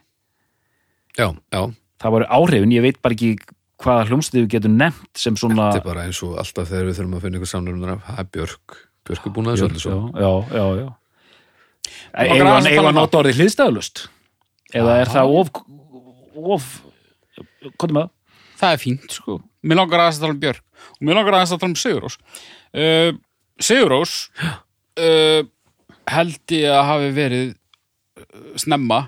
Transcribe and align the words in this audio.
Já, 1.16 1.32
já 1.52 1.72
það 2.02 2.16
voru 2.16 2.30
áhrifin, 2.38 2.76
ég 2.76 2.86
veit 2.86 3.02
bara 3.04 3.18
ekki 3.18 3.34
hvaða 3.82 4.08
hljómsið 4.10 4.40
við 4.40 4.48
getum 4.56 4.78
nefnt 4.80 5.22
sem 5.22 5.38
svona 5.40 5.70
Þetta 5.72 5.82
er 5.82 5.88
bara 5.90 6.06
eins 6.08 6.22
og 6.26 6.38
alltaf 6.42 6.70
þegar 6.70 6.90
við 6.90 6.98
þurfum 7.00 7.18
að 7.18 7.26
finna 7.26 7.40
ykkur 7.40 7.52
samlunar 7.52 7.94
af, 7.96 8.02
það. 8.08 8.20
Er 8.22 8.32
Björk 8.36 8.80
Björk 9.10 9.28
er 9.28 9.36
búin 9.36 9.50
að 9.50 9.56
þessu 9.58 9.68
öllu 9.70 9.84
svo. 9.84 10.00
já, 10.14 10.32
já, 10.56 10.66
já, 10.82 10.90
Eða 12.12 12.50
aðeins 12.52 12.72
að 12.72 12.90
um 12.92 13.02
orðið 13.22 13.40
hliðstæðalust 13.42 14.04
eða 14.82 14.98
er 15.02 15.12
það 15.12 15.36
of 15.40 15.54
of 16.42 16.68
hvað 17.78 17.88
er 17.88 17.96
með 17.98 18.12
það? 18.62 18.72
er 18.72 18.82
fínt 18.82 19.16
sko. 19.16 19.40
Mér 19.66 19.82
langar 19.82 20.04
aðeins 20.04 20.20
að 20.20 20.26
tala 20.26 20.36
um 20.36 20.42
Björk. 20.42 20.62
Og 20.92 21.08
mér 21.08 21.18
langar 21.18 21.38
aðeins 21.38 21.56
að 21.56 21.64
tala 21.64 21.72
um 21.74 21.80
Sigurós 21.82 22.18
uh, 22.78 23.12
Sigurós 23.62 24.14
uh, 25.02 25.42
held 26.12 26.56
ég 26.58 26.70
að 26.76 26.88
hafi 26.92 27.12
verið 27.18 27.48
uh, 27.52 28.54
snemma 28.62 29.02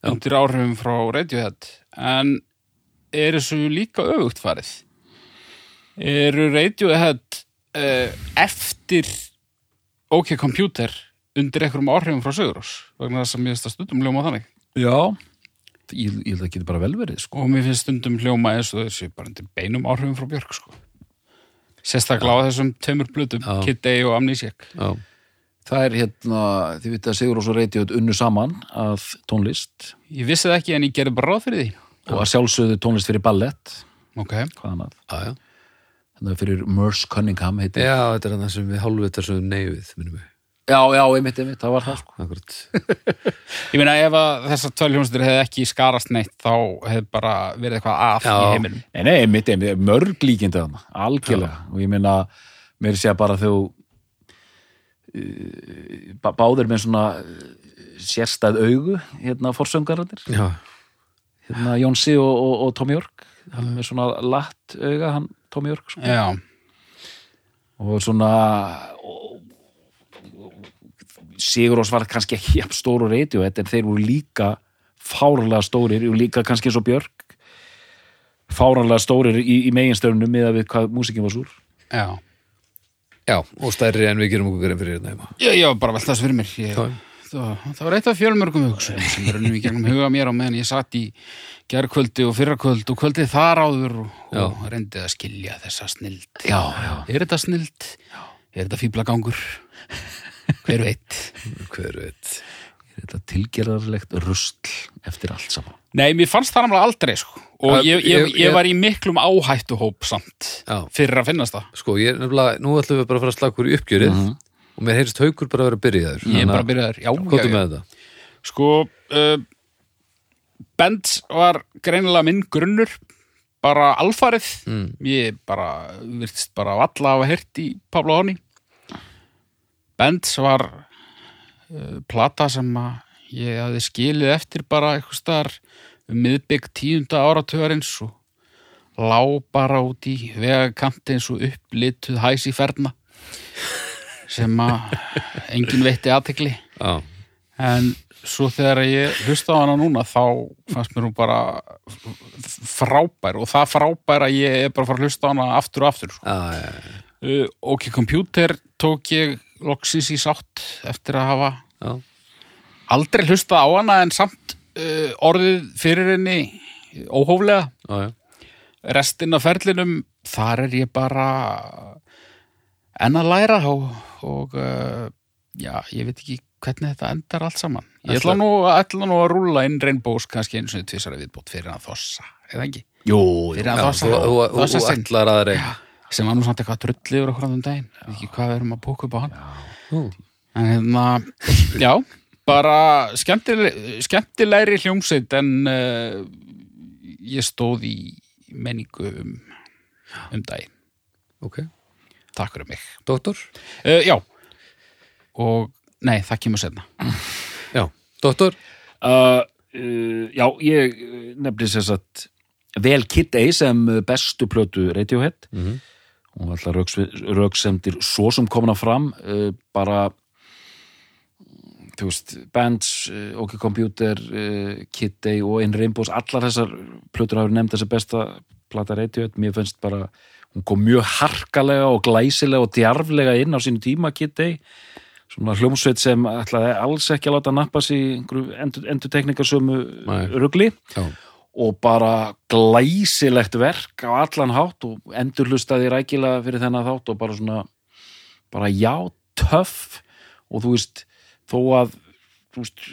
Já. 0.00 0.10
undir 0.12 0.36
áhrifum 0.38 0.74
frá 0.78 0.94
Radiohead 1.16 1.70
en 1.96 2.36
er 3.16 3.38
þessu 3.38 3.68
líka 3.72 4.04
öfugt 4.04 4.40
farið? 4.42 4.72
Eru 5.96 6.50
Radiohead 6.52 7.40
uh, 7.76 8.12
eftir 8.36 9.08
OK 10.12 10.34
Computer 10.40 10.92
undir 11.36 11.66
einhverjum 11.66 11.90
áhrifum 11.92 12.20
frá 12.24 12.34
Sigurós 12.36 12.74
vegna 13.00 13.24
þess 13.24 13.36
að 13.38 13.42
mér 13.44 13.54
finnst 13.54 13.66
það 13.66 13.74
stundum 13.74 14.04
hljóma 14.04 14.24
þannig. 14.26 14.46
Já. 14.76 14.98
Ég, 15.94 16.14
ég 16.26 16.32
held 16.32 16.40
að 16.40 16.44
það 16.44 16.52
getur 16.56 16.68
bara 16.68 16.82
vel 16.82 16.96
verið 16.98 17.20
sko. 17.22 17.42
og 17.44 17.50
mér 17.52 17.66
finnst 17.66 17.84
stundum 17.86 18.16
hljóma 18.18 18.56
eins 18.56 18.72
og 18.74 18.82
þessu 18.84 19.10
bara 19.14 19.30
undir 19.30 19.46
beinum 19.54 19.86
áhrifum 19.86 20.16
frá 20.18 20.28
Björk 20.32 20.56
sko. 20.56 20.72
sérstaklega 21.86 22.42
á 22.42 22.46
þessum 22.48 22.72
tveimur 22.82 23.12
blutum. 23.14 23.44
Kid 23.62 23.78
Day 23.86 24.02
og 24.04 24.16
Amnesiac 24.18 24.66
Já, 24.74 24.96
Það 25.66 25.84
er 25.84 25.94
hérna, 25.98 26.40
þið 26.82 26.92
viti 26.94 27.10
að 27.10 27.16
Sigur 27.18 27.38
og 27.40 27.46
svo 27.46 27.54
reytið 27.56 27.94
unnu 27.98 28.14
saman 28.14 28.52
að 28.70 29.06
tónlist. 29.30 29.94
Ég 30.14 30.28
vissi 30.28 30.46
það 30.46 30.60
ekki 30.60 30.76
en 30.76 30.86
ég 30.86 30.94
gerði 30.94 31.14
bara 31.16 31.32
ráð 31.32 31.46
fyrir 31.46 31.62
því 31.62 31.85
og 32.10 32.22
að 32.22 32.30
sjálfsögðu 32.32 32.78
tónlist 32.82 33.10
fyrir 33.10 33.22
ballett. 33.24 33.74
Ok, 34.16 34.32
hvað 34.32 34.70
annað, 34.72 34.96
já, 35.10 35.18
já. 35.28 35.34
Þannig 36.16 36.32
að 36.32 36.40
fyrir 36.40 36.64
Merce 36.78 37.10
Cunningham 37.12 37.60
heitir. 37.60 37.84
Já, 37.84 37.98
þetta 38.14 38.30
er 38.30 38.40
það 38.40 38.54
sem 38.54 38.70
við 38.70 38.82
hálfvitar 38.84 39.26
sem 39.26 39.44
neyfið, 39.50 39.92
já, 40.66 40.78
já, 40.96 41.02
einmitt, 41.14 41.38
einmitt, 41.38 41.60
það 41.62 41.74
var 41.76 41.84
það 41.86 41.98
sko. 42.00 42.12
Ég 43.72 43.78
meina 43.78 43.94
ef 44.02 44.16
að 44.18 44.46
þessar 44.50 44.72
hljómsveitir 44.90 45.24
hefði 45.26 45.42
ekki 45.44 45.66
skarast 45.68 46.10
neitt 46.14 46.32
þá 46.42 46.54
hefði 46.88 47.06
bara 47.14 47.34
verið 47.54 47.78
eitthvað 47.78 48.00
að 48.06 48.26
Já. 48.26 48.34
í 48.34 48.48
heiminum. 48.54 48.80
Nei, 48.96 49.02
nei, 49.06 49.16
einmitt, 49.20 49.52
einmitt, 49.52 49.84
mörg 49.90 50.26
líkindi 50.26 50.64
algjörlega. 51.06 51.56
Og 51.70 51.84
ég 51.84 51.92
meina, 51.92 52.16
mér 52.82 52.98
sé 52.98 53.14
bara 53.20 53.36
þau 53.40 53.54
uh, 55.14 56.32
báðir 56.32 56.66
með 56.72 56.82
svona 56.86 57.04
uh, 57.20 57.46
sérstæð 58.02 58.58
augu, 58.64 58.96
hérna 59.22 59.54
forsöngararnir, 59.56 60.20
Já, 60.32 60.48
hérna 61.48 61.78
Jónsi 61.80 62.16
og, 62.18 62.34
og, 62.42 62.54
og 62.66 62.74
Tom 62.78 62.92
York, 62.94 63.26
hann 63.54 63.72
er 63.78 63.86
svona 63.86 64.10
latt 64.22 64.76
auga, 64.76 65.14
hann 65.18 65.30
Tom 65.52 65.66
York 65.70 65.90
sko. 65.90 66.02
já, 66.02 66.36
og 67.78 68.02
svona 68.02 68.30
og, 69.02 69.24
Sigurós 71.36 71.90
var 71.92 72.06
kannski 72.08 72.38
ekki 72.38 72.60
jafn 72.62 72.72
stór 72.72 73.04
og 73.04 73.12
reytjó 73.12 73.42
en 73.44 73.68
þeir 73.68 73.84
voru 73.84 74.00
líka 74.00 74.54
fárlega 75.06 75.62
stórir 75.64 76.04
og 76.08 76.16
líka 76.18 76.44
kannski 76.46 76.70
eins 76.70 76.78
og 76.80 76.86
Björk. 76.86 77.26
Fárlega 78.52 78.98
stórir 79.02 79.38
í, 79.40 79.66
í 79.68 79.72
meginstöfnum 79.74 80.30
með 80.30 80.48
að 80.50 80.60
við 80.60 80.68
hvað 80.72 80.94
músikin 80.96 81.26
var 81.26 81.34
súr. 81.34 81.50
Já. 81.90 82.06
Já, 83.26 83.40
og 83.42 83.74
stærri 83.74 84.06
en 84.06 84.20
við 84.22 84.36
gerum 84.36 84.52
okkur 84.52 84.62
grein 84.62 84.78
fyrir 84.78 84.96
hérna 84.96 85.12
heima. 85.12 85.28
Já, 85.42 85.50
ég 85.50 85.66
var 85.66 85.80
bara 85.82 85.94
að 85.94 85.98
velta 85.98 86.12
þessu 86.12 86.26
fyrir 86.26 86.38
mér. 86.38 86.52
Ég, 86.62 86.76
Já. 86.76 87.05
Það, 87.30 87.80
var 87.86 87.96
eitt 87.98 88.06
af 88.10 88.18
fjölmörgum 88.20 88.66
hugsunum 88.70 89.08
sem 89.12 89.28
er 89.30 89.38
unnum 89.40 89.56
í 89.58 89.62
gegnum 89.64 89.86
huga 89.90 90.08
mér 90.14 90.30
á 90.30 90.34
meðan 90.36 90.58
ég 90.60 90.68
satt 90.68 90.94
í 90.98 91.04
gerkvöldi 91.72 92.26
og 92.28 92.34
fyrrakvöld 92.38 92.90
og 92.92 92.98
kvöldið 93.00 93.30
þar 93.32 93.62
áður 93.66 93.96
og, 94.04 94.10
Já. 94.32 94.44
og 94.46 94.66
reyndi 94.72 95.02
að 95.02 95.12
skilja 95.16 95.56
þessa 95.64 95.88
snild 95.90 96.26
já, 96.46 96.60
já. 96.60 96.92
Er 97.10 97.24
þetta 97.24 97.38
snild? 97.42 97.88
Er 98.56 98.68
þetta 98.68 98.78
fíblagangur? 98.84 99.40
Hver 100.66 100.84
veit? 100.86 101.18
Hver 101.74 101.98
veit 102.04 102.36
þetta 102.96 103.18
tilgerðarlegt 103.28 104.14
rusl 104.24 104.70
eftir 105.04 105.34
allt 105.34 105.50
saman 105.52 105.74
Nei, 105.96 106.10
mér 106.16 106.28
fannst 106.28 106.52
það 106.54 106.66
náttúrulega 106.66 106.86
aldrei 106.90 107.14
sko. 107.20 107.40
og 107.66 107.84
ég, 107.84 108.00
ég, 108.04 108.30
ég- 108.36 108.52
var 108.54 108.64
í 108.68 108.72
miklum 108.76 109.16
áhættuhóp 109.20 110.04
samt 110.04 110.48
Já. 110.68 110.82
fyrir 110.92 111.20
að 111.20 111.28
finnast 111.32 111.56
það 111.56 111.66
Sko, 111.82 111.96
ég 112.00 112.14
er 112.14 112.18
nefnilega, 112.22 112.58
nú 112.64 112.76
ætlum 112.80 113.00
við 113.02 113.08
bara 113.10 113.20
að 113.20 113.24
fara 113.26 113.34
að 113.34 113.38
slaka 113.40 113.62
úr 113.64 113.68
í 113.70 113.76
uppgjörið 113.80 114.12
Mhm. 114.14 114.34
Og 114.76 114.84
mér 114.84 114.98
heyrist 115.00 115.18
haukur 115.22 115.48
bara 115.52 115.64
að 115.66 115.70
vera 115.70 115.82
byrjaður 115.86 116.24
Ég 116.32 116.42
er 116.42 116.50
bara 116.50 116.62
að 116.64 116.70
byrja 116.70 116.86
þær, 116.90 116.98
já, 117.02 117.10
já, 117.10 117.44
já. 117.46 117.52
með 117.56 117.74
þetta? 117.74 118.00
Sko, 118.46 118.70
uh, 119.16 119.36
Benz 120.78 121.16
var 121.32 121.62
greinilega 121.84 122.26
minn 122.28 122.42
grunnur 122.52 122.92
bara 123.64 123.94
alfarið 123.98 124.46
Mm. 124.68 124.88
ég 125.02 125.38
bara, 125.48 125.68
virtist 126.02 126.52
bara 126.54 126.76
valla 126.78 127.16
hafa 127.16 127.26
heyrt 127.32 127.58
í 127.62 127.70
Pablo 127.90 128.18
Honi 128.20 128.36
Benz 129.98 130.36
var 130.38 130.62
uh, 131.72 131.98
plata 132.08 132.48
sem 132.52 132.68
að 132.78 133.00
ég 133.36 133.58
hafði 133.58 133.80
skilið 133.82 134.34
eftir 134.36 134.62
bara 134.70 134.94
eitthvað 134.98 135.18
staðar 135.18 135.56
um 136.12 136.20
miðbygg 136.22 136.68
tíunda 136.78 137.24
áratugarins 137.26 137.88
og 138.04 138.12
lá 138.96 139.18
bara 139.52 139.80
út 139.84 140.06
í 140.08 140.30
vegakanti 140.38 141.16
eins 141.16 141.26
og 141.32 141.42
upplituð 141.48 142.20
hæs 142.22 142.46
í 142.48 142.52
ferna 142.54 142.92
sem 144.28 144.60
að 144.60 144.96
enginn 145.54 145.84
veitti 145.86 146.10
aðtekli 146.12 146.52
Já, 146.80 147.00
En 147.58 147.94
svo 148.26 148.48
þegar 148.52 148.82
ég 148.84 149.20
hlusta 149.26 149.54
á 149.56 149.60
hana 149.62 149.76
núna 149.80 150.02
þá 150.04 150.20
fannst 150.74 150.92
mér 150.96 151.06
hún 151.06 151.14
bara 151.16 151.38
frábær 152.66 153.38
og 153.40 153.48
það 153.48 153.70
frábær 153.72 154.24
að 154.26 154.34
ég 154.36 154.56
er 154.66 154.72
bara 154.74 154.84
að 154.84 154.90
fara 154.90 154.98
að 154.98 155.06
hlusta 155.06 155.28
á 155.28 155.30
hana 155.32 155.46
aftur 155.56 155.86
og 155.86 155.88
aftur. 155.92 156.14
já, 156.22 156.38
já, 156.52 156.70
já, 156.70 157.02
Uh, 157.26 157.46
ok, 157.64 157.86
computer 157.94 158.52
tók 158.78 159.08
ég 159.16 159.38
loksins 159.64 160.10
í 160.12 160.18
sátt 160.20 160.60
eftir 160.84 161.16
að 161.16 161.24
hafa 161.30 161.48
já. 161.80 161.94
aldrei 162.92 163.24
hlusta 163.24 163.56
á 163.56 163.66
hana 163.72 163.96
en 164.04 164.12
samt 164.12 164.52
uh, 164.76 165.14
orðið 165.24 165.64
fyrir 165.80 166.10
henni 166.12 166.60
óhóflega. 167.08 167.70
já, 167.88 167.96
já. 168.04 168.12
Restin 168.94 169.34
af 169.34 169.42
ferlinum, 169.48 169.96
þar 170.28 170.66
er 170.68 170.76
ég 170.82 170.92
bara 170.92 171.24
enn 173.00 173.16
að 173.18 173.32
læra 173.32 173.58
og, 173.72 173.88
og 174.24 174.56
uh, 174.56 175.06
já, 175.58 175.74
ég 175.92 176.08
veit 176.08 176.20
ekki 176.20 176.38
hvernig 176.64 176.94
þetta 176.94 177.12
endar 177.14 177.46
allt 177.46 177.60
saman. 177.60 177.88
Ég 178.06 178.20
ætla 178.20 178.36
nú, 178.38 178.50
ætla 178.70 179.08
nú 179.08 179.20
að 179.22 179.30
rúlla 179.34 179.64
inn 179.68 179.80
Rainbows 179.82 180.28
kannski 180.30 180.60
eins 180.60 180.74
og 180.78 180.86
tvisara 180.88 181.18
viðbót 181.20 181.52
fyrir 181.52 181.74
að 181.74 181.88
þossa, 181.90 182.26
eða 182.52 182.68
ekki? 182.68 182.84
Jú, 183.06 183.18
Fyrir 183.54 183.72
að 183.74 183.82
þossa, 183.84 184.22
þú, 184.24 184.94
ætlar 184.96 185.30
að 185.30 185.42
reyna 185.52 185.74
Sem 186.10 186.28
var 186.28 186.36
nú 186.38 186.44
samt 186.46 186.60
eitthvað 186.62 186.84
drull 186.84 187.18
yfir 187.18 187.32
okkur 187.32 187.46
á 187.46 187.50
þeim 187.50 187.62
daginn. 187.64 187.86
Ekki 188.12 188.28
hvað 188.30 188.50
við 188.50 188.56
erum 188.60 188.74
að 188.76 188.82
búka 188.84 189.08
upp 189.08 189.16
á 189.18 189.20
hann. 189.24 189.32
En 190.56 190.68
hérna, 190.70 191.06
já, 191.82 191.90
bara 192.48 192.76
skemmtileg, 193.18 193.80
skemmtilegri 194.06 194.78
hljómsveit 194.84 195.34
en 195.36 195.50
uh, 195.68 196.20
ég 197.26 197.44
stóð 197.44 197.88
í 197.90 197.96
menningu 198.54 199.10
um, 199.10 199.34
um 200.30 200.44
daginn. 200.46 200.72
Ok, 201.44 201.60
Takk 202.36 202.52
fyrir 202.54 202.68
mig. 202.68 202.80
doktor? 203.08 203.38
Uh, 203.84 204.00
já, 204.04 204.16
og 205.40 205.70
nei, 206.04 206.18
það 206.26 206.40
kemur 206.44 206.60
senna. 206.60 206.84
Já, 207.74 207.86
doktor? 208.22 208.54
uh, 209.02 209.42
uh, 209.74 210.24
Já, 210.36 210.46
ég 210.64 210.96
nefnir 211.40 211.68
sem 211.72 211.82
sagt 211.84 212.26
vel 212.80 213.06
Kid 213.08 213.34
A 213.40 213.46
sem 213.56 213.84
bestu 214.06 214.46
plötu 214.52 214.90
Radiohead 214.92 215.48
Mhm. 215.52 215.78
og 216.40 216.50
alltaf 216.52 216.74
rauksemdir 217.32 217.96
svo 218.04 218.30
sem 218.32 218.46
komna 218.46 218.74
fram 218.76 219.14
bara 219.72 220.10
þú 221.96 222.04
veist, 222.10 222.34
Bands, 222.52 223.10
OK 223.40 223.56
Computer 223.58 224.14
Kid 224.92 225.26
A 225.26 225.38
og 225.42 225.62
In 225.64 225.72
Rainbows 225.72 226.10
allar 226.12 226.44
þessar 226.44 226.68
plötur 227.16 227.40
hafa 227.40 227.48
nefnd 227.56 227.72
þessi 227.72 227.88
besta 227.88 228.24
plata 228.68 228.94
Radiohead, 228.98 229.38
mér 229.40 229.54
finnst 229.56 229.80
bara 229.80 230.10
hún 230.56 230.64
kom 230.64 230.80
mjög 230.80 231.04
harkalega 231.18 231.88
og 231.92 232.02
glæsilega 232.06 232.64
og 232.64 232.72
djarflega 232.72 233.36
inn 233.42 233.52
á 233.52 233.60
sínu 233.60 233.82
tíma 233.84 234.08
A 234.08 234.48
svona 235.26 235.56
hljómsveit 235.58 236.00
sem 236.00 236.22
ætlaði 236.30 236.72
alls 236.80 237.10
ekki 237.10 237.28
að 237.28 237.34
láta 237.36 237.52
nappa 237.52 237.82
sig 237.82 237.98
í 237.98 238.10
endur, 238.62 238.86
endur 238.88 239.10
teknikarsömu 239.10 239.78
Nei. 240.06 240.26
rugli. 240.38 240.70
Já, 240.94 241.04
og 241.56 241.78
bara 241.80 242.36
glæsilegt 242.52 243.56
verk 243.56 244.04
á 244.04 244.12
allan 244.12 244.52
hátt 244.52 244.84
og 244.84 245.00
endurlustaði 245.16 245.88
rækilega 245.92 246.42
fyrir 246.44 246.60
þennan 246.60 246.84
þátt 246.84 247.12
og 247.12 247.18
bara 247.18 247.36
svona 247.36 247.62
bara 248.52 248.68
já, 248.70 249.10
töff. 249.34 250.02
Og 250.52 250.62
þú 250.62 250.74
veist, 250.76 251.06
þó 251.50 251.58
að 251.80 251.96
þú 252.54 252.62
veist 252.62 252.84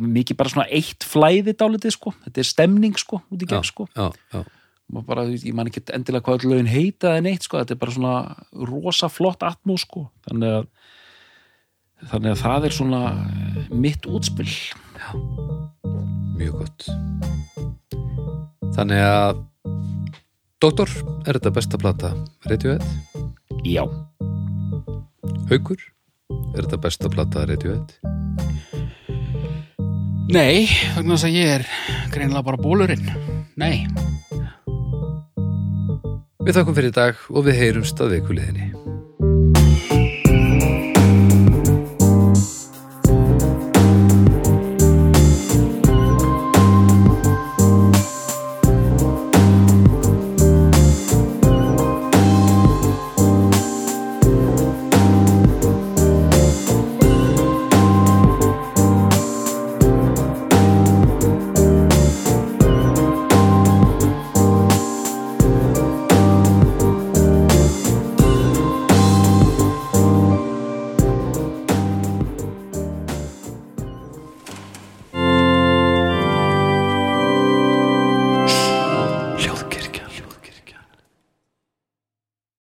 mikið 0.00 0.38
bara 0.38 0.52
svona 0.52 0.68
eitt 0.70 1.04
flæði 1.06 1.54
dálítið 1.56 1.94
sko, 1.96 2.14
þetta 2.24 2.40
er 2.40 2.48
stemning 2.48 2.96
sko 3.00 3.20
út 3.28 3.42
í 3.42 3.48
gegn 3.48 3.66
sko, 3.66 3.86
já, 3.96 4.10
já. 4.32 4.42
Og 4.94 5.04
bara, 5.06 5.26
ég 5.30 5.54
man 5.56 5.70
ekki 5.70 5.84
endilega 5.94 6.26
hvað 6.26 6.40
öll 6.40 6.52
lögin 6.54 6.70
heita 6.70 7.14
eða 7.14 7.26
neitt 7.28 7.46
sko, 7.46 7.60
þetta 7.60 7.76
er 7.76 7.82
bara 7.82 7.96
svona 7.96 8.14
rosa 8.70 9.10
flott 9.12 9.44
atmú 9.46 9.76
sko, 9.80 10.08
þannig 10.28 10.56
að 10.60 10.66
þannig 12.10 12.32
að 12.32 12.42
það 12.42 12.66
er 12.66 12.76
svona 12.78 13.02
mitt 13.76 14.08
útspill 14.08 14.54
Mjög 16.40 16.54
gott. 16.62 16.86
Þannig 18.72 19.02
að 19.04 19.42
Doktor, 20.60 20.92
er 21.28 21.36
þetta 21.36 21.52
besta 21.56 21.78
plata 21.80 22.12
Radiohead? 22.48 22.84
já, 23.64 23.82
Haukur, 25.50 25.80
er 26.54 26.62
þetta 26.62 26.78
besta 26.80 27.10
plata 27.12 27.44
Radiohead? 27.48 27.94
Nei, 30.30 30.68
vegna 30.94 31.16
þess 31.16 31.26
að 31.26 31.36
ég 31.36 31.54
er 31.56 31.64
greinilega 32.12 32.44
bara 32.46 32.60
bólurinn. 32.60 33.08
Nei. 33.58 33.88
Við 36.50 36.56
þakkum 36.58 36.74
fyrir 36.74 36.90
í 36.90 36.94
dag 36.96 37.18
og 37.30 37.44
við 37.46 37.60
heyrumst 37.60 38.00
að 38.02 38.16
vikuliðinni. 38.16 38.89